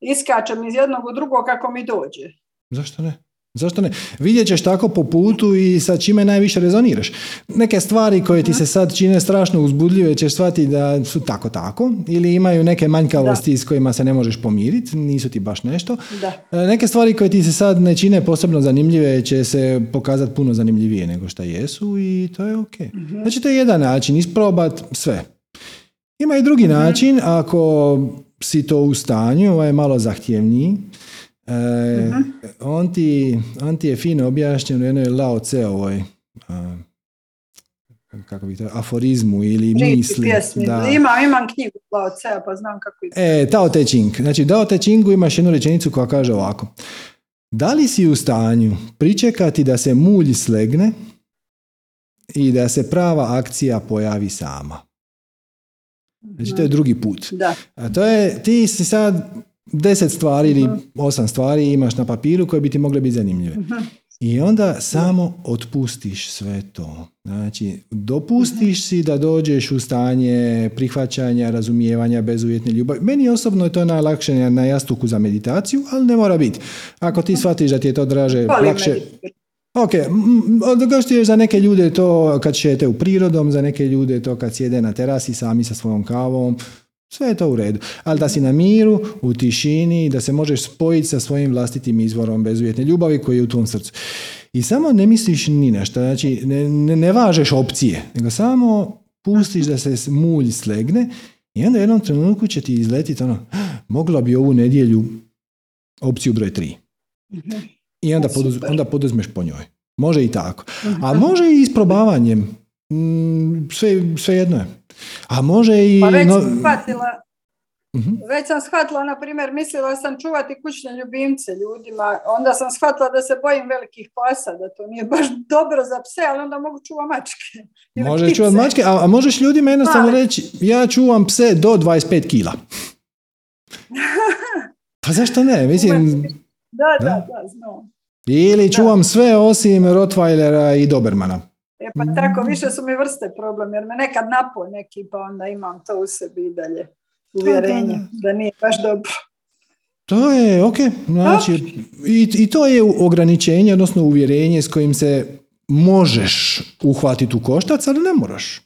iskačem 0.00 0.64
iz 0.64 0.74
jednog 0.74 1.04
u 1.04 1.12
drugo 1.12 1.44
kako 1.44 1.70
mi 1.70 1.84
dođe. 1.84 2.28
Zašto 2.70 3.02
ne? 3.02 3.12
Zašto 3.56 3.80
ne? 3.80 3.90
Vidjet 4.18 4.46
ćeš 4.46 4.62
tako 4.62 4.88
po 4.88 5.04
putu 5.04 5.54
i 5.54 5.80
sa 5.80 5.96
čime 5.96 6.24
najviše 6.24 6.60
rezoniraš. 6.60 7.12
Neke 7.48 7.80
stvari 7.80 8.24
koje 8.24 8.42
ti 8.42 8.54
se 8.54 8.66
sad 8.66 8.94
čine 8.94 9.20
strašno 9.20 9.60
uzbudljive 9.60 10.14
ćeš 10.14 10.34
shvatiti 10.34 10.70
da 10.70 11.04
su 11.04 11.20
tako 11.20 11.48
tako 11.48 11.92
ili 12.08 12.34
imaju 12.34 12.64
neke 12.64 12.88
manjkavosti 12.88 13.56
s 13.56 13.64
kojima 13.64 13.92
se 13.92 14.04
ne 14.04 14.12
možeš 14.12 14.42
pomiriti, 14.42 14.96
nisu 14.96 15.28
ti 15.28 15.40
baš 15.40 15.62
nešto. 15.62 15.96
Da. 16.20 16.58
E, 16.58 16.66
Neke 16.66 16.88
stvari 16.88 17.14
koje 17.14 17.30
ti 17.30 17.42
se 17.42 17.52
sad 17.52 17.82
ne 17.82 17.96
čine 17.96 18.24
posebno 18.24 18.60
zanimljive 18.60 19.22
će 19.22 19.44
se 19.44 19.80
pokazati 19.92 20.34
puno 20.34 20.54
zanimljivije 20.54 21.06
nego 21.06 21.28
što 21.28 21.42
jesu 21.42 21.98
i 21.98 22.28
to 22.36 22.44
je 22.44 22.56
ok. 22.56 22.76
Znači 23.22 23.40
to 23.40 23.48
je 23.48 23.56
jedan 23.56 23.80
način, 23.80 24.16
isprobat 24.16 24.84
sve. 24.92 25.24
Ima 26.18 26.36
i 26.36 26.42
drugi 26.42 26.68
način, 26.68 27.20
ako 27.22 27.98
si 28.42 28.66
to 28.66 28.80
u 28.80 28.94
stanju, 28.94 29.52
ovaj 29.52 29.68
je 29.68 29.72
malo 29.72 29.98
zahtjevniji. 29.98 30.76
E, 31.46 32.10
on, 32.60 32.92
ti, 32.92 33.38
on 33.60 33.76
ti 33.76 33.88
je 33.88 33.96
fino 33.96 34.26
objašnjen 34.26 34.82
u 34.82 34.84
jednoj 34.84 35.04
Lao 35.04 35.38
Tse-ovoj 35.40 36.04
a, 36.48 36.76
kako 38.28 38.46
bi 38.46 38.56
to, 38.56 38.68
aforizmu 38.72 39.44
ili 39.44 39.74
misli. 39.74 40.22
pjesmi. 40.30 40.66
Da. 40.66 40.88
Imam, 40.88 41.24
imam 41.24 41.46
knjigu 41.54 41.78
Lao 41.92 42.10
Tsea, 42.10 42.42
pa 42.44 42.56
znam 42.56 42.80
kako 42.80 42.96
ide. 43.06 43.42
E, 43.42 43.50
Tao 43.50 43.68
Te 43.68 43.84
Ching. 43.84 44.16
Znači, 44.16 44.46
Tao 44.46 44.64
Te 44.64 44.78
Chingu 44.78 45.12
imaš 45.12 45.38
jednu 45.38 45.50
rečenicu 45.50 45.90
koja 45.90 46.06
kaže 46.06 46.32
ovako. 46.34 46.66
Da 47.50 47.72
li 47.72 47.88
si 47.88 48.06
u 48.06 48.16
stanju 48.16 48.76
pričekati 48.98 49.64
da 49.64 49.76
se 49.76 49.94
mulj 49.94 50.34
slegne 50.34 50.92
i 52.34 52.52
da 52.52 52.68
se 52.68 52.90
prava 52.90 53.38
akcija 53.38 53.80
pojavi 53.80 54.28
sama? 54.28 54.78
Znači, 56.34 56.54
to 56.56 56.62
je 56.62 56.68
drugi 56.68 57.00
put. 57.00 57.26
Da. 57.32 57.54
A 57.74 57.92
to 57.92 58.04
je, 58.04 58.42
ti 58.42 58.66
si 58.66 58.84
sad 58.84 59.30
deset 59.72 60.12
stvari 60.12 60.50
ili 60.50 60.68
osam 60.94 61.28
stvari 61.28 61.72
imaš 61.72 61.96
na 61.96 62.04
papiru 62.04 62.46
koje 62.46 62.60
bi 62.60 62.70
ti 62.70 62.78
mogle 62.78 63.00
biti 63.00 63.14
zanimljive. 63.14 63.56
I 64.20 64.40
onda 64.40 64.80
samo 64.80 65.42
otpustiš 65.44 66.30
sve 66.30 66.62
to. 66.72 67.08
Znači, 67.24 67.78
dopustiš 67.90 68.84
si 68.84 69.02
da 69.02 69.18
dođeš 69.18 69.70
u 69.70 69.80
stanje 69.80 70.70
prihvaćanja, 70.76 71.50
razumijevanja, 71.50 72.22
bezuvjetne 72.22 72.72
ljubavi. 72.72 73.00
Meni 73.00 73.28
osobno 73.28 73.64
je 73.64 73.72
to 73.72 73.84
najlakše 73.84 74.50
na 74.50 74.64
jastuku 74.64 75.06
za 75.06 75.18
meditaciju, 75.18 75.82
ali 75.92 76.06
ne 76.06 76.16
mora 76.16 76.38
biti. 76.38 76.60
Ako 76.98 77.22
ti 77.22 77.36
shvatiš 77.36 77.70
da 77.70 77.78
ti 77.78 77.88
je 77.88 77.94
to 77.94 78.04
draže, 78.04 78.46
lakše. 78.46 79.00
Ok, 79.74 79.94
je 81.10 81.24
za 81.24 81.36
neke 81.36 81.60
ljude 81.60 81.90
to 81.90 82.38
kad 82.42 82.54
šete 82.54 82.86
u 82.86 82.92
prirodom, 82.92 83.52
za 83.52 83.62
neke 83.62 83.88
ljude 83.88 84.22
to 84.22 84.36
kad 84.36 84.54
sjede 84.54 84.82
na 84.82 84.92
terasi 84.92 85.34
sami 85.34 85.64
sa 85.64 85.74
svojom 85.74 86.04
kavom, 86.04 86.56
sve 87.12 87.28
je 87.28 87.34
to 87.34 87.48
u 87.50 87.56
redu. 87.56 87.78
Ali 88.04 88.20
da 88.20 88.28
si 88.28 88.40
na 88.40 88.52
miru, 88.52 89.00
u 89.22 89.34
tišini, 89.34 90.08
da 90.08 90.20
se 90.20 90.32
možeš 90.32 90.62
spojiti 90.62 91.08
sa 91.08 91.20
svojim 91.20 91.52
vlastitim 91.52 92.00
izvorom 92.00 92.44
bezuvjetne 92.44 92.84
ljubavi 92.84 93.22
koji 93.22 93.36
je 93.36 93.42
u 93.42 93.48
tvom 93.48 93.66
srcu. 93.66 93.92
I 94.52 94.62
samo 94.62 94.92
ne 94.92 95.06
misliš 95.06 95.46
ni 95.46 95.70
na 95.70 95.84
šta, 95.84 96.00
znači 96.00 96.40
ne, 96.44 96.68
ne, 96.68 96.96
ne 96.96 97.12
važeš 97.12 97.52
opcije, 97.52 98.02
nego 98.14 98.30
samo 98.30 98.98
pustiš 99.24 99.66
da 99.66 99.78
se 99.78 100.10
mulj 100.10 100.52
slegne 100.52 101.10
i 101.54 101.66
onda 101.66 101.78
u 101.78 101.82
jednom 101.82 102.00
trenutku 102.00 102.46
će 102.46 102.60
ti 102.60 102.74
izletiti 102.74 103.22
ono, 103.22 103.38
mogla 103.88 104.20
bi 104.20 104.36
ovu 104.36 104.54
nedjelju 104.54 105.04
opciju 106.00 106.32
broj 106.32 106.54
tri. 106.54 106.76
I 108.02 108.14
onda, 108.14 108.28
poduz, 108.28 108.58
onda 108.68 108.84
poduzmeš 108.84 109.26
po 109.34 109.42
njoj. 109.42 109.64
Može 109.96 110.24
i 110.24 110.28
tako. 110.28 110.64
A 111.02 111.14
može 111.14 111.44
i 111.44 111.62
isprobavanjem. 111.62 112.38
Mm, 112.92 113.70
sve, 113.72 114.16
sve 114.18 114.34
jedno 114.34 114.56
je. 114.56 114.66
A 115.28 115.42
može 115.42 115.76
i... 115.86 116.00
Pa 116.00 116.08
već 116.08 116.26
no- 116.26 116.40
sam 116.40 116.56
shvatila, 116.58 117.10
Mhm. 117.96 118.10
već 118.28 118.46
sam 118.46 118.60
shvatila, 118.60 119.04
na 119.04 119.20
primjer, 119.20 119.52
mislila 119.52 119.96
sam 119.96 120.16
čuvati 120.20 120.54
kućne 120.62 120.90
ljubimce 120.92 121.50
ljudima, 121.54 122.06
onda 122.38 122.54
sam 122.54 122.70
shvatila 122.70 123.08
da 123.08 123.22
se 123.22 123.34
bojim 123.42 123.68
velikih 123.68 124.10
pasa, 124.14 124.50
da 124.52 124.68
to 124.68 124.86
nije 124.86 125.04
baš 125.04 125.26
dobro 125.48 125.84
za 125.84 125.98
pse, 126.02 126.20
ali 126.28 126.38
onda 126.38 126.58
mogu 126.58 126.78
čuvati 126.86 127.08
mačke. 127.08 127.58
Možeš 128.10 128.36
čuvati 128.36 128.56
mačke, 128.56 128.82
a, 128.84 128.98
a 129.02 129.06
možeš 129.06 129.40
ljudima 129.40 129.70
jednostavno 129.70 130.10
reći 130.10 130.50
ja 130.60 130.86
čuvam 130.86 131.26
pse 131.26 131.54
do 131.54 131.68
25 131.70 132.28
kila. 132.28 132.52
Pa 135.06 135.12
zašto 135.12 135.44
ne? 135.44 135.66
Mislim, 135.66 136.22
Da, 136.72 136.84
da, 137.00 137.04
Da. 137.04 137.26
da, 137.32 137.48
znam. 137.48 137.92
ili 138.28 138.72
čuvam 138.72 139.04
sve 139.04 139.36
osim 139.36 139.84
Rottweilera 139.84 140.74
i 140.74 140.86
Dobermana. 140.86 141.40
E 141.86 141.90
pa 141.94 142.04
tako, 142.14 142.42
više 142.42 142.70
su 142.70 142.82
mi 142.82 142.96
vrste 142.96 143.32
problem, 143.36 143.74
jer 143.74 143.84
me 143.84 143.94
nekad 143.96 144.24
napo 144.28 144.66
neki, 144.70 145.04
pa 145.10 145.18
onda 145.18 145.46
imam 145.46 145.84
to 145.86 145.98
u 145.98 146.06
sebi 146.06 146.46
i 146.46 146.54
dalje 146.54 146.86
uvjerenje 147.32 147.98
da 148.12 148.32
nije 148.32 148.50
baš 148.60 148.82
dobro. 148.82 149.10
To 150.06 150.32
je 150.32 150.64
ok. 150.64 150.76
Znači, 151.06 151.52
i, 152.06 152.28
I 152.38 152.50
to 152.50 152.66
je 152.66 152.82
ograničenje, 153.00 153.72
odnosno 153.72 154.02
uvjerenje 154.02 154.62
s 154.62 154.68
kojim 154.68 154.94
se 154.94 155.38
možeš 155.68 156.62
uhvatiti 156.82 157.36
u 157.36 157.42
koštac, 157.42 157.88
ali 157.88 158.00
ne 158.00 158.12
moraš. 158.14 158.60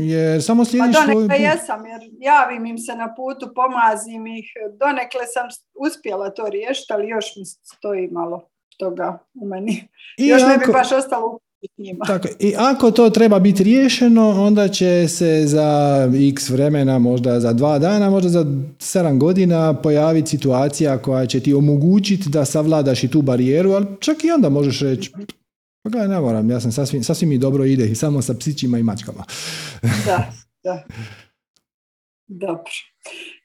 Jer 0.00 0.42
samo 0.42 0.62
Pa 0.62 0.64
slijediš 0.64 0.96
svoj 0.96 1.14
donekle 1.14 1.36
put. 1.36 1.46
jesam, 1.46 1.86
jer 1.86 2.00
javim 2.20 2.66
im 2.66 2.78
se 2.78 2.94
na 2.94 3.14
putu, 3.14 3.54
pomazim 3.54 4.26
ih, 4.26 4.46
donekle 4.80 5.26
sam 5.34 5.46
uspjela 5.86 6.30
to 6.30 6.48
riješiti, 6.48 6.92
ali 6.92 7.08
još 7.08 7.26
mi 7.36 7.44
stoji 7.44 8.08
malo 8.12 8.48
toga 8.78 9.18
u 9.34 9.46
meni. 9.46 9.88
I 10.18 10.26
još 10.26 10.42
ne 10.42 10.58
bi 10.58 10.72
baš 10.72 10.92
ostalo 10.92 11.26
u 11.26 11.40
njima. 11.78 12.04
Tako, 12.04 12.28
I 12.38 12.54
ako 12.58 12.90
to 12.90 13.10
treba 13.10 13.38
biti 13.38 13.62
riješeno, 13.62 14.30
onda 14.30 14.68
će 14.68 15.08
se 15.08 15.42
za 15.46 15.98
x 16.30 16.50
vremena, 16.50 16.98
možda 16.98 17.40
za 17.40 17.52
dva 17.52 17.78
dana, 17.78 18.10
možda 18.10 18.28
za 18.28 18.46
sedam 18.78 19.18
godina 19.18 19.74
pojaviti 19.74 20.28
situacija 20.28 20.98
koja 20.98 21.26
će 21.26 21.40
ti 21.40 21.54
omogućiti 21.54 22.28
da 22.28 22.44
savladaš 22.44 23.04
i 23.04 23.10
tu 23.10 23.22
barijeru, 23.22 23.72
ali 23.72 23.86
čak 24.00 24.24
i 24.24 24.30
onda 24.30 24.48
možeš 24.48 24.80
reći, 24.80 25.12
pa 25.82 25.90
gledaj, 25.90 26.08
ne 26.08 26.20
moram, 26.20 26.50
ja 26.50 26.60
sam 26.60 26.72
sasvim, 26.72 27.04
sasvim 27.04 27.28
mi 27.28 27.38
dobro 27.38 27.64
ide 27.64 27.86
i 27.86 27.94
samo 27.94 28.22
sa 28.22 28.34
psićima 28.34 28.78
i 28.78 28.82
mačkama. 28.82 29.24
Da, 30.06 30.32
da. 30.64 30.84
Dobro. 32.26 32.72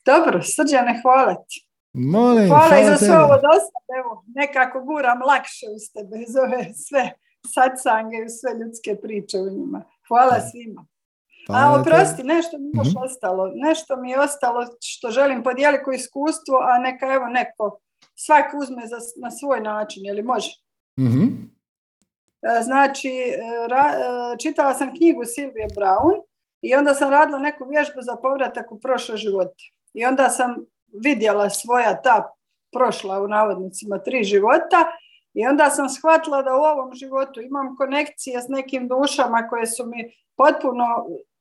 Dobro, 0.06 0.42
srđane, 0.44 1.00
hvala 1.02 1.36
ti. 1.36 1.68
Molim, 1.94 2.48
Hvala 2.48 2.80
i 2.80 2.86
za 2.86 2.98
sve 2.98 3.18
ovo 3.20 3.36
dosta, 3.36 3.78
evo, 4.00 4.24
nekako 4.36 4.82
guram 4.82 5.20
lakše 5.28 5.66
uz 5.76 5.84
tebe, 5.94 6.16
iz 6.28 6.36
ove 6.36 6.74
sve 6.74 7.12
satsange 7.48 8.18
i 8.18 8.30
sve 8.30 8.52
ljudske 8.56 8.96
priče 8.96 9.38
u 9.38 9.50
njima. 9.50 9.84
Hvala 10.08 10.40
svima. 10.42 10.86
Hvala 11.48 11.78
A 11.78 11.82
oprosti, 11.82 12.24
nešto 12.24 12.58
mi 12.58 12.72
još 12.74 12.88
Mhm. 12.88 12.98
ostalo. 12.98 13.52
Nešto 13.56 13.98
mi 13.98 14.12
je 14.12 14.20
ostalo 14.20 14.66
što 14.82 15.12
želim 15.12 15.44
podijeliti 15.44 15.90
iskustvo, 15.94 16.58
a 16.62 16.78
neka 16.78 17.14
evo 17.14 17.28
neko, 17.28 17.80
svak 18.16 18.46
uzme 18.54 18.88
za, 18.88 18.98
na 19.18 19.32
svoj 19.32 19.60
način, 19.62 20.06
je 20.06 20.14
li 20.14 20.24
može? 20.24 20.52
Mhm. 21.00 21.24
E, 22.42 22.62
Znači, 22.62 23.10
e, 23.10 23.38
ra- 23.68 23.96
e, 23.96 24.38
čitala 24.40 24.74
sam 24.74 24.96
knjigu 24.96 25.22
Silvije 25.26 25.68
Brown 25.68 26.22
i 26.62 26.76
onda 26.76 26.94
sam 26.94 27.10
radila 27.10 27.40
neku 27.40 27.66
vježbu 27.66 28.02
za 28.02 28.16
povratak 28.16 28.72
u 28.72 28.80
prošle 28.80 29.18
živote. 29.18 29.64
I 29.94 30.06
onda 30.06 30.30
sam 30.30 30.56
vidjela 31.02 31.50
svoja 31.50 32.02
ta 32.02 32.34
prošla 32.72 33.22
u 33.22 33.28
navodnicima 33.28 33.98
tri 33.98 34.24
života 34.24 34.92
i 35.34 35.48
onda 35.48 35.70
sam 35.70 35.90
shvatila 35.90 36.42
da 36.42 36.56
u 36.56 36.64
ovom 36.74 36.94
životu 36.94 37.42
imam 37.42 37.76
konekcije 37.76 38.42
s 38.42 38.48
nekim 38.48 38.88
dušama 38.88 39.48
koje 39.50 39.66
su 39.66 39.86
mi 39.86 40.12
potpuno 40.38 40.86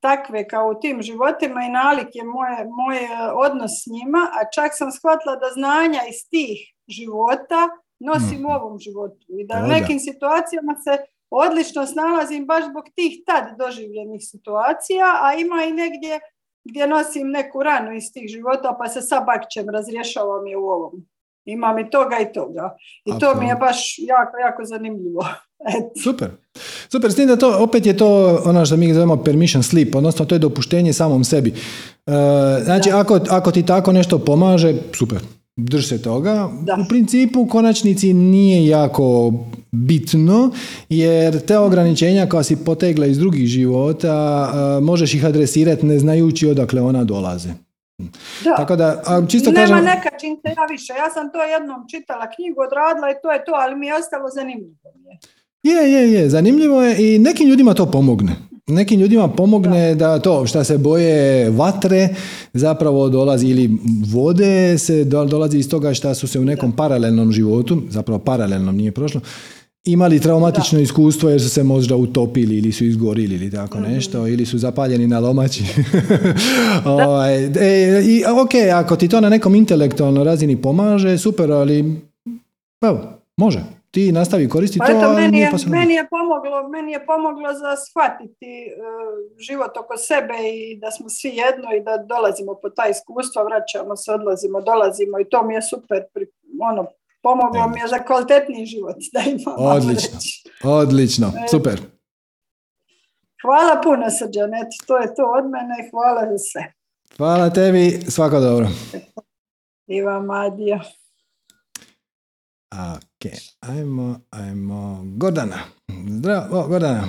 takve 0.00 0.48
kao 0.48 0.68
u 0.68 0.80
tim 0.80 1.02
životima 1.02 1.62
i 1.62 1.70
nalik 1.70 2.08
je 2.12 2.24
moje, 2.24 2.56
moj 2.78 2.96
e, 2.96 3.32
odnos 3.34 3.70
s 3.82 3.86
njima, 3.86 4.18
a 4.18 4.50
čak 4.54 4.70
sam 4.74 4.92
shvatila 4.92 5.36
da 5.36 5.48
znanja 5.54 6.00
iz 6.10 6.20
tih 6.30 6.58
života 6.88 7.60
nosim 8.00 8.46
u 8.46 8.52
ovom 8.58 8.78
životu 8.78 9.26
i 9.28 9.46
da 9.46 9.62
u 9.64 9.68
nekim 9.68 9.98
situacijama 9.98 10.74
se 10.84 11.04
odlično 11.30 11.86
snalazim 11.86 12.46
baš 12.46 12.64
zbog 12.64 12.84
tih 12.94 13.12
tad 13.26 13.44
doživljenih 13.58 14.22
situacija, 14.32 15.06
a 15.22 15.34
ima 15.34 15.64
i 15.64 15.72
negdje 15.72 16.20
gdje 16.64 16.86
nosim 16.86 17.30
neku 17.30 17.62
ranu 17.62 17.92
iz 17.92 18.12
tih 18.12 18.28
života, 18.28 18.76
pa 18.78 18.88
se 18.88 19.02
sa 19.02 19.20
bakćem 19.20 19.68
razrješavam 19.68 20.46
i 20.46 20.56
u 20.56 20.64
ovom. 20.64 21.06
Imam 21.44 21.78
i 21.78 21.90
toga 21.90 22.16
i 22.30 22.32
toga. 22.32 22.76
I 23.04 23.18
to 23.20 23.34
mi 23.40 23.46
je 23.46 23.54
baš 23.54 23.98
jako, 23.98 24.36
jako 24.46 24.64
zanimljivo. 24.64 25.26
Super. 26.04 26.30
Super, 26.88 27.12
s 27.12 27.14
tim 27.14 27.28
da 27.28 27.36
to, 27.36 27.56
opet 27.58 27.86
je 27.86 27.96
to 27.96 28.40
ono 28.44 28.66
što 28.66 28.76
mi 28.76 28.94
zovemo 28.94 29.16
permission 29.16 29.62
slip, 29.62 29.94
odnosno 29.94 30.24
to 30.24 30.34
je 30.34 30.38
dopuštenje 30.38 30.92
samom 30.92 31.24
sebi. 31.24 31.50
E, 31.50 31.54
znači, 32.64 32.90
ako, 32.90 33.20
ako 33.30 33.50
ti 33.50 33.66
tako 33.66 33.92
nešto 33.92 34.18
pomaže, 34.18 34.74
super, 34.94 35.18
drž 35.56 35.88
se 35.88 36.02
toga. 36.02 36.48
U 36.84 36.88
principu 36.88 37.40
u 37.40 37.46
konačnici 37.46 38.14
nije 38.14 38.66
jako 38.66 39.32
bitno, 39.72 40.50
jer 40.88 41.40
te 41.40 41.58
ograničenja 41.58 42.26
koja 42.26 42.42
si 42.42 42.64
potegla 42.64 43.06
iz 43.06 43.18
drugih 43.18 43.46
života, 43.46 44.50
e, 44.54 44.80
možeš 44.80 45.14
ih 45.14 45.24
adresirati 45.24 45.86
ne 45.86 45.98
znajući 45.98 46.46
odakle 46.46 46.82
ona 46.82 47.04
dolaze. 47.04 47.48
Da. 48.44 48.54
Tako 48.56 48.76
da, 48.76 49.02
a 49.06 49.26
čisto 49.28 49.50
Nema 49.50 49.66
kažem... 49.66 49.84
neka 49.84 50.08
ja 50.60 50.66
više. 50.70 50.92
Ja 50.92 51.10
sam 51.14 51.32
to 51.32 51.38
jednom 51.42 51.80
čitala 51.90 52.26
knjigu, 52.34 52.60
odradila 52.66 53.10
i 53.10 53.14
to 53.22 53.32
je 53.32 53.44
to, 53.44 53.52
ali 53.54 53.76
mi 53.76 53.86
je 53.86 53.94
ostalo 53.94 54.28
zanimljivo. 54.30 54.74
Je, 55.62 55.92
je, 55.92 56.12
je. 56.12 56.30
Zanimljivo 56.30 56.82
je 56.82 57.14
i 57.14 57.18
nekim 57.18 57.48
ljudima 57.48 57.74
to 57.74 57.86
pomogne. 57.86 58.32
Nekim 58.66 59.00
ljudima 59.00 59.28
pomogne 59.28 59.94
da, 59.94 60.18
to 60.18 60.46
što 60.46 60.64
se 60.64 60.78
boje 60.78 61.50
vatre 61.50 62.08
zapravo 62.52 63.08
dolazi 63.08 63.46
ili 63.46 63.70
vode 64.12 64.78
se 64.78 65.04
dolazi 65.04 65.58
iz 65.58 65.70
toga 65.70 65.94
što 65.94 66.14
su 66.14 66.28
se 66.28 66.38
u 66.38 66.44
nekom 66.44 66.72
paralelnom 66.72 67.32
životu, 67.32 67.82
zapravo 67.88 68.18
paralelnom 68.18 68.76
nije 68.76 68.92
prošlo, 68.92 69.20
imali 69.84 70.20
traumatično 70.20 70.80
iskustvo 70.80 71.30
jer 71.30 71.42
su 71.42 71.50
se 71.50 71.62
možda 71.62 71.96
utopili 71.96 72.58
ili 72.58 72.72
su 72.72 72.84
izgorili 72.84 73.34
ili 73.34 73.50
tako 73.50 73.78
mhm. 73.78 73.92
nešto 73.92 74.26
ili 74.26 74.46
su 74.46 74.58
zapaljeni 74.58 75.06
na 75.06 75.20
lomači. 75.20 75.64
ovaj, 76.84 77.44
e, 77.44 78.02
i, 78.04 78.24
ok, 78.24 78.54
ako 78.74 78.96
ti 78.96 79.08
to 79.08 79.20
na 79.20 79.28
nekom 79.28 79.54
intelektualnoj 79.54 80.24
razini 80.24 80.62
pomaže, 80.62 81.18
super, 81.18 81.52
ali 81.52 82.00
evo, 82.82 83.00
može 83.36 83.60
ti 83.92 84.12
nastavi 84.12 84.48
koristiti 84.48 84.78
pa 84.78 84.86
to, 84.86 84.98
eto, 84.98 85.12
meni, 85.12 85.38
je, 85.38 85.50
meni, 85.66 85.94
je 85.94 86.08
pomoglo, 86.10 86.68
meni 86.68 86.92
je 86.92 87.06
pomoglo 87.06 87.54
za 87.54 87.76
shvatiti 87.76 88.52
uh, 88.66 89.38
život 89.38 89.76
oko 89.76 89.96
sebe 89.96 90.34
i 90.54 90.76
da 90.76 90.90
smo 90.90 91.08
svi 91.08 91.28
jedno 91.28 91.68
i 91.76 91.84
da 91.86 92.04
dolazimo 92.14 92.54
po 92.62 92.70
ta 92.70 92.88
iskustva, 92.88 93.42
vraćamo 93.42 93.96
se, 93.96 94.12
odlazimo, 94.12 94.60
dolazimo 94.60 95.20
i 95.20 95.28
to 95.32 95.42
mi 95.46 95.54
je 95.54 95.62
super, 95.62 96.00
ono, 96.70 96.86
pomoglo 97.22 97.68
mi 97.68 97.80
je 97.80 97.88
za 97.88 97.98
kvalitetniji 97.98 98.66
život 98.66 98.96
da 99.14 99.20
imam. 99.20 99.54
Odlično, 99.58 100.18
odlično, 100.64 101.26
e, 101.26 101.48
super. 101.48 101.80
Hvala 103.42 103.80
puno 103.82 104.10
Srđan, 104.10 104.50
to 104.86 104.98
je 104.98 105.14
to 105.14 105.22
od 105.38 105.44
mene, 105.50 105.90
hvala 105.90 106.22
za 106.30 106.38
sve. 106.38 106.72
Hvala 107.16 107.50
tebi, 107.50 108.10
svako 108.10 108.40
dobro. 108.40 108.68
I 109.86 110.02
vam, 110.02 110.30
adio. 110.30 110.80
Ok, 112.72 113.32
ajmo, 113.60 114.20
ajmo, 114.30 115.02
Gordana. 115.16 115.58
Zdravo, 116.08 116.60
o, 116.60 116.68
Gordana. 116.68 117.08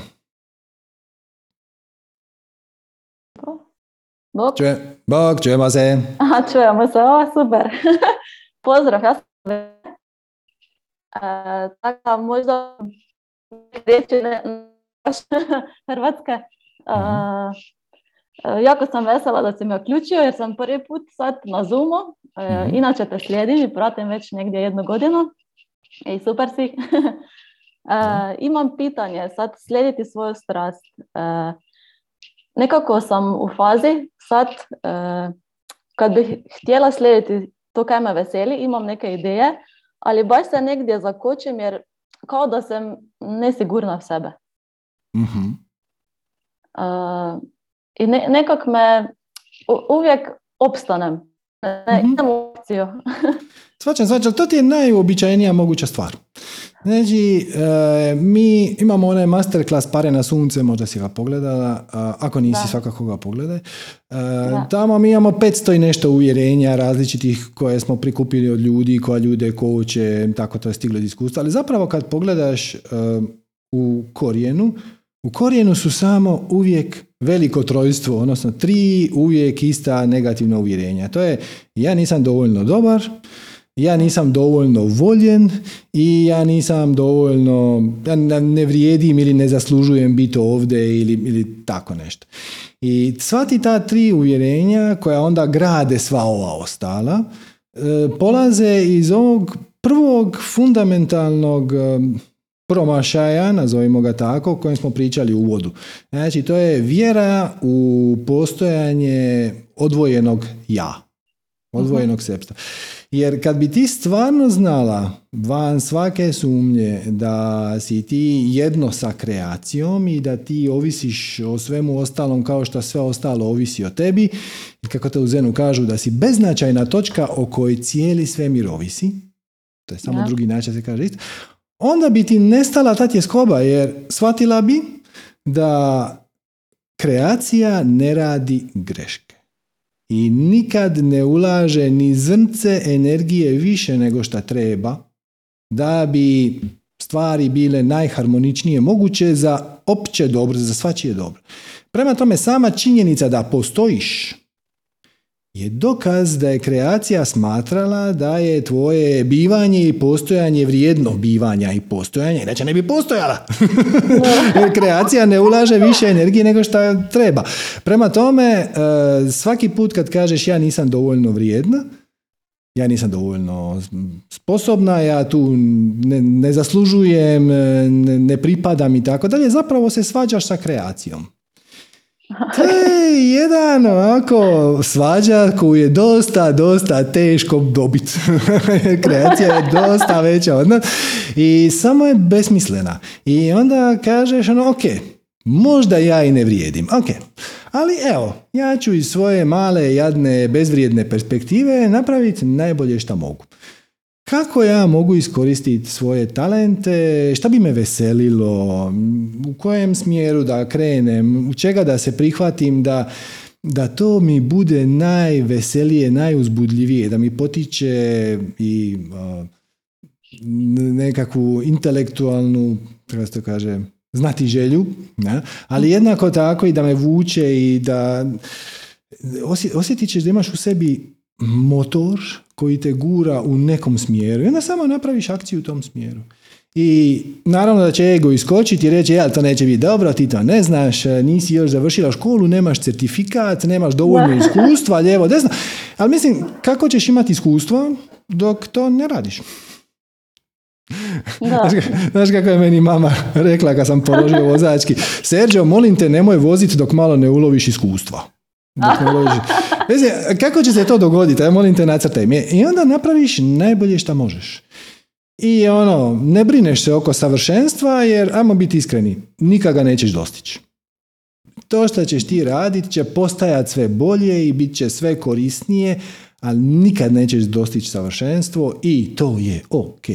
Bog. 4.33 4.57
Čuje, 4.57 4.97
Bog, 5.07 5.41
čujemo 5.43 5.69
se. 5.69 5.97
Aha, 6.19 6.43
čujemo 6.51 6.87
se, 6.87 6.99
o, 6.99 7.25
super. 7.33 7.69
Pozdrav, 8.65 9.03
ja 9.03 9.13
sam 9.13 9.72
tako 11.81 12.21
možda 12.21 12.77
reći 13.85 14.21
ne, 14.23 14.41
Hrvatske. 15.87 16.31
E, 16.31 16.41
e, 18.43 18.63
jako 18.63 18.85
sam 18.85 19.05
vesela 19.05 19.41
da 19.41 19.57
si 19.57 19.65
me 19.65 19.75
uključio 19.75 20.21
jer 20.21 20.33
sam 20.33 20.55
prvi 20.55 20.85
put 20.87 21.01
sad 21.11 21.35
na 21.45 21.63
Zoomu. 21.63 22.15
Mhm. 22.39 22.75
Inače 22.75 23.05
te 23.05 23.19
slijedim 23.19 23.57
i 23.57 23.73
pratim 23.73 24.07
već 24.07 24.31
negdje 24.31 24.61
jednu 24.61 24.83
godinu. 24.83 25.29
I 26.05 26.19
super 26.19 26.49
si. 26.49 26.75
imam 28.39 28.77
pitanje, 28.77 29.29
sad 29.35 29.51
slijediti 29.57 30.05
svoju 30.05 30.33
strast. 30.35 30.85
Nekako 32.55 33.01
sam 33.01 33.35
u 33.35 33.49
fazi 33.57 34.09
sad, 34.17 34.47
kad 35.95 36.13
bih 36.13 36.37
htjela 36.61 36.91
slijediti 36.91 37.51
to 37.73 37.83
kaj 37.83 37.99
me 37.99 38.13
veseli, 38.13 38.55
imam 38.55 38.85
neke 38.85 39.13
ideje, 39.13 39.63
ali 40.05 40.23
baš 40.23 40.49
se 40.49 40.61
negdje 40.61 40.99
zakočim 40.99 41.59
jer 41.59 41.81
kao 42.27 42.47
da 42.47 42.61
sam 42.61 42.95
nesigurna 43.19 43.95
v 43.95 44.01
sebe. 44.01 44.31
mm 45.15 45.53
I 47.99 48.07
ne, 48.07 48.25
nekak 48.29 48.65
me 48.65 49.13
uvijek 49.89 50.29
opstanem. 50.59 51.21
Ne, 51.61 52.03
mm 52.03 52.27
opciju. 52.63 52.87
Svačam, 53.83 54.07
svačam, 54.07 54.33
to 54.33 54.45
ti 54.45 54.55
je 54.55 54.63
najuobičajenija 54.63 55.53
moguća 55.53 55.87
stvar. 55.87 56.15
Znači, 56.85 57.47
mi 58.15 58.65
imamo 58.65 59.07
onaj 59.07 59.25
masterclass 59.25 59.87
Pare 59.91 60.11
na 60.11 60.23
sunce, 60.23 60.63
možda 60.63 60.85
si 60.85 60.99
ga 60.99 61.09
pogledala, 61.09 61.85
ako 62.19 62.41
nisi 62.41 62.61
da. 62.63 62.67
svakako 62.67 63.05
ga 63.05 63.17
pogledaj. 63.17 63.57
E, 63.57 63.61
tamo 64.69 64.99
mi 64.99 65.09
imamo 65.11 65.31
500 65.31 65.75
i 65.75 65.79
nešto 65.79 66.11
uvjerenja 66.11 66.75
različitih 66.75 67.47
koje 67.53 67.79
smo 67.79 67.95
prikupili 67.95 68.49
od 68.49 68.59
ljudi, 68.59 68.99
koja 68.99 69.17
ljude 69.17 69.51
koče, 69.51 70.29
tako 70.35 70.57
to 70.57 70.69
je 70.69 70.73
stiglo 70.73 70.99
iz 70.99 71.05
iskustva. 71.05 71.41
Ali 71.41 71.51
zapravo 71.51 71.87
kad 71.87 72.05
pogledaš 72.09 72.75
e, 72.75 72.79
u 73.71 74.03
korijenu, 74.13 74.73
u 75.23 75.31
korijenu 75.31 75.75
su 75.75 75.91
samo 75.91 76.47
uvijek 76.49 77.05
veliko 77.19 77.63
trojstvo, 77.63 78.17
odnosno 78.17 78.51
tri 78.51 79.09
uvijek 79.13 79.63
ista 79.63 80.05
negativna 80.05 80.57
uvjerenja. 80.57 81.07
To 81.07 81.21
je 81.21 81.39
ja 81.75 81.95
nisam 81.95 82.23
dovoljno 82.23 82.63
dobar, 82.63 83.03
ja 83.75 83.97
nisam 83.97 84.33
dovoljno 84.33 84.85
voljen 84.85 85.51
i 85.93 86.25
ja 86.25 86.43
nisam 86.43 86.93
dovoljno, 86.93 87.91
ja 88.07 88.15
ne 88.39 88.65
vrijedim 88.65 89.19
ili 89.19 89.33
ne 89.33 89.47
zaslužujem 89.47 90.15
biti 90.15 90.37
ovdje 90.37 91.01
ili, 91.01 91.13
ili 91.13 91.65
tako 91.65 91.95
nešto. 91.95 92.27
I 92.81 93.15
sva 93.19 93.45
ti 93.45 93.61
ta 93.61 93.79
tri 93.79 94.11
uvjerenja 94.11 94.95
koja 94.95 95.21
onda 95.21 95.45
grade 95.45 95.99
sva 95.99 96.23
ova 96.23 96.53
ostala, 96.53 97.23
e, 97.73 97.79
polaze 98.19 98.83
iz 98.85 99.11
ovog 99.11 99.57
prvog 99.81 100.37
fundamentalnog 100.53 101.73
e, 101.73 101.99
promašaja, 102.67 103.51
nazovimo 103.51 104.01
ga 104.01 104.13
tako, 104.13 104.51
o 104.51 104.55
kojem 104.55 104.77
smo 104.77 104.89
pričali 104.89 105.33
u 105.33 105.39
uvodu. 105.39 105.71
Znači, 106.09 106.41
to 106.41 106.55
je 106.55 106.81
vjera 106.81 107.53
u 107.61 108.17
postojanje 108.27 109.53
odvojenog 109.75 110.45
ja, 110.67 110.93
odvojenog 111.73 112.19
uh 112.19 112.55
jer 113.13 113.43
kad 113.43 113.57
bi 113.57 113.71
ti 113.71 113.87
stvarno 113.87 114.49
znala 114.49 115.11
van 115.31 115.81
svake 115.81 116.33
sumnje 116.33 117.01
da 117.05 117.79
si 117.79 118.01
ti 118.01 118.45
jedno 118.47 118.91
sa 118.91 119.11
kreacijom 119.17 120.07
i 120.07 120.19
da 120.19 120.37
ti 120.37 120.69
ovisiš 120.69 121.39
o 121.39 121.57
svemu 121.57 121.97
ostalom 121.97 122.43
kao 122.43 122.65
što 122.65 122.81
sve 122.81 123.01
ostalo 123.01 123.45
ovisi 123.45 123.85
o 123.85 123.89
tebi, 123.89 124.29
kako 124.91 125.09
te 125.09 125.19
u 125.19 125.27
Zenu 125.27 125.53
kažu 125.53 125.85
da 125.85 125.97
si 125.97 126.11
beznačajna 126.11 126.85
točka 126.85 127.27
o 127.29 127.45
kojoj 127.45 127.81
cijeli 127.81 128.27
svemir 128.27 128.67
ovisi, 128.67 129.11
to 129.85 129.95
je 129.95 129.99
samo 129.99 130.27
drugi 130.27 130.47
način 130.47 130.73
se 130.73 130.81
kaže 130.81 131.05
isto, 131.05 131.17
onda 131.79 132.09
bi 132.09 132.23
ti 132.23 132.39
nestala 132.39 132.95
ta 132.95 133.07
tjeskoba 133.07 133.59
jer 133.59 133.93
shvatila 134.09 134.61
bi 134.61 134.81
da 135.45 136.25
kreacija 137.01 137.83
ne 137.83 138.15
radi 138.15 138.67
greške 138.73 139.22
i 140.13 140.29
nikad 140.29 140.97
ne 140.97 141.23
ulaže 141.23 141.89
ni 141.89 142.15
zrnce 142.15 142.81
energije 142.85 143.51
više 143.51 143.97
nego 143.97 144.23
što 144.23 144.41
treba 144.41 144.97
da 145.69 146.05
bi 146.05 146.59
stvari 147.01 147.49
bile 147.49 147.83
najharmoničnije 147.83 148.81
moguće 148.81 149.35
za 149.35 149.77
opće 149.85 150.27
dobro, 150.27 150.57
za 150.57 150.73
svačije 150.73 151.13
dobro. 151.13 151.41
Prema 151.91 152.15
tome, 152.15 152.37
sama 152.37 152.69
činjenica 152.69 153.29
da 153.29 153.43
postojiš 153.43 154.35
je 155.53 155.69
dokaz 155.69 156.37
da 156.37 156.49
je 156.49 156.59
kreacija 156.59 157.25
smatrala 157.25 158.11
da 158.11 158.37
je 158.37 158.61
tvoje 158.61 159.23
bivanje 159.23 159.87
i 159.87 159.99
postojanje 159.99 160.65
vrijedno 160.65 161.11
bivanja 161.11 161.71
i 161.71 161.81
postojanja, 161.81 162.41
inače 162.41 162.65
ne 162.65 162.73
bi 162.73 162.87
postojala. 162.87 163.45
Jer 164.59 164.73
kreacija 164.73 165.25
ne 165.25 165.39
ulaže 165.39 165.77
više 165.77 166.05
energije 166.05 166.43
nego 166.43 166.63
što 166.63 166.77
treba. 167.11 167.43
Prema 167.83 168.09
tome, 168.09 168.43
e, 168.43 168.67
svaki 169.31 169.69
put 169.69 169.93
kad 169.93 170.09
kažeš 170.09 170.47
ja 170.47 170.57
nisam 170.57 170.89
dovoljno 170.89 171.31
vrijedna, 171.31 171.83
ja 172.75 172.87
nisam 172.87 173.11
dovoljno 173.11 173.81
sposobna, 174.29 174.99
ja 174.99 175.29
tu 175.29 175.53
ne, 176.05 176.21
ne 176.21 176.53
zaslužujem, 176.53 177.47
ne, 177.47 178.19
ne 178.19 178.37
pripadam 178.37 178.95
i 178.95 179.03
tako 179.03 179.27
dalje, 179.27 179.49
zapravo 179.49 179.89
se 179.89 180.03
svađaš 180.03 180.47
sa 180.47 180.57
kreacijom. 180.57 181.25
To 182.55 182.63
je 182.63 183.31
jedan 183.31 183.85
ovako 183.85 184.79
svađa 184.83 185.51
koju 185.59 185.81
je 185.81 185.89
dosta, 185.89 186.51
dosta 186.51 187.03
teško 187.11 187.59
dobiti. 187.59 188.13
Kreacija 189.03 189.55
je 189.55 189.69
dosta 189.71 190.21
veća 190.21 190.55
od 190.55 190.67
nas 190.67 190.83
i 191.35 191.69
samo 191.71 192.05
je 192.05 192.15
besmislena. 192.15 192.99
I 193.25 193.51
onda 193.51 193.97
kažeš 194.03 194.49
ono, 194.49 194.69
ok, 194.69 194.81
možda 195.45 195.97
ja 195.97 196.23
i 196.23 196.31
ne 196.31 196.45
vrijedim, 196.45 196.87
ok. 196.91 197.15
Ali 197.71 197.93
evo, 198.13 198.35
ja 198.53 198.77
ću 198.77 198.93
iz 198.93 199.11
svoje 199.11 199.45
male, 199.45 199.95
jadne, 199.95 200.47
bezvrijedne 200.47 201.09
perspektive 201.09 201.89
napraviti 201.89 202.45
najbolje 202.45 202.99
što 202.99 203.15
mogu 203.15 203.45
kako 204.23 204.63
ja 204.63 204.87
mogu 204.87 205.15
iskoristiti 205.15 205.89
svoje 205.89 206.27
talente, 206.27 207.33
šta 207.35 207.49
bi 207.49 207.59
me 207.59 207.71
veselilo, 207.71 208.93
u 209.47 209.53
kojem 209.53 209.95
smjeru 209.95 210.43
da 210.43 210.69
krenem, 210.69 211.49
u 211.49 211.53
čega 211.53 211.83
da 211.83 211.97
se 211.97 212.17
prihvatim, 212.17 212.83
da, 212.83 213.11
da 213.63 213.87
to 213.87 214.19
mi 214.19 214.39
bude 214.39 214.87
najveselije, 214.87 216.11
najuzbudljivije, 216.11 217.09
da 217.09 217.17
mi 217.17 217.37
potiče 217.37 218.39
i 218.59 218.97
nekakvu 220.77 221.61
intelektualnu, 221.63 222.77
kako 223.07 223.25
se 223.25 223.31
to 223.31 223.41
kaže, 223.41 223.79
znati 224.13 224.47
želju, 224.47 224.85
ne? 225.17 225.41
ali 225.67 225.91
jednako 225.91 226.31
tako 226.31 226.65
i 226.65 226.73
da 226.73 226.83
me 226.83 226.93
vuče 226.93 227.57
i 227.57 227.79
da 227.79 228.31
osjetit 229.73 230.09
ćeš 230.09 230.23
da 230.23 230.29
imaš 230.29 230.53
u 230.53 230.57
sebi 230.57 231.15
motor 231.41 232.19
koji 232.55 232.79
te 232.79 232.91
gura 232.91 233.41
u 233.41 233.57
nekom 233.57 233.97
smjeru 233.97 234.43
i 234.43 234.47
onda 234.47 234.61
samo 234.61 234.87
napraviš 234.87 235.29
akciju 235.29 235.59
u 235.59 235.63
tom 235.63 235.83
smjeru. 235.83 236.21
I 236.75 237.21
naravno 237.45 237.81
da 237.81 237.91
će 237.91 238.03
ego 238.03 238.31
iskočiti 238.31 238.87
i 238.87 238.89
reći, 238.89 239.13
jel, 239.13 239.29
to 239.29 239.41
neće 239.41 239.65
biti 239.65 239.77
dobro, 239.77 240.13
ti 240.13 240.29
to 240.29 240.43
ne 240.43 240.63
znaš, 240.63 241.03
nisi 241.05 241.53
još 241.53 241.71
završila 241.71 242.11
školu, 242.11 242.47
nemaš 242.47 242.79
certifikat, 242.79 243.63
nemaš 243.63 243.93
dovoljno 243.93 244.37
iskustva, 244.37 244.99
lijevo, 244.99 245.27
desno. 245.27 245.49
Ali 245.97 246.11
mislim, 246.11 246.43
kako 246.61 246.89
ćeš 246.89 247.09
imati 247.09 247.31
iskustvo 247.31 247.95
dok 248.27 248.67
to 248.67 248.89
ne 248.89 249.07
radiš? 249.07 249.41
Da. 251.41 251.69
Znaš 252.11 252.31
kako 252.31 252.49
je 252.49 252.57
meni 252.57 252.81
mama 252.81 253.15
rekla 253.33 253.75
kad 253.75 253.87
sam 253.87 254.03
položio 254.03 254.43
vozački, 254.43 254.95
Sergio, 255.23 255.65
molim 255.65 255.95
te, 255.95 256.09
nemoj 256.09 256.37
voziti 256.37 256.77
dok 256.77 256.91
malo 256.91 257.15
ne 257.15 257.29
uloviš 257.29 257.67
iskustva. 257.67 258.23
Kako 260.39 260.63
će 260.63 260.73
se 260.73 260.85
to 260.85 260.97
dogoditi? 260.97 261.43
Aj, 261.43 261.51
molim 261.51 261.75
te, 261.75 261.85
nacrtaj 261.85 262.25
mi. 262.25 262.37
I 262.37 262.65
onda 262.65 262.85
napraviš 262.85 263.37
najbolje 263.37 263.99
što 263.99 264.15
možeš. 264.15 264.63
I 265.37 265.67
ono, 265.67 266.19
ne 266.23 266.43
brineš 266.43 266.83
se 266.83 266.93
oko 266.93 267.13
savršenstva, 267.13 268.03
jer, 268.03 268.29
ajmo 268.33 268.53
biti 268.53 268.77
iskreni, 268.77 269.21
nikada 269.39 269.83
nećeš 269.83 270.11
dostići. 270.11 270.59
To 271.67 271.87
što 271.87 272.05
ćeš 272.05 272.27
ti 272.27 272.43
raditi 272.43 272.91
će 272.91 273.03
postajati 273.03 273.71
sve 273.71 273.87
bolje 273.87 274.47
i 274.47 274.53
bit 274.53 274.75
će 274.75 274.89
sve 274.89 275.19
korisnije, 275.19 276.01
ali 276.39 276.59
nikad 276.59 277.13
nećeš 277.13 277.43
dostići 277.43 277.89
savršenstvo 277.89 278.79
i 278.83 279.15
to 279.15 279.37
je 279.39 279.61
ok. 279.69 280.05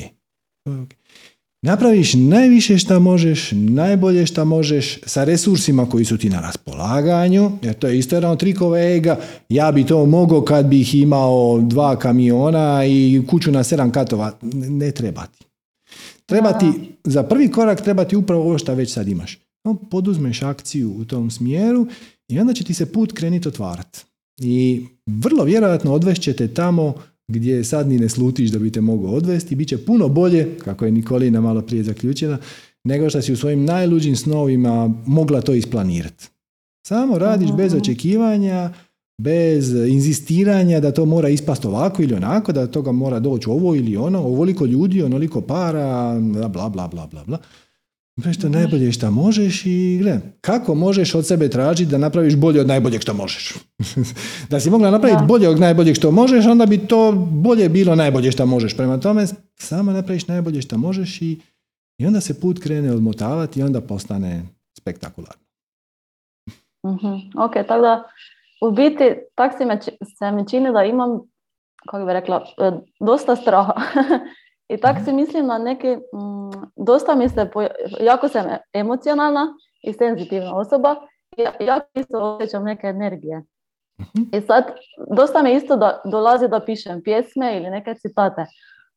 Napraviš 1.63 2.15
najviše 2.15 2.79
što 2.79 3.01
možeš, 3.01 3.51
najbolje 3.53 4.27
što 4.27 4.45
možeš 4.45 4.99
sa 5.07 5.25
resursima 5.25 5.87
koji 5.87 6.05
su 6.05 6.19
ti 6.19 6.31
na 6.31 6.41
raspolaganju, 6.41 7.53
jer 7.63 7.75
to 7.75 7.89
je 7.89 7.99
isto 7.99 8.17
jedan 8.17 8.31
od 8.31 8.39
trikova 8.39 8.81
ega, 8.81 9.21
ja 9.49 9.73
bi 9.73 9.87
to 9.87 10.07
mogao 10.07 10.43
kad 10.43 10.67
bih 10.67 10.95
imao 10.95 11.61
dva 11.61 11.97
kamiona 11.97 12.85
i 12.87 13.23
kuću 13.29 13.51
na 13.53 13.65
sedam 13.65 13.93
katova, 13.93 14.33
ne 14.53 14.91
treba 14.91 15.27
ti. 15.27 15.45
Treba 16.27 16.53
ti, 16.53 16.67
za 17.05 17.23
prvi 17.23 17.51
korak 17.51 17.81
treba 17.81 18.05
ti 18.05 18.17
upravo 18.17 18.43
ovo 18.43 18.59
što 18.59 18.75
već 18.75 18.93
sad 18.93 19.09
imaš. 19.09 19.39
No, 19.65 19.75
poduzmeš 19.75 20.43
akciju 20.43 20.95
u 20.99 21.05
tom 21.05 21.31
smjeru 21.31 21.87
i 22.29 22.41
onda 22.41 22.53
će 22.53 22.65
ti 22.65 22.75
se 22.75 22.93
put 22.93 23.13
krenuti 23.13 23.49
otvarati. 23.49 24.05
I 24.41 24.87
vrlo 25.07 25.45
vjerojatno 25.45 25.93
odvešćete 25.93 26.55
tamo 26.55 26.95
gdje 27.29 27.65
sad 27.65 27.89
ni 27.89 27.99
ne 27.99 28.09
slutiš 28.09 28.51
da 28.51 28.59
bi 28.59 28.71
te 28.71 28.81
mogao 28.81 29.11
odvesti, 29.11 29.57
bit 29.57 29.69
će 29.69 29.85
puno 29.85 30.09
bolje, 30.09 30.57
kako 30.59 30.85
je 30.85 30.93
Nikolina 30.93 31.41
malo 31.41 31.63
prije 31.63 31.83
zaključila, 31.83 32.39
nego 32.85 33.11
što 33.11 33.23
si 33.23 33.33
u 33.33 33.37
svojim 33.37 33.65
najluđim 33.65 34.17
snovima 34.17 34.95
mogla 35.07 35.41
to 35.41 35.55
isplanirati. 35.55 36.29
Samo 36.87 37.19
radiš 37.19 37.51
bez 37.57 37.75
očekivanja, 37.75 38.73
bez 39.23 39.75
inzistiranja 39.75 40.81
da 40.81 40.93
to 40.93 41.05
mora 41.05 41.29
ispast 41.29 41.65
ovako 41.65 42.03
ili 42.03 42.15
onako, 42.15 42.53
da 42.53 42.67
toga 42.67 42.93
mora 42.93 43.21
doći 43.21 43.51
ovo 43.51 43.75
ili 43.75 43.97
ono, 43.97 44.19
ovoliko 44.19 44.65
ljudi, 44.65 45.03
onoliko 45.03 45.41
para, 45.41 46.19
bla, 46.21 46.49
bla, 46.69 46.89
bla, 46.89 47.07
bla, 47.07 47.25
bla. 47.25 47.39
Nešto 48.25 48.49
najbolje 48.49 48.93
što 48.93 49.11
možeš 49.11 49.67
i 49.67 49.99
gle, 50.03 50.21
kako 50.41 50.75
možeš 50.75 51.15
od 51.15 51.27
sebe 51.27 51.49
tražiti 51.49 51.91
da 51.91 51.99
napraviš 51.99 52.37
bolje 52.37 52.61
od 52.61 52.67
najboljeg 52.67 53.01
što 53.03 53.15
možeš. 53.15 53.55
da 54.51 54.61
si 54.61 54.71
mogla 54.71 54.91
napraviti 54.91 55.23
bolje 55.29 55.49
od 55.49 55.61
najboljeg 55.61 55.97
što 55.97 56.11
možeš, 56.11 56.47
onda 56.47 56.67
bi 56.67 56.87
to 56.87 57.13
bolje 57.31 57.69
bilo 57.69 57.95
najbolje 57.95 58.33
što 58.33 58.47
možeš. 58.47 58.77
Prema 58.77 59.01
tome, 59.01 59.27
samo 59.57 59.93
napraviš 59.93 60.29
najbolje 60.29 60.63
što 60.63 60.79
možeš 60.79 61.23
i, 61.23 61.41
i 61.99 62.07
onda 62.07 62.21
se 62.21 62.41
put 62.41 62.59
krene 62.63 62.93
odmotavati 62.93 63.61
i 63.61 63.63
onda 63.63 63.81
postane 63.81 64.43
spektakularno. 64.79 65.45
uh 66.83 67.45
Ok, 67.45 67.53
tako 67.69 67.81
da 67.81 68.05
u 68.69 68.71
biti 68.71 69.05
tak 69.35 69.53
se, 69.59 69.65
me, 69.65 69.81
se 70.19 70.33
mi 70.33 70.49
čini 70.49 70.73
da 70.73 70.85
imam, 70.85 71.21
kako 71.91 72.07
bi 72.07 72.13
rekla, 72.13 72.45
e, 72.59 72.73
dosta 73.01 73.37
straha. 73.37 73.73
I 74.69 74.77
tak 74.81 74.97
si 75.05 75.13
mislim 75.13 75.47
na 75.47 75.59
neki, 75.59 75.97
mm, 75.97 76.71
dosta 76.77 77.15
mi 77.15 77.29
se, 77.29 77.51
jako 78.01 78.29
sam 78.29 78.47
emocionalna 78.73 79.55
i 79.83 79.93
senzitivna 79.93 80.57
osoba, 80.57 80.97
ja, 81.37 81.53
jako 81.61 81.87
isto 81.95 82.19
osjećam 82.19 82.65
neke 82.65 82.87
energije. 82.87 83.43
Mhm. 84.01 84.37
I 84.37 84.41
sad, 84.41 84.65
dosta 85.17 85.43
mi 85.43 85.53
isto 85.53 85.77
da 85.77 86.03
dolazi 86.05 86.49
da 86.49 86.61
pišem 86.61 87.03
pjesme 87.03 87.57
ili 87.57 87.71
neke 87.71 87.95
citate, 87.95 88.47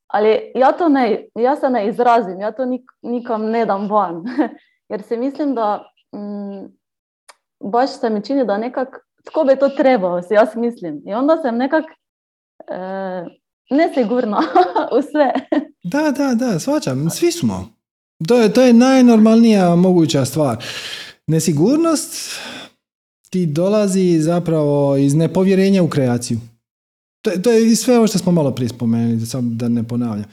ali 0.08 0.52
ja 0.56 0.72
to 0.72 0.90
ne, 0.90 1.26
ja 1.36 1.56
se 1.56 1.70
ne 1.70 1.88
izrazim, 1.88 2.40
ja 2.40 2.52
to 2.52 2.66
nik, 2.66 2.82
nikam 3.02 3.46
ne 3.46 3.66
dam 3.66 3.90
van, 3.90 4.24
jer 4.90 5.02
se 5.02 5.18
mislim 5.18 5.56
da 5.56 5.92
mm, 6.16 6.68
baš 7.60 7.90
se 8.00 8.10
mi 8.10 8.24
čini 8.24 8.46
da 8.46 8.58
nekak, 8.58 9.08
tko 9.26 9.44
bi 9.44 9.56
to 9.56 9.70
trebao, 9.70 10.22
si 10.22 10.34
ja 10.34 10.46
si 10.46 10.60
mislim. 10.60 11.02
I 11.06 11.14
onda 11.14 11.38
sam 11.38 11.58
nekak 11.58 11.86
e, 12.68 12.76
nesigurna 13.72 14.38
u 14.98 15.02
sve. 15.12 15.60
Da, 15.84 16.12
da, 16.12 16.36
da, 16.36 16.60
svačam. 16.60 17.10
Svi 17.10 17.32
smo. 17.32 17.74
To 18.28 18.36
je, 18.36 18.54
to 18.54 18.62
je 18.62 18.74
najnormalnija 18.74 19.76
moguća 19.76 20.26
stvar. 20.26 20.64
Nesigurnost 21.28 22.40
ti 23.30 23.46
dolazi 23.46 24.20
zapravo 24.22 24.98
iz 24.98 25.14
nepovjerenja 25.14 25.84
u 25.84 25.88
kreaciju. 25.88 26.40
To, 27.22 27.32
to 27.44 27.52
je 27.52 27.76
sve 27.76 27.98
ovo 27.98 28.08
što 28.08 28.18
smo 28.18 28.32
malo 28.32 28.52
prije 28.52 28.70
spomenuli, 28.70 29.26
samo 29.26 29.50
da 29.54 29.70
ne 29.70 29.84
ponavljam. 29.84 30.26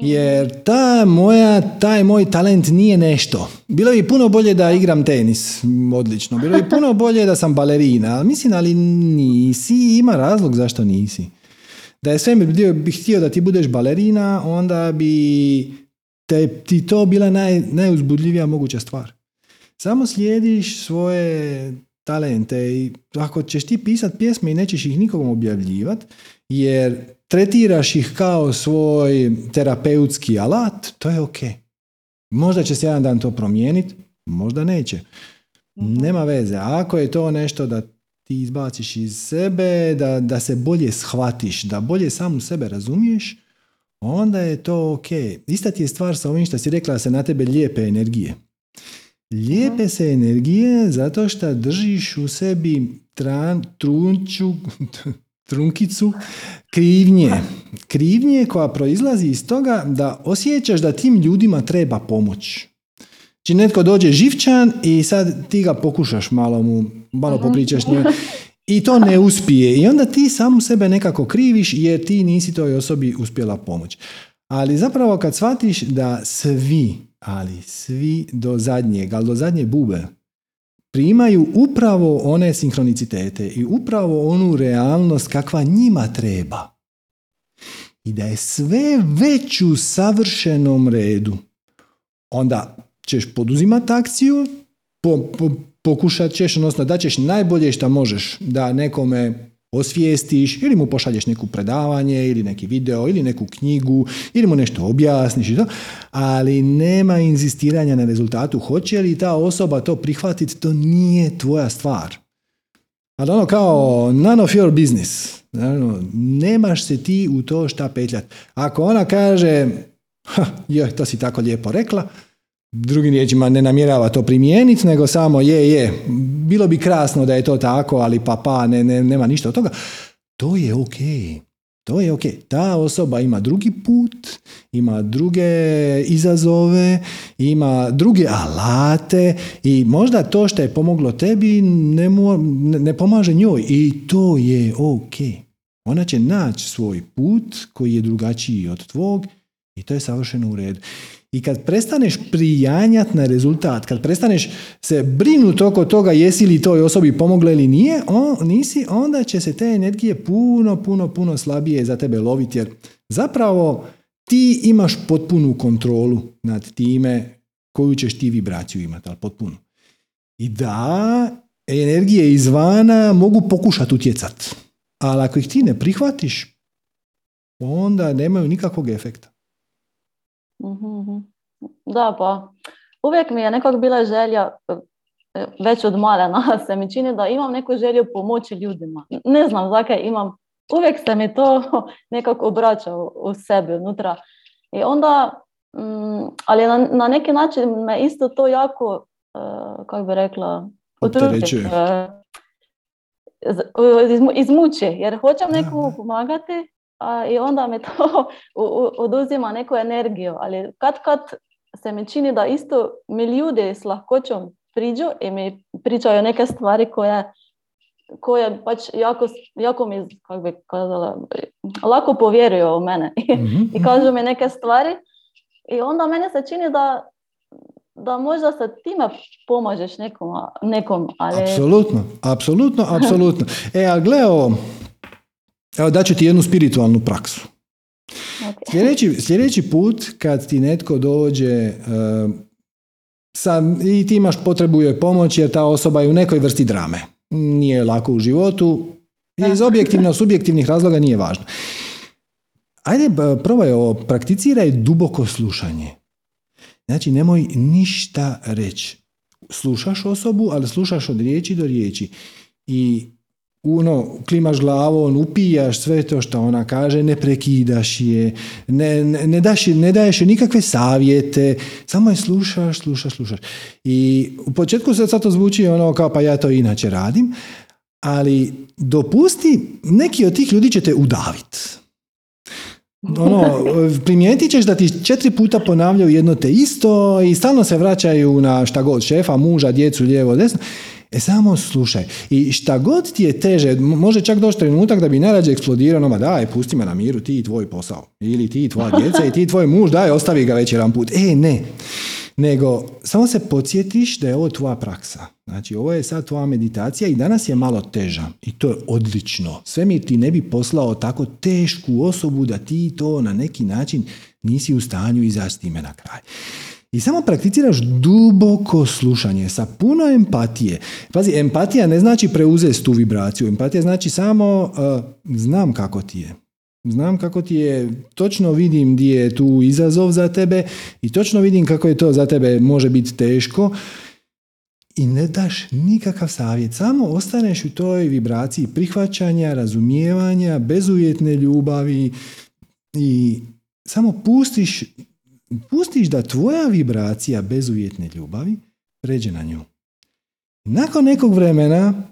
Jer 0.00 0.62
ta 0.62 1.04
moja, 1.04 1.78
taj 1.78 2.04
moj 2.04 2.30
talent 2.30 2.68
nije 2.68 2.96
nešto. 2.96 3.50
Bilo 3.68 3.92
bi 3.92 4.08
puno 4.08 4.28
bolje 4.28 4.54
da 4.54 4.72
igram 4.72 5.04
tenis, 5.04 5.64
odlično. 5.94 6.38
Bilo 6.38 6.58
bi 6.58 6.68
puno 6.68 6.92
bolje 6.92 7.26
da 7.26 7.36
sam 7.36 7.54
balerina. 7.54 8.22
Mislim, 8.22 8.52
ali 8.52 8.74
nisi, 8.74 9.98
ima 9.98 10.16
razlog 10.16 10.54
zašto 10.54 10.84
nisi. 10.84 11.39
Da 12.02 12.12
je 12.12 12.18
sve 12.18 12.36
bi 12.74 12.92
htio 12.92 13.20
da 13.20 13.30
ti 13.30 13.40
budeš 13.40 13.68
balerina, 13.68 14.42
onda 14.44 14.92
bi 14.92 15.72
te, 16.26 16.48
ti 16.48 16.86
to 16.86 17.06
bila 17.06 17.30
naj, 17.30 17.60
najuzbudljivija 17.60 18.46
moguća 18.46 18.80
stvar. 18.80 19.12
Samo 19.82 20.06
slijediš 20.06 20.84
svoje 20.84 21.74
talente 22.04 22.58
i 22.58 22.92
ako 23.14 23.42
ćeš 23.42 23.66
ti 23.66 23.84
pisati 23.84 24.18
pjesme 24.18 24.50
i 24.50 24.54
nećeš 24.54 24.86
ih 24.86 24.98
nikom 24.98 25.28
objavljivati, 25.28 26.06
jer 26.48 26.96
tretiraš 27.28 27.96
ih 27.96 28.12
kao 28.16 28.52
svoj 28.52 29.32
terapeutski 29.52 30.38
alat, 30.38 30.86
to 30.98 31.10
je 31.10 31.20
ok. 31.20 31.36
Možda 32.30 32.62
će 32.62 32.74
se 32.74 32.86
jedan 32.86 33.02
dan 33.02 33.18
to 33.18 33.30
promijeniti, 33.30 33.94
možda 34.26 34.64
neće. 34.64 35.00
Mhm. 35.80 35.94
Nema 35.94 36.24
veze. 36.24 36.56
Ako 36.56 36.98
je 36.98 37.10
to 37.10 37.30
nešto 37.30 37.66
da 37.66 37.82
ti 38.30 38.42
izbaciš 38.42 38.96
iz 38.96 39.16
sebe, 39.16 39.94
da, 39.94 40.20
da 40.20 40.40
se 40.40 40.56
bolje 40.56 40.92
shvatiš, 40.92 41.62
da 41.62 41.80
bolje 41.80 42.10
samu 42.10 42.40
sebe 42.40 42.68
razumiješ, 42.68 43.36
onda 44.00 44.40
je 44.40 44.62
to 44.62 44.92
ok. 44.92 45.06
Ista 45.46 45.70
ti 45.70 45.82
je 45.82 45.88
stvar 45.88 46.16
sa 46.16 46.30
ovim 46.30 46.46
što 46.46 46.58
si 46.58 46.70
rekla 46.70 46.94
da 46.94 46.98
se 46.98 47.10
na 47.10 47.22
tebe 47.22 47.44
lijepe 47.44 47.82
energije. 47.82 48.34
Lijepe 49.32 49.88
se 49.88 50.12
energije 50.12 50.92
zato 50.92 51.28
što 51.28 51.54
držiš 51.54 52.16
u 52.16 52.28
sebi 52.28 53.00
tran, 53.14 53.64
trunču, 53.78 54.52
trunkicu 55.48 56.12
krivnje. 56.72 57.32
Krivnje 57.88 58.46
koja 58.48 58.68
proizlazi 58.68 59.26
iz 59.26 59.46
toga 59.46 59.84
da 59.86 60.22
osjećaš 60.24 60.80
da 60.80 60.92
tim 60.92 61.20
ljudima 61.20 61.62
treba 61.62 61.98
pomoć. 61.98 62.46
Či 62.46 63.52
znači, 63.52 63.54
netko 63.54 63.82
dođe 63.82 64.12
živčan 64.12 64.72
i 64.82 65.02
sad 65.02 65.48
ti 65.48 65.62
ga 65.62 65.74
pokušaš 65.74 66.30
malo 66.30 66.62
mu, 66.62 66.99
malo 67.12 67.36
mhm. 67.36 67.46
popričaš 67.46 67.86
njima 67.86 68.12
i 68.66 68.84
to 68.84 68.98
ne 68.98 69.18
uspije. 69.18 69.76
I 69.76 69.86
onda 69.86 70.04
ti 70.04 70.28
samu 70.28 70.60
sebe 70.60 70.88
nekako 70.88 71.24
kriviš 71.24 71.74
jer 71.74 72.04
ti 72.04 72.24
nisi 72.24 72.54
toj 72.54 72.76
osobi 72.76 73.14
uspjela 73.18 73.56
pomoć. 73.56 73.98
Ali 74.48 74.78
zapravo 74.78 75.18
kad 75.18 75.34
shvatiš 75.34 75.82
da 75.82 76.20
svi, 76.24 76.94
ali 77.20 77.62
svi 77.62 78.26
do 78.32 78.58
zadnjeg, 78.58 79.14
ali 79.14 79.26
do 79.26 79.34
zadnje 79.34 79.66
bube, 79.66 80.06
primaju 80.92 81.46
upravo 81.54 82.16
one 82.16 82.54
sinhronicitete 82.54 83.48
i 83.48 83.64
upravo 83.64 84.28
onu 84.28 84.56
realnost 84.56 85.28
kakva 85.28 85.62
njima 85.62 86.12
treba. 86.12 86.70
I 88.04 88.12
da 88.12 88.24
je 88.24 88.36
sve 88.36 89.02
već 89.20 89.62
u 89.62 89.76
savršenom 89.76 90.88
redu. 90.88 91.36
Onda 92.30 92.76
ćeš 93.06 93.34
poduzimati 93.34 93.92
akciju, 93.92 94.46
po, 95.02 95.28
pokušat 95.84 96.32
ćeš, 96.32 96.56
odnosno 96.56 96.84
da 96.84 96.98
ćeš 96.98 97.18
najbolje 97.18 97.72
što 97.72 97.88
možeš 97.88 98.36
da 98.40 98.72
nekome 98.72 99.50
osvijestiš 99.72 100.62
ili 100.62 100.76
mu 100.76 100.86
pošalješ 100.86 101.26
neku 101.26 101.46
predavanje 101.46 102.28
ili 102.28 102.42
neki 102.42 102.66
video 102.66 103.08
ili 103.08 103.22
neku 103.22 103.46
knjigu 103.46 104.06
ili 104.34 104.46
mu 104.46 104.56
nešto 104.56 104.86
objasniš 104.86 105.48
i 105.48 105.56
to, 105.56 105.66
ali 106.10 106.62
nema 106.62 107.18
inzistiranja 107.18 107.96
na 107.96 108.04
rezultatu. 108.04 108.58
Hoće 108.58 109.02
li 109.02 109.18
ta 109.18 109.34
osoba 109.34 109.80
to 109.80 109.96
prihvatiti, 109.96 110.56
to 110.56 110.72
nije 110.72 111.38
tvoja 111.38 111.70
stvar. 111.70 112.16
Ali 113.16 113.30
ono 113.30 113.46
kao 113.46 114.12
none 114.12 114.42
of 114.42 114.50
your 114.50 114.70
business. 114.70 115.40
nemaš 116.12 116.84
se 116.84 117.02
ti 117.02 117.28
u 117.32 117.42
to 117.42 117.68
šta 117.68 117.88
petljati. 117.88 118.34
Ako 118.54 118.84
ona 118.84 119.04
kaže, 119.04 119.68
joj, 120.68 120.90
to 120.90 121.04
si 121.04 121.18
tako 121.18 121.40
lijepo 121.40 121.72
rekla, 121.72 122.08
drugim 122.72 123.14
riječima 123.14 123.48
ne 123.48 123.62
namjerava 123.62 124.08
to 124.08 124.22
primijeniti, 124.22 124.86
nego 124.86 125.06
samo 125.06 125.40
je, 125.40 125.70
je, 125.70 125.92
bilo 126.48 126.68
bi 126.68 126.78
krasno 126.78 127.26
da 127.26 127.34
je 127.34 127.44
to 127.44 127.56
tako, 127.56 127.96
ali 127.96 128.20
pa 128.20 128.36
pa, 128.44 128.66
ne, 128.66 128.84
ne, 128.84 129.04
nema 129.04 129.26
ništa 129.26 129.48
od 129.48 129.54
toga. 129.54 129.70
To 130.36 130.56
je 130.56 130.74
ok. 130.74 130.96
To 131.84 132.00
je 132.00 132.12
ok. 132.12 132.20
Ta 132.48 132.76
osoba 132.76 133.20
ima 133.20 133.40
drugi 133.40 133.70
put, 133.70 134.26
ima 134.72 135.02
druge 135.02 135.42
izazove, 136.06 137.04
ima 137.38 137.90
druge 137.90 138.26
alate 138.28 139.36
i 139.62 139.84
možda 139.84 140.22
to 140.22 140.48
što 140.48 140.62
je 140.62 140.74
pomoglo 140.74 141.12
tebi 141.12 141.62
ne, 141.62 142.08
ne 142.78 142.96
pomaže 142.96 143.34
njoj 143.34 143.64
i 143.68 143.92
to 144.06 144.36
je 144.36 144.74
ok. 144.78 145.14
Ona 145.84 146.04
će 146.04 146.18
naći 146.18 146.68
svoj 146.68 147.02
put 147.14 147.56
koji 147.72 147.94
je 147.94 148.00
drugačiji 148.00 148.68
od 148.68 148.86
tvog 148.86 149.26
i 149.76 149.82
to 149.82 149.94
je 149.94 150.00
savršeno 150.00 150.50
u 150.50 150.56
redu. 150.56 150.80
I 151.32 151.42
kad 151.42 151.64
prestaneš 151.64 152.18
prijanjati 152.30 153.16
na 153.16 153.26
rezultat, 153.26 153.86
kad 153.86 154.02
prestaneš 154.02 154.50
se 154.84 155.02
brinuti 155.02 155.62
oko 155.62 155.84
toga 155.84 156.12
jesi 156.12 156.46
li 156.46 156.62
toj 156.62 156.82
osobi 156.82 157.18
pomogla 157.18 157.52
ili 157.52 157.66
nije, 157.66 158.02
on, 158.06 158.48
nisi, 158.48 158.86
onda 158.88 159.24
će 159.24 159.40
se 159.40 159.52
te 159.52 159.64
energije 159.64 160.24
puno, 160.24 160.82
puno, 160.82 161.14
puno 161.14 161.36
slabije 161.36 161.84
za 161.84 161.96
tebe 161.96 162.18
loviti. 162.18 162.58
Jer 162.58 162.70
zapravo 163.08 163.86
ti 164.28 164.60
imaš 164.64 164.96
potpunu 165.08 165.58
kontrolu 165.58 166.22
nad 166.42 166.72
time 166.72 167.40
koju 167.72 167.94
ćeš 167.94 168.18
ti 168.18 168.30
vibraciju 168.30 168.82
imati, 168.82 169.08
ali 169.08 169.18
potpunu. 169.20 169.56
I 170.38 170.48
da, 170.48 171.30
energije 171.66 172.32
izvana 172.32 173.12
mogu 173.12 173.48
pokušati 173.48 173.94
utjecati. 173.94 174.50
Ali 175.02 175.22
ako 175.22 175.38
ih 175.38 175.48
ti 175.48 175.62
ne 175.62 175.78
prihvatiš, 175.78 176.56
onda 177.62 178.12
nemaju 178.12 178.48
nikakvog 178.48 178.88
efekta. 178.88 179.29
Mhm, 180.64 181.00
mhm. 181.00 181.18
Da, 181.86 182.14
pa 182.18 182.48
uvijek 183.02 183.30
mi 183.30 183.42
je 183.42 183.50
nekako 183.50 183.78
bila 183.78 184.04
želja, 184.04 184.50
e, 184.68 185.46
već 185.64 185.84
od 185.84 185.98
malena 185.98 186.42
se 186.66 186.76
mi 186.76 186.90
čini 186.92 187.16
da 187.16 187.28
imam 187.28 187.52
neku 187.52 187.76
želju 187.76 188.06
pomoći 188.12 188.54
ljudima. 188.54 189.06
Ne 189.24 189.48
znam 189.48 189.70
zakaj 189.70 190.00
imam, 190.02 190.36
uvijek 190.72 190.98
se 191.06 191.14
mi 191.14 191.34
to 191.34 191.62
nekako 192.10 192.46
obraća 192.46 192.96
u, 192.96 193.34
sebi 193.34 193.74
unutra. 193.74 194.16
I 194.72 194.82
onda, 194.82 195.30
mm, 195.76 196.28
ali 196.46 196.66
na, 196.66 196.78
na 196.78 197.08
neki 197.08 197.32
način 197.32 197.70
me 197.84 198.00
isto 198.00 198.28
to 198.28 198.46
jako, 198.46 199.06
uh, 199.34 199.86
kako 199.86 200.04
bi 200.04 200.14
rekla, 200.14 200.68
utruči. 201.00 201.56
Uh, 201.56 202.10
izmuči, 204.34 204.86
jer 204.86 205.18
hoćem 205.18 205.50
nekomu 205.50 205.92
pomagati, 205.96 206.72
a, 207.00 207.26
i 207.26 207.38
onda 207.38 207.66
me 207.66 207.78
to 207.78 208.28
oduzima 208.98 209.52
neku 209.52 209.76
energiju. 209.76 210.36
Ali 210.40 210.72
kad 210.78 211.02
kad 211.02 211.20
se 211.76 211.92
mi 211.92 212.06
čini 212.06 212.32
da 212.32 212.46
isto 212.46 212.90
mi 213.08 213.24
ljudi 213.24 213.62
s 213.62 213.84
lahkoćom 213.84 214.52
priđu 214.74 215.10
i 215.20 215.30
mi 215.30 215.64
pričaju 215.84 216.22
neke 216.22 216.46
stvari 216.46 216.90
koje, 216.90 217.32
koje 218.20 218.64
pač 218.64 218.78
jako, 218.94 219.26
jako 219.54 219.86
mi, 219.86 220.08
kako 220.22 220.40
bi 220.40 220.54
kazala, 220.66 221.16
lako 221.82 222.14
povjeruju 222.14 222.76
u 222.76 222.80
mene 222.80 223.12
mm-hmm. 223.18 223.70
i 223.74 223.82
kažu 223.82 224.12
mi 224.12 224.22
neke 224.22 224.48
stvari 224.48 224.96
i 225.68 225.80
onda 225.80 226.06
mene 226.06 226.30
se 226.30 226.42
čini 226.48 226.70
da 226.70 227.10
da 227.94 228.18
možda 228.18 228.52
sa 228.52 228.68
time 228.68 229.08
pomažeš 229.46 229.98
nekom, 229.98 230.28
nekom 230.62 231.08
ali... 231.18 231.42
Apsolutno, 231.42 232.00
apsolutno, 232.22 232.86
apsolutno. 232.90 233.46
E, 233.74 233.84
a 233.84 233.98
gle 233.98 234.26
ovo, 234.26 234.52
Evo 235.80 235.90
daću 235.90 236.14
ti 236.14 236.24
jednu 236.24 236.42
spiritualnu 236.42 237.00
praksu. 237.00 237.40
Okay. 238.40 238.70
Sljedeći, 238.70 239.20
sljedeći 239.20 239.70
put 239.70 240.04
kad 240.18 240.48
ti 240.48 240.60
netko 240.60 240.98
dođe 240.98 241.68
uh, 241.68 242.30
sa, 243.36 243.62
i 243.84 244.06
ti 244.06 244.14
imaš 244.16 244.44
potrebu 244.44 244.82
joj 244.82 245.00
pomoći 245.00 245.40
jer 245.40 245.50
ta 245.50 245.64
osoba 245.64 246.02
je 246.02 246.08
u 246.08 246.12
nekoj 246.12 246.38
vrsti 246.38 246.64
drame. 246.64 247.00
Nije 247.30 247.84
lako 247.84 248.12
u 248.12 248.18
životu. 248.18 248.86
Iz 249.52 249.60
objektivno 249.60 250.14
subjektivnih 250.14 250.66
razloga 250.66 250.98
nije 250.98 251.16
važno. 251.16 251.44
Ajde, 252.82 253.10
probaj 253.44 253.72
ovo, 253.72 253.94
prakticiraj 253.94 254.70
duboko 254.70 255.26
slušanje. 255.26 255.90
Znači, 256.88 257.12
nemoj 257.12 257.46
ništa 257.54 258.40
reći. 258.44 258.96
Slušaš 259.50 260.06
osobu, 260.06 260.48
ali 260.52 260.68
slušaš 260.68 261.08
od 261.08 261.20
riječi 261.20 261.54
do 261.54 261.66
riječi. 261.66 262.10
I 262.66 263.10
uno, 263.62 264.06
klimaš 264.28 264.60
glavom, 264.60 265.16
upijaš 265.16 265.80
sve 265.80 266.02
to 266.02 266.22
što 266.22 266.40
ona 266.40 266.64
kaže, 266.64 267.02
ne 267.02 267.16
prekidaš 267.16 268.00
je, 268.00 268.34
ne, 268.66 269.04
ne, 269.04 269.40
daš, 269.40 269.66
ne 269.66 269.92
daješ 269.92 270.20
je 270.20 270.26
nikakve 270.26 270.60
savjete, 270.60 271.54
samo 271.86 272.10
je 272.10 272.16
slušaš, 272.16 272.78
slušaš, 272.78 273.16
slušaš. 273.16 273.40
I 273.84 274.30
u 274.46 274.52
početku 274.52 274.94
se 274.94 275.06
sad 275.06 275.22
to 275.22 275.30
zvuči 275.30 275.66
ono 275.66 275.92
kao 275.92 276.12
pa 276.12 276.20
ja 276.20 276.36
to 276.36 276.50
inače 276.50 276.90
radim, 276.90 277.34
ali 278.00 278.52
dopusti, 278.76 279.60
neki 279.82 280.24
od 280.24 280.36
tih 280.36 280.52
ljudi 280.52 280.70
će 280.70 280.80
te 280.80 280.94
udaviti. 280.94 281.58
Ono, 283.02 283.64
primijetit 284.04 284.50
ćeš 284.50 284.64
da 284.64 284.74
ti 284.74 285.04
četiri 285.04 285.30
puta 285.30 285.58
ponavljaju 285.58 286.10
jedno 286.10 286.34
te 286.34 286.52
isto 286.52 287.20
i 287.20 287.34
stalno 287.34 287.64
se 287.64 287.78
vraćaju 287.78 288.40
na 288.40 288.66
šta 288.66 288.82
god, 288.82 289.02
šefa, 289.02 289.36
muža, 289.36 289.72
djecu, 289.72 290.04
lijevo, 290.04 290.36
desno 290.36 290.58
E 291.12 291.20
samo 291.20 291.56
slušaj. 291.56 292.04
I 292.30 292.52
šta 292.52 292.78
god 292.78 293.12
ti 293.12 293.24
je 293.24 293.40
teže, 293.40 293.74
može 293.74 294.20
čak 294.20 294.38
doći 294.38 294.58
trenutak 294.58 295.00
da 295.00 295.08
bi 295.08 295.18
najrađe 295.18 295.52
eksplodirao, 295.52 296.08
ma 296.08 296.18
daj, 296.18 296.46
pusti 296.46 296.76
me 296.76 296.84
na 296.84 296.94
miru, 296.94 297.20
ti 297.20 297.38
i 297.38 297.42
tvoj 297.42 297.70
posao. 297.70 298.06
Ili 298.20 298.48
ti 298.48 298.64
i 298.64 298.68
tvoja 298.68 298.90
djeca 299.00 299.24
i 299.24 299.30
ti 299.30 299.42
i 299.42 299.46
tvoj 299.46 299.66
muž, 299.66 299.90
daj, 299.90 300.10
ostavi 300.10 300.44
ga 300.44 300.54
već 300.54 300.72
jedan 300.72 300.92
put. 300.92 301.10
E, 301.12 301.36
ne. 301.36 301.62
Nego, 302.36 302.84
samo 303.02 303.26
se 303.26 303.38
podsjetiš 303.38 304.18
da 304.18 304.28
je 304.28 304.36
ovo 304.36 304.48
tvoja 304.48 304.76
praksa. 304.76 305.26
Znači, 305.46 305.74
ovo 305.74 305.92
je 305.92 306.02
sad 306.02 306.26
tvoja 306.26 306.46
meditacija 306.46 307.08
i 307.08 307.14
danas 307.14 307.48
je 307.48 307.54
malo 307.54 307.80
teža. 307.80 308.26
I 308.42 308.52
to 308.52 308.68
je 308.68 308.76
odlično. 308.86 309.60
Sve 309.64 309.84
mi 309.84 310.00
ti 310.00 310.16
ne 310.16 310.30
bi 310.30 310.42
poslao 310.42 310.94
tako 310.94 311.24
tešku 311.24 312.02
osobu 312.02 312.46
da 312.46 312.58
ti 312.58 312.94
to 312.96 313.22
na 313.22 313.32
neki 313.32 313.64
način 313.64 314.04
nisi 314.42 314.74
u 314.74 314.80
stanju 314.80 315.22
izaći 315.22 315.60
time 315.60 315.82
na 315.82 315.92
kraj. 315.92 316.18
I 316.92 317.00
samo 317.00 317.22
prakticiraš 317.22 317.80
duboko 317.80 318.86
slušanje 318.86 319.48
sa 319.48 319.66
puno 319.78 320.04
empatije. 320.04 320.78
Pazi, 321.12 321.32
empatija 321.34 321.86
ne 321.86 322.00
znači 322.00 322.28
preuzeti 322.28 322.84
tu 322.84 322.92
vibraciju. 322.92 323.48
Empatija 323.48 323.82
znači 323.82 324.10
samo 324.10 324.62
uh, 324.62 325.36
znam 325.36 325.72
kako 325.72 326.02
ti 326.02 326.20
je. 326.20 326.34
Znam 326.84 327.18
kako 327.18 327.42
ti 327.42 327.54
je, 327.54 327.90
točno 328.14 328.52
vidim 328.52 328.94
gdje 328.96 329.14
je 329.14 329.34
tu 329.34 329.60
izazov 329.62 330.12
za 330.12 330.28
tebe 330.28 330.64
i 331.02 331.12
točno 331.12 331.40
vidim 331.40 331.66
kako 331.66 331.88
je 331.88 331.96
to 331.96 332.12
za 332.12 332.26
tebe 332.26 332.60
može 332.60 332.90
biti 332.90 333.16
teško 333.16 333.76
i 334.96 335.06
ne 335.06 335.28
daš 335.28 335.70
nikakav 335.70 336.28
savjet. 336.28 336.74
Samo 336.74 337.04
ostaneš 337.04 337.64
u 337.64 337.70
toj 337.70 338.04
vibraciji 338.04 338.66
prihvaćanja, 338.66 339.54
razumijevanja, 339.54 340.58
bezuvjetne 340.58 341.34
ljubavi 341.34 342.12
i 342.96 343.40
samo 343.88 344.12
pustiš 344.24 344.84
pustiš 345.70 346.08
da 346.08 346.22
tvoja 346.22 346.66
vibracija 346.66 347.42
bezuvjetne 347.42 348.10
ljubavi 348.14 348.56
pređe 349.02 349.32
na 349.32 349.42
nju. 349.42 349.60
Nakon 350.64 351.04
nekog 351.04 351.34
vremena, 351.34 352.02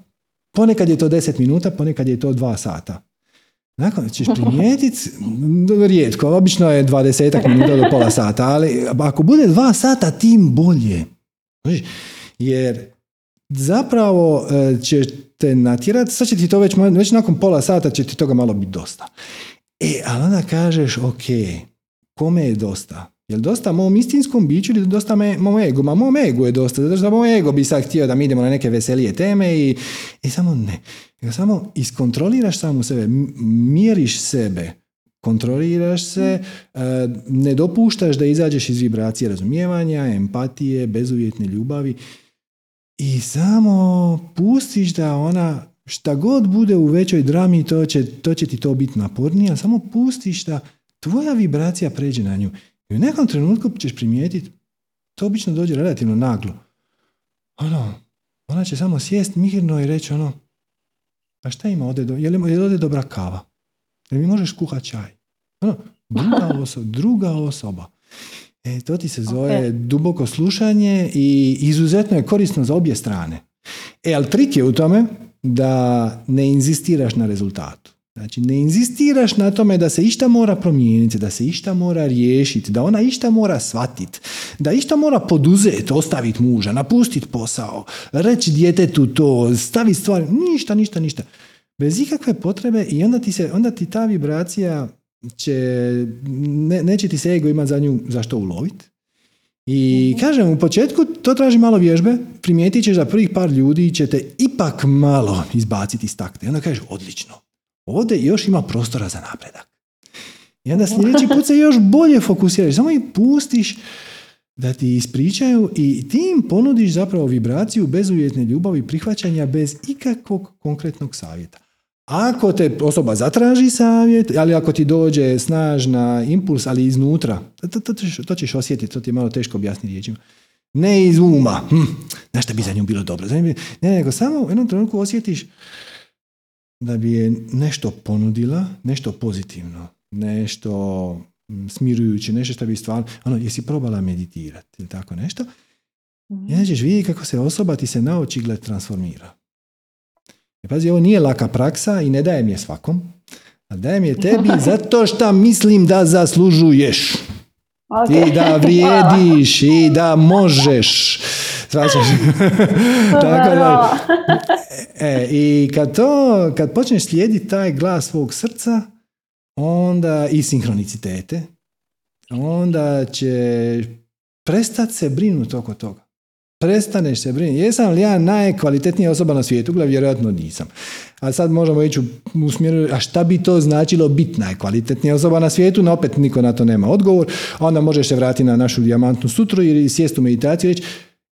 ponekad 0.57 0.89
je 0.89 0.99
to 0.99 1.09
10 1.09 1.39
minuta, 1.41 1.71
ponekad 1.71 2.09
je 2.09 2.21
to 2.21 2.33
2 2.33 2.57
sata. 2.57 3.03
Nakon 3.79 4.09
ćeš 4.09 4.27
primijetiti, 4.35 5.11
rijetko, 5.87 6.37
obično 6.37 6.71
je 6.71 6.87
20 6.87 7.49
minuta 7.49 7.77
do 7.77 7.85
pola 7.91 8.11
sata, 8.11 8.49
ali 8.49 8.87
ako 8.99 9.23
bude 9.23 9.47
2 9.47 9.73
sata, 9.73 10.11
tim 10.11 10.55
bolje. 10.55 11.05
Jer 12.39 12.91
zapravo 13.49 14.47
e, 14.51 14.83
će 14.83 15.03
te 15.39 15.55
natjerati, 15.55 16.11
sad 16.11 16.29
će 16.29 16.37
ti 16.37 16.49
to 16.49 16.59
već, 16.59 16.77
već 16.77 17.11
nakon 17.11 17.41
pola 17.41 17.63
sata 17.63 17.91
će 17.91 18.05
ti 18.05 18.17
toga 18.17 18.35
malo 18.35 18.55
biti 18.55 18.73
dosta. 18.73 19.07
E, 19.81 20.03
ali 20.07 20.25
onda 20.25 20.43
kažeš, 20.43 20.99
ok, 20.99 21.23
kome 22.19 22.45
je 22.45 22.55
dosta? 22.55 23.18
Jel 23.29 23.41
dosta 23.41 23.73
mom 23.73 23.97
istinskom 23.97 24.49
biću 24.49 24.73
ili 24.73 24.87
dosta 24.87 25.17
me, 25.17 25.39
mom 25.39 25.59
ego? 25.59 25.83
Ma 25.83 25.95
mom 25.95 26.17
ego 26.17 26.47
je 26.47 26.53
dosta, 26.53 26.83
zato 26.83 26.97
što 26.97 27.11
moj 27.11 27.39
ego 27.39 27.53
bi 27.53 27.65
sad 27.65 27.85
htio 27.85 28.07
da 28.07 28.15
mi 28.15 28.25
idemo 28.25 28.43
na 28.43 28.51
neke 28.51 28.71
veselije 28.71 29.13
teme 29.13 29.59
i, 29.59 29.77
i 30.23 30.31
samo 30.31 30.55
ne. 30.55 30.79
Nego 31.21 31.33
samo 31.33 31.73
iskontroliraš 31.75 32.59
samu 32.59 32.83
sebe, 32.83 33.07
mjeriš 33.41 34.21
sebe, 34.21 34.73
kontroliraš 35.21 36.05
se, 36.05 36.45
e, 36.75 36.81
ne 37.29 37.55
dopuštaš 37.55 38.17
da 38.17 38.27
izađeš 38.27 38.69
iz 38.69 38.81
vibracije 38.81 39.29
razumijevanja, 39.29 40.07
empatije, 40.07 40.87
bezuvjetne 40.87 41.47
ljubavi 41.47 41.95
i 42.99 43.21
samo 43.21 44.19
pustiš 44.37 44.95
da 44.95 45.17
ona 45.17 45.63
šta 45.87 46.15
god 46.15 46.49
bude 46.49 46.77
u 46.77 46.87
većoj 46.87 47.23
drami, 47.23 47.65
to 47.65 47.87
će, 47.87 48.07
to 48.07 48.35
će 48.35 48.47
ti 48.47 48.57
to 48.57 48.75
biti 48.75 48.99
napornije, 48.99 49.51
ali 49.51 49.59
samo 49.59 49.79
pustiš 49.93 50.45
da 50.45 50.61
tvoja 51.01 51.33
vibracija 51.33 51.91
pređe 51.91 52.23
na 52.23 52.37
nju. 52.37 52.51
I 52.89 52.95
u 52.95 52.99
nekom 52.99 53.27
trenutku 53.27 53.71
ćeš 53.79 53.97
primijetiti, 53.97 54.51
to 55.15 55.27
obično 55.27 55.53
dođe 55.53 55.75
relativno 55.75 56.15
naglo. 56.15 56.55
Ono, 57.57 57.95
ona 58.49 58.65
će 58.65 58.77
samo 58.77 58.99
sjest 58.99 59.35
mirno 59.35 59.81
i 59.81 59.87
reći 59.87 60.15
ono, 60.15 60.33
a 61.43 61.51
šta 61.51 61.69
ima 61.69 61.87
ovdje, 61.87 62.03
je 62.03 62.31
li, 62.31 62.53
je 62.53 62.63
ovdje 62.63 62.79
dobra 62.79 63.03
kava? 63.03 63.41
Jel 64.11 64.21
mi 64.21 64.27
možeš 64.27 64.53
kuhati 64.53 64.87
čaj? 64.87 65.17
Ono, 65.61 65.77
druga 66.09 66.51
osoba, 66.63 66.87
druga 66.87 67.31
osoba. 67.31 67.87
E, 68.65 68.81
to 68.81 68.97
ti 68.97 69.09
se 69.09 69.23
zove 69.23 69.71
duboko 69.71 70.27
slušanje 70.27 71.11
i 71.15 71.59
izuzetno 71.61 72.17
je 72.17 72.27
korisno 72.27 72.65
za 72.65 72.75
obje 72.75 72.97
strane. 72.97 73.41
E, 74.03 74.15
ali 74.15 74.31
trik 74.31 74.57
je 74.57 74.65
u 74.65 74.73
tome 74.73 75.05
da 75.43 76.25
ne 76.27 76.53
inzistiraš 76.53 77.17
na 77.17 77.27
rezultatu. 77.27 77.98
Znači, 78.19 78.41
ne 78.41 78.61
inzistiraš 78.61 79.37
na 79.37 79.51
tome 79.51 79.79
da 79.79 79.89
se 79.89 80.03
išta 80.03 80.29
mora 80.29 80.57
promijeniti, 80.57 81.19
da 81.19 81.31
se 81.31 81.47
išta 81.47 81.75
mora 81.75 82.07
riješiti, 82.07 82.73
da 82.73 82.83
ona 82.83 83.01
išta 83.01 83.31
mora 83.31 83.61
shvatiti, 83.61 84.21
da 84.59 84.73
išta 84.73 84.97
mora 84.97 85.21
poduzeti, 85.21 85.93
ostaviti 85.93 86.43
muža, 86.43 86.73
napustiti 86.73 87.27
posao, 87.27 87.85
reći 88.13 88.51
djetetu 88.53 89.07
to, 89.07 89.57
staviti 89.57 90.01
stvari, 90.01 90.27
ništa, 90.53 90.75
ništa, 90.75 91.01
ništa. 91.01 91.23
Bez 91.79 92.01
ikakve 92.01 92.35
potrebe 92.35 92.85
i 92.85 93.05
onda 93.05 93.19
ti, 93.19 93.33
se, 93.33 93.53
onda 93.53 93.71
ti 93.71 93.87
ta 93.87 94.07
vibracija 94.07 94.89
će, 95.37 95.57
ne, 96.69 96.83
neće 96.83 97.09
ti 97.09 97.19
se 97.19 97.33
ego 97.33 97.49
imati 97.49 97.69
za 97.69 97.79
nju 97.79 97.99
zašto 98.09 98.37
uloviti. 98.37 98.85
I 99.67 100.13
mhm. 100.17 100.21
kažem, 100.21 100.49
u 100.49 100.59
početku 100.59 101.05
to 101.05 101.35
traži 101.35 101.59
malo 101.59 101.79
vježbe, 101.79 102.17
primijetit 102.43 102.85
ćeš 102.85 102.97
da 102.97 103.05
prvih 103.05 103.31
par 103.35 103.51
ljudi 103.51 103.95
će 103.95 104.07
te 104.07 104.25
ipak 104.39 104.85
malo 104.85 105.45
izbaciti 105.55 106.07
iz 106.07 106.17
takta. 106.17 106.47
I 106.47 106.49
onda 106.49 106.61
kažeš, 106.61 106.83
odlično, 106.89 107.35
ovdje 107.97 108.23
još 108.23 108.49
ima 108.49 108.63
prostora 108.63 109.09
za 109.09 109.21
napredak. 109.21 109.69
I 110.65 110.73
onda 110.73 110.87
sljedeći 110.87 111.29
put 111.29 111.47
se 111.47 111.57
još 111.57 111.79
bolje 111.79 112.21
fokusiraš, 112.21 112.75
samo 112.75 112.91
ih 112.91 113.01
pustiš 113.15 113.77
da 114.57 114.73
ti 114.73 114.97
ispričaju 114.97 115.71
i 115.77 116.09
ti 116.09 116.21
im 116.37 116.49
ponudiš 116.49 116.93
zapravo 116.93 117.27
vibraciju 117.27 117.87
bezuvjetne 117.87 118.45
ljubavi 118.45 118.87
prihvaćanja 118.87 119.47
bez 119.47 119.77
ikakvog 119.89 120.53
konkretnog 120.59 121.15
savjeta. 121.15 121.59
Ako 122.05 122.53
te 122.53 122.79
osoba 122.81 123.15
zatraži 123.15 123.71
savjet, 123.71 124.33
ali 124.37 124.55
ako 124.55 124.73
ti 124.73 124.85
dođe 124.85 125.39
snažna 125.39 126.25
impuls, 126.29 126.67
ali 126.67 126.87
iznutra, 126.87 127.41
to, 127.61 127.81
to, 127.81 127.95
to 128.27 128.35
ćeš 128.35 128.55
osjetiti, 128.55 128.93
to 128.93 129.01
ti 129.01 129.11
je 129.11 129.15
malo 129.15 129.31
teško 129.31 129.59
objasniti 129.59 129.93
riječima. 129.93 130.17
Ne 130.75 131.07
iz 131.07 131.19
uma, 131.19 131.61
hm, 131.71 131.83
znaš 132.31 132.45
šta 132.45 132.55
bi 132.55 132.63
za 132.63 132.73
nju 132.73 132.83
bilo 132.83 133.03
dobro. 133.03 133.27
Ne, 133.29 133.55
nego 133.81 134.13
samo 134.13 134.41
u 134.41 134.49
jednom 134.49 134.69
trenutku 134.69 134.99
osjetiš 134.99 135.47
da 136.81 136.97
bi 136.97 137.13
je 137.13 137.33
nešto 137.53 137.91
ponudila, 137.91 138.67
nešto 138.83 139.13
pozitivno, 139.13 139.89
nešto 140.11 141.21
hm, 141.49 141.69
smirujuće, 141.69 142.33
nešto 142.33 142.55
što 142.55 142.67
bi 142.67 142.77
stvarno, 142.77 143.07
ono, 143.25 143.37
jesi 143.37 143.67
probala 143.67 144.01
meditirati 144.01 144.69
ili 144.79 144.89
tako 144.89 145.17
nešto, 145.17 145.45
mm. 146.33 146.53
onda 146.53 146.65
ćeš 146.65 146.81
vidjeti 146.81 147.07
kako 147.07 147.25
se 147.25 147.39
osoba 147.39 147.77
ti 147.77 147.87
se 147.87 148.03
na 148.03 148.21
očigled 148.21 148.61
transformira. 148.61 149.35
I 150.63 150.69
pazi, 150.69 150.91
ovo 150.91 151.01
nije 151.01 151.21
laka 151.21 151.49
praksa 151.49 152.01
i 152.01 152.11
ne 152.11 152.23
dajem 152.23 152.49
je 152.49 152.59
svakom, 152.59 153.13
a 153.69 153.77
dajem 153.77 154.05
je 154.05 154.21
tebi 154.21 154.49
zato 154.71 155.07
što 155.07 155.33
mislim 155.33 155.87
da 155.87 156.05
zaslužuješ. 156.05 157.15
Okay. 157.89 158.29
I 158.29 158.35
da 158.35 158.57
vrijediš 158.57 159.63
i 159.63 159.91
da 159.95 160.17
možeš. 160.35 161.21
Tako 163.23 163.55
da. 163.55 163.99
E, 165.01 165.29
I 165.31 165.71
kad 165.75 165.97
to, 165.97 166.53
kad 166.57 166.73
počneš 166.75 167.05
slijediti 167.05 167.49
taj 167.49 167.73
glas 167.73 168.07
svog 168.07 168.35
srca, 168.35 168.81
onda 169.57 170.29
i 170.31 170.43
sinhronicitete, 170.43 171.43
onda 172.31 173.05
će 173.05 173.85
prestati 174.47 174.93
se 174.93 175.09
brinuti 175.09 175.57
oko 175.57 175.75
toga 175.75 176.09
prestaneš 176.61 177.23
se 177.23 177.33
brinuti. 177.33 177.59
Jesam 177.59 177.93
li 177.93 178.01
ja 178.01 178.19
najkvalitetnija 178.19 179.11
osoba 179.11 179.35
na 179.35 179.43
svijetu? 179.43 179.73
Gle, 179.73 179.87
vjerojatno 179.87 180.31
nisam. 180.31 180.67
A 181.21 181.33
sad 181.33 181.51
možemo 181.51 181.83
ići 181.83 182.01
u 182.35 182.51
smjeru, 182.51 182.89
a 182.93 183.01
šta 183.01 183.25
bi 183.25 183.43
to 183.43 183.61
značilo 183.61 184.09
biti 184.09 184.41
najkvalitetnija 184.41 185.15
osoba 185.15 185.39
na 185.39 185.51
svijetu? 185.51 185.83
No 185.83 185.93
opet 185.93 186.17
niko 186.17 186.43
na 186.43 186.53
to 186.53 186.65
nema 186.65 186.89
odgovor. 186.89 187.27
Onda 187.59 187.81
možeš 187.81 188.09
se 188.09 188.17
vratiti 188.17 188.45
na 188.45 188.57
našu 188.57 188.81
dijamantnu 188.81 189.29
sutru 189.29 189.63
ili 189.63 189.89
sjest 189.89 190.19
u 190.19 190.23
meditaciju 190.23 190.71
i 190.71 190.75
reći 190.75 190.83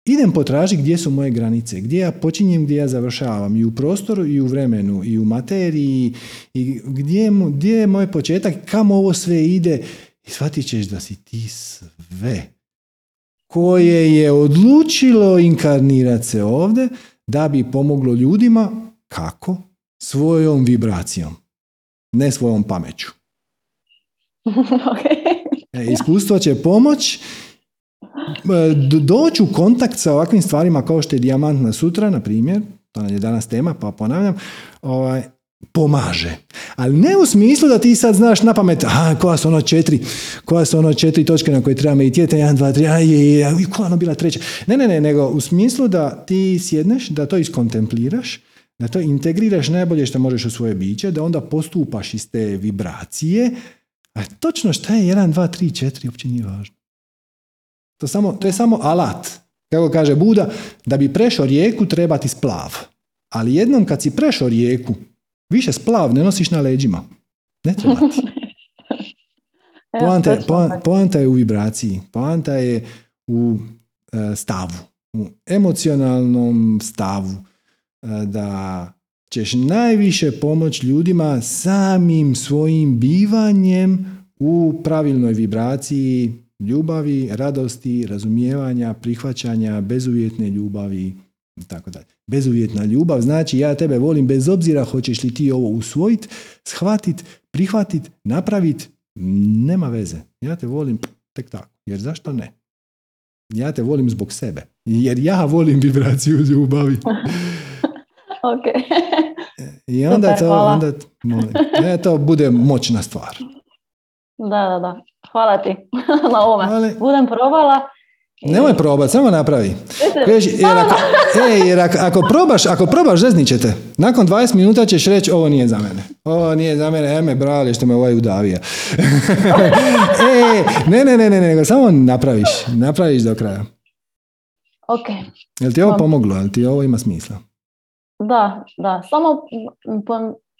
idem 0.06 0.32
potražiti 0.32 0.82
gdje 0.82 0.98
su 0.98 1.10
moje 1.10 1.30
granice, 1.30 1.80
gdje 1.80 1.98
ja 1.98 2.12
počinjem, 2.12 2.64
gdje 2.64 2.76
ja 2.76 2.88
završavam 2.88 3.56
i 3.56 3.64
u 3.64 3.74
prostoru 3.74 4.26
i 4.26 4.40
u 4.40 4.46
vremenu 4.46 5.04
i 5.04 5.18
u 5.18 5.24
materiji 5.24 6.14
i 6.54 6.80
gdje, 6.84 7.30
gdje 7.48 7.72
je 7.72 7.86
moj 7.86 8.12
početak, 8.12 8.54
kamo 8.70 8.94
ovo 8.94 9.12
sve 9.12 9.44
ide 9.44 9.82
i 10.26 10.30
shvatit 10.30 10.66
ćeš 10.66 10.86
da 10.86 11.00
si 11.00 11.24
ti 11.24 11.48
sve 11.48 12.56
koje 13.46 14.14
je 14.14 14.32
odlučilo 14.32 15.38
inkarnirati 15.38 16.26
se 16.26 16.42
ovdje 16.42 16.88
da 17.26 17.48
bi 17.48 17.70
pomoglo 17.72 18.14
ljudima 18.14 18.90
kako? 19.08 19.56
Svojom 20.02 20.64
vibracijom, 20.64 21.36
ne 22.12 22.32
svojom 22.32 22.62
pameću. 22.62 23.08
E, 25.72 25.92
iskustvo 25.92 26.38
će 26.38 26.62
pomoć 26.62 27.18
doći 29.00 29.42
u 29.42 29.52
kontakt 29.52 29.98
sa 29.98 30.12
ovakvim 30.12 30.42
stvarima 30.42 30.82
kao 30.82 31.02
što 31.02 31.16
je 31.16 31.20
dijamantna 31.20 31.72
sutra, 31.72 32.10
na 32.10 32.20
primjer, 32.20 32.62
to 32.92 33.00
je 33.00 33.18
danas 33.18 33.46
tema, 33.46 33.74
pa 33.74 33.92
ponavljam, 33.92 34.36
ovaj, 34.82 35.22
pomaže. 35.72 36.36
Ali 36.76 36.96
ne 36.96 37.16
u 37.16 37.26
smislu 37.26 37.68
da 37.68 37.78
ti 37.78 37.96
sad 37.96 38.14
znaš 38.14 38.42
na 38.42 38.54
pamet, 38.54 38.84
aha, 38.84 39.14
koja 39.20 39.36
su 39.36 39.48
ono 39.48 39.60
četiri, 39.60 40.00
koja 40.44 40.64
su 40.64 40.78
ono 40.78 40.94
četiri 40.94 41.24
točke 41.24 41.52
na 41.52 41.62
koje 41.62 41.76
treba 41.76 41.94
meditirati, 41.94 42.36
jedan, 42.36 42.56
dva, 42.56 42.72
tri, 42.72 42.86
aj, 42.86 43.06
je, 43.06 43.38
je, 43.38 43.66
koja 43.70 43.86
ono 43.86 43.96
bila 43.96 44.14
treća. 44.14 44.40
Ne, 44.66 44.76
ne, 44.76 44.88
ne, 44.88 45.00
nego 45.00 45.26
u 45.26 45.40
smislu 45.40 45.88
da 45.88 46.24
ti 46.26 46.58
sjedneš, 46.58 47.08
da 47.08 47.26
to 47.26 47.36
iskontempliraš, 47.36 48.40
da 48.78 48.88
to 48.88 49.00
integriraš 49.00 49.68
najbolje 49.68 50.06
što 50.06 50.18
možeš 50.18 50.44
u 50.44 50.50
svoje 50.50 50.74
biće, 50.74 51.10
da 51.10 51.22
onda 51.22 51.40
postupaš 51.40 52.14
iz 52.14 52.30
te 52.30 52.44
vibracije, 52.44 53.50
a 54.14 54.24
točno 54.40 54.72
šta 54.72 54.94
je 54.94 55.06
jedan, 55.06 55.30
dva, 55.30 55.46
tri, 55.46 55.70
četiri, 55.70 56.08
uopće 56.08 56.28
nije 56.28 56.44
važno. 56.44 56.75
To, 57.96 58.06
samo, 58.06 58.32
to 58.32 58.46
je 58.46 58.52
samo 58.52 58.78
alat. 58.82 59.28
Kako 59.70 59.90
kaže 59.90 60.14
Buda, 60.14 60.50
da 60.86 60.96
bi 60.96 61.12
prešao 61.12 61.46
rijeku 61.46 61.86
treba 61.86 62.18
ti 62.18 62.28
splav. 62.28 62.74
Ali 63.28 63.54
jednom 63.54 63.84
kad 63.84 64.02
si 64.02 64.10
prešao 64.10 64.48
rijeku, 64.48 64.94
Više 65.50 65.72
splav 65.72 66.14
ne 66.14 66.24
nosiš 66.24 66.50
na 66.50 66.60
leđima. 66.60 67.04
Ne 67.64 67.74
treba 67.74 67.94
ti. 67.94 68.22
Poanta, 70.00 70.32
je, 70.32 70.40
poanta 70.84 71.18
je 71.18 71.28
u 71.28 71.32
vibraciji. 71.32 72.00
Poanta 72.12 72.54
je 72.54 72.84
u 73.26 73.58
e, 74.12 74.36
stavu. 74.36 74.74
U 75.12 75.26
emocionalnom 75.46 76.80
stavu. 76.82 77.30
E, 77.30 78.06
da 78.26 78.92
ćeš 79.32 79.54
najviše 79.54 80.40
pomoć 80.40 80.82
ljudima 80.82 81.40
samim 81.40 82.34
svojim 82.34 83.00
bivanjem 83.00 84.06
u 84.38 84.80
pravilnoj 84.84 85.32
vibraciji 85.32 86.32
ljubavi, 86.60 87.28
radosti, 87.32 88.06
razumijevanja, 88.06 88.94
prihvaćanja, 88.94 89.80
bezuvjetne 89.80 90.50
ljubavi 90.50 91.14
i 91.56 91.64
tako 91.68 91.90
dalje. 91.90 92.06
Bezuvjetna 92.26 92.84
ljubav 92.84 93.20
znači 93.20 93.58
ja 93.58 93.74
tebe 93.74 93.98
volim 93.98 94.26
bez 94.26 94.48
obzira 94.48 94.84
hoćeš 94.84 95.22
li 95.22 95.34
ti 95.34 95.52
ovo 95.52 95.68
usvojit, 95.68 96.28
shvatit, 96.64 97.24
prihvatit, 97.50 98.10
napravit, 98.24 98.90
nema 99.66 99.88
veze. 99.88 100.16
Ja 100.40 100.56
te 100.56 100.66
volim 100.66 100.98
tek 101.32 101.50
tako. 101.50 101.68
Jer 101.86 102.00
zašto 102.00 102.32
ne? 102.32 102.52
Ja 103.54 103.72
te 103.72 103.82
volim 103.82 104.10
zbog 104.10 104.32
sebe. 104.32 104.62
Jer 104.84 105.18
ja 105.18 105.44
volim 105.44 105.80
vibraciju 105.80 106.38
ljubavi. 106.38 106.96
ok. 108.54 108.64
I 109.86 110.06
onda 110.06 110.36
to, 110.36 110.52
onda, 110.52 110.92
ne, 111.82 112.02
to 112.02 112.18
bude 112.18 112.50
moćna 112.50 113.02
stvar. 113.02 113.36
Da, 114.38 114.68
da, 114.68 114.78
da. 114.78 115.00
Hvala 115.32 115.58
ti 115.58 115.76
na 116.32 116.40
ovome. 116.40 116.94
Budem 116.98 117.26
probala 117.26 117.88
Nemoj 118.42 118.76
probati, 118.76 119.12
samo 119.12 119.30
napravi. 119.30 119.76
Mislim, 120.26 120.54
Jer 120.58 120.78
ako, 120.78 120.94
e, 121.50 121.58
jer 121.68 121.80
ako, 121.80 121.98
ako 122.00 122.22
probaš, 122.28 122.66
ako 122.66 122.86
probaš, 122.86 123.20
žeznit 123.20 123.48
će 123.48 123.58
te. 123.58 123.74
Nakon 123.98 124.26
20 124.26 124.54
minuta 124.54 124.86
ćeš 124.86 125.06
reći, 125.06 125.30
ovo 125.30 125.48
nije 125.48 125.68
za 125.68 125.78
mene. 125.78 126.02
Ovo 126.24 126.54
nije 126.54 126.76
za 126.76 126.90
mene, 126.90 127.16
eme, 127.16 127.34
brale, 127.34 127.74
što 127.74 127.86
me 127.86 127.94
ovaj 127.94 128.14
udavija. 128.14 128.58
e, 130.32 130.64
ne, 130.86 131.04
ne, 131.04 131.16
ne, 131.16 131.30
ne, 131.30 131.40
nego 131.40 131.64
samo 131.64 131.90
napraviš. 131.90 132.48
Napraviš 132.66 133.22
do 133.22 133.34
kraja. 133.34 133.64
Ok, 134.88 135.08
Jel 135.60 135.72
ti 135.72 135.82
ovo 135.82 135.96
pomoglo? 135.96 136.36
Jel 136.36 136.48
ti 136.48 136.66
ovo 136.66 136.82
ima 136.82 136.98
smisla? 136.98 137.36
da, 138.18 138.64
da. 138.78 139.02
Samo 139.10 139.42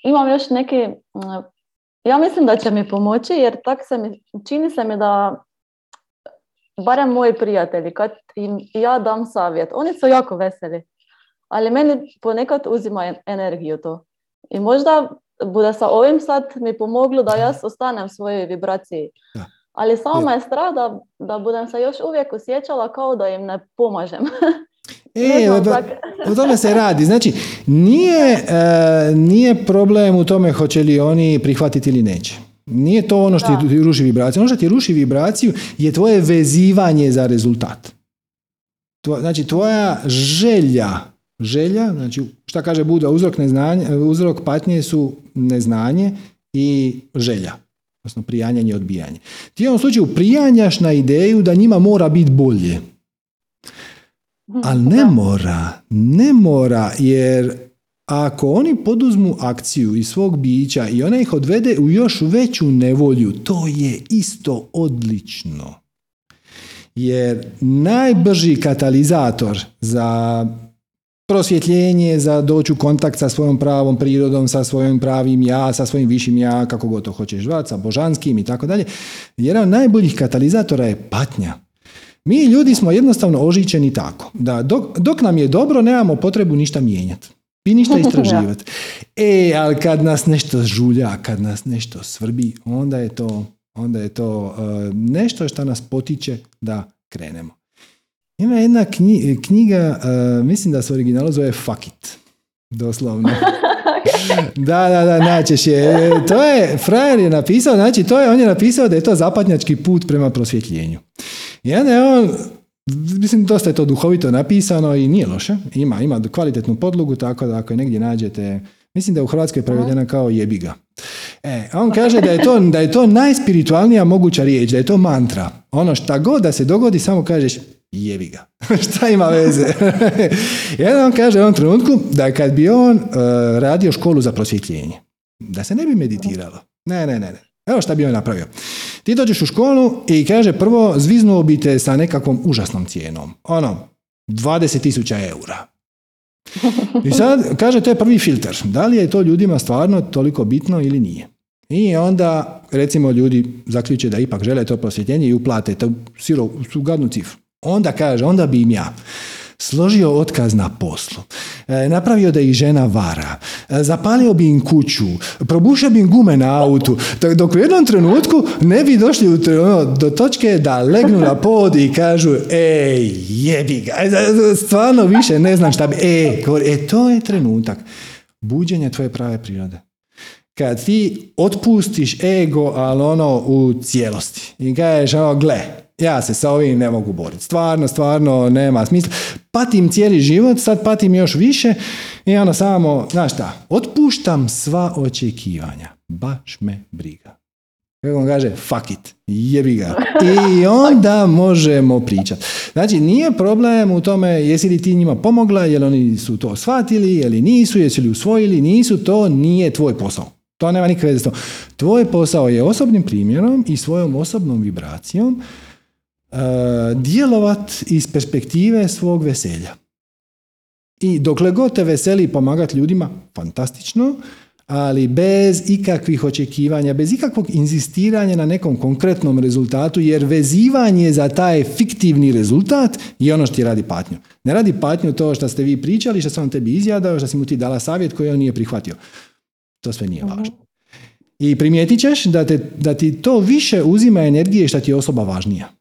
imam 0.04 0.28
još 0.28 0.50
neki... 0.50 0.76
Ja 2.06 2.18
mislim 2.18 2.46
da 2.46 2.56
će 2.56 2.70
mi 2.70 2.88
pomoći 2.88 3.32
jer 3.32 3.56
tak 3.64 3.78
se 3.82 3.98
mi, 3.98 4.22
čini 4.48 4.70
se 4.70 4.84
mi 4.84 4.96
da 4.96 5.42
barem 6.84 7.08
moji 7.08 7.34
prijatelji, 7.34 7.94
kad 7.94 8.10
im 8.36 8.58
ja 8.74 8.98
dam 8.98 9.24
savjet, 9.24 9.68
oni 9.72 9.94
su 9.94 10.06
jako 10.06 10.36
veseli, 10.36 10.82
ali 11.48 11.70
meni 11.70 12.18
ponekad 12.22 12.60
uzima 12.66 13.04
en- 13.04 13.22
energiju 13.26 13.78
to. 13.78 14.04
I 14.50 14.60
možda 14.60 15.08
bude 15.44 15.72
sa 15.72 15.88
ovim 15.88 16.20
sad 16.20 16.44
mi 16.56 16.78
pomoglo 16.78 17.22
da 17.22 17.36
ja 17.36 17.52
ostanem 17.62 18.04
u 18.04 18.08
svojoj 18.08 18.46
vibraciji. 18.46 19.10
Da. 19.34 19.44
Ali 19.72 19.96
samo 19.96 20.20
me 20.20 20.32
je 20.32 20.40
strah 20.40 20.74
da, 20.74 20.98
da 21.18 21.38
budem 21.38 21.68
se 21.68 21.80
još 21.80 21.96
uvijek 22.00 22.32
osjećala 22.32 22.92
kao 22.92 23.16
da 23.16 23.28
im 23.28 23.46
ne 23.46 23.68
pomažem. 23.76 24.24
E, 25.16 25.50
o, 25.50 25.62
o 26.26 26.34
tome 26.34 26.56
se 26.56 26.74
radi. 26.74 27.04
Znači, 27.04 27.32
nije, 27.66 28.32
e, 28.32 28.44
nije 29.14 29.64
problem 29.66 30.16
u 30.16 30.24
tome 30.24 30.52
hoće 30.52 30.82
li 30.82 31.00
oni 31.00 31.38
prihvatiti 31.38 31.90
ili 31.90 32.02
neće. 32.02 32.34
Nije 32.66 33.08
to 33.08 33.22
ono 33.22 33.38
što 33.38 33.52
Da. 33.52 33.68
ti 33.68 33.78
ruši 33.78 34.02
vibraciju. 34.02 34.40
Ono 34.40 34.48
što 34.48 34.56
ti 34.56 34.68
ruši 34.68 34.92
vibraciju 34.92 35.52
je 35.78 35.92
tvoje 35.92 36.20
vezivanje 36.20 37.12
za 37.12 37.26
rezultat. 37.26 37.92
Tvo- 39.06 39.20
znači, 39.20 39.44
tvoja 39.44 40.00
želja, 40.06 40.90
želja, 41.40 41.92
znači, 41.92 42.22
šta 42.46 42.62
kaže 42.62 42.84
Buda, 42.84 43.08
uzrok, 43.08 43.38
neznanja, 43.38 43.96
uzrok 43.96 44.40
patnje 44.44 44.82
su 44.82 45.12
neznanje 45.34 46.12
i 46.52 46.94
želja. 47.14 47.52
Odnosno, 48.04 48.22
prijanjanje 48.22 48.70
i 48.70 48.74
odbijanje. 48.74 49.18
Ti 49.54 49.66
u 49.66 49.70
ovom 49.70 49.78
slučaju 49.78 50.06
prijanjaš 50.06 50.80
na 50.80 50.92
ideju 50.92 51.42
da 51.42 51.54
njima 51.54 51.78
mora 51.78 52.08
biti 52.08 52.30
bolje. 52.30 52.78
Ali 54.64 54.82
ne 54.82 54.96
Da. 54.96 55.04
mora, 55.04 55.72
ne 55.90 56.32
mora, 56.32 56.92
jer 56.98 57.56
ako 58.06 58.52
oni 58.52 58.84
poduzmu 58.84 59.36
akciju 59.40 59.96
iz 59.96 60.08
svog 60.08 60.38
bića 60.38 60.88
i 60.88 61.02
ona 61.02 61.20
ih 61.20 61.32
odvede 61.32 61.78
u 61.78 61.90
još 61.90 62.20
veću 62.20 62.70
nevolju, 62.70 63.32
to 63.32 63.66
je 63.66 64.00
isto 64.10 64.68
odlično. 64.72 65.74
Jer 66.94 67.46
najbrži 67.60 68.60
katalizator 68.60 69.64
za 69.80 70.46
prosvjetljenje, 71.28 72.18
za 72.18 72.42
doći 72.42 72.72
u 72.72 72.76
kontakt 72.76 73.18
sa 73.18 73.28
svojom 73.28 73.58
pravom 73.58 73.96
prirodom, 73.96 74.48
sa 74.48 74.64
svojim 74.64 74.98
pravim 74.98 75.42
ja, 75.42 75.72
sa 75.72 75.86
svojim 75.86 76.08
višim 76.08 76.38
ja, 76.38 76.66
kako 76.66 76.88
god 76.88 77.04
to 77.04 77.12
hoćeš 77.12 77.44
zvati, 77.44 77.68
sa 77.68 77.76
božanskim 77.76 78.38
i 78.38 78.44
tako 78.44 78.66
dalje. 78.66 78.84
Jedan 79.36 79.62
od 79.62 79.68
najboljih 79.68 80.14
katalizatora 80.14 80.86
je 80.86 81.08
patnja. 81.10 81.65
Mi 82.26 82.44
ljudi 82.44 82.74
smo 82.74 82.92
jednostavno 82.92 83.38
ožičeni 83.38 83.92
tako, 83.92 84.30
da 84.34 84.62
dok, 84.62 84.98
dok 84.98 85.20
nam 85.20 85.38
je 85.38 85.48
dobro 85.48 85.82
nemamo 85.82 86.16
potrebu 86.16 86.56
ništa 86.56 86.80
mijenjati. 86.80 87.28
I 87.64 87.74
ništa 87.74 87.98
istraživati. 88.08 88.64
E, 89.16 89.52
ali 89.56 89.76
kad 89.76 90.04
nas 90.04 90.26
nešto 90.26 90.62
žulja, 90.62 91.16
kad 91.22 91.40
nas 91.40 91.64
nešto 91.64 92.02
svrbi, 92.02 92.54
onda 92.64 92.98
je 92.98 93.08
to, 93.08 93.46
onda 93.74 94.00
je 94.00 94.08
to 94.08 94.54
e, 94.58 94.90
nešto 94.94 95.48
što 95.48 95.64
nas 95.64 95.80
potiče 95.80 96.38
da 96.60 96.90
krenemo. 97.08 97.54
Ima 98.38 98.56
jedna 98.56 98.84
knji- 98.84 99.42
knjiga, 99.46 100.00
e, 100.04 100.42
mislim 100.42 100.72
da 100.72 100.82
se 100.82 100.92
u 100.92 100.96
originalu 100.96 101.32
zove 101.32 101.52
Fuck 101.52 101.86
it. 101.86 102.18
Doslovno. 102.70 103.28
Da, 104.56 104.88
da, 104.88 105.04
da, 105.04 105.18
naćeš 105.18 105.66
je. 105.66 105.84
E, 106.06 106.10
To 106.28 106.42
je, 106.44 106.78
frajer 106.78 107.18
je 107.18 107.30
napisao, 107.30 107.74
znači 107.74 108.04
to 108.04 108.20
je, 108.20 108.30
on 108.30 108.40
je 108.40 108.46
napisao 108.46 108.88
da 108.88 108.96
je 108.96 109.02
to 109.02 109.14
zapatnjački 109.14 109.76
put 109.76 110.08
prema 110.08 110.30
prosvjetljenju. 110.30 110.98
I 111.66 111.74
onda 111.74 111.92
je 111.92 112.02
on, 112.02 112.30
mislim, 113.20 113.44
dosta 113.44 113.70
je 113.70 113.74
to 113.74 113.84
duhovito 113.84 114.30
napisano 114.30 114.94
i 114.94 115.08
nije 115.08 115.26
loše. 115.26 115.56
Ima, 115.74 116.00
ima 116.02 116.22
kvalitetnu 116.32 116.76
podlogu, 116.76 117.16
tako 117.16 117.46
da 117.46 117.56
ako 117.56 117.72
je 117.72 117.76
negdje 117.76 118.00
nađete, 118.00 118.60
mislim 118.94 119.14
da 119.14 119.20
je 119.20 119.22
u 119.22 119.26
Hrvatskoj 119.26 119.62
prevedena 119.62 120.06
kao 120.06 120.30
jebiga. 120.30 120.74
E, 121.42 121.68
on 121.72 121.90
kaže 121.90 122.20
da 122.20 122.30
je, 122.30 122.42
to, 122.42 122.60
da 122.60 122.80
je 122.80 122.92
to 122.92 123.06
najspiritualnija 123.06 124.04
moguća 124.04 124.44
riječ, 124.44 124.70
da 124.70 124.76
je 124.76 124.86
to 124.86 124.96
mantra. 124.96 125.50
Ono 125.70 125.94
šta 125.94 126.18
god 126.18 126.42
da 126.42 126.52
se 126.52 126.64
dogodi, 126.64 126.98
samo 126.98 127.24
kažeš 127.24 127.58
jebi 127.92 128.28
ga. 128.28 128.46
šta 128.84 129.08
ima 129.08 129.28
veze? 129.28 129.66
Onda 130.90 131.06
on 131.06 131.12
kaže 131.12 131.38
u 131.38 131.42
ovom 131.42 131.54
trenutku 131.54 131.98
da 132.12 132.32
kad 132.32 132.52
bi 132.52 132.68
on 132.68 132.96
e, 132.96 133.00
radio 133.60 133.92
školu 133.92 134.20
za 134.20 134.32
prosvjetljenje, 134.32 135.00
da 135.40 135.64
se 135.64 135.74
ne 135.74 135.86
bi 135.86 135.94
meditiralo. 135.94 136.58
Ne, 136.88 137.06
ne, 137.06 137.18
ne, 137.18 137.32
ne. 137.32 137.55
Evo 137.66 137.80
šta 137.80 137.94
bi 137.94 138.04
on 138.04 138.12
napravio. 138.12 138.46
Ti 139.02 139.14
dođeš 139.14 139.42
u 139.42 139.46
školu 139.46 140.02
i 140.08 140.24
kaže 140.24 140.52
prvo 140.52 140.94
zviznuo 140.96 141.42
bi 141.42 141.60
te 141.60 141.78
sa 141.78 141.96
nekakvom 141.96 142.40
užasnom 142.44 142.84
cijenom. 142.84 143.34
Ono, 143.44 143.88
20.000 144.28 145.28
eura. 145.30 145.66
I 147.04 147.10
sad, 147.10 147.56
kaže, 147.56 147.80
to 147.80 147.90
je 147.90 147.98
prvi 147.98 148.18
filter. 148.18 148.56
Da 148.64 148.86
li 148.86 148.96
je 148.96 149.10
to 149.10 149.22
ljudima 149.22 149.58
stvarno 149.58 150.00
toliko 150.00 150.44
bitno 150.44 150.80
ili 150.80 151.00
nije? 151.00 151.28
I 151.68 151.96
onda, 151.96 152.62
recimo, 152.70 153.10
ljudi 153.10 153.44
zaključe 153.66 154.08
da 154.08 154.18
ipak 154.18 154.44
žele 154.44 154.64
to 154.64 154.76
prosvjetljenje 154.76 155.28
i 155.28 155.34
uplate 155.34 155.74
su 156.70 156.82
gadnu 156.82 157.08
cifru. 157.08 157.38
Onda 157.62 157.92
kaže, 157.92 158.24
onda 158.24 158.46
bi 158.46 158.60
im 158.60 158.70
ja 158.70 158.94
složio 159.58 160.12
otkaz 160.12 160.54
na 160.54 160.68
poslu, 160.68 161.22
e, 161.68 161.88
napravio 161.88 162.32
da 162.32 162.40
ih 162.40 162.52
žena 162.52 162.84
vara, 162.84 163.38
e, 163.68 163.82
zapalio 163.82 164.34
bi 164.34 164.48
im 164.48 164.60
kuću, 164.60 165.06
probušio 165.38 165.90
bi 165.90 166.00
im 166.00 166.10
gume 166.10 166.36
na 166.36 166.62
autu, 166.62 166.98
dok 167.36 167.54
u 167.54 167.58
jednom 167.58 167.86
trenutku 167.86 168.44
ne 168.60 168.84
bi 168.84 168.96
došli 168.96 169.28
ono, 169.58 169.84
do 169.84 170.10
točke 170.10 170.58
da 170.58 170.82
legnu 170.82 171.20
na 171.20 171.34
pod 171.34 171.76
i 171.76 171.92
kažu 171.92 172.36
ej, 172.50 173.12
jebi 173.28 173.80
ga, 173.80 173.92
e, 173.92 174.54
stvarno 174.56 175.04
više 175.04 175.38
ne 175.38 175.56
znam 175.56 175.72
šta 175.72 175.86
bi, 175.86 175.96
e, 176.02 176.42
govori, 176.46 176.72
e, 176.72 176.86
to 176.86 177.10
je 177.10 177.20
trenutak. 177.20 177.78
Buđenja 178.40 178.90
tvoje 178.90 179.12
prave 179.12 179.42
prirode. 179.42 179.80
Kad 180.58 180.84
ti 180.84 181.32
otpustiš 181.36 182.22
ego, 182.22 182.72
ali 182.76 183.02
ono 183.02 183.36
u 183.36 183.74
cijelosti. 183.82 184.54
I 184.58 184.74
kažeš, 184.74 185.14
ono, 185.14 185.34
gle, 185.34 185.85
ja 185.98 186.22
se 186.22 186.34
sa 186.34 186.50
ovim 186.50 186.78
ne 186.78 186.90
mogu 186.90 187.12
boriti. 187.12 187.44
Stvarno, 187.44 187.88
stvarno, 187.88 188.50
nema 188.50 188.86
smisla. 188.86 189.12
Patim 189.50 189.88
cijeli 189.88 190.20
život, 190.20 190.58
sad 190.60 190.84
patim 190.84 191.14
još 191.14 191.34
više 191.34 191.74
i 192.26 192.36
ono 192.36 192.54
samo, 192.54 193.08
znaš 193.12 193.32
šta, 193.32 193.52
otpuštam 193.68 194.48
sva 194.48 194.92
očekivanja. 194.96 195.88
Baš 196.08 196.60
me 196.60 196.84
briga. 196.90 197.36
Kako 198.04 198.18
on 198.18 198.26
kaže, 198.26 198.50
fuck 198.56 198.90
it, 198.90 199.14
jebi 199.26 199.74
ga. 199.74 199.96
I 200.60 200.66
onda 200.66 201.26
možemo 201.26 202.00
pričati. 202.00 202.44
Znači, 202.72 203.00
nije 203.00 203.32
problem 203.32 203.90
u 203.90 204.00
tome 204.00 204.28
jesi 204.28 204.68
li 204.68 204.82
ti 204.82 204.94
njima 204.94 205.16
pomogla, 205.16 205.64
jel 205.64 205.84
oni 205.84 206.18
su 206.18 206.36
to 206.36 206.56
shvatili, 206.56 207.14
ili 207.14 207.42
nisu, 207.42 207.78
jesi 207.78 208.00
li 208.00 208.08
usvojili, 208.08 208.60
nisu, 208.60 209.04
to 209.04 209.28
nije 209.28 209.70
tvoj 209.70 209.98
posao. 209.98 210.32
To 210.58 210.72
nema 210.72 210.86
nikakve 210.86 211.12
veze 211.12 211.30
s. 211.30 211.32
Tvoj 211.76 212.04
posao 212.04 212.48
je 212.48 212.62
osobnim 212.62 213.02
primjerom 213.02 213.64
i 213.68 213.76
svojom 213.76 214.16
osobnom 214.16 214.60
vibracijom 214.62 215.42
djelovat 216.94 217.84
iz 217.86 218.06
perspektive 218.12 218.88
svog 218.88 219.24
veselja. 219.24 219.74
I 221.00 221.18
dokle 221.18 221.50
god 221.50 221.74
te 221.74 221.84
veseli 221.84 222.28
pomagati 222.28 222.78
ljudima, 222.78 223.10
fantastično, 223.34 224.16
ali 224.66 225.08
bez 225.08 225.70
ikakvih 225.70 226.24
očekivanja, 226.24 226.94
bez 226.94 227.12
ikakvog 227.12 227.46
inzistiranja 227.50 228.36
na 228.36 228.46
nekom 228.46 228.76
konkretnom 228.76 229.38
rezultatu, 229.38 230.00
jer 230.00 230.24
vezivanje 230.24 231.12
za 231.12 231.28
taj 231.28 231.64
fiktivni 231.64 232.32
rezultat 232.32 232.98
je 233.18 233.34
ono 233.34 233.46
što 233.46 233.56
ti 233.56 233.64
radi 233.64 233.82
patnju. 233.82 234.18
Ne 234.44 234.54
radi 234.54 234.72
patnju 234.80 235.12
to 235.12 235.34
što 235.34 235.48
ste 235.48 235.62
vi 235.62 235.82
pričali, 235.82 236.20
što 236.20 236.30
sam 236.30 236.44
on 236.44 236.50
tebi 236.50 236.74
izjadao, 236.74 237.18
što 237.18 237.26
si 237.26 237.36
mu 237.36 237.44
ti 237.44 237.56
dala 237.56 237.80
savjet 237.80 238.12
koji 238.12 238.30
on 238.30 238.38
nije 238.38 238.52
prihvatio. 238.52 238.94
To 239.80 239.92
sve 239.92 240.06
nije 240.06 240.24
važno. 240.24 240.54
I 241.38 241.56
primijetit 241.56 242.00
ćeš 242.00 242.24
da, 242.24 242.46
te, 242.46 242.58
da 242.78 242.94
ti 242.94 243.12
to 243.22 243.38
više 243.38 243.82
uzima 243.82 244.20
energije 244.20 244.68
što 244.68 244.80
ti 244.80 244.90
je 244.90 244.94
osoba 244.94 245.22
važnija. 245.22 245.75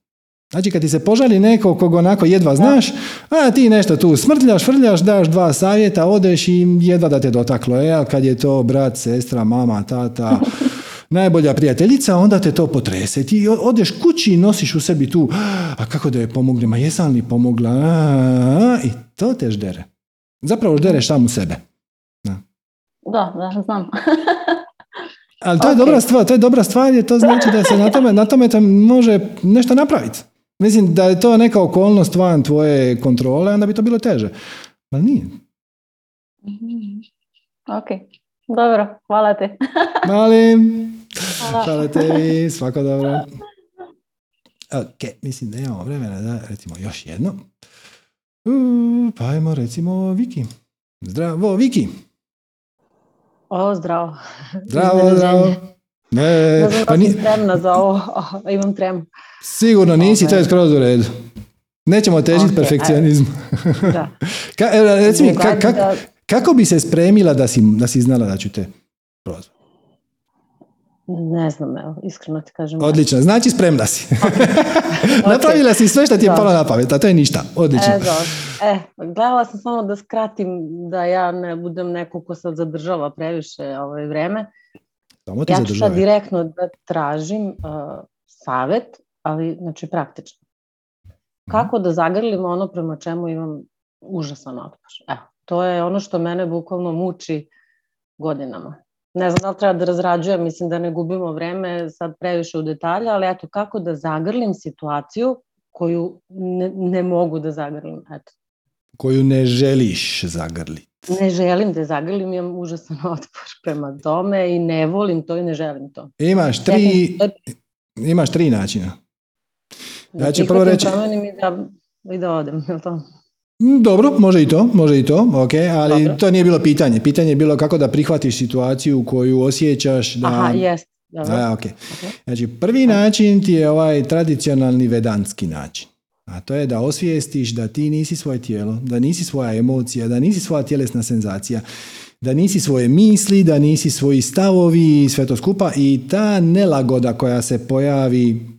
Znači 0.55 0.71
kad 0.71 0.81
ti 0.81 0.89
se 0.89 0.99
požali 0.99 1.39
neko 1.39 1.75
kog 1.75 1.93
onako 1.93 2.25
jedva 2.25 2.55
znaš, 2.55 2.93
a 3.29 3.51
ti 3.51 3.69
nešto 3.69 3.97
tu 3.97 4.17
smrtljaš, 4.17 4.65
frljaš, 4.65 5.01
daš 5.01 5.27
dva 5.27 5.53
savjeta, 5.53 6.05
odeš 6.05 6.47
i 6.47 6.67
jedva 6.81 7.09
da 7.09 7.19
te 7.19 7.31
dotaklo. 7.31 7.81
E, 7.81 7.91
a 7.91 8.05
kad 8.05 8.25
je 8.25 8.37
to 8.37 8.63
brat, 8.63 8.97
sestra, 8.97 9.43
mama, 9.43 9.83
tata, 9.83 10.39
najbolja 11.09 11.53
prijateljica, 11.53 12.17
onda 12.17 12.39
te 12.39 12.51
to 12.51 12.67
potrese. 12.67 13.23
Ti 13.23 13.47
odeš 13.61 13.91
kući 13.91 14.33
i 14.33 14.37
nosiš 14.37 14.75
u 14.75 14.81
sebi 14.81 15.09
tu, 15.09 15.29
a 15.77 15.85
kako 15.85 16.09
da 16.09 16.19
je 16.19 16.33
pomognem, 16.33 16.73
a 16.73 16.77
jesam 16.77 17.13
li 17.13 17.21
pomogla, 17.21 17.69
a, 17.69 17.81
a, 18.59 18.79
i 18.83 18.89
to 19.15 19.33
te 19.33 19.51
ždere. 19.51 19.83
Zapravo 20.41 20.77
ždereš 20.77 21.07
sam 21.07 21.25
u 21.25 21.29
sebe. 21.29 21.55
Da, 22.23 23.33
da, 23.55 23.61
znam. 23.65 23.89
Ali 25.41 25.59
to 25.59 25.67
je 25.67 25.73
Ok. 25.73 25.77
dobra 25.77 26.01
stvar, 26.01 26.25
to 26.25 26.33
je 26.33 26.37
dobra 26.37 26.63
stvar 26.63 26.93
jer 26.93 27.05
to 27.05 27.19
znači 27.19 27.51
da 27.51 27.63
se 27.63 27.77
na 27.77 27.91
tome, 27.91 28.13
na 28.13 28.25
tome 28.25 28.47
te 28.47 28.59
može 28.59 29.19
nešto 29.43 29.75
napraviti. 29.75 30.19
Mislim 30.59 30.93
da 30.93 31.03
je 31.03 31.19
to 31.19 31.37
neka 31.37 31.61
okolnost 31.61 32.15
van 32.15 32.43
tvoje 32.43 33.01
kontrole, 33.01 33.53
onda 33.53 33.65
bi 33.65 33.73
to 33.73 33.81
bilo 33.81 33.99
teže. 33.99 34.29
Ali 34.91 35.03
nije. 35.03 35.23
Mhm. 36.43 36.99
Ok, 37.67 37.87
dobro, 38.47 38.99
hvala 39.07 39.33
ti. 39.33 39.43
Malim. 40.07 40.91
Hvala. 41.39 41.65
Hvala 41.65 41.87
tebi, 41.87 42.49
svako 42.49 42.83
dobro. 42.83 43.19
Ok, 44.73 45.09
mislim 45.21 45.51
da 45.51 45.57
imamo 45.59 45.83
vremena 45.83 46.21
da 46.21 46.39
recimo 46.49 46.75
još 46.79 47.05
jedno. 47.05 47.35
Pa 49.17 49.25
ajmo 49.25 49.55
recimo 49.55 50.13
Viki. 50.13 50.45
Zdravo, 51.01 51.55
Viki. 51.55 51.87
O, 53.49 53.75
zdravo. 53.75 54.17
Zdravo, 54.65 55.15
zdravo. 55.15 55.74
Ne, 56.11 56.21
Ne 56.61 56.69
znam 56.69 56.85
pa 56.85 56.95
ni, 56.95 57.11
spremna 57.11 57.57
za 57.57 57.73
ovo. 57.73 58.01
Oh, 58.15 58.51
imam 58.51 58.75
tremu. 58.75 59.05
sigurno 59.43 59.95
nisi, 59.95 60.27
to 60.27 60.35
je 60.35 60.45
skroz 60.45 60.71
u 60.71 60.79
redu. 60.79 61.03
Nećemo 61.85 62.21
težiti 62.21 62.45
Ok, 62.45 62.55
perfekcionizmu. 62.55 63.25
Da. 63.81 64.07
Ka, 64.57 64.65
reci 64.97 65.23
mi, 65.23 65.29
ka- 65.29 65.61
kak- 65.61 65.75
da- 65.75 65.95
kako 66.25 66.53
bi 66.53 66.65
se 66.65 66.79
spremila 66.79 67.33
da 67.33 67.47
si, 67.47 67.61
da 67.63 67.87
si 67.87 68.01
znala 68.01 68.25
da 68.25 68.37
ću 68.37 68.49
te 68.49 68.65
prozvati? 69.23 69.49
Ne 71.07 71.49
znam, 71.49 71.77
evo, 71.77 71.95
iskreno 72.03 72.41
ti 72.41 72.51
kažem. 72.55 72.81
Odlično, 72.81 73.21
znači 73.21 73.49
spremna 73.49 73.85
si. 73.85 74.15
Napravila 75.31 75.73
si 75.73 75.87
sve 75.87 76.05
što 76.05 76.17
ti 76.17 76.25
je 76.25 76.35
palo 76.35 76.53
na 76.53 76.63
pamet, 76.63 76.93
a 76.93 76.99
to 76.99 77.07
je 77.07 77.13
ništa. 77.13 77.43
Odlično. 77.55 77.93
E. 77.93 77.99
E, 78.63 78.79
gledala 78.97 79.45
sam 79.45 79.59
samo 79.59 79.83
da 79.83 79.95
skratim, 79.95 80.47
da 80.89 81.05
ja 81.05 81.31
ne 81.31 81.55
budem 81.55 81.91
neko 81.91 82.21
ko 82.21 82.35
sad 82.35 82.55
zadržava 82.55 83.09
previše 83.09 83.63
ovaj 83.79 84.05
vreme. 84.05 84.45
Samo 85.25 85.45
ti 85.45 85.53
Ja 85.53 85.63
ću 85.65 85.75
sad 85.79 85.93
direktno 85.93 86.43
da 86.43 86.69
tražim 86.85 87.47
uh, 87.47 87.55
savet, 88.25 89.01
ali 89.21 89.57
znači 89.61 89.89
praktično. 89.89 90.45
Kako 91.51 91.79
da 91.79 91.91
zagrlim 91.91 92.45
ono 92.45 92.67
prema 92.67 92.95
čemu 92.95 93.27
imam 93.27 93.61
užasan 94.01 94.59
otpor. 94.59 94.91
Evo, 95.07 95.21
to 95.45 95.63
je 95.63 95.83
ono 95.83 95.99
što 95.99 96.19
mene 96.19 96.45
bukvalno 96.45 96.91
muči 96.91 97.49
godinama. 98.17 98.75
Ne 99.13 99.29
znam 99.29 99.41
da 99.41 99.49
li 99.49 99.57
treba 99.57 99.79
da 99.79 99.85
razrađujem, 99.85 100.43
mislim 100.43 100.69
da 100.69 100.79
ne 100.79 100.91
gubimo 100.91 101.31
vreme 101.31 101.89
sad 101.89 102.13
previše 102.19 102.57
u 102.57 102.61
detalje, 102.61 103.09
ali 103.09 103.27
eto, 103.27 103.47
kako 103.51 103.79
da 103.79 103.95
zagrlim 103.95 104.53
situaciju 104.53 105.41
koju 105.71 106.21
ne, 106.29 106.69
ne 106.69 107.03
mogu 107.03 107.39
da 107.39 107.51
zagrlim. 107.51 108.03
Eto, 108.11 108.31
Koju 108.97 109.23
ne 109.23 109.45
želiš 109.45 110.23
zagrliti. 110.23 110.87
ne 111.21 111.29
želim 111.29 111.73
da 111.73 111.85
zagrlim, 111.85 112.33
imam 112.33 112.55
užasan 112.55 112.97
otpor 113.13 113.41
prema 113.63 113.97
tome 113.97 114.55
i 114.55 114.59
ne 114.59 114.85
volim 114.87 115.21
to 115.21 115.37
i 115.37 115.43
ne 115.43 115.53
želim 115.53 115.93
to. 115.93 116.09
Imaš 116.19 116.63
tri, 116.63 117.17
imaš 117.97 118.29
tri 118.31 118.49
načina. 118.49 118.91
Da 120.13 120.25
Ja 120.25 120.31
ću 120.31 120.45
prvo 120.45 120.63
reći- 120.63 120.87
i 120.87 121.41
da, 121.41 121.67
i 122.13 122.17
da 122.17 122.31
odem, 122.31 122.55
je 122.69 122.79
to? 122.81 122.95
Mm, 123.63 123.81
Dobro, 123.81 124.15
može 124.19 124.41
i 124.41 124.47
to, 124.47 124.69
može 124.73 124.99
i 124.99 125.05
to, 125.05 125.27
ok, 125.35 125.51
ali 125.71 126.03
Dobro. 126.03 126.17
to 126.17 126.31
nije 126.31 126.43
bilo 126.43 126.59
pitanje. 126.59 126.99
Pitanje 126.99 127.29
je 127.29 127.35
bilo 127.35 127.57
kako 127.57 127.77
da 127.77 127.87
prihvatiš 127.87 128.37
situaciju 128.37 129.03
koju 129.05 129.41
osjećaš 129.41 130.15
da... 130.15 130.27
Aha, 130.27 130.49
jest. 130.49 130.87
Dobro. 131.09 131.33
A, 131.33 131.53
ok. 131.53 131.59
Ok. 131.59 132.11
Znači, 132.23 132.47
prvi 132.49 132.87
način 132.87 133.43
ti 133.43 133.53
je 133.53 133.69
ovaj 133.69 134.03
tradicionalni 134.03 134.87
vedantski 134.87 135.47
način. 135.47 135.87
A 136.25 136.39
to 136.41 136.53
je 136.55 136.67
da 136.67 136.79
osvijestiš 136.79 137.49
da 137.49 137.67
ti 137.67 137.89
nisi 137.89 138.15
svoje 138.15 138.41
tijelo, 138.41 138.79
da 138.83 138.99
nisi 138.99 139.23
svoja 139.23 139.53
emocija, 139.53 140.07
da 140.07 140.19
nisi 140.19 140.39
svoja 140.39 140.63
tjelesna 140.63 141.03
senzacija, 141.03 141.61
da 142.21 142.33
nisi 142.33 142.59
svoje 142.59 142.87
misli, 142.87 143.43
da 143.43 143.59
nisi 143.59 143.89
svoji 143.89 144.21
stavovi 144.21 145.03
i 145.03 145.09
sve 145.09 145.25
to 145.25 145.35
skupa 145.35 145.71
i 145.75 146.01
ta 146.09 146.39
nelagoda 146.39 147.13
koja 147.13 147.41
se 147.41 147.67
pojavi 147.67 148.55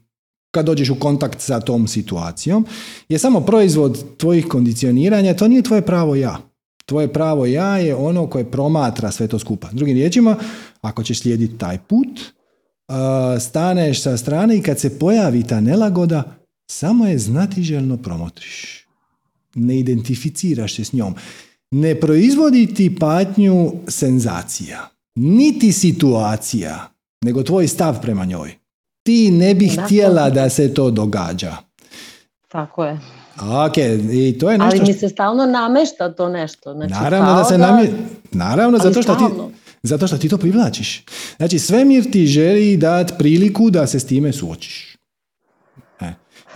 kad 0.50 0.66
dođeš 0.66 0.90
u 0.90 0.98
kontakt 0.98 1.40
sa 1.40 1.60
tom 1.60 1.88
situacijom 1.88 2.66
je 3.08 3.18
samo 3.18 3.40
proizvod 3.40 4.04
tvojih 4.16 4.46
kondicioniranja, 4.48 5.34
to 5.34 5.48
nije 5.48 5.62
tvoje 5.62 5.82
pravo 5.82 6.14
ja. 6.14 6.38
Tvoje 6.86 7.12
pravo 7.12 7.46
ja 7.46 7.78
je 7.78 7.94
ono 7.94 8.26
koje 8.26 8.50
promatra 8.50 9.10
sve 9.10 9.28
to 9.28 9.38
skupa. 9.38 9.68
Drugim 9.72 9.94
riječima, 9.94 10.36
ako 10.80 11.02
ćeš 11.02 11.20
slijediti 11.20 11.58
taj 11.58 11.78
put, 11.78 12.20
staneš 13.40 14.02
sa 14.02 14.16
strane 14.16 14.56
i 14.56 14.62
kad 14.62 14.78
se 14.78 14.98
pojavi 14.98 15.42
ta 15.42 15.60
nelagoda, 15.60 16.22
samo 16.66 17.06
je 17.06 17.18
znatiželjno 17.18 17.96
promotriš. 17.96 18.86
Ne 19.54 19.78
identificiraš 19.78 20.76
se 20.76 20.84
s 20.84 20.92
njom. 20.92 21.14
Ne 21.70 22.00
proizvodi 22.00 22.74
ti 22.74 22.96
patnju 22.98 23.72
senzacija, 23.88 24.88
niti 25.14 25.72
situacija, 25.72 26.88
nego 27.24 27.42
tvoj 27.42 27.68
stav 27.68 28.00
prema 28.02 28.24
njoj. 28.24 28.54
Ti 29.02 29.30
ne 29.30 29.54
bi 29.54 29.68
htjela 29.68 30.30
da 30.30 30.48
se 30.48 30.74
to 30.74 30.90
događa. 30.90 31.56
Tako 32.48 32.84
je. 32.84 33.00
Ok, 33.66 33.76
i 34.12 34.38
to 34.38 34.50
je 34.50 34.58
nešto 34.58 34.76
Ali 34.76 34.86
mi 34.86 34.92
se 34.92 35.08
stalno 35.08 35.46
namešta 35.46 36.12
to 36.12 36.28
nešto. 36.28 36.72
Znači, 36.72 36.92
Naravno 36.92 37.34
da 37.34 37.44
se 37.44 37.58
namje... 37.58 37.92
Naravno, 38.32 38.78
zato 38.78 39.02
što, 39.02 39.14
ti, 39.14 39.24
zato 39.82 40.06
što 40.06 40.18
ti 40.18 40.28
to 40.28 40.38
privlačiš. 40.38 41.04
Znači, 41.36 41.58
svemir 41.58 42.10
ti 42.10 42.26
želi 42.26 42.76
dati 42.76 43.12
priliku 43.18 43.70
da 43.70 43.86
se 43.86 44.00
s 44.00 44.06
time 44.06 44.32
suočiš. 44.32 44.95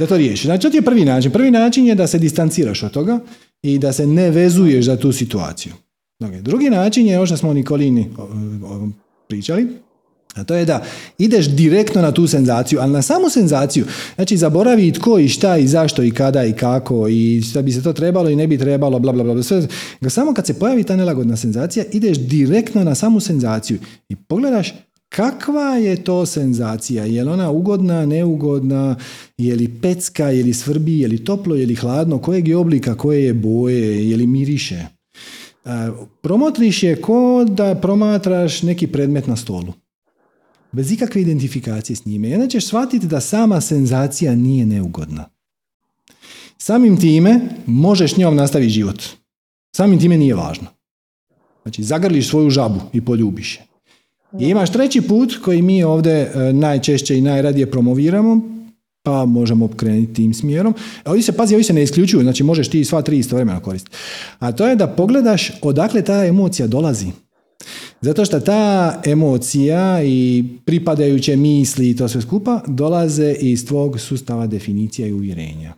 Da 0.00 0.06
to 0.06 0.16
riješiš. 0.16 0.44
Znači, 0.44 0.62
to 0.62 0.70
ti 0.70 0.76
je 0.76 0.82
prvi 0.82 1.04
način. 1.04 1.32
Prvi 1.32 1.50
način 1.50 1.86
je 1.86 1.94
da 1.94 2.06
se 2.06 2.18
distanciraš 2.18 2.82
od 2.82 2.90
toga 2.90 3.18
i 3.62 3.78
da 3.78 3.92
se 3.92 4.06
ne 4.06 4.30
vezuješ 4.30 4.84
za 4.84 4.96
tu 4.96 5.12
situaciju. 5.12 5.72
Drugi 6.42 6.70
način 6.70 7.06
je 7.06 7.16
ovo 7.16 7.26
što 7.26 7.36
smo 7.36 7.50
o 7.50 7.54
Nikolini 7.54 8.10
pričali, 9.28 9.68
a 10.34 10.44
to 10.44 10.54
je 10.54 10.64
da 10.64 10.82
ideš 11.18 11.48
direktno 11.48 12.02
na 12.02 12.12
tu 12.12 12.26
senzaciju, 12.26 12.80
ali 12.80 12.92
na 12.92 13.02
samu 13.02 13.30
senzaciju. 13.30 13.84
Znači, 14.14 14.36
zaboravi 14.36 14.88
i 14.88 14.92
tko 14.92 15.18
i 15.18 15.28
šta 15.28 15.56
i 15.56 15.66
zašto 15.66 16.02
i 16.02 16.10
kada 16.10 16.44
i 16.44 16.52
kako 16.52 17.08
i 17.08 17.42
šta 17.42 17.62
bi 17.62 17.72
se 17.72 17.82
to 17.82 17.92
trebalo 17.92 18.30
i 18.30 18.36
ne 18.36 18.46
bi 18.46 18.58
trebalo, 18.58 18.98
bla, 18.98 19.12
bla, 19.12 19.24
bla. 19.24 19.42
Sve. 19.42 19.66
Samo 20.08 20.34
kad 20.34 20.46
se 20.46 20.58
pojavi 20.58 20.84
ta 20.84 20.96
nelagodna 20.96 21.36
senzacija, 21.36 21.84
ideš 21.92 22.18
direktno 22.18 22.84
na 22.84 22.94
samu 22.94 23.20
senzaciju 23.20 23.78
i 24.08 24.16
pogledaš 24.16 24.74
kakva 25.10 25.76
je 25.76 26.04
to 26.04 26.26
senzacija. 26.26 27.04
Je 27.04 27.24
li 27.24 27.30
ona 27.30 27.50
ugodna, 27.50 28.06
neugodna, 28.06 28.96
je 29.38 29.56
li 29.56 29.68
pecka, 29.82 30.30
je 30.30 30.44
li 30.44 30.54
svrbi, 30.54 31.00
je 31.00 31.08
li 31.08 31.24
toplo, 31.24 31.54
je 31.54 31.66
li 31.66 31.74
hladno, 31.74 32.18
kojeg 32.18 32.48
je 32.48 32.56
oblika, 32.56 32.94
koje 32.94 33.24
je 33.24 33.34
boje, 33.34 34.08
je 34.10 34.16
li 34.16 34.26
miriše. 34.26 34.86
A, 35.64 35.92
Promotriš 36.22 36.82
je 36.82 36.96
ko 37.00 37.44
da 37.48 37.74
promatraš 37.74 38.62
neki 38.62 38.86
predmet 38.86 39.26
na 39.26 39.36
stolu 39.36 39.72
bez 40.72 40.92
ikakve 40.92 41.20
identifikacije 41.20 41.96
s 41.96 42.06
njime. 42.06 42.28
I 42.28 42.34
onda 42.34 42.48
ćeš 42.48 42.66
shvatiti 42.66 43.06
da 43.06 43.20
sama 43.20 43.60
senzacija 43.60 44.34
nije 44.34 44.66
neugodna. 44.66 45.24
Samim 46.58 47.00
time 47.00 47.40
možeš 47.66 48.16
njom 48.16 48.36
nastaviti 48.36 48.70
život. 48.70 49.02
Samim 49.76 50.00
time 50.00 50.18
nije 50.18 50.34
važno. 50.34 50.66
Znači, 51.62 51.82
zagrliš 51.82 52.28
svoju 52.28 52.50
žabu 52.50 52.80
i 52.92 53.04
poljubiš 53.04 53.56
je. 53.56 53.69
I 54.38 54.44
imaš 54.44 54.72
treći 54.72 55.00
put 55.00 55.36
koji 55.42 55.62
mi 55.62 55.84
ovdje 55.84 56.12
e, 56.12 56.52
najčešće 56.52 57.18
i 57.18 57.20
najradije 57.20 57.70
promoviramo, 57.70 58.40
pa 59.02 59.24
možemo 59.24 59.68
krenuti 59.68 60.14
tim 60.14 60.34
smjerom. 60.34 60.74
A 61.04 61.10
Ovdje 61.10 61.22
se, 61.22 61.32
pazi, 61.32 61.54
ovdje 61.54 61.64
se 61.64 61.72
ne 61.72 61.82
isključuju, 61.82 62.22
znači 62.22 62.44
možeš 62.44 62.68
ti 62.68 62.84
sva 62.84 63.02
tri 63.02 63.18
istovremeno 63.18 63.60
koristiti. 63.60 63.96
A 64.38 64.52
to 64.52 64.68
je 64.68 64.76
da 64.76 64.86
pogledaš 64.86 65.52
odakle 65.62 66.02
ta 66.02 66.24
emocija 66.24 66.68
dolazi. 66.68 67.06
Zato 68.00 68.24
što 68.24 68.40
ta 68.40 69.00
emocija 69.04 70.02
i 70.04 70.44
pripadajuće 70.64 71.36
misli 71.36 71.90
i 71.90 71.96
to 71.96 72.08
sve 72.08 72.20
skupa 72.20 72.60
dolaze 72.66 73.34
iz 73.40 73.66
tvog 73.66 74.00
sustava 74.00 74.46
definicija 74.46 75.08
i 75.08 75.12
uvjerenja. 75.12 75.74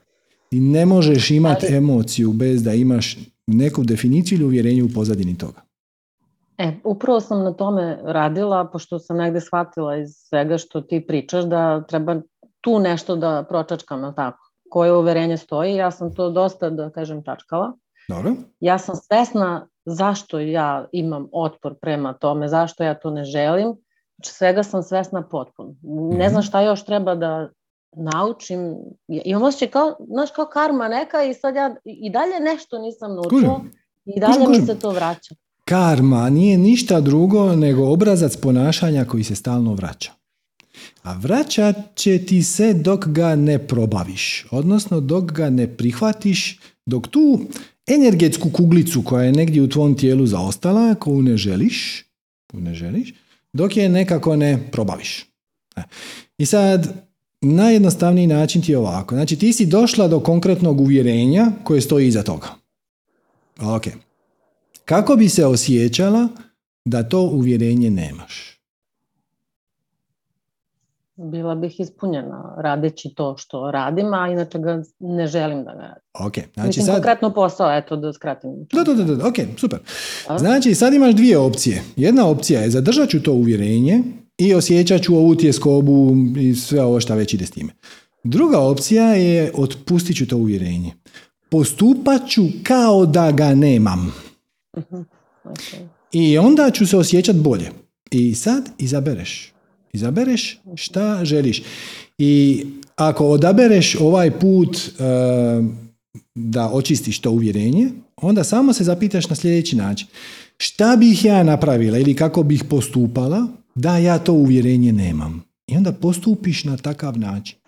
Ti 0.51 0.61
ne 0.61 0.87
možeš 0.87 1.31
imati 1.31 1.67
emociju 1.75 2.33
bez 2.33 2.63
da 2.63 2.75
imaš 2.75 3.19
neku 3.47 3.85
definiciju 3.85 4.37
ili 4.37 4.45
uvjerenje 4.45 4.83
u 4.83 4.89
pozadini 4.89 5.39
toga. 5.39 5.72
E, 6.59 6.73
upravo 6.85 7.21
sam 7.21 7.45
na 7.45 7.53
tome 7.53 7.99
radila, 8.03 8.65
pošto 8.65 8.99
sam 8.99 9.17
negde 9.17 9.41
shvatila 9.41 9.97
iz 9.97 10.09
svega 10.17 10.59
što 10.59 10.81
ti 10.81 11.07
pričaš, 11.07 11.45
da 11.45 11.83
treba 11.89 12.17
tu 12.61 12.79
nešto 12.79 13.17
da 13.17 13.45
pročačkam, 13.49 14.15
tako? 14.15 14.39
Koje 14.71 14.97
uverenje 14.97 15.37
stoji, 15.37 15.75
ja 15.75 15.91
sam 15.91 16.15
to 16.15 16.31
dosta, 16.31 16.71
da 16.71 16.91
kažem, 16.91 17.23
čačkala. 17.25 17.73
Dobro? 18.09 18.33
Ja 18.61 18.79
sam 18.79 18.97
svesna 18.97 19.67
zašto 19.85 20.39
ja 20.39 20.87
imam 20.93 21.29
otpor 21.33 21.75
prema 21.81 22.13
tome, 22.13 22.49
zašto 22.49 22.85
ja 22.85 22.95
to 22.95 23.11
ne 23.11 23.25
želim. 23.25 23.75
Znači, 24.17 24.33
svega 24.33 24.63
sam 24.63 24.83
svesna 24.83 25.23
potpuno. 25.23 25.75
Ne 26.19 26.29
znam 26.29 26.43
šta 26.43 26.61
još 26.61 26.85
treba 26.85 27.15
da 27.15 27.49
naučim. 27.97 28.75
Ja- 29.09 29.23
Imam 29.25 29.43
osjećaj 29.43 29.69
kao, 29.69 29.97
znaš, 30.09 30.31
kao 30.31 30.47
karma 30.47 30.89
neka 30.89 31.23
i 31.23 31.35
sad 31.35 31.55
ja 31.57 31.75
i 31.85 32.11
dalje 32.11 32.41
nešto 32.41 32.79
nisam 32.79 33.15
naučila 33.15 33.61
i 34.05 34.21
dalje 34.21 34.49
mi 34.49 34.67
se 34.67 34.79
to 34.79 34.91
vraća. 34.91 35.35
Karma 35.65 36.31
nije 36.31 36.59
ništa 36.59 37.01
drugo 37.01 37.57
nego 37.57 37.89
obrazac 37.89 38.37
ponašanja 38.37 39.05
koji 39.05 39.25
se 39.25 39.35
stalno 39.35 39.75
vraća. 39.75 40.13
A 41.03 41.13
vraćat 41.13 41.77
će 41.95 42.19
ti 42.19 42.43
se 42.43 42.75
dok 42.75 43.07
ga 43.07 43.37
ne 43.37 43.67
probaviš, 43.67 44.47
odnosno 44.51 45.01
dok 45.01 45.33
ga 45.33 45.51
ne 45.51 45.77
prihvatiš, 45.77 46.61
dok 46.87 47.09
tu 47.09 47.41
energetsku 47.87 48.51
kuglicu 48.51 49.03
koja 49.03 49.25
je 49.25 49.33
negdje 49.33 49.63
u 49.63 49.69
tvom 49.69 49.97
tijelu 49.97 50.27
zaostala, 50.27 50.95
koju 50.95 51.23
ne 51.23 51.37
želiš, 51.37 52.05
koju 52.51 52.61
ne 52.61 52.75
želiš, 52.75 53.15
dok 53.53 53.77
je 53.77 53.89
nekako 53.89 54.37
ne 54.37 54.69
probaviš. 54.73 55.27
E. 55.77 55.83
I 56.39 56.47
sad, 56.47 57.07
najjednostavniji 57.41 58.27
način 58.27 58.63
ti 58.63 58.73
je 58.73 58.79
ovako. 58.79 59.15
Znači 59.15 59.37
ti 59.37 59.53
si 59.53 59.67
došla 59.67 60.09
do 60.09 60.21
konkretnog 60.21 60.81
uvjerenja 60.81 61.53
koje 61.65 61.81
stoji 61.81 62.09
iza 62.09 62.23
toga. 62.23 62.49
Ok. 63.61 63.87
Kako 64.93 65.17
bi 65.17 65.29
se 65.29 65.47
osjećala 65.47 66.29
da 66.85 67.03
to 67.03 67.21
uvjerenje 67.21 67.91
nemaš? 67.91 68.61
Bila 71.17 71.55
bih 71.55 71.81
ispunjena 71.81 72.55
radeći 72.59 73.15
to 73.17 73.37
što 73.39 73.71
radim, 73.71 74.15
a 74.15 74.29
inače 74.29 74.59
ga 74.59 74.83
ne 75.01 75.27
želim 75.27 75.65
da 75.65 75.73
ga 75.73 75.81
radim. 75.81 76.03
Ok, 76.27 76.35
znači 76.55 76.67
Mislim, 76.67 76.87
sad... 76.87 76.95
konkretno 76.95 77.35
posao, 77.35 77.77
eto, 77.77 77.97
da 77.97 78.13
skratim. 78.13 78.51
Da, 78.73 78.85
da, 78.85 78.95
da, 78.95 79.15
da, 79.15 79.29
ok, 79.29 79.35
super. 79.59 79.79
Znači, 80.39 80.75
sad 80.75 80.95
imaš 80.95 81.15
dvije 81.15 81.39
opcije. 81.39 81.83
Jedna 81.97 82.27
opcija 82.29 82.61
je 82.61 82.71
zadržat 82.71 83.09
ću 83.09 83.23
to 83.23 83.33
uvjerenje 83.33 84.03
i 84.39 84.55
osjećat 84.55 85.03
ću 85.03 85.17
ovu 85.17 85.35
tjeskobu 85.35 86.17
i 86.37 86.55
sve 86.55 86.83
ovo 86.83 87.01
šta 87.01 87.15
već 87.15 87.35
ide 87.35 87.47
s 87.47 87.51
time. 87.51 87.73
Druga 88.25 88.61
opcija 88.61 89.15
je 89.15 89.53
otpustit 89.55 90.17
ću 90.17 90.27
to 90.27 90.37
uvjerenje. 90.37 90.93
Postupat 91.51 92.29
ću 92.29 92.43
kao 92.63 93.07
da 93.07 93.33
ga 93.33 93.55
nemam. 93.55 94.32
Mhm. 94.79 95.01
I 96.13 96.39
onda 96.39 96.71
ću 96.71 96.87
se 96.87 96.97
osjećat 96.97 97.37
bolje. 97.37 97.71
I 98.11 98.35
sad 98.35 98.71
izabereš. 98.79 99.53
Izabereš 99.93 100.61
šta 100.77 101.25
želiš. 101.25 101.63
I 102.19 102.65
ako 102.97 103.27
odabereš 103.27 103.97
ovaj 104.01 104.39
put 104.39 104.77
da 106.35 106.71
očistiš 106.73 107.21
to 107.21 107.31
uvjerenje, 107.31 107.91
onda 108.17 108.45
samo 108.45 108.73
se 108.73 108.85
zapitaš 108.85 109.29
na 109.29 109.37
sljedeći 109.37 109.77
način. 109.77 110.07
Šta 110.57 110.97
bih 110.97 111.25
ja 111.25 111.43
napravila 111.43 111.99
ili 111.99 112.17
kako 112.17 112.43
bih 112.43 112.65
postupala 112.71 113.47
da 113.75 113.99
ja 113.99 114.19
to 114.19 114.33
uvjerenje 114.33 114.93
nemam? 114.93 115.45
I 115.67 115.77
onda 115.77 115.93
postupiš 115.93 116.65
na 116.65 116.77
takav 116.77 117.19
način. 117.19 117.59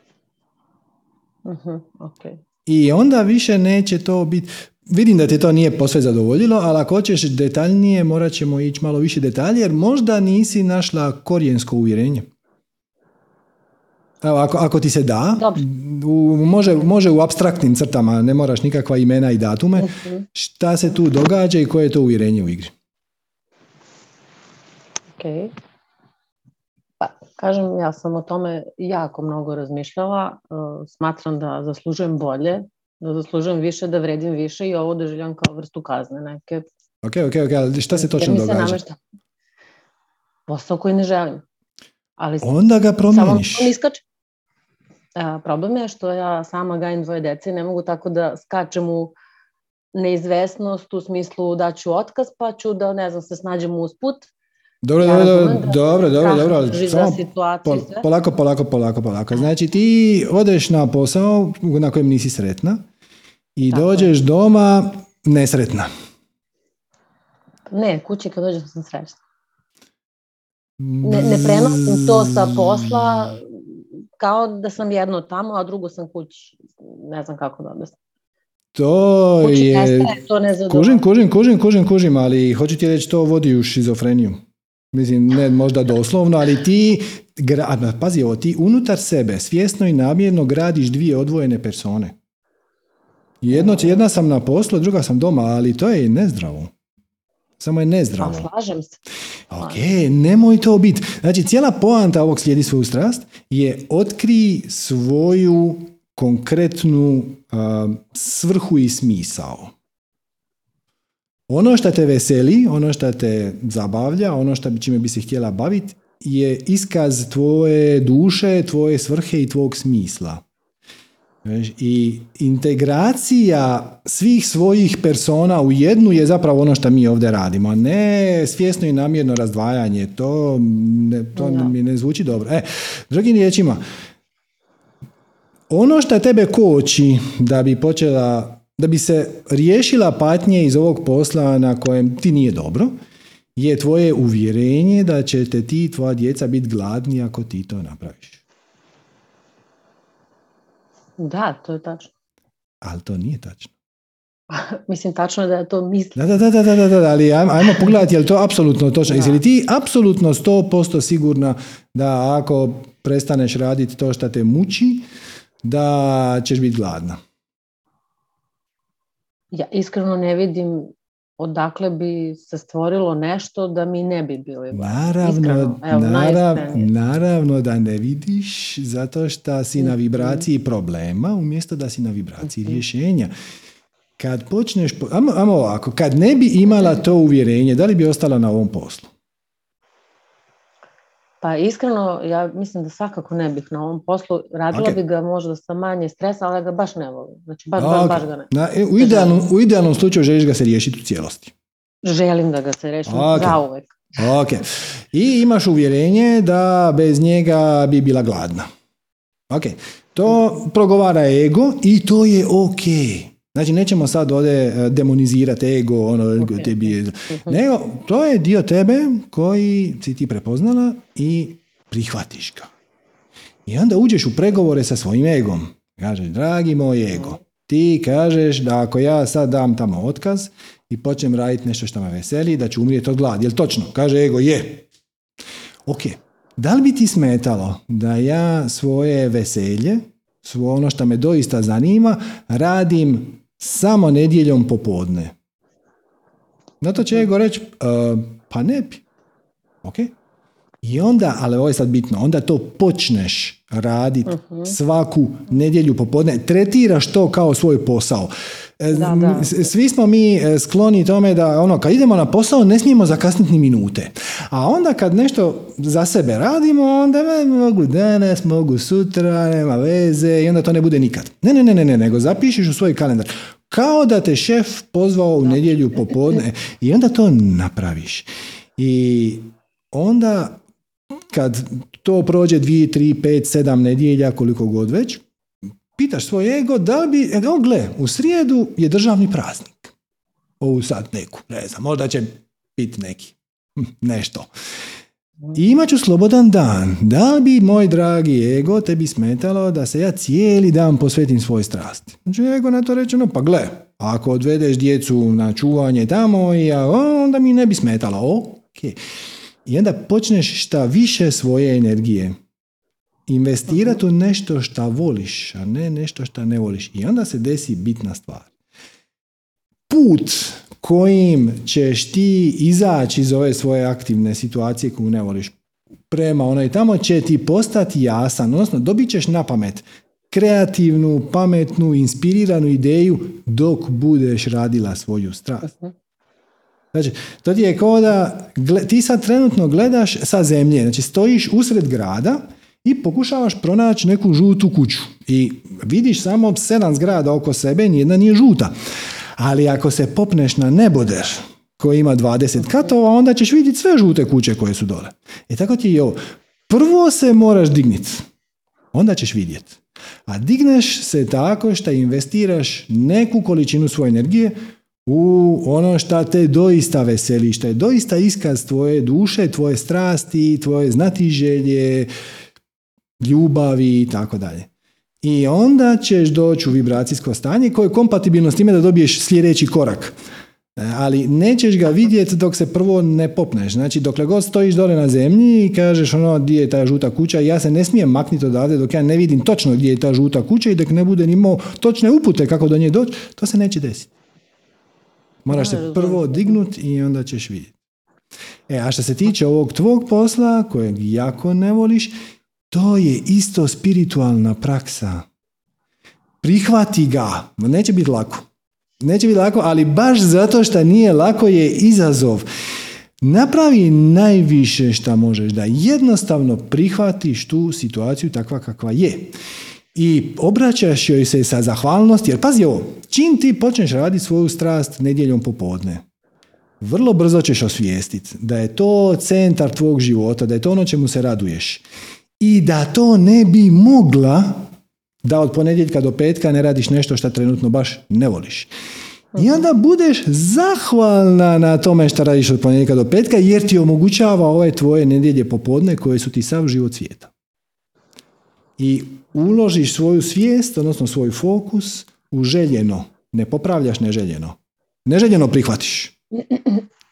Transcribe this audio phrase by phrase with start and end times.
[1.46, 2.24] Mhm, ok.
[2.66, 4.48] I onda više neće to biti...
[4.90, 8.98] Vidim da te to nije posve zadovoljilo, ali ako hoćeš detaljnije, morat ćemo ići malo
[8.98, 12.22] više detalje, jer možda nisi našla korijensko uvjerenje.
[14.22, 15.36] Evo, ako, ako ti se da,
[16.06, 20.16] u, može, može u abstraktnim crtama, ne moraš nikakva imena i datume, Mhm.
[20.32, 22.68] šta se tu događa i koje je to uvjerenje u igri.
[25.16, 25.50] Ok.
[26.98, 27.06] Pa,
[27.36, 30.38] kažem, ja sam o tome jako mnogo razmišljala.
[30.50, 30.58] Uh,
[30.88, 32.60] smatram da zaslužujem bolje,
[33.00, 36.62] da zaslužujem više, da vredim više i ovo doživljam kao vrstu kazne neke.
[37.02, 38.64] Ok, ok, ok, ali šta se točno događa?
[38.64, 38.94] namešta.
[40.46, 41.42] Posao koji ne želim.
[42.14, 43.60] Ali Onda ga samo promijeniš.
[43.60, 44.02] on iskače.
[45.14, 48.88] A, problem je što ja sama gajim dvoje dece i ne mogu tako da skačem
[48.88, 49.14] u
[49.92, 54.16] neizvesnost u smislu da ću otkaz pa ću da ne znam se snađem usput.
[54.86, 57.16] Dobro, Ja dobro, dobro, dobro, dobro, dobro, samo
[57.64, 58.02] pol- sve.
[58.02, 59.36] polako, polako, polako, polako.
[59.36, 62.76] Znači ti odeš na posao na kojem nisi sretna
[63.56, 64.90] i Tako dođeš doma
[65.24, 65.84] nesretna.
[67.70, 69.18] Ne, kući kad dođem sam srećna.
[70.78, 73.34] Ne, ne prenosim to sa posla
[74.18, 76.56] kao da sam jedno tamo, a drugo sam kući.
[77.10, 77.98] Ne znam kako da objasnim.
[78.72, 79.78] To Kući je...
[79.78, 80.80] nestaje to nezadovoljstvo.
[80.80, 84.30] Kužim, kužim, kužim, kužim, kužim, ali hoću ti reći to vodi u šizofreniju.
[84.94, 87.02] Mislim, ne možda doslovno, ali ti,
[87.36, 92.14] gra, pazi ovo, ti unutar sebe svjesno i namjerno gradiš dvije odvojene persone.
[93.40, 96.68] Jedno, jedna sam na poslu, druga sam doma, ali to je nezdravo.
[97.58, 98.34] Samo je Pa, nezdravo.
[98.34, 98.96] slažem se.
[99.50, 99.72] Ok,
[100.10, 101.02] nemoj to biti.
[101.20, 105.74] Znači, cijela poanta ovog slijedi svoju strast je otkri svoju
[106.14, 109.73] konkretnu a, svrhu i smisao.
[111.48, 115.94] Ono što te veseli, ono što te zabavlja, ono što čime bi se htjela baviti
[116.20, 120.42] je iskaz tvoje duše, tvoje svrhe i tvog smisla.
[121.78, 127.74] I integracija svih svojih persona u jednu je zapravo ono što mi ovdje radimo, a
[127.74, 130.06] ne svjesno i namjerno razdvajanje.
[130.16, 130.58] To,
[131.10, 131.68] ne, to Da.
[131.68, 132.50] mi ne zvuči dobro.
[132.50, 132.62] E,
[133.10, 133.76] drugim riječima,
[135.68, 141.58] ono što tebe koči da bi počela, da bi se riješila patnje iz ovog posla
[141.58, 142.86] na kojem ti nije dobro,
[143.56, 148.44] je tvoje uvjerenje da ćete ti i tvoja djeca biti gladni ako ti to napraviš.
[151.16, 152.10] Da, to je tačno.
[152.78, 153.72] Ali to nije tačno.
[154.88, 156.28] Mislim, tačno je da to mislim.
[156.28, 159.16] Da, da, da, da, da, da, ali ajmo, ajmo pogledati je li to apsolutno točno.
[159.16, 161.54] Jesi li ti apsolutno 100% sigurna
[161.94, 165.00] da ako prestaneš raditi to što te muči,
[165.62, 167.16] da ćeš biti gladna?
[169.54, 170.82] Ja iskreno ne vidim
[171.38, 174.94] odakle bi se stvorilo nešto da mi ne bi bili gladni.
[174.96, 178.48] Naravno, Iskreno, evo, narav, naravno da ne vidiš
[178.78, 179.98] zato što si na Mhm.
[179.98, 183.28] vibraciji problema umjesto da si na vibraciji rješenja.
[184.16, 188.06] Kad počneš, po- ajmo, ajmo ovako, kad ne bi imala to uvjerenje, da li bi
[188.06, 189.08] ostala na ovom poslu?
[191.44, 194.40] Pa iskreno, ja mislim da svakako ne bih na ovom poslu.
[194.52, 194.94] Radila Ok.
[194.94, 197.36] bi ga možda sa manje stresa, ali ga baš ne volim.
[197.44, 198.46] Znači, baš, A, baš, ga ne.
[198.50, 201.52] Na, e, u, idealnom, u idealnom slučaju želiš ga se riješiti u cijelosti.
[202.02, 203.42] Želim da ga se rešim Ok.
[203.42, 203.84] zauvek.
[204.42, 204.52] Ok.
[205.12, 208.62] I imaš uvjerenje da bez njega bi bila gladna.
[209.50, 209.62] Ok.
[210.14, 212.84] To progovara ego i to je ok.
[213.54, 217.02] Znači, nećemo sad ovdje e, demonizirati ego, ono, Ok, tebi je...
[217.02, 217.50] Mhm.
[217.50, 218.94] Nego, to je dio tebe
[219.30, 221.56] koji si ti prepoznala i
[221.90, 222.64] prihvatiš ga.
[223.66, 225.66] I onda uđeš u pregovore sa svojim egom.
[226.00, 230.48] Kažeš, dragi moj ego, ti kažeš da ako ja sad dam tamo otkaz
[230.90, 233.44] i počnem raditi nešto što me veseli, da ću umrijeti od gladi.
[233.44, 233.84] Jel točno?
[233.92, 234.88] Kaže ego, je.
[235.86, 236.02] Ok,
[236.56, 239.98] Da li bi ti smetalo da ja svoje veselje,
[240.42, 242.16] svo ono što me doista zanima,
[242.48, 243.26] radim
[243.64, 245.30] samo nedjeljom popodne?
[246.80, 247.66] Na to će ego reći, "E,
[248.48, 249.04] pa ne bi.
[249.82, 249.94] Ok?
[250.82, 254.30] I onda, ali ovo je sad bitno, onda to počneš raditi
[254.76, 258.28] svaku nedjelju popodne, tretiraš to kao svoj posao.
[258.78, 259.44] E, Da, da.
[259.64, 263.52] Svi smo mi e, skloni tome da ono, kad idemo na posao ne smijemo zakasniti
[263.52, 264.10] ni minute.
[264.50, 270.42] A onda kad nešto za sebe radimo, onda "E, mogu danas, mogu sutra, nema veze
[270.42, 271.30] i onda to ne bude nikad.
[271.42, 273.28] Ne, ne, ne, ne, ne, nego zapišiš u svoj kalendar.
[273.68, 278.24] Kao da te šef pozvao u nedjelju popodne i onda to napraviš.
[278.76, 279.38] I
[279.92, 280.58] onda
[281.34, 281.68] kad
[282.02, 285.18] to prođe 2, 3, 5, 7 nedjelja, koliko god već,
[285.96, 289.92] pitaš svoj ego da li bi, evo gle, u srijedu je državni praznik.
[290.60, 292.22] Ovu sad neku, ne znam, možda će
[292.76, 293.34] biti neki,
[293.78, 294.46] hm, nešto.
[295.56, 296.96] I imat ću slobodan dan.
[297.00, 301.64] Da li bi, moj dragi ego, tebi smetalo da se ja cijeli dan posvetim svoj
[301.64, 302.16] strasti?
[302.22, 303.68] Znači, ego na to reče, no pa gle,
[303.98, 306.86] ako odvedeš djecu na čuvanje tamo, ja,
[307.24, 308.36] onda mi ne bi smetalo.
[308.36, 308.92] Ok.
[309.66, 312.34] I onda počneš šta više svoje energije
[313.26, 316.90] investirati u nešto šta voliš, a ne nešto šta ne voliš.
[316.94, 318.42] I onda se desi bitna stvar.
[319.88, 320.32] Put
[320.80, 325.50] kojim ćeš ti izaći iz ove svoje aktivne situacije koju ne voliš
[326.08, 329.84] prema onoj tamo će ti postati jasan, odnosno dobit ćeš na pamet
[330.30, 335.76] kreativnu, pametnu, inspiriranu ideju dok budeš radila svoju strast.
[336.92, 337.10] Znači,
[337.42, 338.38] to ti je kao da
[338.88, 342.40] ti sad trenutno gledaš sa zemlje, znači stojiš usred grada
[342.84, 345.52] i pokušavaš pronaći neku žutu kuću i
[345.82, 348.72] vidiš samo sedam zgrada oko sebe, nijedna nije žuta.
[349.36, 351.26] Ali ako se popneš na neboder
[351.76, 355.08] koji ima 20 katova, onda ćeš vidjeti sve žute kuće koje su dole.
[355.48, 356.14] I tako ti je ovo.
[356.66, 358.10] Prvo se moraš digniti,
[358.92, 359.74] onda ćeš vidjeti.
[360.24, 364.50] A digneš se tako što investiraš neku količinu svoje energije
[365.06, 370.90] u ono što te doista veseli, što je doista iskaz tvoje duše, tvoje strasti, tvoje
[370.90, 372.06] znatiželje,
[373.20, 374.64] ljubavi i tako dalje.
[375.22, 379.66] I onda ćeš doći u vibracijsko stanje koje je kompatibilno s time da dobiješ sljedeći
[379.66, 380.12] korak.
[380.76, 383.72] E, Ali nećeš ga vidjeti dok se prvo ne popneš.
[383.72, 387.40] Znači, dokle god stojiš dole na zemlji i kažeš ono gdje je ta žuta kuća,
[387.40, 390.42] ja se ne smijem makniti odavde dok ja ne vidim točno gdje je ta žuta
[390.42, 393.80] kuća i dok ne budem imao točne upute kako do nje doći, to se neće
[393.80, 394.14] desiti.
[395.44, 397.74] Moraš se prvo dignuti i onda ćeš vidjeti.
[398.68, 402.10] E, a što se tiče ovog tvog posla, kojeg jako ne voliš,
[402.74, 405.20] to je isto spiritualna praksa.
[406.40, 407.48] Prihvati ga.
[407.56, 408.38] Neće biti lako.
[409.00, 412.42] Neće biti lako, ali baš zato što nije lako je izazov.
[413.20, 419.18] Napravi najviše što možeš, da jednostavno prihvatiš tu situaciju takva kakva je.
[419.94, 425.00] I obraćaš joj se sa zahvalnosti, jer pazi ovo, čim ti počneš raditi svoju strast
[425.00, 426.00] nedjeljom popodne,
[426.80, 431.08] vrlo brzo ćeš osvijestiti da je to centar tvog života, da je to ono čemu
[431.08, 431.80] se raduješ.
[432.40, 434.42] I da to ne bi mogla
[435.22, 438.68] da od ponedjeljka do petka ne radiš nešto što trenutno baš ne voliš.
[439.40, 444.46] I onda budeš zahvalna na tome što radiš od ponedjeljka do petka jer ti omogućava
[444.46, 447.30] ove tvoje nedjelje popodne koje su ti sav život svijeta.
[448.78, 449.02] I
[449.32, 453.04] uložiš svoju svijest, odnosno svoj fokus u željeno.
[453.32, 454.54] Ne popravljaš neželjeno.
[455.04, 456.18] Neželjeno prihvatiš.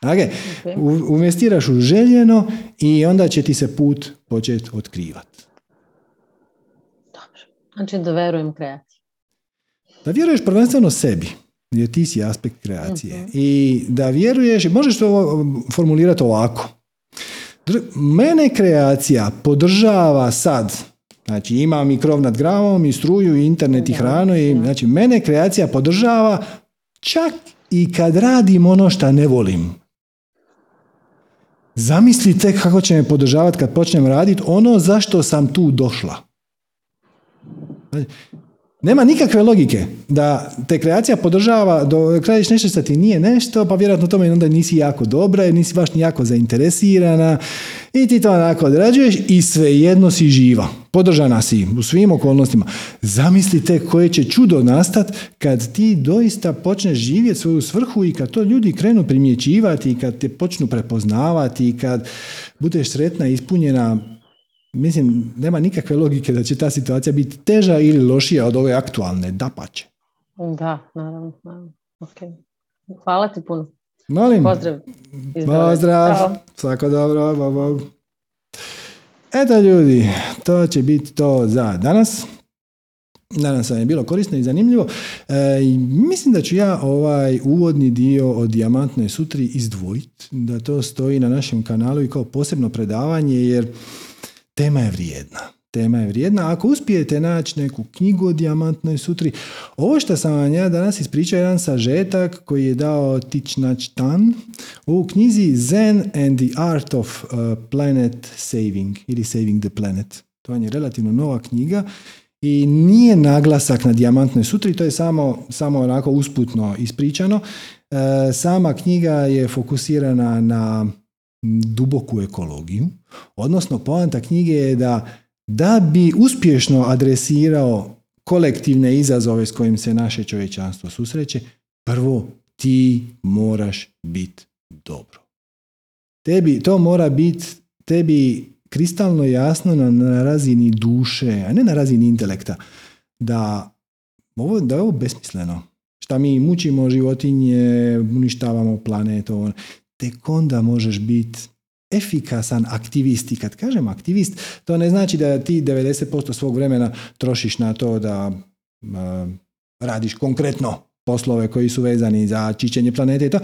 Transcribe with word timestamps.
Okay. 0.03 0.29
U- 0.77 1.15
Investiraš 1.15 1.69
u 1.69 1.81
željeno 1.81 2.47
i 2.79 3.07
onda 3.07 3.29
će 3.29 3.43
ti 3.43 3.55
se 3.55 3.77
put 3.77 4.11
početi 4.29 4.71
otkrivati. 4.73 5.45
Dobro. 7.07 7.41
Znači 7.75 7.99
da 7.99 8.13
verujem 8.13 8.53
kreaciji. 8.53 9.01
Da 10.05 10.11
vjeruješ 10.11 10.45
prvenstveno 10.45 10.91
sebi, 10.91 11.29
jer 11.71 11.91
ti 11.91 12.07
si 12.07 12.23
aspekt 12.23 12.63
kreacije. 12.63 13.27
I 13.33 13.49
da 13.89 14.09
vjeruješ, 14.09 14.65
možeš 14.65 14.99
to 14.99 15.09
ovo 15.09 15.45
formulirati 15.73 16.23
ovako. 16.23 16.69
Mene 17.95 18.49
kreacija 18.49 19.31
podržava 19.43 20.31
sad, 20.31 20.73
znači 21.27 21.57
imam 21.57 21.91
i 21.91 21.99
krov 21.99 22.21
nad 22.21 22.39
glavom 22.39 22.85
i 22.85 22.93
struju 22.93 23.37
i 23.37 23.47
internet 23.47 23.89
i 23.89 23.93
hranu 23.93 24.37
i 24.37 24.55
znači 24.55 24.87
mene 24.87 25.21
kreacija 25.21 25.67
podržava 25.67 26.45
čak 27.01 27.33
i 27.71 27.93
kad 27.93 28.17
radim 28.17 28.67
ono 28.67 28.91
što 28.91 29.13
ne 29.13 29.27
volim. 29.27 29.82
Zamisli 31.75 32.39
tek 32.39 32.63
kako 32.63 32.81
će 32.81 32.95
me 32.95 33.09
podržavati 33.09 33.59
kad 33.59 33.75
počnem 33.75 34.07
raditi 34.07 34.43
ono 34.47 34.79
zašto 34.79 35.23
sam 35.23 35.53
tu 35.53 35.71
došla. 35.71 36.17
Nema 38.85 39.05
nikakve 39.05 39.43
logike 39.43 39.85
da 40.09 40.53
te 40.69 40.79
kreacija 40.79 41.17
podržava 41.17 41.85
do 41.85 42.21
radiš 42.27 42.51
nešto 42.51 42.69
što 42.69 42.83
ti 42.83 42.97
nije 42.97 43.21
nešto, 43.21 43.65
pa 43.65 43.75
vjerojatno 43.75 44.07
tome 44.07 44.33
onda 44.33 44.49
nisi 44.49 44.77
jako 44.77 45.05
dobra, 45.05 45.45
jer 45.45 45.55
nisi 45.55 45.75
baš 45.75 45.95
ni 45.95 46.01
jako 46.01 46.25
zainteresirana 46.25 47.39
i 47.93 48.07
ti 48.07 48.21
to 48.21 48.33
onako 48.33 48.67
odrađuješ 48.67 49.17
i 49.29 49.43
svejedno 49.43 50.11
si 50.11 50.29
živa. 50.29 50.69
Podržana 50.91 51.43
si 51.43 51.67
u 51.79 51.83
svim 51.83 52.13
okolnostima. 52.13 52.67
Zamislite 53.03 53.79
koje 53.79 54.09
će 54.09 54.25
čudo 54.25 54.63
nastat 54.63 55.13
kad 55.39 55.73
ti 55.73 55.97
doista 55.97 56.53
počneš 56.53 56.99
živjeti 56.99 57.41
svoju 57.41 57.63
svrhu 57.63 58.05
i 58.05 58.13
kad 58.13 58.31
to 58.31 58.43
ljudi 58.43 58.73
krenu 58.73 59.05
primjećivati 59.05 59.91
i 59.91 59.99
kad 59.99 60.19
te 60.19 60.29
počnu 60.29 60.67
prepoznavati 60.67 61.69
i 61.69 61.79
kad 61.79 62.09
budeš 62.59 62.91
sretna 62.91 63.27
ispunjena 63.27 63.99
Mislim, 64.73 65.35
nema 65.37 65.61
nikakve 65.61 65.97
logike 65.97 66.33
da 66.33 66.43
će 66.43 66.59
ta 66.59 66.71
situacija 66.71 67.13
biti 67.13 67.39
teža 67.39 67.79
ili 67.79 68.05
lošija 68.05 68.47
od 68.47 68.57
ove 68.57 68.73
aktualne, 68.73 69.31
dapače. 69.31 69.87
Da, 70.59 70.79
naravno. 70.95 71.33
naravno. 71.43 71.73
Okay. 72.01 72.35
Hvala 73.05 73.29
ti 73.29 73.41
puno. 73.47 73.71
Molim, 74.09 74.43
Pozdrav. 74.45 74.81
pozdrav, 75.47 76.17
Ćao. 76.17 76.37
svako 76.57 76.89
dobro, 76.89 77.37
bo, 77.37 77.51
bo. 77.51 77.81
Eto 79.33 79.61
ljudi, 79.61 80.09
to 80.45 80.67
će 80.67 80.83
biti 80.83 81.15
to 81.15 81.47
za 81.47 81.77
danas. 81.83 82.27
Nadam 83.31 83.65
se 83.65 83.75
da 83.75 83.81
je 83.81 83.87
bilo 83.87 84.05
korisno 84.05 84.39
i 84.39 84.43
zanimljivo. 84.43 84.87
E, 85.29 85.35
mislim 86.09 86.35
da 86.35 86.43
ću 86.43 86.57
ja 86.57 86.81
ovaj 86.83 87.41
uvodni 87.45 87.91
dio 87.91 88.33
o 88.33 88.47
dijamantnoj 88.47 89.09
sutri 89.09 89.45
izdvojiti, 89.45 90.29
da 90.31 90.61
to 90.61 90.83
stoji 90.83 91.21
na 91.21 91.29
našem 91.29 91.63
kanalu 91.63 92.03
i 92.03 92.11
kao 92.11 92.25
posebno 92.25 92.69
predavanje, 92.69 93.37
jer 93.37 93.67
tema 94.55 94.81
je 94.81 94.91
vrijedna. 94.91 95.41
Tema 95.71 95.99
je 95.99 96.09
vrijedna. 96.09 96.53
Ako 96.53 96.69
uspijete 96.69 97.21
naći 97.21 97.61
neku 97.61 97.85
knjigu 97.85 98.27
o 98.27 98.33
dijamantnoj 98.33 98.99
sutri, 98.99 99.33
ovo 99.77 100.01
što 100.01 100.17
sam 100.17 100.33
vam 100.33 100.55
ja 100.55 100.69
danas 100.69 101.01
ispričao 101.01 101.39
jedan 101.39 101.59
sažetak 101.59 102.45
koji 102.45 102.65
je 102.67 102.75
dao 102.75 103.21
Nhat 103.57 103.79
Tan 103.95 104.35
u 104.87 105.07
knjizi 105.07 105.57
Zen 105.57 106.03
and 106.15 106.39
the 106.39 106.49
Art 106.57 106.95
of 106.95 107.25
uh, 107.25 107.31
Planet 107.71 108.33
Saving 108.37 108.99
ili 109.07 109.25
Saving 109.25 109.63
the 109.63 109.71
Planet. 109.71 110.25
To 110.43 110.55
je 110.55 110.71
relativno 110.71 111.13
nova 111.13 111.39
knjiga 111.39 111.85
i 112.43 112.67
nije 112.67 113.17
naglasak 113.17 113.85
na 113.85 113.93
dijamantnoj 113.93 114.45
sutri, 114.45 114.77
to 114.77 114.85
je 114.85 114.91
samo, 114.91 115.39
samo 115.49 115.81
onako 115.81 116.11
usputno 116.11 116.77
ispričano. 116.79 117.41
E, 117.91 118.33
sama 118.33 118.75
knjiga 118.75 119.13
je 119.13 119.49
fokusirana 119.49 120.41
na 120.41 120.87
duboku 121.43 122.23
ekologiju, 122.23 122.89
odnosno 123.37 123.79
poanta 123.79 124.21
knjige 124.21 124.53
je 124.53 124.77
da 124.77 125.09
da 125.47 125.81
bi 125.93 126.13
uspješno 126.17 126.83
adresirao 126.83 127.97
kolektivne 128.25 128.99
izazove 128.99 129.47
s 129.47 129.53
kojim 129.53 129.79
se 129.79 129.95
naše 129.95 130.25
čovječanstvo 130.25 130.91
susreće, 130.91 131.41
prvo 131.85 132.29
ti 132.57 133.07
moraš 133.23 133.89
biti 134.03 134.45
dobro. 134.71 135.21
Tebi, 136.25 136.61
to 136.61 136.79
mora 136.79 137.09
biti 137.09 137.47
tebi 137.85 138.49
kristalno 138.69 139.25
jasno 139.25 139.75
na, 139.75 139.91
na 139.91 140.23
razini 140.23 140.71
duše, 140.71 141.45
a 141.49 141.53
ne 141.53 141.65
na 141.65 141.75
razini 141.75 142.07
intelekta, 142.07 142.57
da, 143.19 143.71
ovo, 144.37 144.61
da 144.61 144.75
je 144.75 144.81
ovo 144.81 144.93
besmisleno. 144.93 145.63
Šta 146.05 146.19
mi 146.19 146.41
mučimo 146.41 146.91
životinje, 146.91 147.99
uništavamo 147.99 148.77
planet, 148.77 149.31
ovo. 149.31 149.53
Tek 150.03 150.29
onda 150.29 150.63
možeš 150.63 151.01
biti 151.01 151.39
efikasan 151.91 152.67
aktivist 152.69 153.33
i 153.33 153.37
kad 153.37 153.57
kažem 153.57 153.89
aktivist, 153.89 154.41
to 154.65 154.77
ne 154.77 154.91
znači 154.91 155.17
da 155.17 155.39
ti 155.39 155.63
90% 155.63 156.33
svog 156.33 156.57
vremena 156.57 156.93
trošiš 157.19 157.59
na 157.59 157.75
to 157.75 157.99
da 157.99 158.33
radiš 159.81 160.15
konkretno 160.15 160.83
poslove 161.05 161.49
koji 161.49 161.69
su 161.69 161.83
vezani 161.83 162.27
za 162.27 162.53
čišćenje 162.53 162.93
planete 162.93 163.27
i 163.27 163.31
to, 163.31 163.39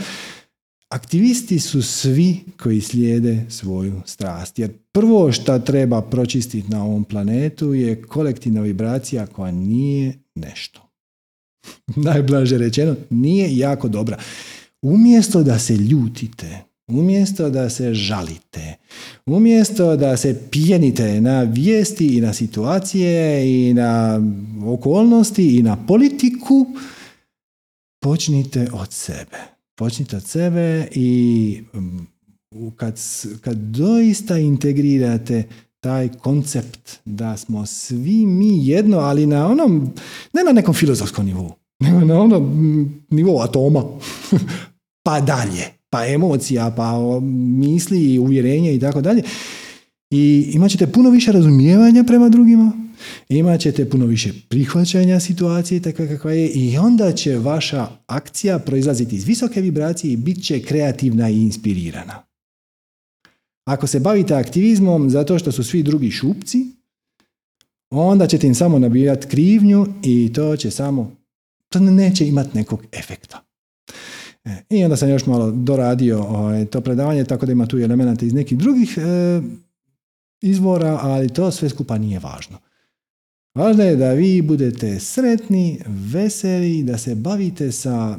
Aktivisti 0.89 1.59
su 1.59 1.83
svi 1.83 2.41
koji 2.63 2.81
slijede 2.81 3.47
svoju 3.49 4.03
strast. 4.07 4.59
Jer 4.59 4.73
prvo 4.93 5.33
što 5.33 5.59
treba 5.59 6.03
pročistiti 6.03 6.69
na 6.69 6.85
ovom 6.85 7.05
planetu 7.05 7.75
je 7.75 8.03
kolektivna 8.03 8.61
vibracija 8.61 9.27
koja 9.27 9.53
nije 9.53 10.19
nešto. 10.35 10.89
Najblaže 11.97 12.59
rečeno, 12.59 12.97
nije 13.11 13.59
jako 13.59 13.89
dobra. 13.89 14.19
Umjesto 14.83 15.43
da 15.43 15.59
se 15.59 15.77
ljutite, 15.77 16.65
umjesto 16.89 17.51
da 17.51 17.71
se 17.71 17.95
žalite, 17.95 18.75
umjesto 19.27 19.97
da 19.97 20.17
se 20.17 20.41
pijenite 20.51 21.21
na 21.21 21.43
vijesti 21.43 22.17
i 22.17 22.21
na 22.21 22.33
situacije 22.33 23.47
i 23.69 23.75
na 23.75 24.21
okolnosti 24.67 25.57
i 25.59 25.63
na 25.63 25.87
politiku, 25.87 26.67
počnite 28.01 28.69
od 28.73 28.93
sebe. 28.93 29.39
Počnite 29.75 30.17
od 30.17 30.25
sebe 30.25 30.89
i 30.95 31.63
mm, 31.75 32.07
kad, 32.77 33.01
kad 33.41 33.57
doista 33.57 34.39
integrirate 34.39 35.45
taj 35.81 36.09
koncept 36.09 36.99
da 37.05 37.37
smo 37.37 37.67
svi 37.67 38.27
mi 38.27 38.67
jedno, 38.67 38.99
ali 38.99 39.27
na 39.27 39.47
onom, 39.47 39.91
ne 40.33 40.43
na 40.45 40.53
nekom 40.53 40.75
filozofskom 40.75 41.27
nivou, 41.27 41.53
nego 41.81 42.01
na 42.01 42.21
onom 42.21 42.43
mm, 42.43 43.03
nivou 43.11 43.41
atoma, 43.41 43.85
pa 45.09 45.21
dalje, 45.21 45.65
pa 45.91 46.07
emocija, 46.07 46.71
pa 46.77 47.21
misli 47.59 48.15
i 48.15 48.19
uvjerenje 48.19 48.75
i 48.75 48.81
tako 48.81 49.01
dalje. 49.01 49.23
I 50.11 50.51
imat 50.55 50.71
ćete 50.71 50.87
puno 50.87 51.11
više 51.11 51.33
razumijevanja 51.33 52.05
prema 52.05 52.29
drugima, 52.29 52.73
imat 53.29 53.61
ćete 53.61 53.91
puno 53.91 54.07
više 54.07 54.33
prihvaćanja 54.49 55.21
situacije 55.21 55.83
takva 55.83 56.07
kakva 56.07 56.33
je 56.33 56.49
i 56.49 56.79
onda 56.79 57.13
će 57.13 57.39
vaša 57.39 57.89
akcija 58.07 58.59
proizlaziti 58.59 59.17
iz 59.17 59.25
visoke 59.25 59.61
vibracije 59.61 60.13
i 60.13 60.17
bit 60.17 60.45
će 60.45 60.63
kreativna 60.63 61.31
i 61.31 61.43
inspirirana. 61.43 62.23
Ako 63.65 63.87
se 63.87 64.01
bavite 64.01 64.35
aktivizmom 64.35 65.11
zato 65.11 65.39
što 65.39 65.53
su 65.53 65.65
svi 65.65 65.83
drugi 65.83 66.11
šupci, 66.11 66.67
onda 67.91 68.27
ćete 68.27 68.47
im 68.47 68.55
samo 68.55 68.79
nabijati 68.79 69.27
krivnju 69.27 69.87
i 70.03 70.33
to 70.33 70.57
će 70.57 70.71
samo, 70.71 71.17
to 71.69 71.81
neće 71.81 72.29
imati 72.29 72.57
nekog 72.59 72.85
efekta. 72.93 73.48
E, 74.49 74.63
I 74.71 74.85
onda 74.85 74.97
sam 74.97 75.09
još 75.09 75.27
malo 75.27 75.51
doradio 75.51 76.23
ovaj, 76.23 76.67
to 76.67 76.81
predavanje, 76.81 77.25
tako 77.25 77.47
da 77.47 77.53
ima 77.53 77.67
tu 77.67 77.79
elemenata 77.79 78.27
iz 78.27 78.33
nekih 78.33 78.59
drugih 78.59 78.99
e, 78.99 79.41
izvora, 80.43 80.99
ali 81.03 81.29
to 81.29 81.51
sve 81.51 81.69
skupa 81.69 81.99
nije 81.99 82.19
važno. 82.19 82.59
Važno 83.55 83.85
je 83.85 83.97
da 83.97 84.13
vi 84.13 84.43
budete 84.43 85.01
sretni, 85.01 85.81
veseli, 85.87 86.83
da 86.83 86.99
se 86.99 87.15
bavite 87.15 87.73
sa 87.73 88.19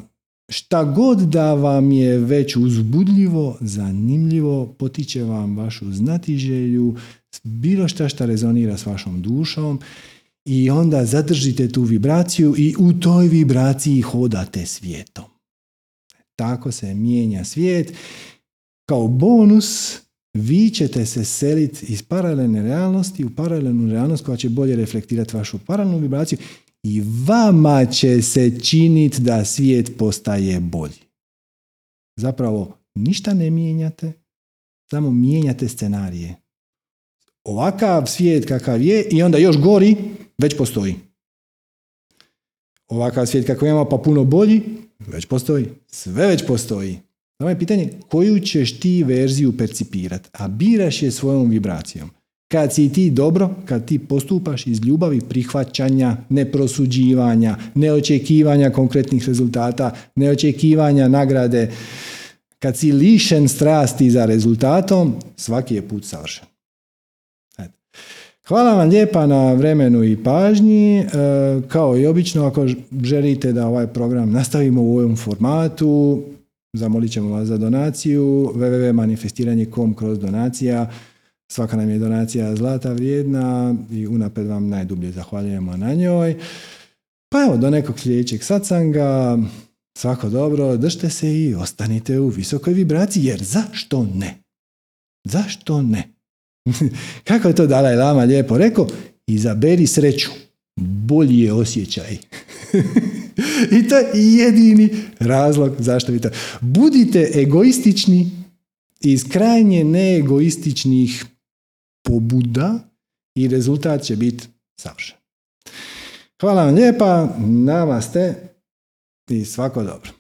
šta 0.50 0.84
god 0.84 1.20
da 1.20 1.54
vam 1.54 1.92
je 1.92 2.18
već 2.18 2.56
uzbudljivo, 2.56 3.58
zanimljivo, 3.62 4.66
potiče 4.66 5.24
vam 5.24 5.58
vašu 5.58 5.92
znatiželju, 5.92 6.96
bilo 7.44 7.88
šta 7.88 8.10
šta 8.10 8.26
rezonira 8.26 8.78
s 8.78 8.86
vašom 8.86 9.22
dušom 9.22 9.80
i 10.46 10.70
onda 10.70 11.06
zadržite 11.06 11.70
tu 11.70 11.82
vibraciju 11.82 12.56
i 12.58 12.76
u 12.80 12.94
toj 12.94 13.28
vibraciji 13.28 14.02
hodate 14.02 14.66
svijetom. 14.66 15.26
Tako 16.40 16.72
se 16.72 16.94
mijenja 16.94 17.46
svijet. 17.46 17.94
Kao 18.90 19.08
bonus 19.08 19.98
vi 20.34 20.70
ćete 20.70 21.06
se 21.06 21.26
seliti 21.26 21.86
iz 21.86 22.04
paralelne 22.04 22.62
realnosti 22.62 23.26
u 23.26 23.36
paralelnu 23.36 23.92
realnost 23.92 24.26
koja 24.26 24.38
će 24.38 24.50
bolje 24.50 24.76
reflektirati 24.76 25.38
vašu 25.38 25.60
paralelnu 25.66 25.98
vibraciju 25.98 26.40
i 26.84 27.02
vama 27.28 27.86
će 27.86 28.22
se 28.22 28.60
činiti 28.60 29.22
da 29.22 29.46
svijet 29.46 29.92
postaje 29.98 30.60
bolji. 30.60 31.02
Zapravo 32.20 32.78
ništa 32.96 33.34
ne 33.34 33.50
mijenjate, 33.50 34.12
samo 34.92 35.12
mijenjate 35.12 35.68
scenarije. 35.68 36.36
Ovakav 37.44 38.06
svijet 38.06 38.46
kakav 38.48 38.82
je 38.82 39.08
i 39.12 39.24
onda 39.24 39.38
još 39.38 39.58
gori, 39.58 39.96
već 40.38 40.58
postoji. 40.58 40.96
Ovakav 42.90 43.26
svijet 43.26 43.48
kakav 43.48 43.68
imamo 43.68 43.86
pa 43.86 43.98
puno 43.98 44.24
bolji, 44.24 44.62
već 45.00 45.26
postoji. 45.26 45.66
Sve 45.88 46.28
već 46.28 46.46
postoji. 46.48 47.00
Samo 47.38 47.50
je 47.50 47.60
pitanje 47.60 47.90
koju 48.08 48.40
ćeš 48.40 48.80
ti 48.80 49.04
verziju 49.04 49.58
percipirati, 49.58 50.30
a 50.34 50.48
biraš 50.48 51.04
je 51.04 51.12
svojom 51.12 51.50
vibracijom. 51.50 52.10
Kad 52.52 52.74
si 52.74 52.90
ti 52.94 53.12
dobro, 53.12 53.56
kad 53.66 53.86
ti 53.86 54.00
postupaš 54.00 54.68
iz 54.68 54.80
ljubavi 54.86 55.22
prihvaćanja, 55.22 56.18
neprosuđivanja, 56.30 57.58
neočekivanja 57.76 58.70
konkretnih 58.70 59.28
rezultata, 59.28 59.96
neočekivanja 60.16 61.08
nagrade, 61.08 61.72
kad 62.60 62.78
si 62.78 62.92
lišen 62.92 63.48
strasti 63.48 64.12
za 64.12 64.26
rezultatom, 64.26 65.16
svaki 65.36 65.76
je 65.76 65.88
put 65.88 66.06
savršen. 66.06 66.49
Hvala 68.50 68.74
vam 68.74 68.90
lijepa 68.90 69.28
na 69.28 69.54
vremenu 69.54 70.04
i 70.04 70.24
pažnji. 70.24 71.00
E, 71.00 71.06
kao 71.68 71.98
i 71.98 72.06
obično, 72.06 72.46
ako 72.46 72.68
želite 73.04 73.54
da 73.54 73.68
ovaj 73.68 73.88
program 73.88 74.32
nastavimo 74.32 74.82
u 74.82 74.98
ovom 74.98 75.16
formatu, 75.16 76.24
Zamolit 76.74 77.12
ćemo 77.12 77.30
vas 77.30 77.48
za 77.48 77.58
donaciju 77.58 78.52
www.manifestiranje.com 78.56 79.94
kroz 79.94 80.20
donacija. 80.20 80.92
Svaka 81.52 81.78
nam 81.78 81.90
je 81.90 82.00
donacija 82.00 82.56
zlata 82.56 82.94
vrijedna 82.94 83.76
i 83.92 84.08
unapred 84.08 84.48
vam 84.48 84.70
najdublje 84.70 85.12
zahvaljujemo 85.12 85.78
na 85.78 85.94
njoj. 85.94 86.36
Pa 87.32 87.44
evo, 87.44 87.58
do 87.58 87.70
nekog 87.70 88.00
sljedećeg 88.00 88.44
satsanga. 88.44 89.38
Svako 89.98 90.30
dobro, 90.30 90.78
držite 90.78 91.10
se 91.10 91.40
i 91.40 91.56
ostanite 91.56 92.20
u 92.20 92.28
visokoj 92.28 92.74
vibraciji, 92.74 93.26
jer 93.26 93.44
zašto 93.44 94.04
ne? 94.04 94.36
Zašto 95.28 95.82
ne? 95.82 96.19
Kako 97.28 97.48
je 97.48 97.56
to 97.56 97.68
Dalaj 97.68 97.96
Lama 97.96 98.24
lijepo 98.24 98.58
rekao? 98.58 98.88
Izaberi 99.28 99.88
sreću. 99.88 100.30
Bolji 100.80 101.40
je 101.40 101.54
osjećaj. 101.54 102.18
I 103.80 103.88
to 103.88 103.98
je 103.98 104.10
jedini 104.14 104.90
razlog 105.20 105.76
zašto 105.80 106.12
vi 106.12 106.22
to... 106.22 106.30
Budite 106.62 107.32
egoistični 107.36 108.32
iz 109.00 109.24
krajnje 109.30 109.84
neegoističnih 109.84 111.26
pobuda 112.04 112.80
i 113.36 113.48
rezultat 113.48 114.02
će 114.02 114.16
biti 114.16 114.48
savršen. 114.80 115.18
Hvala 116.42 116.66
vam 116.66 116.76
lijepa, 116.76 117.38
nama 117.48 118.02
ste 118.02 118.36
i 119.30 119.46
svako 119.46 119.84
dobro. 119.84 120.19